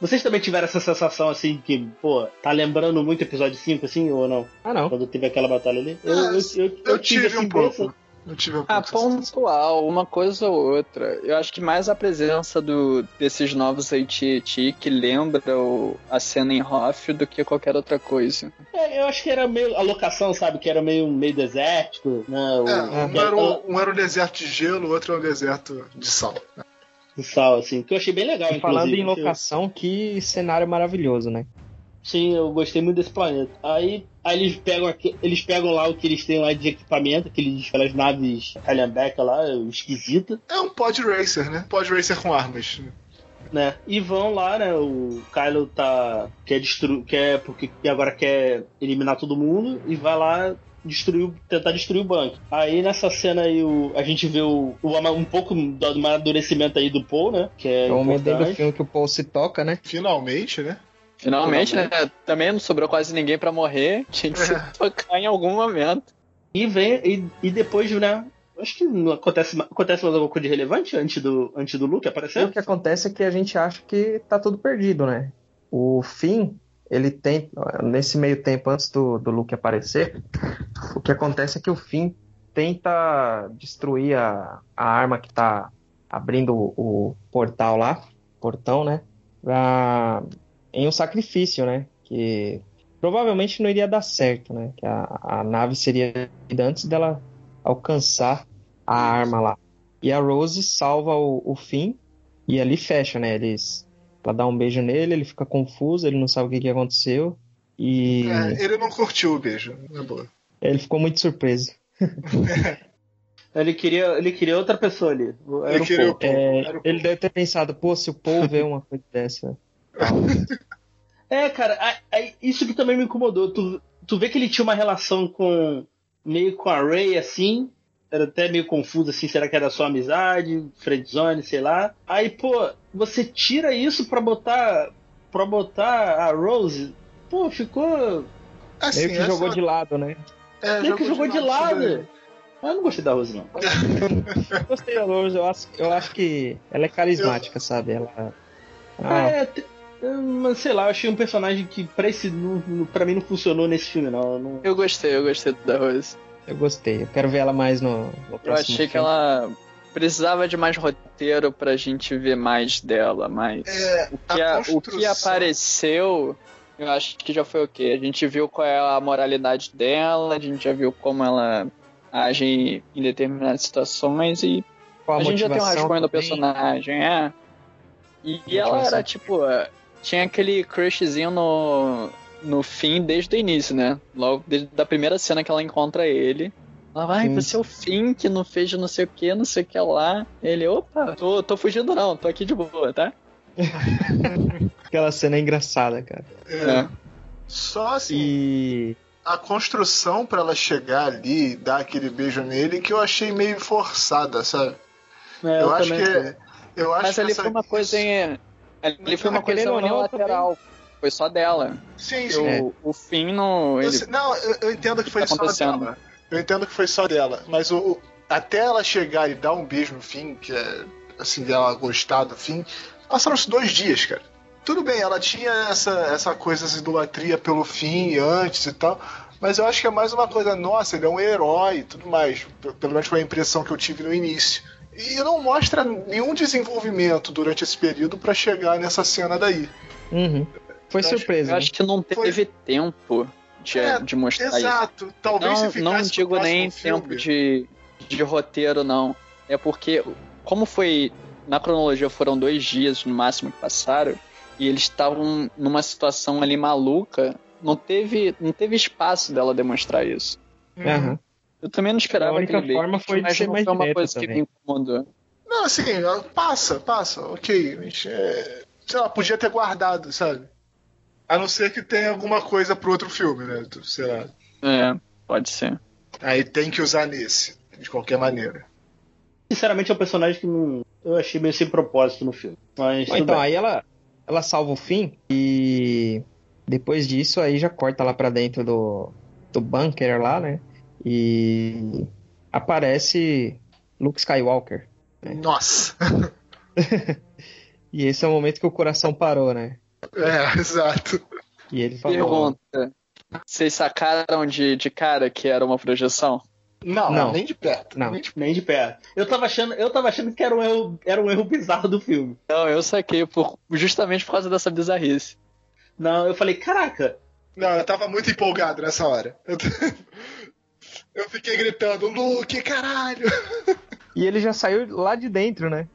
Vocês 0.00 0.22
também 0.22 0.40
tiveram 0.40 0.66
essa 0.66 0.78
sensação 0.78 1.28
assim 1.30 1.56
que, 1.64 1.88
pô, 2.02 2.26
tá 2.42 2.52
lembrando 2.52 3.02
muito 3.02 3.22
episódio 3.22 3.56
5, 3.56 3.86
assim, 3.86 4.10
ou 4.10 4.28
não? 4.28 4.46
Ah, 4.62 4.74
não. 4.74 4.90
Quando 4.90 5.06
teve 5.06 5.26
aquela 5.26 5.48
batalha 5.48 5.80
ali? 5.80 5.98
Eu, 6.04 6.18
Ah, 6.18 6.32
eu, 6.34 6.64
eu, 6.66 6.78
Eu 6.84 6.98
tive 6.98 7.26
assim, 7.28 7.38
um 7.38 7.48
pouco. 7.48 7.68
dessa- 7.86 7.94
Um 8.26 8.64
Ah, 8.66 8.82
pontual, 8.82 9.86
uma 9.86 10.04
coisa 10.04 10.48
ou 10.48 10.74
outra. 10.76 11.20
Eu 11.22 11.36
acho 11.36 11.52
que 11.52 11.60
mais 11.60 11.88
a 11.88 11.94
presença 11.94 12.60
do, 12.60 13.06
desses 13.20 13.54
novos 13.54 13.92
AT&T 13.92 14.74
que 14.80 14.90
lembra 14.90 15.56
o- 15.56 15.96
a 16.10 16.18
cena 16.18 16.52
em 16.52 16.60
Hoff 16.60 17.12
do 17.12 17.24
que 17.26 17.44
qualquer 17.44 17.76
outra 17.76 17.98
coisa. 18.00 18.52
É, 18.74 19.00
eu 19.00 19.04
acho 19.06 19.22
que 19.22 19.30
era 19.30 19.46
meio 19.46 19.76
a 19.76 19.82
locação, 19.82 20.34
sabe? 20.34 20.58
Que 20.58 20.68
era 20.68 20.82
meio, 20.82 21.06
meio 21.08 21.34
desértico, 21.34 22.24
né? 22.28 22.60
O, 22.60 22.68
É, 22.68 22.82
um, 23.04 23.08
que 23.12 23.18
era 23.18 23.26
era 23.28 23.36
um, 23.36 23.60
um 23.74 23.80
era 23.80 23.90
um 23.92 23.94
deserto 23.94 24.38
de 24.38 24.46
gelo, 24.46 24.88
o 24.88 24.90
outro 24.90 25.14
é 25.14 25.18
um 25.18 25.22
deserto 25.22 25.84
de 25.94 26.06
sal. 26.08 26.34
o 27.16 27.22
sal, 27.22 27.60
assim, 27.60 27.80
que 27.82 27.94
eu 27.94 27.98
achei 27.98 28.12
bem 28.12 28.26
legal, 28.26 28.52
falando 28.60 28.92
em 28.92 29.04
locação, 29.04 29.68
que 29.68 30.20
cenário 30.20 30.66
maravilhoso, 30.66 31.30
né? 31.30 31.46
Sim, 32.06 32.36
eu 32.36 32.52
gostei 32.52 32.80
muito 32.80 32.96
desse 32.96 33.10
planeta. 33.10 33.50
Aí, 33.62 34.06
aí 34.22 34.40
eles 34.40 34.56
pegam 34.56 34.86
aqui, 34.86 35.16
eles 35.20 35.40
pegam 35.40 35.72
lá 35.72 35.88
o 35.88 35.94
que 35.94 36.06
eles 36.06 36.24
têm 36.24 36.38
lá 36.38 36.52
de 36.52 36.68
equipamento, 36.68 37.26
aqueles, 37.26 37.66
aquelas 37.66 37.92
naves 37.92 38.54
calhambeca 38.64 39.24
lá, 39.24 39.42
esquisita, 39.68 40.40
É 40.48 40.60
um 40.60 40.68
pod 40.68 41.02
racer, 41.02 41.50
né? 41.50 41.66
Pod 41.68 41.90
racer 41.92 42.20
com 42.22 42.32
armas. 42.32 42.80
né? 43.52 43.74
E 43.88 43.98
vão 43.98 44.32
lá, 44.32 44.56
né? 44.56 44.72
O 44.74 45.20
Kylo 45.32 45.66
tá 45.66 46.30
quer 46.44 46.60
destruir, 46.60 47.02
quer 47.04 47.40
porque 47.42 47.70
agora 47.88 48.12
quer 48.12 48.64
eliminar 48.80 49.16
todo 49.16 49.36
mundo 49.36 49.82
e 49.86 49.96
vai 49.96 50.16
lá 50.16 50.56
destruir, 50.84 51.32
tentar 51.48 51.72
destruir 51.72 52.00
o 52.00 52.04
banco. 52.04 52.38
Aí 52.50 52.82
nessa 52.82 53.10
cena 53.10 53.42
aí 53.42 53.62
o, 53.62 53.92
a 53.96 54.02
gente 54.02 54.26
vê 54.28 54.40
o, 54.40 54.74
o 54.80 55.10
um 55.10 55.24
pouco 55.24 55.54
do 55.54 55.86
amadurecimento 55.86 56.78
aí 56.78 56.88
do 56.88 57.04
Paul, 57.04 57.32
né? 57.32 57.50
Que 57.58 57.68
é 57.68 57.88
É 57.88 57.92
o 57.92 57.96
momento 57.96 58.22
do 58.22 58.46
filme 58.54 58.72
que 58.72 58.82
o 58.82 58.86
Paul 58.86 59.08
se 59.08 59.24
toca, 59.24 59.64
né? 59.64 59.78
Finalmente, 59.82 60.62
né? 60.62 60.78
Finalmente, 61.18 61.74
né? 61.74 61.88
Também 62.24 62.52
não 62.52 62.58
sobrou 62.60 62.88
quase 62.88 63.12
ninguém 63.14 63.38
pra 63.38 63.50
morrer. 63.52 64.04
Tinha 64.10 64.32
que 64.32 64.38
se 64.38 64.54
É. 64.54 64.58
tocar 64.76 65.18
em 65.18 65.26
algum 65.26 65.54
momento. 65.54 66.14
E 66.54 66.66
vem 66.66 66.94
e, 67.04 67.24
e 67.42 67.50
depois, 67.50 67.90
né? 67.90 68.24
Acho 68.58 68.78
que 68.78 68.84
não 68.84 69.12
acontece, 69.12 69.60
acontece 69.60 70.02
mais 70.02 70.14
alguma 70.14 70.32
coisa 70.32 70.44
de 70.44 70.48
relevante 70.48 70.96
antes 70.96 71.22
do, 71.22 71.52
antes 71.54 71.78
do 71.78 71.84
Luke 71.84 72.06
E 72.06 72.08
aparecer? 72.08 72.46
o 72.46 72.50
que 72.50 72.58
acontece 72.58 73.08
é 73.08 73.10
que 73.10 73.22
a 73.22 73.30
gente 73.30 73.58
acha 73.58 73.82
que 73.86 74.20
tá 74.28 74.38
tudo 74.38 74.56
perdido, 74.56 75.04
né? 75.04 75.30
O 75.70 76.02
Finn, 76.02 76.54
ele 76.90 77.10
tem, 77.10 77.50
nesse 77.82 78.16
meio 78.16 78.42
tempo 78.42 78.70
antes 78.70 78.88
do, 78.90 79.18
do 79.18 79.30
Luke 79.30 79.54
aparecer, 79.54 80.22
o 80.94 81.00
que 81.02 81.12
acontece 81.12 81.58
é 81.58 81.60
que 81.60 81.68
o 81.70 81.76
Finn 81.76 82.12
tenta 82.54 83.48
destruir 83.58 84.16
a, 84.16 84.60
a 84.74 84.88
arma 84.88 85.18
que 85.18 85.30
tá 85.30 85.70
abrindo 86.08 86.54
o, 86.56 86.72
o 86.78 87.16
portal 87.30 87.76
lá, 87.76 88.02
portão, 88.40 88.84
né? 88.84 89.02
Pra, 89.42 90.22
em 90.76 90.86
um 90.86 90.92
sacrifício, 90.92 91.64
né? 91.64 91.86
Que 92.04 92.60
provavelmente 93.00 93.62
não 93.62 93.70
iria 93.70 93.88
dar 93.88 94.02
certo, 94.02 94.52
né? 94.52 94.72
Que 94.76 94.84
a, 94.86 95.18
a 95.22 95.44
nave 95.44 95.74
seria 95.74 96.30
antes 96.60 96.84
dela 96.84 97.22
alcançar 97.64 98.46
a 98.86 98.96
arma 98.96 99.40
lá. 99.40 99.58
E 100.02 100.12
a 100.12 100.20
Rose 100.20 100.62
salva 100.62 101.14
o, 101.16 101.42
o 101.44 101.56
Finn 101.56 101.94
e 102.46 102.60
ali 102.60 102.76
fecha, 102.76 103.18
né? 103.18 103.34
Eles, 103.34 103.88
ela 104.22 104.34
dá 104.34 104.46
um 104.46 104.56
beijo 104.56 104.82
nele, 104.82 105.14
ele 105.14 105.24
fica 105.24 105.46
confuso, 105.46 106.06
ele 106.06 106.18
não 106.18 106.28
sabe 106.28 106.48
o 106.48 106.50
que, 106.50 106.60
que 106.60 106.68
aconteceu. 106.68 107.38
E 107.78 108.26
É, 108.28 108.62
ele 108.64 108.76
não 108.76 108.90
curtiu 108.90 109.34
o 109.34 109.38
beijo, 109.38 109.74
na 109.90 110.02
boa. 110.02 110.26
ele 110.60 110.78
ficou 110.78 111.00
muito 111.00 111.18
surpreso. 111.20 111.72
Ele 113.54 113.72
queria, 113.72 114.18
ele 114.18 114.32
queria 114.32 114.58
outra 114.58 114.76
pessoa 114.76 115.12
ali. 115.12 115.34
Era 115.64 115.76
Ele 115.76 115.86
queria 115.86 116.04
Paul. 116.04 116.10
o 116.12 116.18
Paul. 116.18 116.30
É, 116.30 116.58
Era 116.58 116.78
o 116.78 116.80
ele 116.84 117.00
deve 117.00 117.16
ter 117.16 117.30
pensado, 117.30 117.74
pô, 117.74 117.96
se 117.96 118.10
o 118.10 118.14
Paul 118.14 118.46
vê 118.46 118.60
uma 118.60 118.82
coisa 118.82 119.02
dessa. 119.10 119.56
É, 121.28 121.48
cara, 121.50 121.74
a- 121.80 122.16
a- 122.18 122.32
isso 122.40 122.64
que 122.66 122.72
também 122.72 122.96
me 122.96 123.02
incomodou. 123.04 123.50
Tu, 123.50 123.82
tu 124.06 124.16
vê 124.16 124.28
que 124.28 124.38
ele 124.38 124.48
tinha 124.48 124.62
uma 124.62 124.74
relação 124.74 125.26
com. 125.26 125.84
meio 126.24 126.54
com 126.54 126.68
a 126.68 126.80
Ray, 126.80 127.18
assim. 127.18 127.68
Era 128.08 128.22
até 128.24 128.48
meio 128.48 128.64
confuso, 128.64 129.10
assim, 129.10 129.26
será 129.26 129.48
que 129.48 129.56
era 129.56 129.68
só 129.68 129.86
amizade, 129.86 130.64
friendzone, 130.76 131.42
sei 131.42 131.60
lá. 131.60 131.92
Aí, 132.06 132.30
pô, 132.30 132.70
você 132.94 133.24
tira 133.24 133.74
isso 133.74 134.08
pra 134.08 134.20
botar. 134.20 134.90
pra 135.32 135.44
botar 135.44 136.14
a 136.16 136.30
Rose. 136.32 136.94
Pô, 137.28 137.50
ficou. 137.50 138.24
Assim, 138.80 139.00
Meio 139.00 139.10
que 139.10 139.16
essa- 139.18 139.26
jogou 139.26 139.48
de 139.48 139.60
lado, 139.60 139.98
né? 139.98 140.16
é, 140.62 140.80
meio 140.80 140.96
que 140.96 141.04
jogou 141.06 141.26
de 141.26 141.40
lado. 141.40 141.80
daí. 141.80 142.06
Ah, 142.62 142.68
eu 142.68 142.74
não 142.76 142.82
gostei 142.84 143.02
da 143.04 143.12
Rose, 143.14 143.36
não. 143.36 143.46
Gostei 144.68 144.94
da 144.94 145.02
Rose, 145.02 145.36
eu 145.36 145.44
acho, 145.44 145.66
eu 145.76 145.92
acho 145.92 146.12
que 146.12 146.56
ela 146.70 146.84
é 146.84 146.88
carismática, 146.88 147.58
sabe? 147.58 147.92
Ela. 147.92 148.32
Ah, 149.02 149.18
É, 149.28 149.44
te- 149.46 149.60
é, 149.60 149.64
mas 150.02 150.58
sei 150.58 150.72
lá, 150.72 150.84
eu 150.84 150.90
achei 150.90 151.08
um 151.10 151.16
personagem 151.16 151.66
que 151.66 151.84
pra, 151.84 152.08
esse, 152.08 152.32
pra 152.92 153.04
mim 153.04 153.14
não 153.14 153.22
funcionou 153.22 153.66
nesse 153.66 153.86
filme, 153.86 154.10
não. 154.10 154.34
Eu 154.34 154.38
não- 154.38 154.60
Eu 154.62 154.74
gostei, 154.76 155.16
eu 155.16 155.22
gostei 155.24 155.54
da 155.64 155.78
Rose. 155.78 156.16
eu 156.46 156.54
gostei. 156.56 157.02
Eu 157.02 157.06
quero 157.12 157.28
ver 157.28 157.38
ela 157.38 157.52
mais 157.52 157.80
no, 157.80 158.06
no 158.06 158.12
Eu 158.32 158.38
próximo 158.38 158.74
achei 158.74 158.86
que 158.86 158.92
filme. 158.92 159.06
ela 159.08 159.50
precisava 159.94 160.46
de 160.46 160.56
mais 160.56 160.76
roteiro 160.76 161.50
pra 161.50 161.76
gente 161.76 162.16
ver 162.18 162.36
mais 162.36 162.80
dela, 162.80 163.28
mas 163.28 163.66
É, 163.66 164.08
o, 164.12 164.18
que 164.18 164.42
a- 164.42 164.62
o 164.68 164.80
que 164.80 165.06
apareceu, 165.06 166.36
eu 166.78 166.90
acho 166.90 167.16
que 167.16 167.32
já 167.32 167.44
foi 167.44 167.64
o 167.64 167.68
quê? 167.68 167.96
A 167.98 168.04
gente 168.04 168.26
viu 168.26 168.46
qual 168.48 168.66
é 168.66 168.78
a 168.78 169.00
moralidade 169.00 169.70
dela, 169.72 170.36
a 170.36 170.38
gente 170.38 170.64
já 170.64 170.72
viu 170.74 170.92
como 170.92 171.24
ela 171.24 171.66
age 172.12 172.82
em, 172.94 173.02
determinadas 173.02 173.62
situações 173.62 174.42
e 174.42 174.62
Qual 175.06 175.18
a, 175.18 175.24
gente 175.24 175.38
já 175.38 175.48
tem 175.48 175.60
um 175.60 175.64
rascunho 175.64 176.00
do 176.02 176.08
personagem, 176.08 177.02
é. 177.02 177.32
E, 178.24 178.40
e 178.46 178.58
ela 178.58 178.82
era 178.84 179.02
tipo, 179.02 179.40
tinha 180.06 180.22
aquele 180.22 180.62
crushzinho 180.62 181.30
no, 181.32 182.08
no 182.42 182.62
fim 182.62 183.02
desde 183.02 183.34
o 183.34 183.38
início, 183.38 183.74
né? 183.74 183.98
Logo 184.14 184.44
desde 184.46 184.68
a 184.78 184.86
primeira 184.86 185.18
cena 185.18 185.42
que 185.42 185.50
ela 185.50 185.62
encontra 185.62 186.06
ele. 186.06 186.52
Ela 186.94 187.06
vai, 187.06 187.26
Sim. 187.26 187.34
você 187.34 187.56
é 187.56 187.58
o 187.58 187.64
Finn 187.64 188.14
que 188.14 188.28
não 188.28 188.44
fez 188.44 188.72
não 188.72 188.88
sei 188.88 189.04
o 189.04 189.08
que, 189.08 189.34
não 189.34 189.44
sei 189.44 189.64
o 189.64 189.66
que 189.66 189.78
lá. 189.78 190.24
Ele, 190.42 190.66
opa, 190.68 191.14
tô, 191.16 191.42
tô 191.42 191.56
fugindo 191.56 191.94
não, 191.94 192.16
tô 192.16 192.28
aqui 192.28 192.44
de 192.44 192.54
boa, 192.54 192.92
tá? 192.92 193.12
Aquela 194.84 195.10
cena 195.12 195.36
é 195.36 195.40
engraçada, 195.40 196.02
cara. 196.02 196.24
É. 196.48 196.88
Só 197.48 197.94
assim, 197.96 198.16
E. 198.16 198.96
a 199.24 199.36
construção 199.36 200.24
pra 200.24 200.40
ela 200.40 200.54
chegar 200.54 201.06
ali 201.06 201.52
e 201.52 201.56
dar 201.56 201.80
aquele 201.80 202.10
beijo 202.10 202.42
nele 202.42 202.80
que 202.80 202.92
eu 202.92 203.00
achei 203.00 203.32
meio 203.32 203.58
forçada, 203.60 204.42
sabe? 204.44 204.76
É, 205.44 205.62
eu, 205.62 205.74
acho 205.74 205.90
também 205.90 206.04
que. 206.04 206.36
Eu 206.76 206.92
acho 206.94 207.02
Mas 207.04 207.14
que 207.14 207.20
ali 207.20 207.32
essa- 207.32 207.42
foi 207.42 207.50
uma 207.50 207.62
coisa 207.64 207.98
em. 207.98 208.38
Ali 208.86 209.16
foi 209.16 209.30
uma 209.30 209.42
coisa 209.42 209.64
não, 209.64 209.76
unilateral. 209.76 210.58
Foi 211.00 211.10
só 211.10 211.28
dela. 211.28 211.76
Sim, 211.96 212.30
sim. 212.30 212.60
O, 212.60 212.74
o 212.82 212.92
Finn 212.92 213.32
não. 213.32 213.80
Eu 213.82 213.88
Ele, 213.90 214.06
não, 214.06 214.34
eu, 214.36 214.56
eu 214.62 214.70
entendo 214.72 215.04
que 215.04 215.10
foi 215.10 215.22
Tá 215.22 215.28
só 215.28 215.34
acontecendo. 215.34 215.78
dela. 215.80 215.98
Eu 216.30 216.38
entendo 216.40 216.66
que 216.66 216.72
foi 216.72 216.86
só 216.86 217.06
dela. 217.06 217.42
Mas 217.46 217.70
o, 217.70 217.76
o- 217.78 218.00
até 218.28 218.58
ela 218.58 218.82
chegar 218.82 219.30
e 219.30 219.34
dar 219.34 219.52
um 219.52 219.64
beijo 219.64 219.94
no 219.94 220.00
fim, 220.00 220.34
que 220.34 220.52
é 220.52 220.84
assim, 221.18 221.42
dela 221.44 221.72
gostar 221.74 222.24
do 222.24 222.34
fim, 222.34 222.64
passaram-se 223.08 223.48
dois 223.48 223.70
dias, 223.70 224.06
cara. 224.06 224.22
Tudo 224.64 224.82
bem, 224.82 224.98
ela 225.00 225.20
tinha 225.20 225.50
essa, 225.70 225.90
essa 226.12 226.34
coisa, 226.34 226.64
essa 226.64 226.78
idolatria 226.78 227.38
pelo 227.38 227.62
fim 227.64 228.16
antes 228.18 228.66
e 228.66 228.72
tal. 228.72 229.00
Mas 229.40 229.58
eu 229.58 229.66
acho 229.66 229.80
que 229.82 229.86
é 229.86 229.90
mais 229.90 230.12
uma 230.12 230.26
coisa, 230.26 230.56
nossa, 230.56 230.96
ele 230.96 231.06
é 231.06 231.08
um 231.08 231.20
herói 231.20 231.78
e 231.78 231.82
tudo 231.84 232.08
mais. 232.08 232.46
Pelo 232.80 232.92
menos 232.94 233.06
foi 233.06 233.20
a 233.20 233.22
impressão 233.22 233.62
que 233.62 233.70
eu 233.70 233.76
tive 233.76 234.02
no 234.02 234.12
início. 234.12 234.62
E 234.98 235.16
não 235.16 235.42
mostra 235.42 235.84
nenhum 235.84 236.32
desenvolvimento 236.34 237.30
durante 237.32 237.64
esse 237.64 237.76
período 237.76 238.16
pra 238.16 238.32
chegar 238.34 238.78
nessa 238.78 239.04
cena 239.04 239.38
daí. 239.38 239.68
Uhum. 240.10 240.46
Foi 240.88 241.00
Eu 241.02 241.06
acho- 241.06 241.18
surpresa. 241.18 241.50
eu 241.50 241.52
né? 241.52 241.58
acho 241.58 241.72
que 241.72 241.82
não 241.82 242.02
teve 242.02 242.44
tempo 242.64 243.26
de, 243.62 243.78
É, 243.78 244.00
de 244.00 244.14
mostrar 244.16 244.46
isso. 244.48 244.56
Exato. 244.58 245.12
Talvez 245.20 245.58
se 245.58 245.64
Não, 245.64 245.70
ficasse 245.72 246.02
não 246.02 246.02
digo 246.10 246.38
nem 246.38 246.70
filme- 246.70 247.00
tempo 247.02 247.16
de, 247.16 247.66
de 248.08 248.22
roteiro, 248.22 248.82
não. 248.84 249.14
É 249.48 249.56
porque, 249.56 250.02
como 250.44 250.64
foi. 250.66 251.12
Na 251.48 251.60
cronologia 251.60 252.10
foram 252.10 252.36
dois 252.36 252.64
dias 252.64 253.04
no 253.04 253.14
máximo 253.14 253.52
que 253.52 253.58
passaram, 253.58 254.14
e 254.58 254.66
eles 254.66 254.82
estavam 254.82 255.48
numa 255.56 255.80
situação 255.80 256.42
ali 256.42 256.56
maluca, 256.56 257.36
não 257.62 257.76
teve, 257.76 258.34
não 258.40 258.50
teve 258.52 258.74
espaço 258.74 259.32
dela 259.32 259.54
demonstrar 259.54 260.04
isso. 260.04 260.38
Aham. 260.78 261.18
Eu 261.66 261.70
também 261.70 261.92
não 261.92 261.98
esperava 261.98 262.30
A 262.30 262.36
única 262.36 262.58
aquele 262.58 262.74
forma 262.74 263.00
foi 263.00 263.20
de 263.20 263.34
ser 263.34 263.48
mais 263.48 263.64
foi 263.64 263.72
uma 263.72 263.92
coisa 263.92 264.20
que 264.20 264.26
também. 264.26 264.42
me 264.42 264.48
incomodou. 264.62 265.08
Não, 265.48 265.64
assim, 265.64 265.82
passa, 266.32 266.78
passa, 266.78 267.20
ok. 267.22 267.76
Mas, 267.82 268.06
é, 268.06 268.62
sei 268.86 269.00
lá, 269.00 269.08
podia 269.08 269.36
ter 269.36 269.50
guardado, 269.50 270.12
sabe? 270.12 270.46
A 271.28 271.36
não 271.36 271.48
ser 271.48 271.72
que 271.72 271.82
tenha 271.82 272.10
alguma 272.10 272.40
coisa 272.40 272.76
pro 272.76 272.92
outro 272.92 273.10
filme, 273.10 273.44
né? 273.44 273.64
Sei 273.82 274.06
lá. 274.06 274.28
É, 274.62 274.96
pode 275.26 275.50
ser. 275.50 275.80
Aí 276.22 276.44
tem 276.44 276.70
que 276.70 276.80
usar 276.80 277.04
nesse, 277.06 277.58
de 277.76 277.90
qualquer 277.90 278.16
maneira. 278.16 278.64
Sinceramente, 279.50 279.90
é 279.90 279.94
um 279.94 279.98
personagem 279.98 280.40
que 280.40 280.46
não, 280.46 280.84
eu 281.04 281.16
achei 281.16 281.40
meio 281.40 281.52
sem 281.52 281.68
propósito 281.68 282.24
no 282.24 282.30
filme. 282.30 282.56
Mas. 282.78 283.08
Bom, 283.08 283.16
então, 283.16 283.34
bem. 283.34 283.44
aí 283.44 283.54
ela, 283.54 283.84
ela 284.24 284.40
salva 284.40 284.70
o 284.70 284.76
fim 284.76 285.18
e 285.28 286.22
depois 286.64 287.08
disso 287.08 287.40
aí 287.40 287.58
já 287.58 287.68
corta 287.68 288.04
lá 288.04 288.14
pra 288.14 288.30
dentro 288.30 288.62
do, 288.62 289.12
do 289.52 289.60
bunker 289.60 290.22
lá, 290.22 290.38
né? 290.38 290.60
E 291.08 292.04
aparece 292.52 293.60
Luke 294.00 294.18
Skywalker. 294.18 294.88
Nossa! 295.22 295.96
E 297.92 298.04
esse 298.04 298.26
é 298.26 298.28
o 298.28 298.32
momento 298.32 298.60
que 298.60 298.66
o 298.66 298.70
coração 298.70 299.14
parou, 299.14 299.54
né? 299.54 299.78
É, 300.14 300.52
exato. 300.60 301.18
E 301.72 301.80
ele 301.80 301.96
falou. 301.96 302.14
Pergunta: 302.14 302.92
vocês 303.46 303.72
sacaram 303.72 304.44
de, 304.44 304.76
de 304.76 304.90
cara 304.90 305.30
que 305.30 305.48
era 305.48 305.64
uma 305.64 305.78
projeção? 305.78 306.42
Não, 306.84 307.10
Não. 307.10 307.32
nem 307.32 307.46
de 307.46 307.54
perto. 307.54 307.98
Não. 307.98 308.10
Nem 308.10 308.20
de... 308.20 308.32
Nem 308.36 308.52
de 308.52 308.60
perto. 308.60 309.08
Eu 309.16 309.26
tava 309.26 309.46
achando, 309.46 309.72
eu 309.74 309.88
tava 309.88 310.08
achando 310.08 310.30
que 310.32 310.42
era 310.42 310.54
um 310.54 310.62
erro, 310.62 311.00
era 311.06 311.22
um 311.22 311.30
erro 311.30 311.44
bizarro 311.44 311.88
do 311.88 311.98
filme. 311.98 312.36
Não, 312.50 312.68
eu 312.68 312.82
saquei 312.82 313.24
por, 313.24 313.58
justamente 313.70 314.26
por 314.26 314.32
causa 314.32 314.50
dessa 314.50 314.70
bizarrice. 314.70 315.38
Não, 315.98 316.26
eu 316.26 316.34
falei, 316.34 316.54
caraca, 316.56 317.16
Não, 317.56 317.70
eu 317.70 317.84
tava 317.84 318.06
muito 318.08 318.30
empolgado 318.30 318.82
nessa 318.82 319.08
hora. 319.08 319.38
Eu, 319.46 319.56
eu 321.16 321.28
fiquei 321.28 321.56
gritando, 321.56 322.08
Luke, 322.08 322.62
caralho! 322.62 323.26
E 324.14 324.26
ele 324.26 324.40
já 324.40 324.50
saiu 324.50 324.96
lá 324.96 325.14
de 325.14 325.28
dentro, 325.28 325.68
né? 325.68 325.86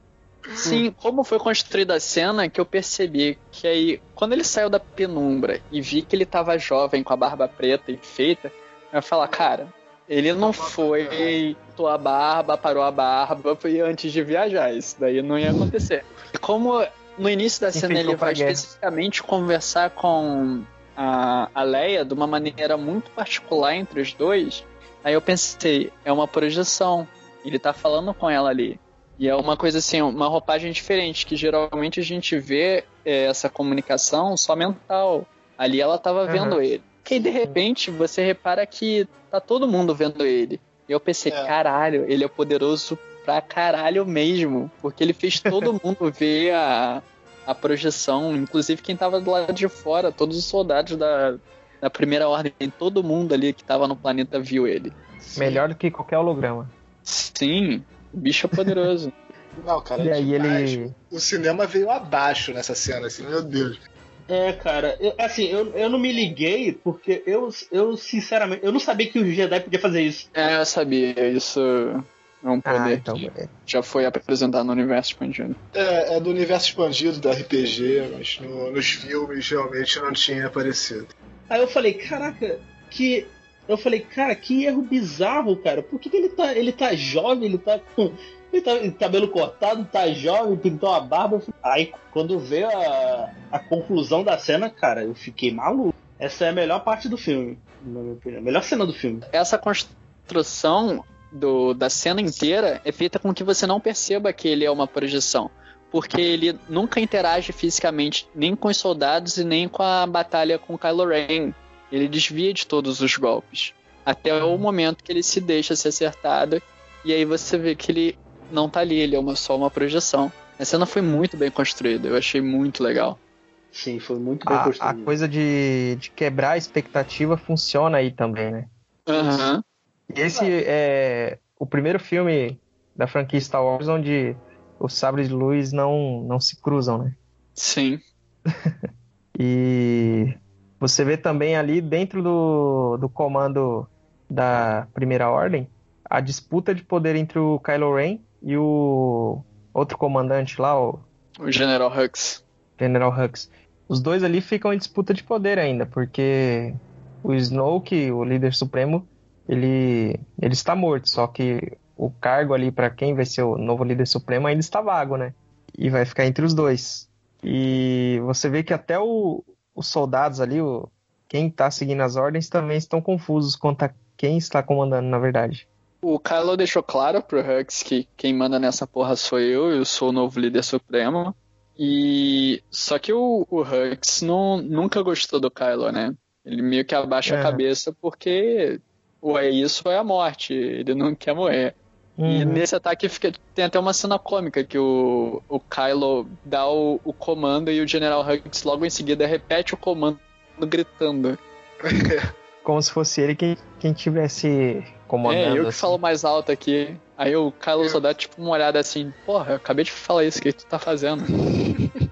Sim, 0.54 0.94
como 0.96 1.24
foi 1.24 1.40
construída 1.40 1.96
a 1.96 2.00
cena 2.00 2.48
que 2.48 2.62
eu 2.62 2.66
percebi 2.68 3.36
que 3.52 3.68
aí, 3.68 4.00
quando 4.14 4.34
ele 4.34 4.44
saiu 4.44 4.70
da 4.70 4.80
penumbra 4.80 5.60
e 5.72 5.82
vi 5.82 6.04
que 6.04 6.16
ele 6.16 6.26
tava 6.26 6.56
jovem 6.56 7.02
com 7.02 7.12
a 7.14 7.18
barba 7.18 7.48
preta 7.48 7.92
e 7.92 7.98
feita, 7.98 8.50
eu 8.94 8.98
ia 8.98 9.02
falar, 9.02 9.28
cara, 9.28 9.74
ele 10.08 10.34
não 10.34 10.54
foi, 10.54 11.58
tua 11.76 11.96
a 11.96 11.98
barba, 11.98 12.56
parou 12.60 12.84
a 12.84 12.92
barba, 12.92 13.56
foi 13.56 13.80
antes 13.80 14.14
de 14.14 14.22
viajar, 14.22 14.72
isso 14.72 14.98
daí 15.00 15.20
não 15.24 15.40
ia 15.40 15.50
acontecer. 15.50 16.06
E 16.32 16.38
como 16.38 16.86
no 17.18 17.28
início 17.28 17.62
da 17.62 17.72
cena 17.72 18.00
ele 18.00 18.16
vai 18.16 18.36
guerra. 18.36 18.52
especificamente 18.52 19.24
conversar 19.24 19.90
com 19.90 20.62
a, 20.96 21.50
a 21.56 21.64
Leia 21.64 22.06
de 22.06 22.14
uma 22.14 22.28
maneira 22.28 22.78
muito 22.78 23.10
particular 23.12 23.76
entre 23.76 24.00
os 24.00 24.14
dois, 24.14 24.64
aí 25.04 25.14
eu 25.14 25.22
pensei, 25.22 25.92
é 26.06 26.12
uma 26.12 26.28
projeção, 26.28 27.08
ele 27.44 27.60
tá 27.60 27.74
falando 27.74 28.14
com 28.14 28.30
ela 28.30 28.50
ali. 28.50 28.80
E 29.20 29.28
é 29.28 29.36
uma 29.36 29.56
coisa 29.56 29.78
assim, 29.78 30.02
uma 30.02 30.28
roupagem 30.28 30.72
diferente, 30.72 31.26
que 31.26 31.36
geralmente 31.36 32.00
a 32.00 32.04
gente 32.04 32.38
vê 32.40 32.84
é, 33.06 33.26
essa 33.26 33.50
comunicação 33.50 34.36
só 34.36 34.56
mental. 34.56 35.28
Ali 35.58 35.80
ela 35.80 35.98
tava 35.98 36.24
Uhum. 36.26 36.32
vendo 36.32 36.62
ele. 36.62 36.84
Que 37.04 37.20
de 37.20 37.30
repente 37.30 37.92
você 37.92 38.24
repara 38.24 38.66
que 38.66 39.08
tá 39.30 39.40
todo 39.40 39.68
mundo 39.68 39.94
vendo 39.94 40.26
ele. 40.26 40.60
E 40.90 40.92
eu 40.92 41.00
pensei, 41.00 41.32
É. 41.32 41.46
caralho, 41.46 42.06
ele 42.10 42.24
é 42.24 42.28
poderoso 42.28 42.98
pra 43.24 43.42
caralho 43.42 44.06
mesmo. 44.08 44.72
Porque 44.82 45.04
ele 45.04 45.14
fez 45.14 45.40
todo 45.40 45.74
mundo 45.84 46.12
ver 46.12 46.54
a, 46.56 47.04
a 47.46 47.54
projeção, 47.54 48.36
inclusive 48.36 48.82
quem 48.82 48.96
tava 48.98 49.22
do 49.22 49.30
lado 49.30 49.54
de 49.54 49.68
fora, 49.68 50.12
todos 50.12 50.36
os 50.38 50.46
soldados 50.46 50.98
da, 50.98 51.36
da 51.82 51.90
primeira 51.90 52.30
ordem, 52.30 52.54
todo 52.78 53.04
mundo 53.04 53.34
ali 53.34 53.52
que 53.54 53.64
tava 53.64 53.88
no 53.88 53.96
planeta 53.96 54.40
viu 54.40 54.68
ele. 54.68 54.94
Melhor 55.38 55.70
do 55.70 55.76
que 55.76 55.90
qualquer 55.90 56.18
holograma. 56.20 56.70
Sim, 57.04 57.84
o 58.14 58.18
bicho 58.20 58.46
é 58.46 58.50
poderoso. 58.56 59.12
Não, 59.66 59.82
cara, 59.82 60.04
E 60.06 60.12
aí 60.12 60.34
ele. 60.34 60.94
o 61.12 61.20
cinema 61.20 61.66
veio 61.66 61.90
abaixo 61.90 62.54
nessa 62.54 62.74
cena, 62.74 63.08
assim, 63.08 63.24
meu 63.28 63.42
Deus. 63.44 63.78
É, 64.30 64.54
cara, 64.54 64.96
eu- 65.02 65.14
assim, 65.20 65.46
eu, 65.48 65.72
eu 65.76 65.90
não 65.90 66.00
me 66.00 66.10
liguei 66.12 66.72
porque 66.72 67.22
eu, 67.26 67.50
eu, 67.70 67.98
sinceramente, 67.98 68.64
eu 68.64 68.72
não 68.72 68.80
sabia 68.80 69.10
que 69.12 69.20
o 69.20 69.30
Jedi 69.30 69.60
podia 69.60 69.80
fazer 69.80 70.04
isso. 70.04 70.30
É, 70.34 70.56
eu 70.62 70.66
sabia, 70.66 71.28
isso 71.30 71.60
é 71.60 72.50
um 72.50 72.62
Ah, 72.64 72.74
poder 72.80 73.00
então. 73.00 73.16
que 73.16 73.28
beleza. 73.30 73.50
já 73.66 73.84
foi 73.84 74.06
apresentado 74.06 74.64
no 74.66 74.72
universo 74.72 75.12
expandido. 75.12 75.54
É, 75.74 76.16
é 76.16 76.20
do 76.22 76.30
universo 76.30 76.68
expandido 76.70 77.20
da 77.20 77.32
RPG, 77.34 78.10
mas 78.18 78.40
no- 78.40 78.72
nos 78.72 78.86
filmes 78.90 79.50
realmente 79.50 80.00
não 80.00 80.14
tinha 80.14 80.48
aparecido. 80.48 81.08
Aí 81.52 81.60
eu 81.60 81.68
falei, 81.68 81.94
caraca, 81.96 82.62
que. 82.90 83.28
Eu 83.68 83.78
falei, 83.78 84.00
cara, 84.00 84.34
que 84.34 84.64
erro 84.64 84.82
bizarro, 84.82 85.58
cara. 85.58 85.84
Por 85.84 86.00
que, 86.00 86.10
que 86.10 86.16
ele 86.16 86.30
tá. 86.30 86.56
Ele 86.56 86.72
tá 86.72 86.96
jovem, 86.96 87.44
ele 87.44 87.58
tá 87.58 87.78
com. 87.94 88.14
Ele 88.54 88.62
tá 88.62 88.80
com 88.80 88.92
cabelo 88.92 89.28
cortado, 89.28 89.84
tá 89.84 90.10
jovem, 90.12 90.56
pintou 90.56 90.94
a 90.94 91.02
barba. 91.02 91.42
Aí 91.62 91.92
quando 92.12 92.40
veio 92.40 92.70
a, 92.70 93.32
a 93.52 93.60
conclusão 93.60 94.24
da 94.24 94.38
cena, 94.38 94.70
cara, 94.70 95.04
eu 95.04 95.14
fiquei 95.14 95.54
maluco. 95.54 95.94
Essa 96.18 96.46
é 96.46 96.50
a 96.50 96.54
melhor 96.54 96.84
parte 96.86 97.10
do 97.10 97.18
filme, 97.18 97.60
na 97.84 98.00
minha 98.00 98.14
opinião. 98.14 98.40
A 98.40 98.44
melhor 98.44 98.64
cena 98.64 98.86
do 98.86 98.94
filme. 98.94 99.22
Essa 99.34 99.58
construção 99.58 101.04
do, 101.32 101.74
da 101.74 101.90
cena 101.90 102.22
inteira 102.22 102.82
é 102.86 102.92
feita 102.94 103.20
com 103.20 103.34
que 103.34 103.44
você 103.44 103.68
não 103.68 103.80
perceba 103.80 104.32
que 104.32 104.48
ele 104.48 104.64
é 104.64 104.72
uma 104.72 104.88
projeção. 104.88 105.52
Porque 105.92 106.22
ele 106.22 106.58
nunca 106.70 107.00
interage 107.02 107.52
fisicamente 107.52 108.28
nem 108.34 108.56
com 108.56 108.70
os 108.70 108.78
soldados 108.78 109.38
e 109.38 109.44
nem 109.44 109.68
com 109.68 109.84
a 109.84 110.08
batalha 110.08 110.58
com 110.58 110.78
Kylo 110.78 111.06
Ren. 111.06 111.54
Ele 111.92 112.08
desvia 112.08 112.54
de 112.54 112.66
todos 112.66 113.02
os 113.02 113.18
golpes. 113.18 113.74
Até 114.06 114.42
o 114.44 114.58
momento 114.58 115.04
que 115.04 115.12
ele 115.12 115.22
se 115.22 115.42
deixa 115.42 115.76
ser 115.76 115.90
acertado. 115.90 116.62
E 117.04 117.14
aí 117.14 117.26
você 117.26 117.58
vê 117.58 117.76
que 117.76 117.92
ele 117.92 118.18
não 118.52 118.70
tá 118.70 118.80
ali, 118.80 118.96
ele 118.96 119.16
é 119.16 119.20
uma, 119.20 119.36
só 119.36 119.56
uma 119.56 119.70
projeção. 119.70 120.32
A 120.58 120.64
cena 120.64 120.86
foi 120.86 121.02
muito 121.02 121.36
bem 121.36 121.52
construída, 121.52 122.08
eu 122.08 122.16
achei 122.16 122.40
muito 122.40 122.84
legal. 122.84 123.20
Sim, 123.72 124.00
foi 124.00 124.18
muito 124.20 124.46
bem 124.46 124.56
A, 124.56 124.62
a 124.62 124.66
construído. 124.66 125.04
coisa 125.04 125.28
de, 125.28 125.98
de 126.00 126.12
quebrar 126.12 126.52
a 126.52 126.58
expectativa 126.58 127.36
funciona 127.36 127.98
aí 127.98 128.12
também, 128.12 128.52
né? 128.52 128.66
Aham. 129.08 129.64
E 130.16 130.20
esse 130.22 130.46
é 130.46 131.40
o 131.58 131.66
primeiro 131.66 132.00
filme 132.00 132.60
da 132.96 133.08
franquia 133.08 133.40
Star 133.42 133.64
Wars 133.64 133.88
onde 133.88 134.36
os 134.82 134.94
sabres 134.94 135.28
de 135.28 135.34
luz 135.34 135.72
não, 135.72 136.24
não 136.24 136.40
se 136.40 136.60
cruzam, 136.60 136.98
né? 136.98 137.16
Sim. 137.54 138.00
E 139.44 140.36
você 140.80 141.04
vê 141.04 141.18
também 141.18 141.56
ali 141.56 141.82
dentro 141.82 142.22
do, 142.22 142.98
do 142.98 143.10
comando 143.10 143.88
da 144.30 144.88
Primeira 144.94 145.32
Ordem 145.32 145.68
a 146.08 146.20
disputa 146.20 146.76
de 146.76 146.84
poder 146.84 147.16
entre 147.16 147.40
o 147.40 147.58
Kylo 147.60 147.96
Ren 147.96 148.20
e 148.44 148.56
o 148.56 149.42
outro 149.74 149.98
comandante 149.98 150.62
lá, 150.62 150.80
o 150.80 151.00
O 151.40 151.50
General 151.50 151.92
Hux. 151.92 152.46
General 152.78 153.12
Hux. 153.12 153.50
Os 153.88 154.00
dois 154.00 154.24
ali 154.24 154.42
ficam 154.42 154.74
em 154.74 154.78
disputa 154.78 155.14
de 155.14 155.24
poder 155.24 155.58
ainda, 155.58 155.88
porque 155.88 156.74
o 157.24 157.34
Snoke, 157.34 158.12
o 158.12 158.24
líder 158.24 158.54
supremo, 158.54 159.08
ele, 159.48 160.20
ele 160.40 160.54
está 160.54 160.76
morto, 160.76 161.10
só 161.10 161.26
que 161.26 161.78
o 162.02 162.10
cargo 162.10 162.56
ali 162.56 162.72
para 162.72 162.90
quem 162.90 163.14
vai 163.14 163.26
ser 163.26 163.44
o 163.44 163.56
novo 163.60 163.84
líder 163.84 164.08
supremo 164.08 164.48
ainda 164.48 164.60
está 164.60 164.82
vago, 164.82 165.18
né? 165.18 165.36
E 165.78 165.88
vai 165.88 166.04
ficar 166.04 166.26
entre 166.26 166.44
os 166.44 166.52
dois. 166.52 167.08
E 167.44 168.20
você 168.24 168.50
vê 168.50 168.64
que 168.64 168.74
até 168.74 168.98
o, 168.98 169.44
os 169.76 169.86
soldados 169.86 170.42
ali, 170.42 170.60
o, 170.60 170.90
quem 171.30 171.48
está 171.48 171.70
seguindo 171.70 172.02
as 172.02 172.16
ordens, 172.16 172.50
também 172.50 172.76
estão 172.76 173.00
confusos 173.00 173.56
quanto 173.56 173.84
a 173.84 173.92
quem 174.18 174.36
está 174.40 174.64
comandando, 174.64 175.08
na 175.10 175.20
verdade. 175.20 175.68
O 176.02 176.20
Kylo 176.20 176.58
deixou 176.58 176.82
claro 176.82 177.22
pro 177.22 177.40
Hux 177.40 177.84
que 177.84 178.08
quem 178.18 178.34
manda 178.34 178.58
nessa 178.58 178.88
porra 178.88 179.16
sou 179.16 179.40
eu, 179.40 179.70
eu 179.70 179.86
sou 179.86 180.10
o 180.10 180.12
novo 180.12 180.40
líder 180.40 180.64
supremo. 180.64 181.36
E 181.78 182.64
só 182.72 182.98
que 182.98 183.14
o, 183.14 183.46
o 183.48 183.62
Hux 183.62 184.24
não, 184.24 184.58
nunca 184.58 185.04
gostou 185.04 185.40
do 185.40 185.52
Kylo, 185.52 185.92
né? 185.92 186.16
Ele 186.44 186.64
meio 186.64 186.84
que 186.84 186.96
abaixa 186.96 187.36
É. 187.36 187.40
a 187.40 187.44
cabeça 187.44 187.96
porque 188.02 188.82
ou 189.22 189.38
é 189.38 189.52
isso 189.52 189.84
ou 189.86 189.92
é 189.92 189.98
a 190.00 190.04
morte. 190.04 190.52
Ele 190.52 190.96
não 190.96 191.14
quer 191.14 191.36
morrer. 191.36 191.76
E 192.18 192.24
Uhum. 192.24 192.46
nesse 192.46 192.76
ataque 192.76 193.08
fica, 193.10 193.32
tem 193.56 193.66
até 193.66 193.80
uma 193.80 193.94
cena 193.94 194.20
cômica 194.20 194.64
que 194.64 194.78
o, 194.78 195.42
o 195.48 195.60
Kylo 195.60 196.28
dá 196.44 196.68
o, 196.68 197.00
o 197.04 197.14
comando 197.14 197.72
e 197.72 197.82
o 197.82 197.88
General 197.88 198.22
Hux 198.22 198.64
logo 198.64 198.86
em 198.86 198.90
seguida 198.90 199.26
repete 199.26 199.74
o 199.74 199.78
comando 199.78 200.20
gritando. 200.60 201.38
Como 202.64 202.82
se 202.82 202.92
fosse 202.92 203.22
ele 203.22 203.36
quem, 203.36 203.58
quem 203.80 203.94
tivesse 203.94 204.84
comandando. 205.08 205.56
é, 205.56 205.60
eu 205.60 205.64
que 205.64 205.70
assim. 205.70 205.80
falo 205.80 205.98
mais 205.98 206.24
alto 206.24 206.52
aqui. 206.52 206.96
Aí 207.18 207.36
o 207.36 207.52
Kylo 207.52 207.90
só 207.90 208.00
dá 208.00 208.14
tipo 208.14 208.40
uma 208.42 208.52
olhada 208.52 208.80
assim, 208.80 209.12
porra, 209.26 209.54
eu 209.54 209.56
acabei 209.56 209.86
de 209.86 209.92
falar 209.92 210.26
isso, 210.26 210.40
o 210.40 210.42
que 210.42 210.54
tu 210.54 210.66
tá 210.66 210.78
fazendo? 210.78 211.24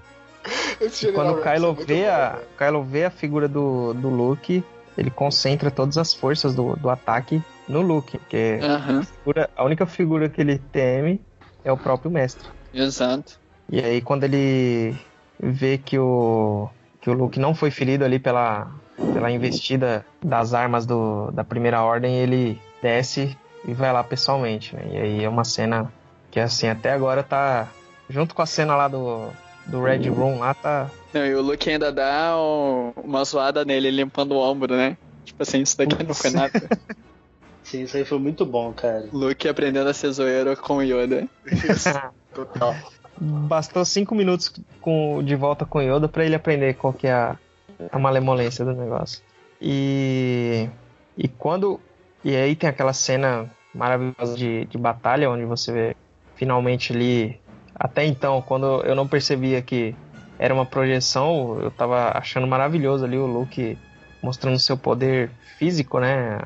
Quando 1.14 1.34
o 1.34 1.40
é 1.40 1.42
Kylo 1.42 1.74
muito 1.74 1.86
vê, 1.86 2.08
a? 2.08 2.40
Kylo 2.58 2.82
vê 2.82 3.04
a 3.04 3.10
figura 3.10 3.46
do, 3.46 3.92
do 3.94 4.08
Luke, 4.08 4.64
ele 4.96 5.10
concentra 5.10 5.70
todas 5.70 5.98
as 5.98 6.14
forças 6.14 6.54
do, 6.54 6.74
do 6.76 6.88
ataque 6.88 7.40
no 7.70 7.80
Luke, 7.80 8.18
porque 8.18 8.58
Aham, 8.62 9.00
a, 9.00 9.02
figura- 9.02 9.50
a 9.56 9.64
única 9.64 9.86
figura 9.86 10.28
que 10.28 10.40
ele 10.40 10.58
teme 10.58 11.20
é 11.64 11.70
o 11.72 11.76
próprio 11.76 12.10
mestre. 12.10 12.48
exato. 12.72 13.38
E 13.70 13.78
aí 13.80 14.00
quando 14.00 14.24
ele 14.24 14.96
vê 15.38 15.78
que 15.78 15.98
o, 15.98 16.68
que 17.00 17.08
o 17.08 17.12
Luke 17.14 17.38
não 17.38 17.54
foi 17.54 17.70
ferido 17.70 18.04
ali 18.04 18.18
pela, 18.18 18.68
pela 19.12 19.30
investida 19.30 20.04
das 20.24 20.52
armas 20.54 20.84
do, 20.84 21.30
da 21.30 21.44
primeira 21.44 21.82
ordem, 21.82 22.16
ele 22.16 22.60
desce 22.82 23.36
e 23.64 23.72
vai 23.72 23.92
lá 23.92 24.02
pessoalmente, 24.02 24.74
né? 24.74 24.82
E 24.92 24.96
aí 24.98 25.24
é 25.24 25.28
uma 25.28 25.44
cena 25.44 25.92
que 26.30 26.40
assim, 26.40 26.68
até 26.68 26.92
agora 26.92 27.22
tá 27.22 27.68
junto 28.08 28.34
com 28.34 28.42
a 28.42 28.46
cena 28.46 28.74
lá 28.74 28.88
do, 28.88 29.28
do 29.66 29.82
Red 29.82 30.08
Room 30.08 30.40
lá, 30.40 30.52
tá 30.54 30.90
Não, 31.14 31.24
e 31.24 31.34
o 31.34 31.42
Luke 31.42 31.70
ainda 31.70 31.92
dá 31.92 32.36
um- 32.36 32.92
uma 33.04 33.22
zoada 33.24 33.64
nele, 33.64 33.90
limpando 33.90 34.32
o 34.32 34.38
ombro, 34.38 34.74
né? 34.76 34.96
Tipo 35.24 35.42
assim, 35.42 35.60
isso 35.62 35.76
daqui 35.76 36.02
não 36.02 36.14
foi 36.14 36.30
nada. 36.30 36.50
Sim, 37.70 37.82
isso 37.82 37.96
aí 37.96 38.04
foi 38.04 38.18
muito 38.18 38.44
bom, 38.44 38.72
cara. 38.72 39.08
Luke 39.12 39.48
aprendendo 39.48 39.88
a 39.88 39.94
ser 39.94 40.10
zoeiro 40.10 40.56
com 40.56 40.78
o 40.78 40.82
Yoda. 40.82 41.28
Isso, 41.46 41.88
total. 42.34 42.74
Bastou 43.16 43.84
cinco 43.84 44.12
minutos 44.12 44.52
com, 44.80 45.22
de 45.22 45.36
volta 45.36 45.64
com 45.64 45.80
Yoda 45.80 46.08
pra 46.08 46.24
ele 46.24 46.34
aprender 46.34 46.74
qual 46.74 46.92
que 46.92 47.06
é 47.06 47.12
a, 47.12 47.36
a 47.92 47.96
malemolência 47.96 48.64
do 48.64 48.72
negócio. 48.72 49.22
E, 49.62 50.68
e 51.16 51.28
quando. 51.28 51.78
E 52.24 52.34
aí 52.34 52.56
tem 52.56 52.68
aquela 52.68 52.92
cena 52.92 53.48
maravilhosa 53.72 54.34
de, 54.36 54.64
de 54.64 54.76
batalha, 54.76 55.30
onde 55.30 55.44
você 55.44 55.72
vê 55.72 55.96
finalmente 56.34 56.92
ali. 56.92 57.40
Até 57.72 58.04
então, 58.04 58.42
quando 58.42 58.82
eu 58.82 58.96
não 58.96 59.06
percebia 59.06 59.62
que 59.62 59.94
era 60.40 60.52
uma 60.52 60.66
projeção, 60.66 61.60
eu 61.62 61.70
tava 61.70 62.18
achando 62.18 62.48
maravilhoso 62.48 63.04
ali 63.04 63.16
o 63.16 63.26
Luke 63.26 63.78
mostrando 64.20 64.58
seu 64.58 64.76
poder 64.76 65.30
físico, 65.56 66.00
né? 66.00 66.40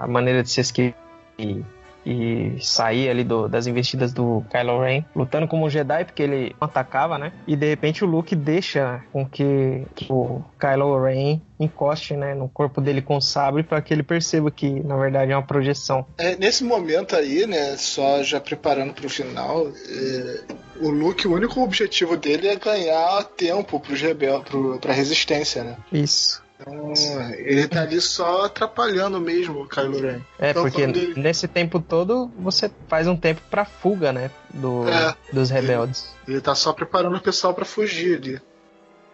A 0.00 0.06
maneira 0.06 0.42
de 0.42 0.50
se 0.50 0.60
esquivar 0.60 0.94
e, 1.38 1.62
e 2.04 2.56
sair 2.60 3.08
ali 3.08 3.22
do- 3.22 3.48
das 3.48 3.66
investidas 3.66 4.12
do 4.12 4.44
Kylo 4.50 4.80
Ren, 4.80 5.04
lutando 5.14 5.46
como 5.46 5.66
um 5.66 5.70
Jedi, 5.70 6.04
porque 6.04 6.22
ele 6.22 6.56
atacava, 6.60 7.16
né? 7.18 7.32
E 7.46 7.54
de 7.54 7.68
repente 7.68 8.02
o 8.04 8.06
Luke 8.08 8.34
deixa 8.34 9.02
com 9.12 9.24
que, 9.28 9.86
que 9.94 10.06
o 10.10 10.42
Kylo 10.58 11.00
Ren 11.04 11.40
encoste 11.60 12.16
né, 12.16 12.34
no 12.34 12.48
corpo 12.48 12.80
dele 12.80 13.00
com 13.02 13.16
o 13.16 13.20
sabre 13.20 13.62
para 13.62 13.80
que 13.80 13.94
ele 13.94 14.02
perceba 14.02 14.50
que 14.50 14.68
na 14.80 14.96
verdade 14.96 15.30
é 15.30 15.36
uma 15.36 15.46
projeção. 15.46 16.04
É, 16.18 16.34
nesse 16.36 16.64
momento 16.64 17.14
aí, 17.14 17.46
né, 17.46 17.76
só 17.76 18.22
já 18.24 18.40
preparando 18.40 18.92
pro 18.92 19.08
final, 19.08 19.68
é, 19.68 20.40
o 20.80 20.90
Luke, 20.90 21.28
o 21.28 21.34
único 21.34 21.60
objetivo 21.62 22.16
dele 22.16 22.48
é 22.48 22.56
ganhar 22.56 23.22
tempo 23.36 23.78
pro, 23.78 24.78
pra 24.80 24.92
resistência, 24.92 25.62
né? 25.62 25.76
Isso. 25.92 26.41
Então, 26.66 27.32
ele 27.38 27.66
tá 27.68 27.82
ali 27.82 28.00
só 28.00 28.44
atrapalhando 28.46 29.20
mesmo 29.20 29.62
o 29.62 29.68
Kylo 29.68 30.00
Ren. 30.00 30.20
É, 30.38 30.50
Então, 30.50 30.62
porque 30.62 30.82
ele- 30.82 31.14
nesse 31.20 31.46
tempo 31.48 31.80
todo 31.80 32.30
você 32.38 32.70
faz 32.88 33.06
um 33.06 33.16
tempo 33.16 33.40
pra 33.50 33.64
fuga, 33.64 34.12
né? 34.12 34.30
Do, 34.52 34.88
É. 34.88 35.14
dos 35.32 35.50
rebeldes. 35.50 36.14
Ele 36.26 36.40
tá 36.40 36.54
só 36.54 36.72
preparando 36.72 37.16
o 37.16 37.20
pessoal 37.20 37.54
pra 37.54 37.64
fugir 37.64 38.16
ali. 38.18 38.40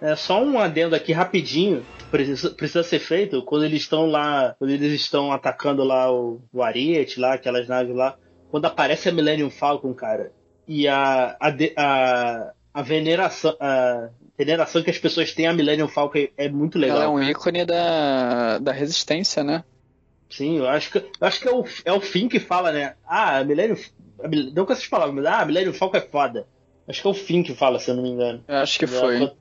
É 0.00 0.14
só 0.14 0.42
um 0.42 0.58
adendo 0.60 0.94
aqui 0.94 1.12
rapidinho, 1.12 1.84
precisa, 2.10 2.50
precisa 2.50 2.82
ser 2.84 3.00
feito 3.00 3.42
quando 3.42 3.64
eles 3.64 3.82
estão 3.82 4.06
lá, 4.06 4.54
quando 4.58 4.70
eles 4.70 4.92
estão 4.92 5.32
atacando 5.32 5.82
lá 5.82 6.12
o, 6.12 6.40
o 6.52 6.62
Ariete, 6.62 7.18
lá, 7.18 7.34
aquelas 7.34 7.66
naves 7.66 7.96
lá, 7.96 8.14
quando 8.50 8.66
aparece 8.66 9.08
a 9.08 9.12
Millennium 9.12 9.50
Falcon, 9.50 9.92
cara, 9.92 10.30
e 10.68 10.86
a, 10.86 11.36
a, 11.40 11.48
a, 11.76 12.52
a 12.72 12.82
veneração, 12.82 13.56
a 13.60 14.08
veneração 14.36 14.82
que 14.82 14.90
as 14.90 14.98
pessoas 14.98 15.32
têm 15.32 15.46
a 15.46 15.52
Millennium 15.52 15.88
Falcon 15.88 16.26
é, 16.36 16.48
muito 16.48 16.78
legal. 16.78 16.96
Ela 16.98 17.06
é 17.06 17.08
um 17.08 17.22
ícone 17.22 17.64
da, 17.64 18.58
da 18.58 18.72
resistência, 18.72 19.42
né? 19.42 19.64
Sim, 20.30 20.58
eu 20.58 20.68
acho 20.68 20.90
que, 20.92 20.98
eu 20.98 21.26
acho 21.26 21.40
que 21.40 21.48
é, 21.48 21.52
o, 21.52 21.64
é 21.86 21.92
o 21.92 22.00
fim 22.00 22.28
que 22.28 22.38
fala, 22.38 22.70
né? 22.70 22.94
Ah, 23.06 23.38
a 23.38 23.44
Millennium. 23.44 23.76
a 24.22 24.28
Não 24.54 24.66
com 24.66 24.72
essas 24.72 24.86
palavras, 24.86 25.14
mas 25.14 25.24
ah, 25.26 25.40
a 25.40 25.44
Millennium 25.46 25.72
Falcon 25.72 25.96
é 25.96 26.00
foda. 26.02 26.46
Acho 26.86 27.00
que 27.02 27.06
é 27.06 27.10
o 27.10 27.14
fim 27.14 27.42
que 27.42 27.54
fala, 27.54 27.78
se 27.78 27.90
eu 27.90 27.94
não 27.96 28.02
me 28.02 28.10
engano. 28.10 28.42
Eu 28.46 28.56
acho 28.56 28.78
que 28.78 28.86
foi. 28.86 29.16
ela- 29.16 29.34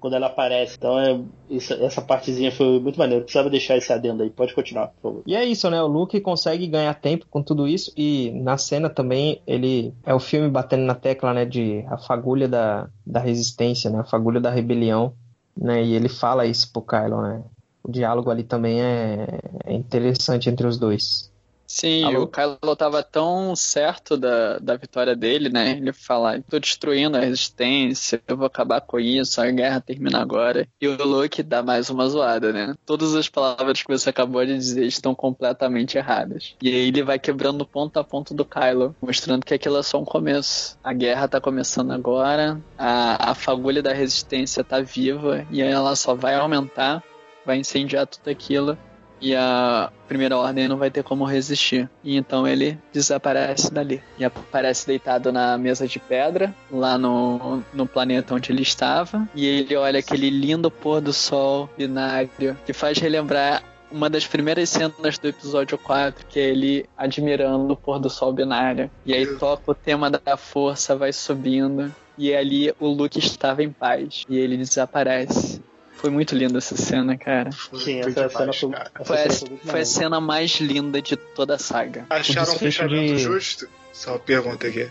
Quando 0.00 0.14
ela 0.14 0.26
aparece. 0.26 0.76
Então 0.76 0.98
é, 0.98 1.20
isso- 1.48 1.74
essa 1.74 2.00
partezinha 2.02 2.50
foi 2.50 2.80
muito 2.80 2.98
maneiro. 2.98 3.22
Precisava 3.24 3.50
deixar 3.50 3.76
esse 3.76 3.92
adendo 3.92 4.22
aí. 4.22 4.30
Pode 4.30 4.54
continuar, 4.54 4.88
por 4.88 5.00
favor. 5.02 5.22
E 5.26 5.36
é 5.36 5.44
isso, 5.44 5.68
né? 5.70 5.80
O 5.82 5.86
Luke 5.86 6.20
consegue 6.20 6.66
ganhar 6.66 6.94
tempo 6.94 7.26
com 7.30 7.42
tudo 7.42 7.68
isso 7.68 7.92
e 7.96 8.30
na 8.42 8.56
cena 8.56 8.88
também 8.90 9.40
ele 9.46 9.92
é 10.04 10.14
o 10.14 10.18
filme 10.20 10.48
batendo 10.48 10.84
na 10.84 10.94
tecla, 10.94 11.32
né, 11.34 11.44
de 11.44 11.84
a 11.88 11.98
fagulha 11.98 12.48
da, 12.48 12.88
da 13.06 13.20
resistência, 13.20 13.90
né, 13.90 14.00
a 14.00 14.04
fagulha 14.04 14.40
da 14.40 14.50
rebelião, 14.50 15.12
né? 15.56 15.82
E 15.84 15.94
ele 15.94 16.08
fala 16.08 16.46
isso 16.46 16.72
pro 16.72 16.82
Kylo, 16.82 17.22
né? 17.22 17.42
O 17.82 17.90
diálogo 17.90 18.30
ali 18.30 18.44
também 18.44 18.80
é, 18.80 19.26
é 19.64 19.72
interessante 19.74 20.48
entre 20.50 20.66
os 20.66 20.78
dois. 20.78 21.29
Sim, 21.70 22.02
Alô? 22.02 22.24
o 22.24 22.26
Kylo 22.26 22.74
tava 22.76 23.00
tão 23.00 23.54
certo 23.54 24.16
da, 24.16 24.58
da 24.58 24.74
vitória 24.74 25.14
dele, 25.14 25.48
né? 25.48 25.70
Ele 25.70 25.92
fala, 25.92 26.42
tô 26.50 26.58
destruindo 26.58 27.16
a 27.16 27.20
resistência, 27.20 28.20
eu 28.26 28.36
vou 28.36 28.46
acabar 28.48 28.80
com 28.80 28.98
isso, 28.98 29.40
a 29.40 29.48
guerra 29.52 29.80
termina 29.80 30.20
agora. 30.20 30.66
E 30.80 30.88
o 30.88 30.96
Luke 31.06 31.44
dá 31.44 31.62
mais 31.62 31.88
uma 31.88 32.08
zoada, 32.08 32.52
né? 32.52 32.74
Todas 32.84 33.14
as 33.14 33.28
palavras 33.28 33.82
que 33.82 33.88
você 33.88 34.10
acabou 34.10 34.44
de 34.44 34.56
dizer 34.56 34.84
estão 34.84 35.14
completamente 35.14 35.96
erradas. 35.96 36.56
E 36.60 36.68
aí 36.68 36.88
ele 36.88 37.04
vai 37.04 37.20
quebrando 37.20 37.64
ponto 37.64 38.00
a 38.00 38.04
ponto 38.04 38.34
do 38.34 38.44
Kylo, 38.44 38.96
mostrando 39.00 39.46
que 39.46 39.54
aquilo 39.54 39.78
é 39.78 39.82
só 39.84 40.00
um 40.00 40.04
começo. 40.04 40.76
A 40.82 40.92
guerra 40.92 41.28
tá 41.28 41.40
começando 41.40 41.92
agora, 41.92 42.60
a, 42.76 43.30
a 43.30 43.34
fagulha 43.36 43.80
da 43.80 43.92
resistência 43.92 44.64
tá 44.64 44.80
viva 44.80 45.46
e 45.52 45.62
ela 45.62 45.94
só 45.94 46.16
vai 46.16 46.34
aumentar, 46.34 47.00
vai 47.46 47.58
incendiar 47.58 48.08
tudo 48.08 48.28
aquilo 48.28 48.76
e 49.20 49.34
a 49.34 49.90
primeira 50.08 50.36
ordem 50.36 50.66
não 50.66 50.76
vai 50.76 50.90
ter 50.90 51.02
como 51.02 51.24
resistir. 51.24 51.88
E 52.02 52.16
então 52.16 52.46
ele 52.46 52.78
desaparece 52.92 53.72
dali. 53.72 54.02
E 54.18 54.24
aparece 54.24 54.86
deitado 54.86 55.32
na 55.32 55.56
mesa 55.58 55.86
de 55.86 55.98
pedra, 55.98 56.54
lá 56.70 56.96
no, 56.96 57.62
no 57.72 57.86
planeta 57.86 58.34
onde 58.34 58.50
ele 58.50 58.62
estava. 58.62 59.28
E 59.34 59.46
ele 59.46 59.76
olha 59.76 60.00
aquele 60.00 60.30
lindo 60.30 60.70
pôr 60.70 61.00
do 61.00 61.12
sol 61.12 61.68
binário 61.76 62.56
que 62.64 62.72
faz 62.72 62.98
relembrar 62.98 63.62
uma 63.90 64.08
das 64.08 64.26
primeiras 64.26 64.68
cenas 64.68 65.18
do 65.18 65.28
episódio 65.28 65.76
4, 65.76 66.26
que 66.26 66.38
é 66.38 66.48
ele 66.48 66.86
admirando 66.96 67.72
o 67.72 67.76
pôr 67.76 67.98
do 67.98 68.08
sol 68.08 68.32
binário. 68.32 68.90
E 69.04 69.12
aí 69.12 69.26
toca 69.36 69.72
o 69.72 69.74
tema 69.74 70.10
da 70.10 70.36
força, 70.36 70.96
vai 70.96 71.12
subindo. 71.12 71.92
E 72.16 72.34
ali 72.34 72.72
o 72.78 72.86
Luke 72.86 73.18
estava 73.18 73.62
em 73.62 73.70
paz. 73.70 74.24
E 74.28 74.38
ele 74.38 74.56
desaparece. 74.56 75.60
Foi 76.00 76.08
muito 76.10 76.34
linda 76.34 76.58
essa 76.58 76.76
cena, 76.76 77.16
cara. 77.16 77.50
Sim, 77.52 77.58
Foi 77.74 77.98
essa 78.00 78.10
demais, 78.10 78.32
cena 78.32 78.52
foi, 78.52 78.70
cara. 78.70 78.90
essa 78.94 79.04
Foi 79.04 79.16
a, 79.16 79.20
cena 79.30 79.32
foi 79.34 79.48
muito 79.48 79.60
foi 79.62 79.70
a 79.70 79.72
maneira. 79.72 79.84
cena 79.86 80.20
mais 80.20 80.50
linda 80.60 81.02
de 81.02 81.16
toda 81.16 81.54
a 81.54 81.58
saga. 81.58 82.06
Acharam 82.08 82.42
um 82.42 82.52
desfecho 82.52 82.78
fechamento 82.82 83.14
de- 83.14 83.18
justo? 83.18 83.68
Só 83.92 84.12
uma 84.12 84.18
pergunta 84.18 84.66
aqui. 84.66 84.88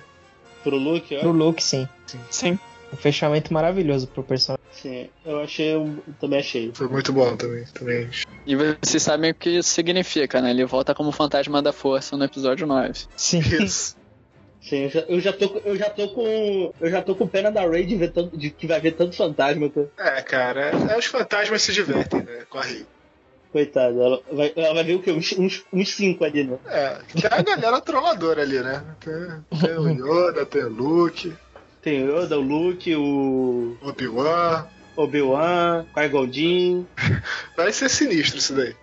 Pro 0.64 0.78
Luke, 0.78 1.18
Pro 1.18 1.30
ó. 1.30 1.32
Luke, 1.32 1.64
sim. 1.64 1.88
Sim. 2.30 2.60
Um 2.94 2.98
fechamento 2.98 3.54
maravilhoso 3.54 4.08
pro 4.08 4.24
personagem. 4.24 4.64
Sim, 4.72 5.10
eu 5.26 5.42
achei. 5.42 5.76
um- 5.78 5.98
Também 6.20 6.40
achei. 6.40 6.72
Foi 6.74 6.88
muito 6.88 7.12
bom 7.12 7.36
também. 7.36 7.64
também. 7.74 8.10
E 8.46 8.56
vocês 8.56 9.02
sabem 9.04 9.32
o 9.32 9.36
que 9.36 9.50
isso 9.58 9.70
significa, 9.70 10.42
né? 10.42 10.52
Ele 10.52 10.66
volta 10.66 10.94
como 10.96 11.12
fantasma 11.12 11.62
da 11.62 11.74
força 11.74 12.16
no 12.18 12.24
episódio 12.24 12.66
9. 12.68 12.94
Sim. 13.16 13.40
Isso. 13.40 13.96
Sim, 14.62 14.84
eu 14.84 14.90
já, 14.90 15.00
eu 15.08 15.20
já 15.22 15.32
tô, 15.34 15.50
com- 15.50 15.62
eu 15.64 15.76
já 15.78 15.90
tô 15.90 16.10
com. 16.10 16.74
Eu 16.82 16.90
já 16.92 17.02
tô 17.02 17.16
com 17.16 17.28
pena 17.28 17.50
da 17.52 17.66
Ray 17.66 17.86
de, 17.86 17.96
ver 17.96 18.12
tanto, 18.12 18.38
de 18.38 18.50
que 18.50 18.68
vai 18.68 18.80
ver 18.82 18.92
tanto 18.92 19.16
fantasma. 19.16 19.70
Tô... 19.70 19.88
É, 19.98 20.22
cara, 20.22 20.72
é, 20.92 20.98
os 20.98 21.06
fantasmas 21.06 21.62
se 21.62 21.72
divertem, 21.72 22.22
né? 22.24 22.44
Com 22.50 22.60
a. 22.60 22.66
Coitada, 23.52 24.00
ela 24.00 24.22
vai, 24.32 24.54
ela 24.56 24.74
vai 24.76 24.84
ver 24.84 24.94
o 24.96 25.02
quê? 25.02 25.12
Uns, 25.12 25.32
uns, 25.32 25.64
uns 25.74 25.96
cinco 25.96 26.24
ali, 26.24 26.44
né? 26.44 26.58
É, 26.68 26.98
que 27.08 27.26
é 27.26 27.34
a 27.34 27.42
galera 27.42 27.82
trolladora 27.82 28.44
ali, 28.44 28.60
né? 28.60 28.84
Tem, 29.00 29.60
tem 29.60 29.76
o 29.78 29.90
Yoda, 29.90 30.46
tem 30.46 30.64
o 30.66 30.70
Luke, 30.70 31.34
Tem 31.82 32.04
o 32.08 32.16
Yoda, 32.22 32.38
o 32.38 32.42
Luke, 32.42 32.96
o 32.96 33.76
Obi-Wan. 33.82 34.68
Obi-Wan, 34.96 35.86
Qui-Gon. 35.96 36.86
Vai 37.58 37.72
ser 37.74 37.90
sinistro 37.90 38.38
isso 38.38 38.54
daí. 38.54 38.76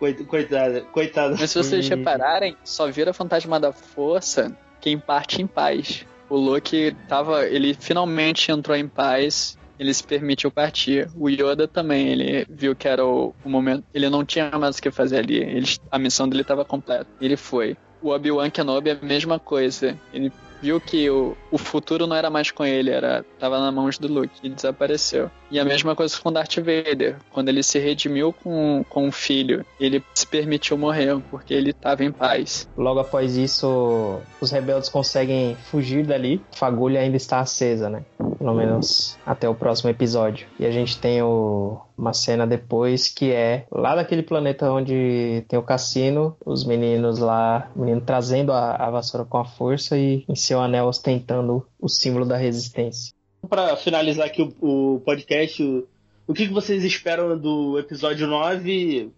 Coit- 0.00 0.24
Coitada, 0.24 0.80
coitada. 0.80 1.36
Mas 1.38 1.50
se 1.52 1.58
vocês 1.62 1.86
E- 1.86 1.88
repararem, 1.90 2.56
só 2.64 2.90
vira 2.90 3.12
Fantasma 3.12 3.60
da 3.60 3.70
Força 3.72 4.50
quem 4.82 4.98
parte 4.98 5.40
em 5.40 5.46
paz. 5.46 6.04
O 6.28 6.36
Luke 6.36 6.94
tava. 7.08 7.46
Ele 7.46 7.72
finalmente 7.72 8.50
entrou 8.50 8.76
em 8.76 8.86
paz. 8.86 9.56
Ele 9.78 9.94
se 9.94 10.04
permitiu 10.04 10.50
partir. 10.50 11.08
O 11.16 11.28
Yoda 11.28 11.66
também, 11.66 12.08
ele 12.08 12.46
viu 12.50 12.76
que 12.76 12.86
era 12.86 13.04
o, 13.04 13.34
o 13.44 13.48
momento. 13.48 13.84
Ele 13.94 14.10
não 14.10 14.24
tinha 14.24 14.50
mais 14.58 14.76
o 14.76 14.82
que 14.82 14.90
fazer 14.90 15.18
ali. 15.18 15.36
Ele, 15.36 15.66
a 15.90 15.98
missão 15.98 16.28
dele 16.28 16.42
estava 16.42 16.64
completa. 16.64 17.06
Ele 17.20 17.36
foi. 17.36 17.76
O 18.02 18.10
Obi-Wan 18.10 18.50
Kenobi 18.50 18.90
é 18.90 18.98
a 19.00 19.04
mesma 19.04 19.38
coisa. 19.38 19.98
Ele 20.12 20.30
viu 20.60 20.80
que 20.80 21.10
o, 21.10 21.36
o 21.50 21.58
futuro 21.58 22.06
não 22.06 22.14
era 22.14 22.30
mais 22.30 22.50
com 22.50 22.64
ele, 22.64 22.90
era 22.90 23.24
tava 23.38 23.58
na 23.58 23.72
mãos 23.72 23.98
do 23.98 24.06
Luke 24.06 24.34
e 24.42 24.48
desapareceu. 24.48 25.30
E 25.52 25.60
a 25.60 25.64
mesma 25.66 25.94
coisa 25.94 26.18
com 26.18 26.32
Darth 26.32 26.56
Vader. 26.56 27.18
Quando 27.30 27.50
ele 27.50 27.62
se 27.62 27.78
redimiu 27.78 28.32
com, 28.32 28.82
com 28.88 29.06
o 29.08 29.12
filho, 29.12 29.64
ele 29.78 30.02
se 30.14 30.26
permitiu 30.26 30.78
morrer 30.78 31.20
porque 31.30 31.52
ele 31.52 31.70
estava 31.70 32.02
em 32.02 32.10
paz. 32.10 32.66
Logo 32.74 32.98
após 33.00 33.36
isso, 33.36 34.18
os 34.40 34.50
rebeldes 34.50 34.88
conseguem 34.88 35.54
fugir 35.70 36.06
dali. 36.06 36.40
A 36.54 36.56
fagulha 36.56 37.00
ainda 37.00 37.18
está 37.18 37.38
acesa, 37.40 37.90
né? 37.90 38.02
Pelo 38.38 38.54
menos 38.54 39.18
até 39.26 39.46
o 39.46 39.54
próximo 39.54 39.90
episódio. 39.90 40.46
E 40.58 40.64
a 40.64 40.70
gente 40.70 40.98
tem 40.98 41.22
o- 41.22 41.78
uma 41.98 42.14
cena 42.14 42.46
depois 42.46 43.08
que 43.08 43.30
é 43.30 43.66
lá 43.70 43.94
daquele 43.94 44.22
planeta 44.22 44.72
onde 44.72 45.44
tem 45.48 45.58
o 45.58 45.62
cassino, 45.62 46.34
os 46.44 46.64
meninos 46.64 47.18
lá, 47.18 47.70
o 47.76 47.80
menino 47.80 48.00
trazendo 48.00 48.52
a, 48.52 48.74
a 48.74 48.90
vassoura 48.90 49.26
com 49.26 49.36
a 49.36 49.44
força 49.44 49.98
e 49.98 50.24
em 50.26 50.34
seu 50.34 50.60
anel 50.62 50.86
ostentando 50.86 51.64
o 51.78 51.88
símbolo 51.88 52.24
da 52.24 52.36
resistência. 52.38 53.12
Pra 53.48 53.76
finalizar 53.76 54.26
aqui 54.26 54.40
o, 54.60 54.94
o 54.96 55.00
podcast, 55.00 55.62
o, 55.62 55.86
o 56.26 56.32
que, 56.34 56.46
que 56.46 56.52
vocês 56.52 56.84
esperam 56.84 57.36
do 57.36 57.78
episódio 57.78 58.26
9 58.26 58.70
e 58.70 58.86
de- 59.04 59.10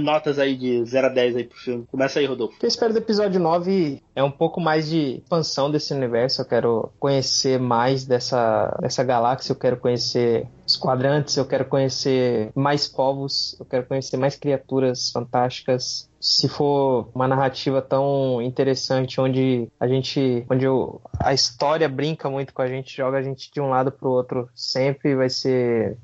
notas 0.00 0.38
aí 0.38 0.56
de 0.56 0.84
0 0.84 1.06
a 1.06 1.10
10 1.10 1.36
aí 1.36 1.44
pro 1.44 1.58
filme? 1.58 1.86
Começa 1.90 2.18
aí, 2.18 2.26
Rodolfo. 2.26 2.56
Eu 2.60 2.68
espero 2.68 2.92
do 2.92 2.98
episódio 2.98 3.40
9 3.40 4.02
é 4.14 4.22
um 4.22 4.30
pouco 4.30 4.60
mais 4.60 4.88
de 4.88 5.18
expansão 5.18 5.70
desse 5.70 5.92
universo. 5.94 6.40
Eu 6.42 6.46
quero 6.46 6.90
conhecer 6.98 7.58
mais 7.60 8.04
dessa, 8.04 8.76
dessa 8.80 9.04
galáxia, 9.04 9.52
eu 9.52 9.56
quero 9.56 9.76
conhecer 9.76 10.46
os 10.66 10.76
quadrantes, 10.76 11.36
eu 11.36 11.44
quero 11.46 11.64
conhecer 11.66 12.50
mais 12.54 12.88
povos, 12.88 13.56
eu 13.60 13.66
quero 13.66 13.86
conhecer 13.86 14.16
mais 14.16 14.34
criaturas 14.36 15.10
fantásticas. 15.10 16.08
Se 16.20 16.48
for 16.48 17.08
uma 17.14 17.28
narrativa 17.28 17.80
tão 17.80 18.42
interessante 18.42 19.20
onde 19.20 19.68
a 19.78 19.86
gente, 19.86 20.44
onde 20.50 20.66
o- 20.66 21.00
a 21.20 21.32
história 21.32 21.88
brinca 21.88 22.28
muito 22.28 22.52
com 22.52 22.62
a 22.62 22.66
gente, 22.66 22.96
joga 22.96 23.18
a 23.18 23.22
gente 23.22 23.50
de 23.52 23.60
um 23.60 23.68
lado 23.68 23.92
pro 23.92 24.10
outro, 24.10 24.48
sempre 24.54 25.14
vai 25.14 25.28
ser 25.30 25.96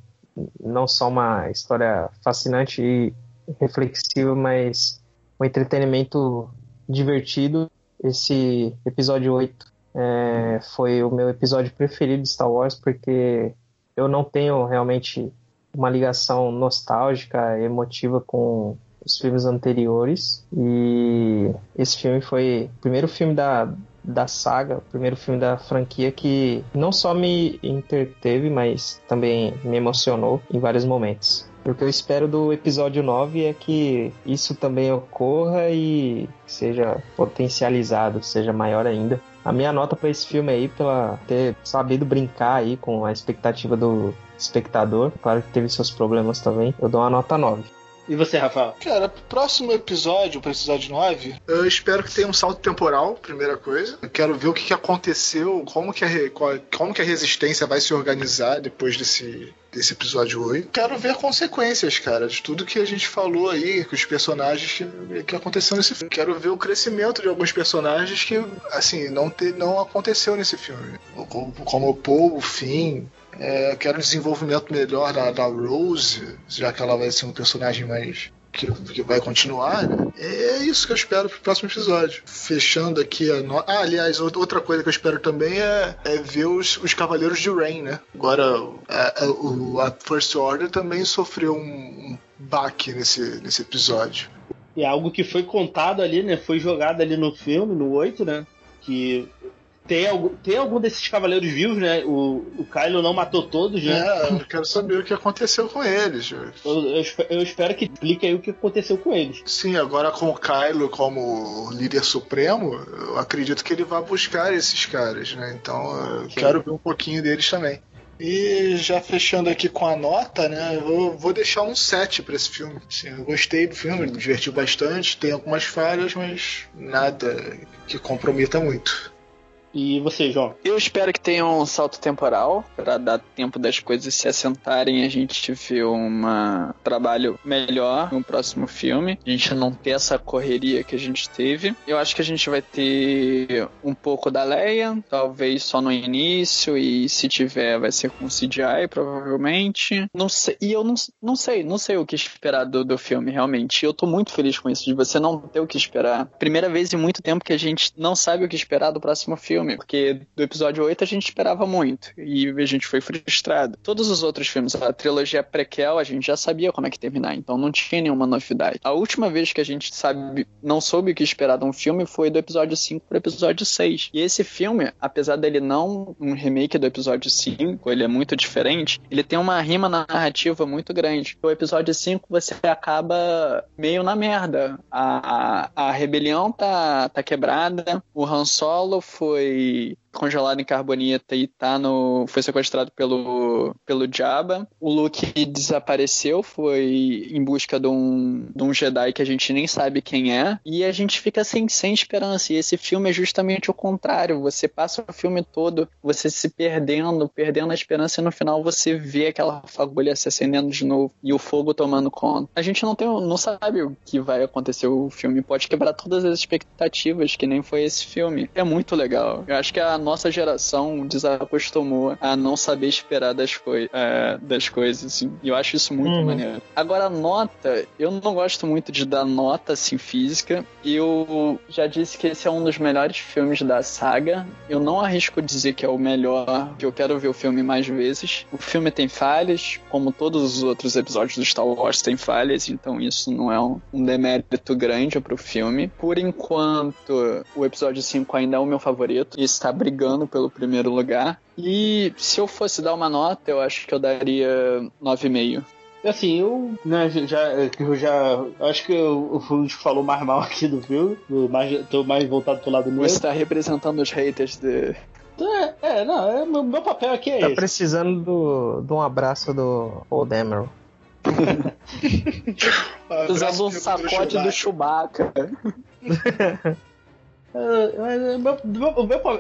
não 0.61 0.87
só 0.87 1.09
uma 1.09 1.51
história 1.51 2.09
fascinante 2.25 2.81
e 2.83 3.13
reflexiva, 3.61 4.35
mas 4.35 5.01
um 5.41 5.45
entretenimento 5.45 6.49
divertido. 6.89 7.71
Esse 8.03 8.75
episódio 8.85 9.33
8 9.33 9.73
é, 9.95 10.61
foi 10.75 11.03
o 11.03 11.11
meu 11.11 11.29
episódio 11.29 11.73
preferido 11.73 12.23
de 12.23 12.29
Star 12.29 12.51
Wars 12.51 12.75
porque 12.75 13.53
eu 13.97 14.09
não 14.09 14.25
tenho 14.25 14.65
realmente 14.67 15.33
uma 15.75 15.89
ligação 15.89 16.51
nostálgica, 16.51 17.59
emotiva 17.61 18.21
com 18.21 18.77
os 19.05 19.19
filmes 19.19 19.45
anteriores 19.45 20.47
e 20.57 21.51
esse 21.77 21.99
filme 21.99 22.21
foi 22.21 22.71
o 22.79 22.81
primeiro 22.81 23.09
filme 23.09 23.35
da, 23.35 23.73
da 24.03 24.27
saga, 24.27 24.79
o 24.79 24.83
primeiro 24.83 25.17
filme 25.17 25.41
da 25.41 25.57
franquia 25.57 26.13
que 26.13 26.65
não 26.75 26.93
só 26.93 27.13
me 27.13 27.59
entreteve, 27.63 28.49
mas 28.49 29.01
também 29.09 29.55
me 29.65 29.77
emocionou 29.77 30.41
em 30.53 30.59
vários 30.59 30.85
momentos. 30.85 31.51
O 31.65 31.75
que 31.75 31.85
eu 31.85 31.89
espero 31.89 32.27
do 32.27 32.53
episódio 32.53 33.05
9 33.05 33.45
é 33.45 33.55
que 33.55 34.13
isso 34.27 34.55
também 34.55 34.93
ocorra 34.93 35.71
e 35.71 36.29
seja 36.45 37.01
potencializado, 37.17 38.23
seja 38.23 38.53
maior 38.53 38.85
ainda. 38.85 39.21
A 39.45 39.53
minha 39.53 39.73
nota 39.73 39.95
para 39.95 40.11
esse 40.11 40.27
filme 40.27 40.53
aí, 40.53 40.69
pela 40.69 41.19
ter 41.27 41.55
sabido 41.63 42.05
brincar 42.05 42.57
aí 42.57 42.77
com 42.77 43.05
a 43.05 43.13
expectativa 43.13 43.77
do 43.77 44.13
espectador, 44.37 45.13
claro 45.23 45.43
que 45.43 45.53
teve 45.53 45.69
seus 45.69 45.91
problemas 45.91 46.41
também, 46.41 46.75
eu 46.81 46.89
dou 46.89 47.01
uma 47.01 47.11
nota 47.11 47.39
9. 47.39 47.63
E 48.13 48.15
você, 48.15 48.37
Rafael? 48.37 48.77
Cara, 48.79 49.09
próximo 49.09 49.73
episódio, 49.73 50.39
pro 50.39 50.51
episódio 50.51 50.91
9, 50.91 51.35
eu 51.49 51.67
espero 51.67 52.05
que 52.05 52.13
tenha 52.13 52.29
um 52.29 52.33
salto 52.33 52.61
temporal, 52.61 53.15
primeira 53.15 53.57
coisa. 53.57 53.99
Eu 54.03 54.11
quero 54.11 54.35
ver 54.35 54.49
o 54.49 54.53
que, 54.53 54.65
que 54.65 54.75
aconteceu, 54.75 55.65
como 55.65 55.95
que, 55.95 56.05
a, 56.05 56.11
como 56.77 56.93
que 56.93 57.01
a 57.01 57.05
resistência 57.07 57.67
vai 57.67 57.81
se 57.81 57.95
organizar 57.95 58.61
depois 58.61 58.99
desse, 58.99 59.55
desse 59.73 59.95
episódio 59.95 60.47
8. 60.47 60.69
Quero 60.69 60.99
ver 60.99 61.15
consequências, 61.15 61.99
cara, 61.99 62.29
de 62.29 62.43
tudo 62.43 62.67
que 62.67 62.79
a 62.79 62.85
gente 62.85 63.09
falou 63.09 63.49
aí, 63.49 63.83
com 63.83 63.95
os 63.95 64.05
personagens 64.05 64.73
que, 64.73 65.23
que 65.23 65.35
aconteceu 65.35 65.75
nesse 65.75 65.95
filme. 65.95 66.11
Quero 66.11 66.39
ver 66.39 66.51
o 66.51 66.59
crescimento 66.59 67.23
de 67.23 67.29
alguns 67.29 67.51
personagens 67.51 68.23
que, 68.25 68.45
assim, 68.73 69.09
não, 69.09 69.31
te, 69.31 69.53
não 69.53 69.81
aconteceu 69.81 70.37
nesse 70.37 70.59
filme. 70.59 70.99
Como, 71.31 71.51
como 71.65 71.89
o 71.89 71.97
Paul, 71.97 72.37
o 72.37 72.43
Finn, 72.43 73.07
é, 73.39 73.75
quero 73.77 73.99
um 73.99 74.01
desenvolvimento 74.01 74.73
melhor 74.73 75.13
da, 75.13 75.31
da 75.31 75.45
Rose, 75.45 76.37
já 76.49 76.73
que 76.73 76.83
ela 76.83 76.97
vai 76.97 77.11
ser 77.11 77.27
um 77.27 77.33
personagem 77.33 77.87
mais. 77.87 78.31
Que, 78.53 78.71
que 78.71 79.03
vai 79.03 79.19
continuar, 79.19 79.89
né? 79.89 80.13
É 80.19 80.59
isso 80.59 80.87
que 80.87 80.93
eu 80.93 80.97
espero 80.97 81.27
pro 81.27 81.41
próximo 81.41 81.71
episódio. 81.71 82.23
Fechando 82.27 83.01
aqui 83.01 83.31
a 83.31 83.41
no... 83.41 83.59
Ah, 83.61 83.81
aliás, 83.81 84.21
outra 84.21 84.61
coisa 84.61 84.83
que 84.83 84.91
eu 84.91 84.93
espero 84.93 85.19
também 85.19 85.59
é, 85.59 85.97
é 86.05 86.19
ver 86.19 86.45
os, 86.45 86.77
os 86.77 86.93
Cavaleiros 86.93 87.41
de 87.41 87.49
Rain, 87.49 87.81
né? 87.81 87.99
Agora, 88.15 88.45
a, 88.91 89.25
a, 89.25 89.87
a 89.87 89.91
First 89.99 90.37
Order 90.37 90.69
também 90.69 91.03
sofreu 91.03 91.55
um, 91.55 91.59
um 91.59 92.19
baque 92.39 92.93
nesse, 92.93 93.41
nesse 93.41 93.63
episódio. 93.63 94.29
E 94.77 94.83
é 94.83 94.87
algo 94.87 95.11
que 95.11 95.25
foi 95.25 95.43
contado 95.43 96.03
ali, 96.03 96.23
né? 96.23 96.37
Foi 96.37 96.59
jogado 96.59 97.01
ali 97.01 97.17
no 97.17 97.35
filme, 97.35 97.75
no 97.75 97.93
8, 97.93 98.23
né? 98.23 98.47
Que 98.83 99.29
tem, 99.87 100.07
algum- 100.07 100.35
tem 100.37 100.57
algum 100.57 100.81
desses 100.81 101.07
cavaleiros 101.09 101.49
vivos, 101.51 101.79
né? 101.79 102.05
O, 102.05 102.45
o 102.59 102.67
Kylo 102.71 103.03
não 103.03 103.13
matou 103.13 103.43
todos, 103.49 103.83
né? 103.83 103.99
É, 103.99 104.33
eu 104.33 104.47
quero 104.47 104.65
saber 104.65 104.99
o 104.99 105.05
que 105.05 105.13
aconteceu 105.15 105.69
com 105.69 105.83
eles. 105.83 106.31
Eu, 106.31 106.53
eu 106.65 107.05
eu 107.31 107.43
espero 107.43 107.75
que 107.75 107.85
explique 107.87 108.27
aí 108.27 108.35
o 108.35 108.39
que 108.41 108.51
aconteceu 108.51 108.97
com 108.97 109.13
eles. 109.13 109.43
Sim, 109.47 109.77
agora 109.77 110.11
com 110.11 110.29
o 110.29 110.39
Kylo 110.39 110.89
como 110.89 111.71
líder 111.73 112.05
supremo, 112.05 112.75
eu 112.75 113.19
acredito 113.19 113.65
que 113.65 113.73
ele 113.73 113.85
vai 113.85 114.03
buscar 114.03 114.53
esses 114.53 114.87
caras, 114.87 115.35
né? 115.35 115.57
Então 115.61 116.23
eu 116.23 116.31
Sim. 116.31 116.37
quero 116.37 116.63
ver 116.63 116.71
um 116.71 116.79
pouquinho 116.79 117.23
deles 117.23 117.49
também. 117.49 117.81
E 118.21 118.77
já 118.77 119.01
fechando 119.01 119.51
aqui 119.51 119.69
com 119.69 119.85
a 119.87 119.97
nota, 119.97 120.49
né? 120.49 120.77
Eu 120.77 121.17
vou, 121.17 121.33
deixar 121.33 121.63
um 121.63 121.75
7 121.75 122.23
pra 122.23 122.37
esse 122.37 122.49
filme. 122.51 122.81
Assim, 122.89 123.09
eu 123.09 123.25
gostei 123.25 123.67
do 123.67 123.75
filme, 123.75 124.07
me 124.07 124.13
divertiu 124.13 124.53
bastante, 124.53 125.17
tem 125.17 125.33
algumas 125.33 125.65
falhas, 125.65 126.15
mas 126.15 126.67
nada 126.73 127.59
que 127.89 127.99
comprometa 127.99 128.61
muito. 128.61 129.12
E 129.75 130.01
você, 130.01 130.31
João? 130.31 130.55
Eu 130.65 130.77
espero 130.77 131.13
que 131.13 131.21
tenha 131.21 131.47
um 131.47 131.65
salto 131.65 131.99
temporal 131.99 132.65
para 132.77 132.99
dar 132.99 133.19
tempo 133.19 133.59
das 133.59 133.79
coisas 133.79 134.15
se 134.15 134.29
assentarem 134.29 135.05
a 135.05 135.09
gente 135.09 135.53
ver 135.53 135.87
um 135.87 136.23
trabalho 136.85 137.39
melhor 137.45 138.13
no 138.13 138.23
próximo 138.23 138.67
filme. 138.67 139.19
A 139.27 139.31
gente 139.31 139.55
não 139.55 139.73
ter 139.73 139.91
essa 139.91 140.19
correria 140.19 140.85
que 140.85 140.95
a 140.95 140.99
gente 140.99 141.29
teve. 141.31 141.75
Eu 141.87 141.99
acho 141.99 142.15
que 142.15 142.23
a 142.23 142.25
gente 142.25 142.49
vai 142.51 142.61
ter 142.61 143.69
um 143.83 143.95
pouco 143.95 144.31
da 144.31 144.45
Leia, 144.45 145.03
talvez 145.09 145.65
só 145.65 145.81
no 145.81 145.91
início 145.91 146.77
e 146.77 147.09
se 147.09 147.29
tiver 147.29 147.79
vai 147.79 147.91
ser 147.93 148.11
com 148.11 148.27
CGI 148.27 148.89
provavelmente. 148.91 150.07
Não 150.15 150.29
sei, 150.29 150.57
e 150.61 150.73
eu 150.73 150.85
não, 150.85 150.95
não 151.23 151.37
sei, 151.37 151.63
não 151.63 151.79
sei 151.79 151.97
o 151.97 152.07
que 152.07 152.15
esperar 152.15 152.65
do, 152.65 152.85
do 152.85 152.99
filme 152.99 153.31
realmente. 153.31 153.85
Eu 153.85 153.95
tô 153.95 154.07
muito 154.07 154.33
feliz 154.33 154.59
com 154.59 154.69
isso 154.69 154.85
de 154.85 154.95
você 154.95 155.19
não 155.19 155.39
ter 155.39 155.61
o 155.61 155.67
que 155.67 155.77
esperar. 155.77 156.27
Primeira 156.39 156.69
vez 156.69 156.93
em 156.93 156.97
muito 156.97 157.23
tempo 157.23 157.45
que 157.45 157.53
a 157.53 157.59
gente 157.59 157.93
não 157.97 158.15
sabe 158.15 158.45
o 158.45 158.49
que 158.49 158.57
esperar 158.57 158.91
do 158.91 159.01
próximo 159.01 159.37
filme 159.37 159.62
filme, 159.63 159.77
porque 159.77 160.21
do 160.35 160.43
episódio 160.43 160.85
8 160.85 161.05
a 161.05 161.07
gente 161.07 161.25
esperava 161.25 161.67
muito 161.67 162.13
e 162.19 162.49
a 162.49 162.67
gente 162.67 162.87
foi 162.87 163.01
frustrado. 163.01 163.79
Todos 163.83 164.11
os 164.11 164.23
outros 164.23 164.49
filmes, 164.49 164.75
a 164.75 164.93
trilogia 164.93 165.43
prequel, 165.43 165.99
a 165.99 166.05
gente 166.05 166.27
já 166.27 166.37
sabia 166.37 166.73
como 166.73 166.87
é 166.87 166.91
que 166.91 166.99
terminar, 166.99 167.35
então 167.35 167.57
não 167.57 167.71
tinha 167.71 168.03
nenhuma 168.03 168.27
novidade. 168.27 168.81
A 168.83 168.93
última 168.93 169.31
vez 169.31 169.53
que 169.53 169.61
a 169.61 169.65
gente 169.65 169.95
sabe, 169.95 170.47
não 170.63 170.81
soube 170.81 171.13
o 171.13 171.15
que 171.15 171.23
esperar 171.23 171.57
de 171.57 171.65
um 171.65 171.73
filme 171.73 172.07
foi 172.07 172.31
do 172.31 172.39
episódio 172.39 172.77
5 172.77 173.07
pro 173.09 173.19
episódio 173.19 173.65
6. 173.65 174.11
E 174.13 174.21
esse 174.21 174.45
filme, 174.45 174.93
apesar 175.01 175.37
dele 175.37 175.61
não 175.61 176.17
um 176.21 176.35
remake 176.35 176.79
do 176.79 176.87
episódio 176.87 177.31
5, 177.31 177.91
ele 177.91 178.05
é 178.05 178.09
muito 178.09 178.37
diferente, 178.37 179.01
ele 179.11 179.23
tem 179.23 179.39
uma 179.39 179.61
rima 179.61 179.89
narrativa 179.89 180.67
muito 180.67 180.93
grande. 180.93 181.39
O 181.43 181.51
episódio 181.51 181.95
5 181.95 182.27
você 182.29 182.55
acaba 182.63 183.65
meio 183.77 184.03
na 184.03 184.17
merda. 184.17 184.79
A, 184.91 185.71
a, 185.77 185.89
a 185.89 185.93
rebelião 185.93 186.51
tá, 186.51 187.09
tá 187.09 187.23
quebrada, 187.23 188.03
o 188.15 188.25
Han 188.25 188.45
Solo 188.45 189.01
foi 189.01 189.52
e 189.53 189.97
congelado 190.13 190.61
em 190.61 190.65
carbonita 190.65 191.35
e 191.35 191.47
tá 191.47 191.79
no. 191.79 192.27
foi 192.29 192.43
sequestrado 192.43 192.91
pelo, 192.93 193.75
pelo 193.85 194.07
Jabba. 194.13 194.69
O 194.81 194.91
Luke 194.91 195.45
desapareceu, 195.47 196.43
foi 196.43 197.29
em 197.31 197.43
busca 197.43 197.79
de 197.81 197.89
um, 197.89 198.47
de 198.55 198.63
um 198.63 198.73
Jedi 198.73 199.13
que 199.13 199.23
a 199.23 199.27
gente 199.27 199.53
nem 199.53 199.67
sabe 199.67 200.03
quem 200.03 200.37
é. 200.37 200.59
E 200.65 200.85
a 200.85 200.93
gente 200.93 201.21
fica 201.21 201.45
sem, 201.45 201.69
sem 201.69 201.93
esperança. 201.93 202.53
E 202.53 202.57
esse 202.57 202.77
filme 202.77 203.11
é 203.11 203.13
justamente 203.13 203.71
o 203.71 203.75
contrário. 203.75 204.41
Você 204.43 204.69
passa 204.69 205.05
o 205.09 205.13
filme 205.13 205.43
todo, 205.43 205.89
você 206.03 206.31
se 206.31 206.49
perdendo, 206.49 207.29
perdendo 207.29 207.71
a 207.71 207.75
esperança, 207.75 208.21
e 208.21 208.25
no 208.25 208.33
final 208.33 208.63
você 208.63 208.95
vê 208.95 209.29
aquela 209.29 209.63
fagulha 209.67 210.15
se 210.15 210.29
acendendo 210.29 210.71
de 210.71 210.85
novo 210.85 211.13
e 211.23 211.33
o 211.33 211.39
fogo 211.39 211.75
tomando 211.75 212.11
conta. 212.11 212.51
A 212.55 212.63
gente 212.63 212.83
não 212.83 212.95
tem, 212.95 213.07
não 213.07 213.37
sabe 213.37 213.83
o 213.83 213.97
que 214.05 214.21
vai 214.21 214.43
acontecer. 214.43 214.87
O 214.87 215.11
filme 215.11 215.43
pode 215.43 215.69
quebrar 215.69 215.93
todas 215.93 216.25
as 216.25 216.39
expectativas, 216.39 217.37
que 217.37 217.47
nem 217.47 217.63
foi 217.63 217.85
esse 217.85 218.07
filme. 218.07 218.51
É 218.55 218.63
muito 218.63 218.95
legal. 218.95 219.45
Eu 219.47 219.57
acho 219.57 219.73
que 219.73 219.81
a 219.81 219.99
nossa 220.03 220.31
geração 220.31 221.07
desacostumou 221.07 222.17
a 222.21 222.37
não 222.37 222.57
saber 222.57 222.89
esperar 222.89 223.33
das, 223.33 223.57
coi 223.57 223.89
é, 223.93 224.39
das 224.41 224.69
coisas, 224.69 225.05
assim. 225.05 225.33
E 225.43 225.49
eu 225.49 225.57
acho 225.57 225.77
isso 225.77 225.95
muito 225.95 226.13
Uhum. 226.13 226.25
maneiro. 226.27 226.63
Agora, 226.77 227.09
nota, 227.09 227.87
eu 227.99 228.11
não 228.11 228.35
gosto 228.35 228.67
muito 228.67 228.93
de 228.93 229.05
dar 229.07 229.25
nota, 229.25 229.73
assim, 229.73 229.97
física. 229.99 230.65
Eu 230.85 231.59
já 231.69 231.87
disse 231.87 232.19
que 232.19 232.27
esse 232.29 232.47
é 232.47 232.51
um 232.51 232.63
dos 232.63 232.79
melhores 232.79 233.17
filmes 233.17 233.63
da 233.63 233.83
saga. 233.83 234.47
Eu 234.69 234.81
não 234.81 235.01
arrisco 235.01 235.41
dizer 235.41 235.73
que 235.75 235.85
é 235.85 235.89
o 235.89 235.99
melhor, 235.99 236.75
que 236.79 236.85
eu 236.85 236.93
quero 236.93 237.19
ver 237.19 237.29
o 237.29 237.33
filme 237.33 237.63
mais 237.63 237.87
vezes. 237.87 238.47
O 238.53 238.59
filme 238.59 238.91
tem 238.91 239.09
falhas, 239.09 239.79
como 239.89 240.13
todos 240.13 240.43
os 240.59 240.63
outros 240.63 240.97
episódios 240.97 241.37
do 241.39 241.45
Star 241.45 241.65
Wars 241.67 242.03
têm 242.03 242.17
falhas, 242.17 242.69
então 242.69 243.01
isso 243.01 243.31
não 243.33 243.51
é 243.53 243.61
um, 243.61 243.81
um 243.93 244.05
demérito 244.05 244.75
grande 244.77 245.21
pro 245.21 245.37
filme. 245.37 245.89
Por 245.99 246.19
enquanto, 246.19 247.45
o 247.55 247.65
episódio 247.65 248.03
5 248.03 248.37
ainda 248.37 248.57
é 248.57 248.59
o 248.59 248.67
meu 248.67 248.79
favorito 248.79 249.39
e 249.39 249.45
está 249.45 249.71
brigando 249.73 249.92
pelo 250.27 250.51
primeiro 250.51 250.91
lugar. 250.91 251.41
E 251.57 252.13
se 252.17 252.41
eu 252.41 252.47
fosse 252.47 252.83
dar 252.83 252.95
uma 252.95 253.09
nota, 253.09 253.51
eu 253.51 253.61
acho 253.61 253.87
que 253.87 253.95
eu 253.95 253.99
daria 253.99 254.49
9,5. 255.03 255.63
Assim, 256.05 256.41
eu, 256.41 256.75
né, 256.85 257.09
já, 257.09 257.53
eu 257.79 257.95
já. 257.95 258.45
Acho 258.61 258.85
que 258.87 258.93
eu, 258.93 259.41
dos 259.49 259.77
que 259.77 259.83
falou 259.83 260.03
mais 260.03 260.21
mal 260.25 260.41
aqui 260.41 260.67
do 260.67 260.83
filme. 260.83 261.17
do 261.29 261.49
mais, 261.49 261.87
tô 261.89 262.03
mais 262.03 262.29
voltado 262.29 262.59
pro 262.61 262.73
lado 262.73 262.85
Você 262.87 262.91
negro. 262.93 263.07
está 263.07 263.31
representando 263.31 264.03
os 264.03 264.11
haters 264.11 264.57
de. 264.57 264.97
Então, 265.37 265.55
é, 265.57 265.75
é, 265.81 266.05
não, 266.05 266.29
é, 266.29 266.45
meu, 266.45 266.65
meu 266.65 266.83
papel 266.83 267.13
aqui 267.13 267.31
é 267.31 267.39
Tá 267.39 267.47
esse. 267.47 267.55
precisando 267.55 268.21
do, 268.21 268.81
de 268.83 268.93
um 268.93 269.01
abraço 269.01 269.55
do 269.55 270.05
Old 270.11 270.35
Emerald. 270.35 270.69
Usando 273.31 273.67
um 273.67 273.71
sacote 273.71 274.39
do 274.39 274.51
Chewbacca. 274.51 275.33
Meu- 275.37 275.73
meu- 276.03 276.17
meu- 276.65 276.77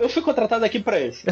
eu 0.01 0.09
fui 0.09 0.23
contratado 0.23 0.65
aqui 0.65 0.81
pra 0.81 1.01
isso. 1.01 1.25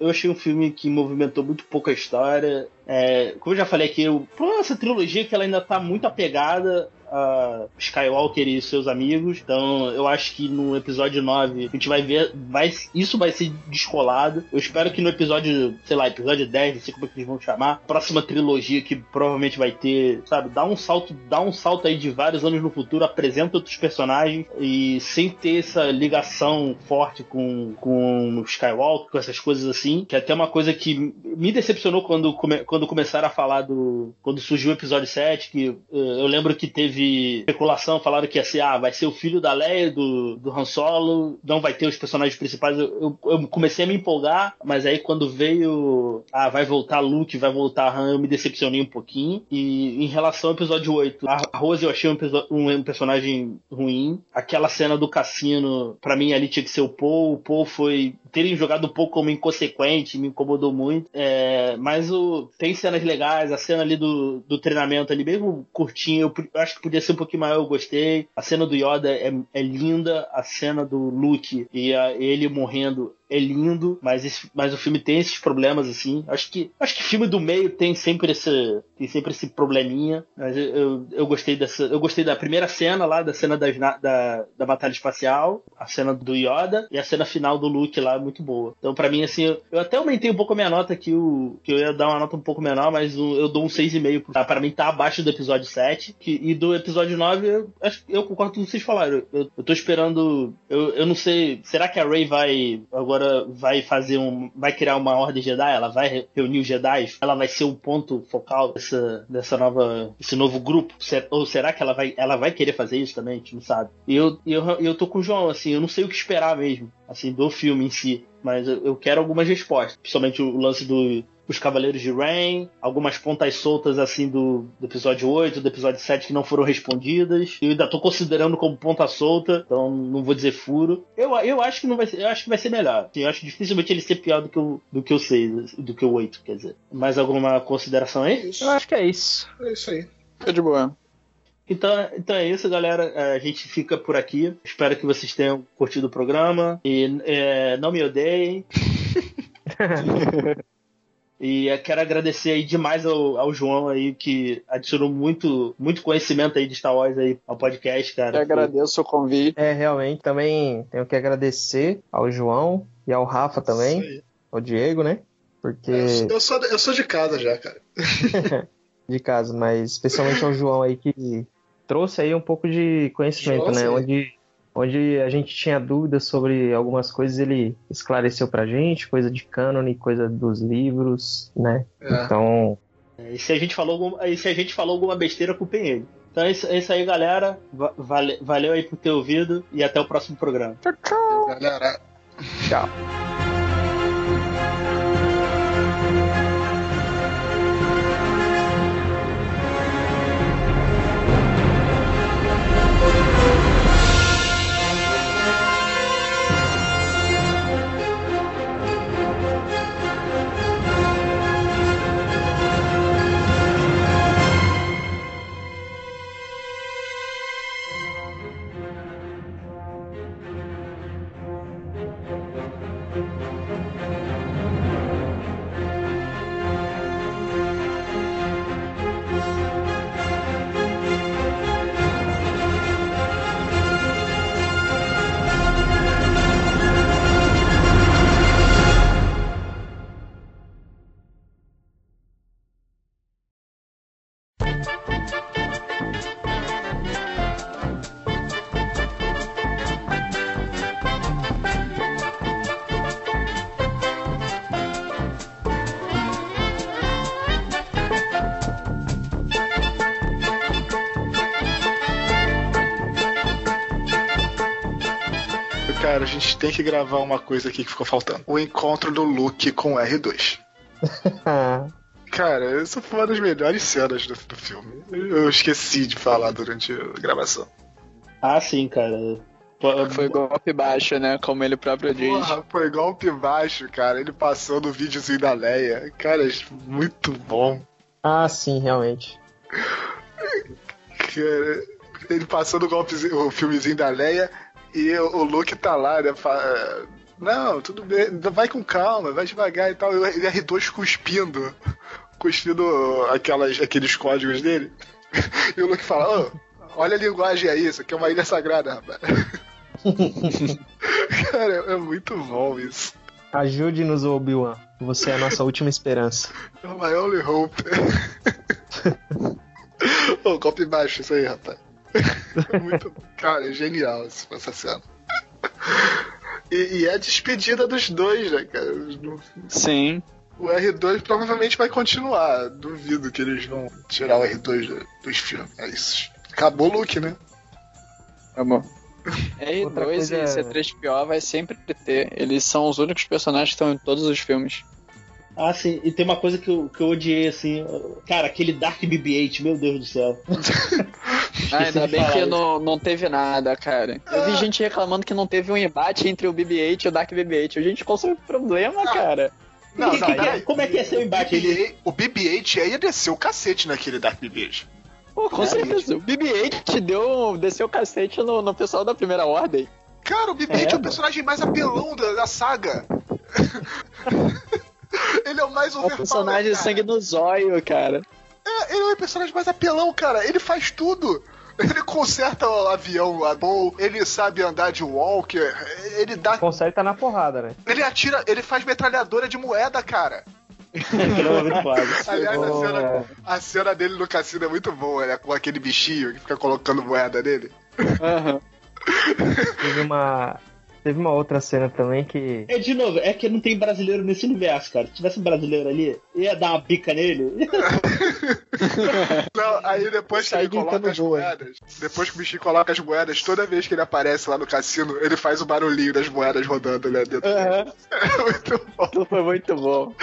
Eu 0.00 0.10
achei 0.10 0.28
um 0.28 0.34
filme 0.34 0.72
que 0.72 0.90
movimentou 0.90 1.44
muito 1.44 1.64
pouco 1.64 1.88
a 1.88 1.92
história. 1.92 2.66
É, 2.86 3.36
como 3.38 3.54
eu 3.54 3.58
já 3.58 3.64
falei 3.64 3.88
aqui, 3.88 4.02
eu, 4.02 4.26
essa 4.58 4.76
trilogia 4.76 5.24
que 5.24 5.34
ela 5.34 5.44
ainda 5.44 5.60
tá 5.60 5.78
muito 5.78 6.04
apegada 6.06 6.90
a 7.14 7.66
Skywalker 7.78 8.48
e 8.48 8.60
seus 8.60 8.88
amigos. 8.88 9.40
Então 9.42 9.88
eu 9.90 10.08
acho 10.08 10.34
que 10.34 10.48
no 10.48 10.76
episódio 10.76 11.22
9 11.22 11.66
a 11.66 11.68
gente 11.68 11.88
vai 11.88 12.02
ver. 12.02 12.32
Vai, 12.34 12.72
isso 12.92 13.16
vai 13.16 13.30
ser 13.30 13.52
descolado. 13.68 14.44
Eu 14.52 14.58
espero 14.58 14.90
que 14.90 15.00
no 15.00 15.08
episódio, 15.08 15.78
sei 15.84 15.96
lá, 15.96 16.08
episódio 16.08 16.46
10, 16.46 16.74
não 16.74 16.82
sei 16.82 16.92
como 16.92 17.06
é 17.06 17.08
que 17.08 17.14
eles 17.16 17.26
vão 17.26 17.40
chamar, 17.40 17.82
próxima 17.86 18.20
trilogia 18.20 18.82
que 18.82 18.96
provavelmente 18.96 19.58
vai 19.58 19.70
ter, 19.70 20.22
sabe, 20.24 20.48
dá 20.48 20.64
um 20.64 20.76
salto, 20.76 21.14
dá 21.28 21.40
um 21.40 21.52
salto 21.52 21.86
aí 21.86 21.96
de 21.96 22.10
vários 22.10 22.44
anos 22.44 22.60
no 22.60 22.70
futuro, 22.70 23.04
apresenta 23.04 23.56
outros 23.56 23.76
personagens 23.76 24.46
e 24.58 24.98
sem 25.00 25.28
ter 25.28 25.58
essa 25.58 25.84
ligação 25.90 26.76
forte 26.86 27.22
com, 27.22 27.74
com 27.80 28.42
Skywalker, 28.46 29.10
com 29.10 29.18
essas 29.18 29.38
coisas 29.38 29.68
assim, 29.68 30.04
que 30.04 30.16
é 30.16 30.18
até 30.18 30.34
uma 30.34 30.48
coisa 30.48 30.72
que 30.72 31.14
me 31.24 31.52
decepcionou 31.52 32.02
quando, 32.02 32.32
quando 32.32 32.86
começaram 32.86 33.28
a 33.28 33.30
falar 33.30 33.62
do. 33.62 34.14
Quando 34.22 34.40
surgiu 34.40 34.70
o 34.70 34.74
episódio 34.74 35.06
7, 35.06 35.50
que 35.50 35.68
eh, 35.68 35.74
eu 35.92 36.26
lembro 36.26 36.54
que 36.54 36.66
teve 36.66 37.03
especulação, 37.04 38.00
falaram 38.00 38.26
que 38.26 38.38
ia 38.38 38.44
ser, 38.44 38.60
ah, 38.60 38.78
vai 38.78 38.92
ser 38.92 39.06
o 39.06 39.12
filho 39.12 39.40
da 39.40 39.52
Leia, 39.52 39.90
do, 39.90 40.36
do 40.36 40.50
Han 40.50 40.64
Solo, 40.64 41.38
não 41.44 41.60
vai 41.60 41.74
ter 41.74 41.86
os 41.86 41.96
personagens 41.96 42.36
principais. 42.36 42.78
Eu, 42.78 43.18
eu, 43.24 43.30
eu 43.30 43.48
comecei 43.48 43.84
a 43.84 43.88
me 43.88 43.94
empolgar, 43.94 44.54
mas 44.64 44.86
aí 44.86 44.98
quando 44.98 45.28
veio, 45.28 46.24
ah, 46.32 46.48
vai 46.48 46.64
voltar 46.64 47.00
Luke, 47.00 47.38
vai 47.38 47.52
voltar 47.52 47.96
Han, 47.96 48.12
eu 48.12 48.18
me 48.18 48.28
decepcionei 48.28 48.80
um 48.80 48.86
pouquinho. 48.86 49.44
E 49.50 50.04
em 50.04 50.06
relação 50.06 50.50
ao 50.50 50.56
episódio 50.56 50.92
8, 50.92 51.26
a 51.28 51.58
Rose 51.58 51.84
eu 51.84 51.90
achei 51.90 52.10
um, 52.10 52.18
um, 52.50 52.70
um 52.70 52.82
personagem 52.82 53.58
ruim. 53.70 54.20
Aquela 54.32 54.68
cena 54.68 54.96
do 54.96 55.08
cassino, 55.08 55.96
pra 56.00 56.16
mim 56.16 56.32
ali 56.32 56.48
tinha 56.48 56.64
que 56.64 56.70
ser 56.70 56.80
o 56.80 56.88
Paul. 56.88 57.34
O 57.34 57.38
Paul 57.38 57.64
foi. 57.64 58.14
Terem 58.32 58.56
jogado 58.56 58.84
o 58.84 58.88
Paul 58.88 59.10
como 59.10 59.30
inconsequente, 59.30 60.18
me 60.18 60.28
incomodou 60.28 60.72
muito. 60.72 61.08
É, 61.12 61.76
mas 61.76 62.10
o, 62.10 62.50
tem 62.58 62.74
cenas 62.74 63.02
legais, 63.04 63.52
a 63.52 63.56
cena 63.56 63.82
ali 63.82 63.96
do, 63.96 64.42
do 64.48 64.58
treinamento 64.58 65.12
ali, 65.12 65.24
mesmo 65.24 65.66
curtinho, 65.72 66.22
eu, 66.22 66.44
eu 66.52 66.60
acho 66.60 66.74
que 66.74 66.82
podia 66.82 66.93
ser 67.00 67.12
um 67.12 67.16
pouquinho 67.16 67.40
maior, 67.40 67.56
eu 67.56 67.66
gostei. 67.66 68.28
A 68.36 68.42
cena 68.42 68.66
do 68.66 68.74
Yoda 68.74 69.10
é, 69.12 69.32
é 69.52 69.62
linda, 69.62 70.28
a 70.32 70.42
cena 70.42 70.84
do 70.84 70.96
Luke 71.10 71.66
e 71.72 71.94
a- 71.94 72.12
ele 72.12 72.48
morrendo 72.48 73.14
é 73.30 73.38
lindo, 73.38 73.98
mas, 74.02 74.24
esse- 74.24 74.50
mas 74.54 74.72
o 74.74 74.76
filme 74.78 74.98
tem 74.98 75.18
esses 75.18 75.38
problemas 75.38 75.88
assim. 75.88 76.24
Acho 76.28 76.50
que 76.50 76.70
acho 76.78 76.94
que 76.94 77.02
filme 77.02 77.26
do 77.26 77.40
meio 77.40 77.70
tem 77.70 77.94
sempre 77.94 78.32
esse 78.32 78.80
tem 78.98 79.08
sempre 79.08 79.32
esse 79.32 79.48
probleminha. 79.48 80.24
Mas 80.36 80.56
eu, 80.56 80.64
eu, 80.64 81.06
eu 81.12 81.26
gostei 81.26 81.56
dessa, 81.56 81.84
eu 81.84 81.98
gostei 81.98 82.22
da 82.24 82.36
primeira 82.36 82.68
cena 82.68 83.04
lá, 83.06 83.22
da 83.22 83.32
cena 83.34 83.56
das 83.56 83.76
da, 83.76 84.44
da 84.56 84.66
batalha 84.66 84.92
espacial, 84.92 85.62
a 85.78 85.86
cena 85.86 86.12
do 86.14 86.34
Yoda 86.34 86.86
e 86.90 86.98
a 86.98 87.04
cena 87.04 87.24
final 87.24 87.58
do 87.58 87.66
Luke 87.68 87.98
lá 88.00 88.18
muito 88.18 88.42
boa. 88.42 88.74
Então 88.78 88.94
pra 88.94 89.08
mim 89.10 89.22
assim, 89.24 89.44
eu, 89.44 89.62
eu 89.72 89.80
até 89.80 89.96
aumentei 89.96 90.30
um 90.30 90.34
pouco 90.36 90.52
a 90.52 90.56
minha 90.56 90.70
nota 90.70 90.94
que 90.94 91.12
o 91.14 91.58
que 91.62 91.72
eu 91.72 91.78
ia 91.78 91.92
dar 91.92 92.08
uma 92.08 92.20
nota 92.20 92.36
um 92.36 92.40
pouco 92.40 92.60
menor, 92.62 92.92
mas 92.92 93.16
o- 93.18 93.36
eu 93.36 93.48
dou 93.48 93.64
um 93.64 93.68
6,5 93.68 94.32
tá? 94.32 94.44
Para 94.44 94.60
mim 94.60 94.70
tá 94.70 94.88
abaixo 94.88 95.22
do 95.22 95.30
episódio 95.30 95.66
7 95.66 96.14
que, 96.18 96.38
e 96.42 96.54
do 96.54 96.74
episódio 96.74 97.16
9 97.16 97.46
eu, 97.46 97.70
eu 98.08 98.22
concordo 98.24 98.52
com 98.54 98.60
o 98.60 98.64
que 98.64 98.70
vocês 98.70 98.82
falaram. 98.82 99.22
Eu, 99.32 99.50
eu 99.56 99.64
tô 99.64 99.72
esperando, 99.72 100.54
eu, 100.68 100.90
eu 100.90 101.06
não 101.06 101.14
sei, 101.14 101.60
será 101.64 101.88
que 101.88 101.98
a 101.98 102.04
Rey 102.08 102.26
vai 102.26 102.82
agora 102.92 103.13
vai 103.48 103.82
fazer 103.82 104.18
um, 104.18 104.50
vai 104.54 104.72
criar 104.72 104.96
uma 104.96 105.16
ordem 105.16 105.42
Jedi? 105.42 105.72
Ela 105.74 105.88
vai 105.88 106.08
re- 106.08 106.28
reunir 106.34 106.60
os 106.60 106.66
Jedi? 106.66 107.06
Ela 107.20 107.34
vai 107.34 107.48
ser 107.48 107.64
o 107.64 107.74
ponto 107.74 108.24
focal 108.30 108.72
dessa, 108.72 109.26
dessa 109.28 109.56
nova, 109.56 110.14
esse 110.20 110.36
novo 110.36 110.58
grupo? 110.60 110.94
Ou 111.30 111.46
será 111.46 111.72
que 111.72 111.82
ela 111.82 111.92
vai, 111.92 112.14
ela 112.16 112.36
vai 112.36 112.52
querer 112.52 112.72
fazer 112.72 112.98
isso 112.98 113.14
também? 113.14 113.34
A 113.34 113.36
gente 113.38 113.54
não 113.54 113.62
sabe. 113.62 113.90
E 114.06 114.14
eu, 114.14 114.38
eu, 114.46 114.64
eu 114.80 114.94
tô 114.94 115.06
com 115.06 115.18
o 115.18 115.22
João, 115.22 115.48
assim, 115.48 115.72
eu 115.72 115.80
não 115.80 115.88
sei 115.88 116.04
o 116.04 116.08
que 116.08 116.14
esperar 116.14 116.56
mesmo, 116.56 116.92
assim, 117.08 117.32
do 117.32 117.50
filme 117.50 117.84
em 117.84 117.90
si. 117.90 118.24
Mas 118.42 118.68
eu 118.68 118.94
quero 118.94 119.20
algumas 119.22 119.48
respostas. 119.48 119.96
Principalmente 119.96 120.42
o 120.42 120.58
lance 120.58 120.84
do, 120.84 121.24
os 121.46 121.58
Cavaleiros 121.58 122.00
de 122.00 122.10
Rain, 122.10 122.68
algumas 122.80 123.18
pontas 123.18 123.54
soltas 123.56 123.98
assim 123.98 124.28
do, 124.28 124.66
do 124.80 124.86
episódio 124.86 125.28
8, 125.28 125.60
do 125.60 125.68
episódio 125.68 126.00
7 126.00 126.26
que 126.28 126.32
não 126.32 126.44
foram 126.44 126.64
respondidas. 126.64 127.58
Eu 127.60 127.70
ainda 127.70 127.86
tô 127.88 128.00
considerando 128.00 128.56
como 128.56 128.76
ponta 128.76 129.06
solta, 129.06 129.62
então 129.66 129.90
não 129.90 130.22
vou 130.22 130.34
dizer 130.34 130.52
furo. 130.52 131.04
Eu, 131.16 131.36
eu 131.38 131.60
acho 131.62 131.82
que 131.82 131.86
não 131.86 131.96
vai 131.96 132.06
ser, 132.06 132.20
eu 132.20 132.28
acho 132.28 132.44
que 132.44 132.48
vai 132.48 132.58
ser 132.58 132.70
melhor. 132.70 133.10
Eu 133.14 133.28
acho 133.28 133.44
dificilmente 133.44 133.92
ele 133.92 134.00
ser 134.00 134.16
pior 134.16 134.40
do 134.42 134.48
que 134.48 134.58
o 134.58 134.80
do 134.90 135.02
que 135.02 135.12
o 135.12 135.18
6, 135.18 135.74
do 135.74 135.94
que 135.94 136.04
o 136.04 136.12
8, 136.12 136.42
quer 136.44 136.56
dizer. 136.56 136.76
Mais 136.92 137.18
alguma 137.18 137.60
consideração 137.60 138.22
aí? 138.22 138.50
Isso, 138.50 138.64
Eu 138.64 138.70
acho 138.70 138.88
que 138.88 138.94
é 138.94 139.04
isso. 139.04 139.48
é 139.60 139.72
isso 139.72 139.90
aí. 139.90 140.06
Fica 140.38 140.52
de 140.52 140.62
boa. 140.62 140.96
Então, 141.68 141.90
então 142.16 142.36
é 142.36 142.46
isso, 142.48 142.68
galera. 142.68 143.04
É, 143.14 143.36
A 143.36 143.38
gente 143.38 143.66
fica 143.68 143.96
por 143.96 144.16
aqui. 144.16 144.54
Espero 144.62 144.96
que 144.96 145.06
vocês 145.06 145.34
tenham 145.34 145.66
curtido 145.76 146.06
o 146.08 146.10
programa. 146.10 146.80
E 146.84 147.18
é, 147.24 147.76
não 147.78 147.90
me 147.90 148.02
odeiem. 148.02 148.64
E 151.40 151.66
eu 151.66 151.78
quero 151.78 152.00
agradecer 152.00 152.50
aí 152.52 152.64
demais 152.64 153.04
ao, 153.04 153.36
ao 153.38 153.52
João 153.52 153.88
aí, 153.88 154.14
que 154.14 154.62
adicionou 154.68 155.10
muito, 155.10 155.74
muito 155.78 156.02
conhecimento 156.02 156.58
aí 156.58 156.66
de 156.66 156.74
Star 156.76 156.94
Wars 156.94 157.18
aí 157.18 157.38
ao 157.46 157.56
podcast, 157.56 158.14
cara. 158.14 158.38
Eu 158.38 158.42
agradeço 158.42 159.00
o 159.00 159.04
convite. 159.04 159.54
É, 159.58 159.72
realmente, 159.72 160.22
também 160.22 160.84
tenho 160.90 161.04
que 161.04 161.16
agradecer 161.16 162.00
ao 162.12 162.30
João 162.30 162.86
e 163.06 163.12
ao 163.12 163.24
Rafa 163.24 163.60
também, 163.60 164.22
ao 164.50 164.60
Diego, 164.60 165.02
né? 165.02 165.18
Porque 165.60 165.90
Eu 165.90 166.08
sou- 166.08 166.28
Eu 166.30 166.40
sou, 166.40 166.62
eu 166.64 166.78
sou 166.78 166.94
de 166.94 167.04
casa 167.04 167.38
já, 167.38 167.58
cara. 167.58 167.80
de 169.08 169.18
casa, 169.18 169.52
mas 169.52 169.92
especialmente 169.92 170.44
ao 170.44 170.52
João 170.54 170.82
aí 170.82 170.96
que 170.96 171.46
trouxe 171.86 172.22
aí 172.22 172.34
um 172.34 172.40
pouco 172.40 172.68
de 172.68 173.10
conhecimento, 173.14 173.60
João, 173.64 173.72
né? 173.72 173.80
sim. 173.80 173.88
Onde, 173.88 174.32
onde 174.74 175.20
a 175.20 175.28
gente 175.30 175.54
tinha 175.54 175.78
dúvidas 175.78 176.24
sobre 176.24 176.72
algumas 176.72 177.10
coisas, 177.12 177.38
ele 177.38 177.76
esclareceu 177.90 178.48
pra 178.48 178.66
gente, 178.66 179.08
coisa 179.08 179.30
de 179.30 179.44
cânone, 179.44 179.94
coisa 179.94 180.28
dos 180.28 180.60
livros, 180.60 181.52
né? 181.56 181.84
É. 182.00 182.24
Então, 182.24 182.76
E 183.32 183.38
se 183.38 183.52
a 183.52 183.58
gente 183.58 183.74
falou 183.74 183.92
alguma, 183.92 184.26
e 184.28 184.36
se 184.36 184.48
a 184.48 184.54
gente 184.54 184.74
falou 184.74 184.94
alguma 184.94 185.14
besteira, 185.16 185.54
culpem 185.54 185.86
ele. 185.86 186.04
Então 186.32 186.42
é 186.44 186.50
isso, 186.50 186.66
é 186.66 186.78
isso 186.78 186.92
aí, 186.92 187.04
galera. 187.04 187.58
Va- 187.72 187.92
vale- 187.96 188.38
valeu 188.42 188.72
aí 188.72 188.82
por 188.82 188.96
ter 188.96 189.10
ouvido 189.10 189.64
e 189.72 189.84
até 189.84 190.00
o 190.00 190.04
próximo 190.04 190.36
programa. 190.36 190.76
Tchau, 190.82 190.92
tchau. 191.04 191.46
Galera, 191.46 192.00
tchau. 192.68 193.33
Tem 266.64 266.72
que 266.72 266.82
gravar 266.82 267.18
uma 267.18 267.38
coisa 267.38 267.68
aqui 267.68 267.84
que 267.84 267.90
ficou 267.90 268.06
faltando. 268.06 268.42
O 268.46 268.58
encontro 268.58 269.12
do 269.12 269.22
Luke 269.22 269.70
com 269.72 269.94
o 269.94 269.98
R2. 269.98 270.58
Cara, 272.30 272.82
essa 272.82 273.00
foi 273.00 273.20
uma 273.20 273.26
das 273.26 273.38
melhores 273.38 273.82
cenas 273.82 274.26
do, 274.26 274.34
do 274.34 274.56
filme. 274.56 275.04
Eu 275.12 275.48
esqueci 275.48 276.06
de 276.06 276.16
falar 276.16 276.50
durante 276.50 276.92
a 276.92 277.20
gravação. 277.20 277.68
Ah, 278.42 278.60
sim, 278.60 278.88
cara. 278.88 279.16
Pô, 279.78 280.10
Foi 280.10 280.28
golpe 280.28 280.72
baixo, 280.72 281.18
né? 281.18 281.38
Como 281.38 281.62
ele 281.62 281.76
próprio 281.76 282.12
diz. 282.12 282.28
Porra, 282.28 282.64
foi 282.68 282.90
golpe 282.90 283.30
baixo, 283.30 283.88
cara. 283.88 284.20
Ele 284.20 284.32
passou 284.32 284.80
no 284.80 284.90
videozinho 284.90 285.38
da 285.38 285.52
Leia. 285.52 286.12
Cara, 286.18 286.42
muito 286.86 287.32
bom. 287.32 287.80
ah, 288.22 288.48
sim, 288.48 288.80
realmente. 288.80 289.38
Cara, 289.70 291.84
ele 292.30 292.46
passou 292.46 292.80
no 292.80 292.88
golpezinho, 292.88 293.46
o 293.46 293.50
filmezinho 293.50 293.96
da 293.96 294.08
Leia 294.08 294.50
e 294.94 295.18
o, 295.18 295.42
Luke 295.44 295.74
tá 295.76 295.96
lá, 295.96 296.22
né? 296.22 296.34
fa- 296.34 297.02
Não, 297.38 297.80
tudo 297.80 298.04
bem, 298.04 298.26
vai 298.52 298.68
com 298.68 298.82
calma, 298.84 299.32
vai 299.32 299.44
devagar 299.44 299.90
e 299.90 299.94
tal. 299.94 300.12
E 300.12 300.16
o 300.16 300.22
R2 300.22 300.90
cuspindo. 300.90 301.74
Cuspindo 302.38 303.22
aquelas, 303.30 303.80
aqueles 303.80 304.16
códigos 304.16 304.60
dele. 304.62 304.92
E 305.76 305.82
o 305.82 305.86
Luke 305.88 306.02
fala, 306.04 306.40
ô, 306.46 306.50
olha 306.96 307.16
a 307.16 307.18
linguagem 307.18 307.68
aí, 307.70 307.86
isso 307.86 308.02
aqui 308.02 308.12
é 308.14 308.16
uma 308.16 308.30
ilha 308.30 308.44
sagrada, 308.44 308.94
rapaz. 308.94 309.18
Cara, 311.50 311.72
é 311.92 311.96
muito 311.96 312.36
bom 312.36 312.78
isso. 312.78 313.14
Ajude-nos, 313.52 314.24
Obi-Wan. 314.24 314.76
Você 315.00 315.30
é 315.30 315.34
a 315.34 315.38
nossa 315.38 315.64
última 315.64 315.88
esperança. 315.88 316.48
É 316.82 316.86
o 316.86 316.98
my 316.98 317.14
only 317.14 317.40
hope. 317.42 317.82
Ô, 320.44 320.58
golpe 320.58 320.84
baixo 320.84 321.20
isso 321.22 321.34
aí, 321.34 321.44
rapaz. 321.46 321.78
Muito. 322.82 323.12
Cara, 323.36 323.68
é 323.68 323.72
genial 323.72 324.26
esse- 324.26 324.46
essa 324.52 324.72
cena. 324.72 325.02
E, 326.70 326.76
e 327.00 327.06
é 327.06 327.14
a 327.14 327.18
despedida 327.18 327.86
dos 327.86 328.08
dois, 328.10 328.50
né, 328.50 328.64
cara? 328.64 328.86
Sim. 329.68 330.22
O 330.58 330.66
R2 330.66 331.22
provavelmente 331.22 331.76
vai 331.76 331.88
continuar. 331.88 332.68
Duvido 332.70 333.30
que 333.30 333.42
eles 333.42 333.66
vão 333.66 333.88
tirar 334.08 334.38
o 334.38 334.42
R2 334.44 334.86
do- 334.86 335.06
dos 335.24 335.38
filmes. 335.38 335.70
É 335.78 335.88
isso. 335.88 336.30
Acabou 336.52 336.88
o 336.90 336.98
look, 337.00 337.18
né? 337.18 337.36
Amor. 338.56 338.84
Outra 339.84 340.04
R2 340.04 340.04
coisa- 340.04 340.36
e 340.36 340.44
C3PO 340.46 341.26
vai 341.26 341.40
sempre 341.40 341.76
ter. 342.04 342.32
Eles 342.40 342.62
são 342.64 342.88
os 342.88 342.98
únicos 342.98 343.24
personagens 343.24 343.70
que 343.70 343.74
estão 343.74 343.92
em 343.92 343.98
todos 343.98 344.24
os 344.24 344.38
filmes. 344.38 344.84
Ah, 345.56 345.72
sim. 345.72 346.00
E 346.04 346.10
tem 346.12 346.24
uma 346.24 346.36
coisa 346.36 346.58
que 346.58 346.68
eu, 346.68 346.88
que 346.88 347.00
eu 347.00 347.08
odiei, 347.08 347.46
assim. 347.48 347.84
Cara, 348.26 348.46
aquele 348.46 348.72
Dark 348.72 349.00
BB-8, 349.02 349.62
meu 349.62 349.76
Deus 349.78 349.98
do 350.00 350.04
céu. 350.06 350.40
Ah, 351.72 351.78
ainda 351.84 352.06
bem 352.06 352.24
que 352.32 352.44
não, 352.46 352.78
não 352.80 352.98
teve 352.98 353.28
nada, 353.28 353.76
cara. 353.76 354.20
Eu 354.32 354.44
vi 354.44 354.56
gente 354.56 354.82
reclamando 354.82 355.24
que 355.24 355.32
não 355.34 355.46
teve 355.46 355.70
um 355.70 355.76
embate 355.76 356.28
entre 356.28 356.46
o 356.48 356.52
BB-8 356.52 357.04
e 357.04 357.08
o 357.08 357.12
Dark 357.12 357.30
BB-8. 357.30 357.82
Gente, 357.82 358.04
qual 358.04 358.18
o 358.22 358.36
problema, 358.46 359.02
Ah. 359.02 359.12
cara? 359.12 359.52
Não, 359.96 360.10
Que- 360.10 360.18
não, 360.18 360.26
que- 360.26 360.34
que- 360.34 360.40
peraí. 360.40 360.60
como 360.62 360.80
é 360.82 360.86
que 360.88 360.94
ia 360.96 361.04
ser 361.04 361.18
o 361.18 361.22
embate? 361.22 361.54
Ele, 361.54 361.94
O 362.04 362.10
BB-8 362.12 362.78
ia 362.88 362.98
descer 362.98 363.30
o 363.30 363.36
cacete 363.36 363.86
naquele 363.86 364.18
Dark 364.18 364.40
BB-8. 364.40 364.86
Pô, 365.34 365.48
com 365.48 365.62
É, 365.62 365.66
certeza. 365.66 366.16
O 366.16 366.20
BB-8 366.20 367.00
deu, 367.00 367.56
desceu 367.56 367.86
o 367.86 367.88
cacete 367.88 368.38
no, 368.42 368.60
no 368.62 368.74
pessoal 368.74 369.04
da 369.04 369.14
primeira 369.14 369.46
ordem. 369.46 369.88
Cara, 370.24 370.50
o 370.50 370.54
BB-8 370.54 370.92
é, 370.92 370.92
É, 370.94 370.96
o 370.96 371.00
personagem 371.02 371.42
mais 371.44 371.60
apelão 371.60 372.16
da, 372.16 372.32
da 372.32 372.46
saga. 372.46 373.04
ele 375.46 375.60
é 375.60 375.64
o 375.64 375.70
mais 375.70 375.94
É 375.94 375.96
o 375.98 376.00
overpower, 376.00 376.16
personagem 376.16 376.72
cara. 376.72 376.82
sangue 376.82 377.02
no 377.02 377.20
zóio, 377.20 377.82
cara. 377.82 378.22
É, 378.66 378.94
ele 378.94 379.02
é 379.02 379.12
o 379.12 379.16
personagem 379.16 379.54
mais 379.54 379.68
apelão, 379.68 380.12
cara. 380.12 380.46
Ele 380.46 380.58
faz 380.58 380.90
tudo. 380.90 381.42
Ele 381.78 382.02
conserta 382.02 382.68
o 382.68 382.88
avião 382.88 383.40
lá 383.40 383.54
bom, 383.54 383.92
ele 383.98 384.24
sabe 384.24 384.62
andar 384.62 384.92
de 384.92 385.02
walker, 385.02 385.74
ele 386.18 386.36
dá. 386.36 386.56
Conserta 386.56 387.02
na 387.02 387.14
porrada, 387.14 387.62
né? 387.62 387.74
Ele 387.84 388.00
atira, 388.00 388.44
ele 388.46 388.62
faz 388.62 388.84
metralhadora 388.84 389.48
de 389.48 389.58
moeda, 389.58 390.00
cara. 390.00 390.44
Aquilo 390.94 391.48
é 391.48 391.62
muito 391.62 391.82
foda. 391.82 392.02
Aliás, 392.28 392.62
a 392.62 392.72
cena, 392.72 393.24
a 393.44 393.60
cena 393.60 393.94
dele 393.94 394.16
no 394.16 394.28
cassino 394.28 394.64
é 394.66 394.68
muito 394.68 394.92
boa, 394.92 395.26
né? 395.26 395.36
Com 395.36 395.52
aquele 395.52 395.80
bichinho 395.80 396.32
que 396.32 396.38
fica 396.38 396.56
colocando 396.56 397.02
moeda 397.02 397.42
nele. 397.42 397.72
Aham. 398.22 398.60
Teve 399.82 400.00
uma. 400.02 400.60
Teve 401.04 401.20
uma 401.20 401.32
outra 401.32 401.60
cena 401.60 401.90
também 401.90 402.24
que. 402.24 402.64
É, 402.66 402.78
de 402.78 402.94
novo, 402.94 403.18
é 403.18 403.34
que 403.34 403.46
não 403.46 403.60
tem 403.60 403.78
brasileiro 403.78 404.24
nesse 404.24 404.46
universo, 404.46 404.90
cara. 404.90 405.06
Se 405.06 405.12
tivesse 405.12 405.38
um 405.38 405.42
brasileiro 405.42 405.90
ali, 405.90 406.18
ia 406.34 406.56
dar 406.56 406.70
uma 406.70 406.80
bica 406.80 407.12
nele. 407.12 407.68
Não, 409.54 409.80
aí 409.84 410.10
depois 410.10 410.48
que 410.48 410.54
ele 410.54 410.68
coloca 410.70 411.10
as 411.10 411.18
boa. 411.18 411.38
moedas, 411.38 411.76
depois 412.00 412.30
que 412.30 412.36
o 412.36 412.38
bichinho 412.38 412.62
coloca 412.62 412.90
as 412.90 412.98
moedas, 412.98 413.42
toda 413.42 413.66
vez 413.66 413.86
que 413.86 413.92
ele 413.94 414.00
aparece 414.00 414.48
lá 414.48 414.56
no 414.56 414.66
cassino, 414.66 415.18
ele 415.20 415.36
faz 415.36 415.60
o 415.60 415.66
barulhinho 415.66 416.12
das 416.12 416.28
moedas 416.28 416.66
rodando, 416.66 417.10
né? 417.10 417.22
Dentro. 417.24 417.50
Aham. 417.50 417.92
É 418.24 418.42
muito 418.42 418.78
bom. 418.96 419.04
Aquilo 419.04 419.24
foi 419.26 419.42
muito 419.42 419.76
bom. 419.76 420.14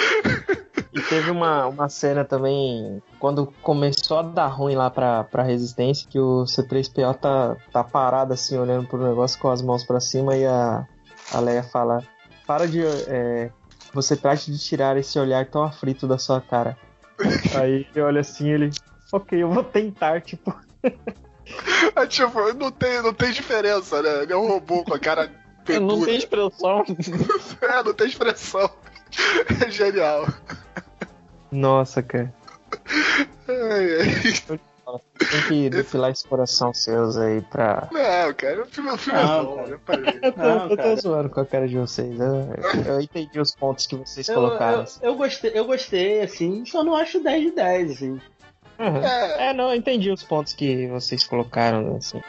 E 0.94 1.02
teve 1.02 1.30
uma, 1.30 1.68
uma 1.68 1.90
cena 1.90 2.26
também, 2.26 3.02
quando 3.22 3.54
começou 3.62 4.18
a 4.18 4.24
dar 4.24 4.48
ruim 4.48 4.76
lá 4.76 4.90
pra, 4.90 5.24
pra 5.26 5.44
resistência, 5.44 6.10
que 6.10 6.20
o 6.20 6.44
C3PO 6.46 7.14
tá, 7.20 7.56
tá 7.72 7.84
parado 7.84 8.34
assim, 8.34 8.58
olhando 8.58 8.88
pro 8.88 9.08
negócio 9.08 9.40
com 9.40 9.48
as 9.48 9.62
mãos 9.62 9.84
pra 9.84 10.00
cima 10.00 10.36
e 10.36 10.44
a, 10.44 10.88
a 11.32 11.40
Leia 11.40 11.62
fala: 11.62 12.04
Para 12.48 12.68
de. 12.68 12.82
é, 12.84 13.52
você 13.94 14.18
trate 14.18 14.52
de 14.52 14.58
tirar 14.58 14.98
esse 14.98 15.20
olhar 15.20 15.46
tão 15.46 15.62
aflito 15.64 16.08
da 16.08 16.18
sua 16.18 16.42
cara. 16.42 16.76
Aí 17.56 17.86
ele 17.94 18.02
olha 18.02 18.22
assim, 18.22 18.50
ele. 18.50 18.72
Ok, 19.14 19.42
eu 19.42 19.52
vou 19.52 19.64
tentar, 19.64 20.20
tipo. 20.22 20.54
É, 21.96 22.06
tipo, 22.06 22.54
não 22.54 22.72
tem, 22.72 23.02
não 23.02 23.14
tem 23.14 23.32
diferença, 23.32 24.02
né? 24.02 24.24
Ele 24.24 24.32
é 24.32 24.38
um 24.38 24.48
robô 24.48 24.86
com 24.86 24.94
a 24.94 25.00
cara 25.00 25.30
pedura. 25.66 25.98
Não 25.98 26.06
tem 26.06 26.16
expressão. 26.16 26.86
É, 27.62 27.84
não 27.84 27.94
tem 27.94 28.08
expressão. 28.08 28.70
É 29.62 29.70
genial. 29.70 30.28
Nossa, 31.52 32.02
cara. 32.02 32.34
Ai, 33.48 34.02
ai. 34.02 34.60
Tem 35.20 35.42
que 35.48 35.70
defilar 35.70 36.12
esse 36.12 36.28
coração 36.28 36.74
seus 36.74 37.16
aí 37.18 37.42
pra. 37.42 37.88
Não, 37.92 38.34
cara, 38.34 38.64
o 38.64 38.66
filme, 38.66 38.90
o 38.90 38.98
filme 38.98 39.20
Não, 39.22 39.40
é 39.40 39.44
bom. 39.44 39.66
Eu 40.22 40.32
tô, 40.34 40.42
Não, 40.42 40.70
eu 40.70 40.78
tô 40.78 40.96
zoando 41.02 41.30
com 41.30 41.40
a 41.40 41.46
cara 41.46 41.68
de 41.68 41.78
vocês. 41.78 42.20
Eu, 42.20 42.48
eu 42.86 43.00
entendi 43.02 43.40
os 43.40 43.56
pontos 43.56 43.86
que 43.88 43.96
vocês 43.96 44.28
Eu, 44.28 44.36
colocaram. 44.36 44.84
eu, 45.02 45.12
eu 45.12 45.16
gostei, 45.16 45.52
eu 45.54 45.66
gostei, 45.66 46.22
assim, 46.22 46.66
só 46.66 46.84
não 46.84 46.96
acho 46.96 47.24
10 47.24 47.44
de 47.44 47.52
10, 47.52 47.92
assim. 47.92 48.20
Uhum. 48.80 48.98
É, 49.06 49.50
É, 49.50 49.54
não, 49.54 49.70
eu 49.70 49.76
entendi 49.76 50.12
os 50.12 50.24
pontos 50.24 50.54
que 50.54 50.88
vocês 50.88 51.24
colocaram, 51.24 51.96
assim. 51.98 52.20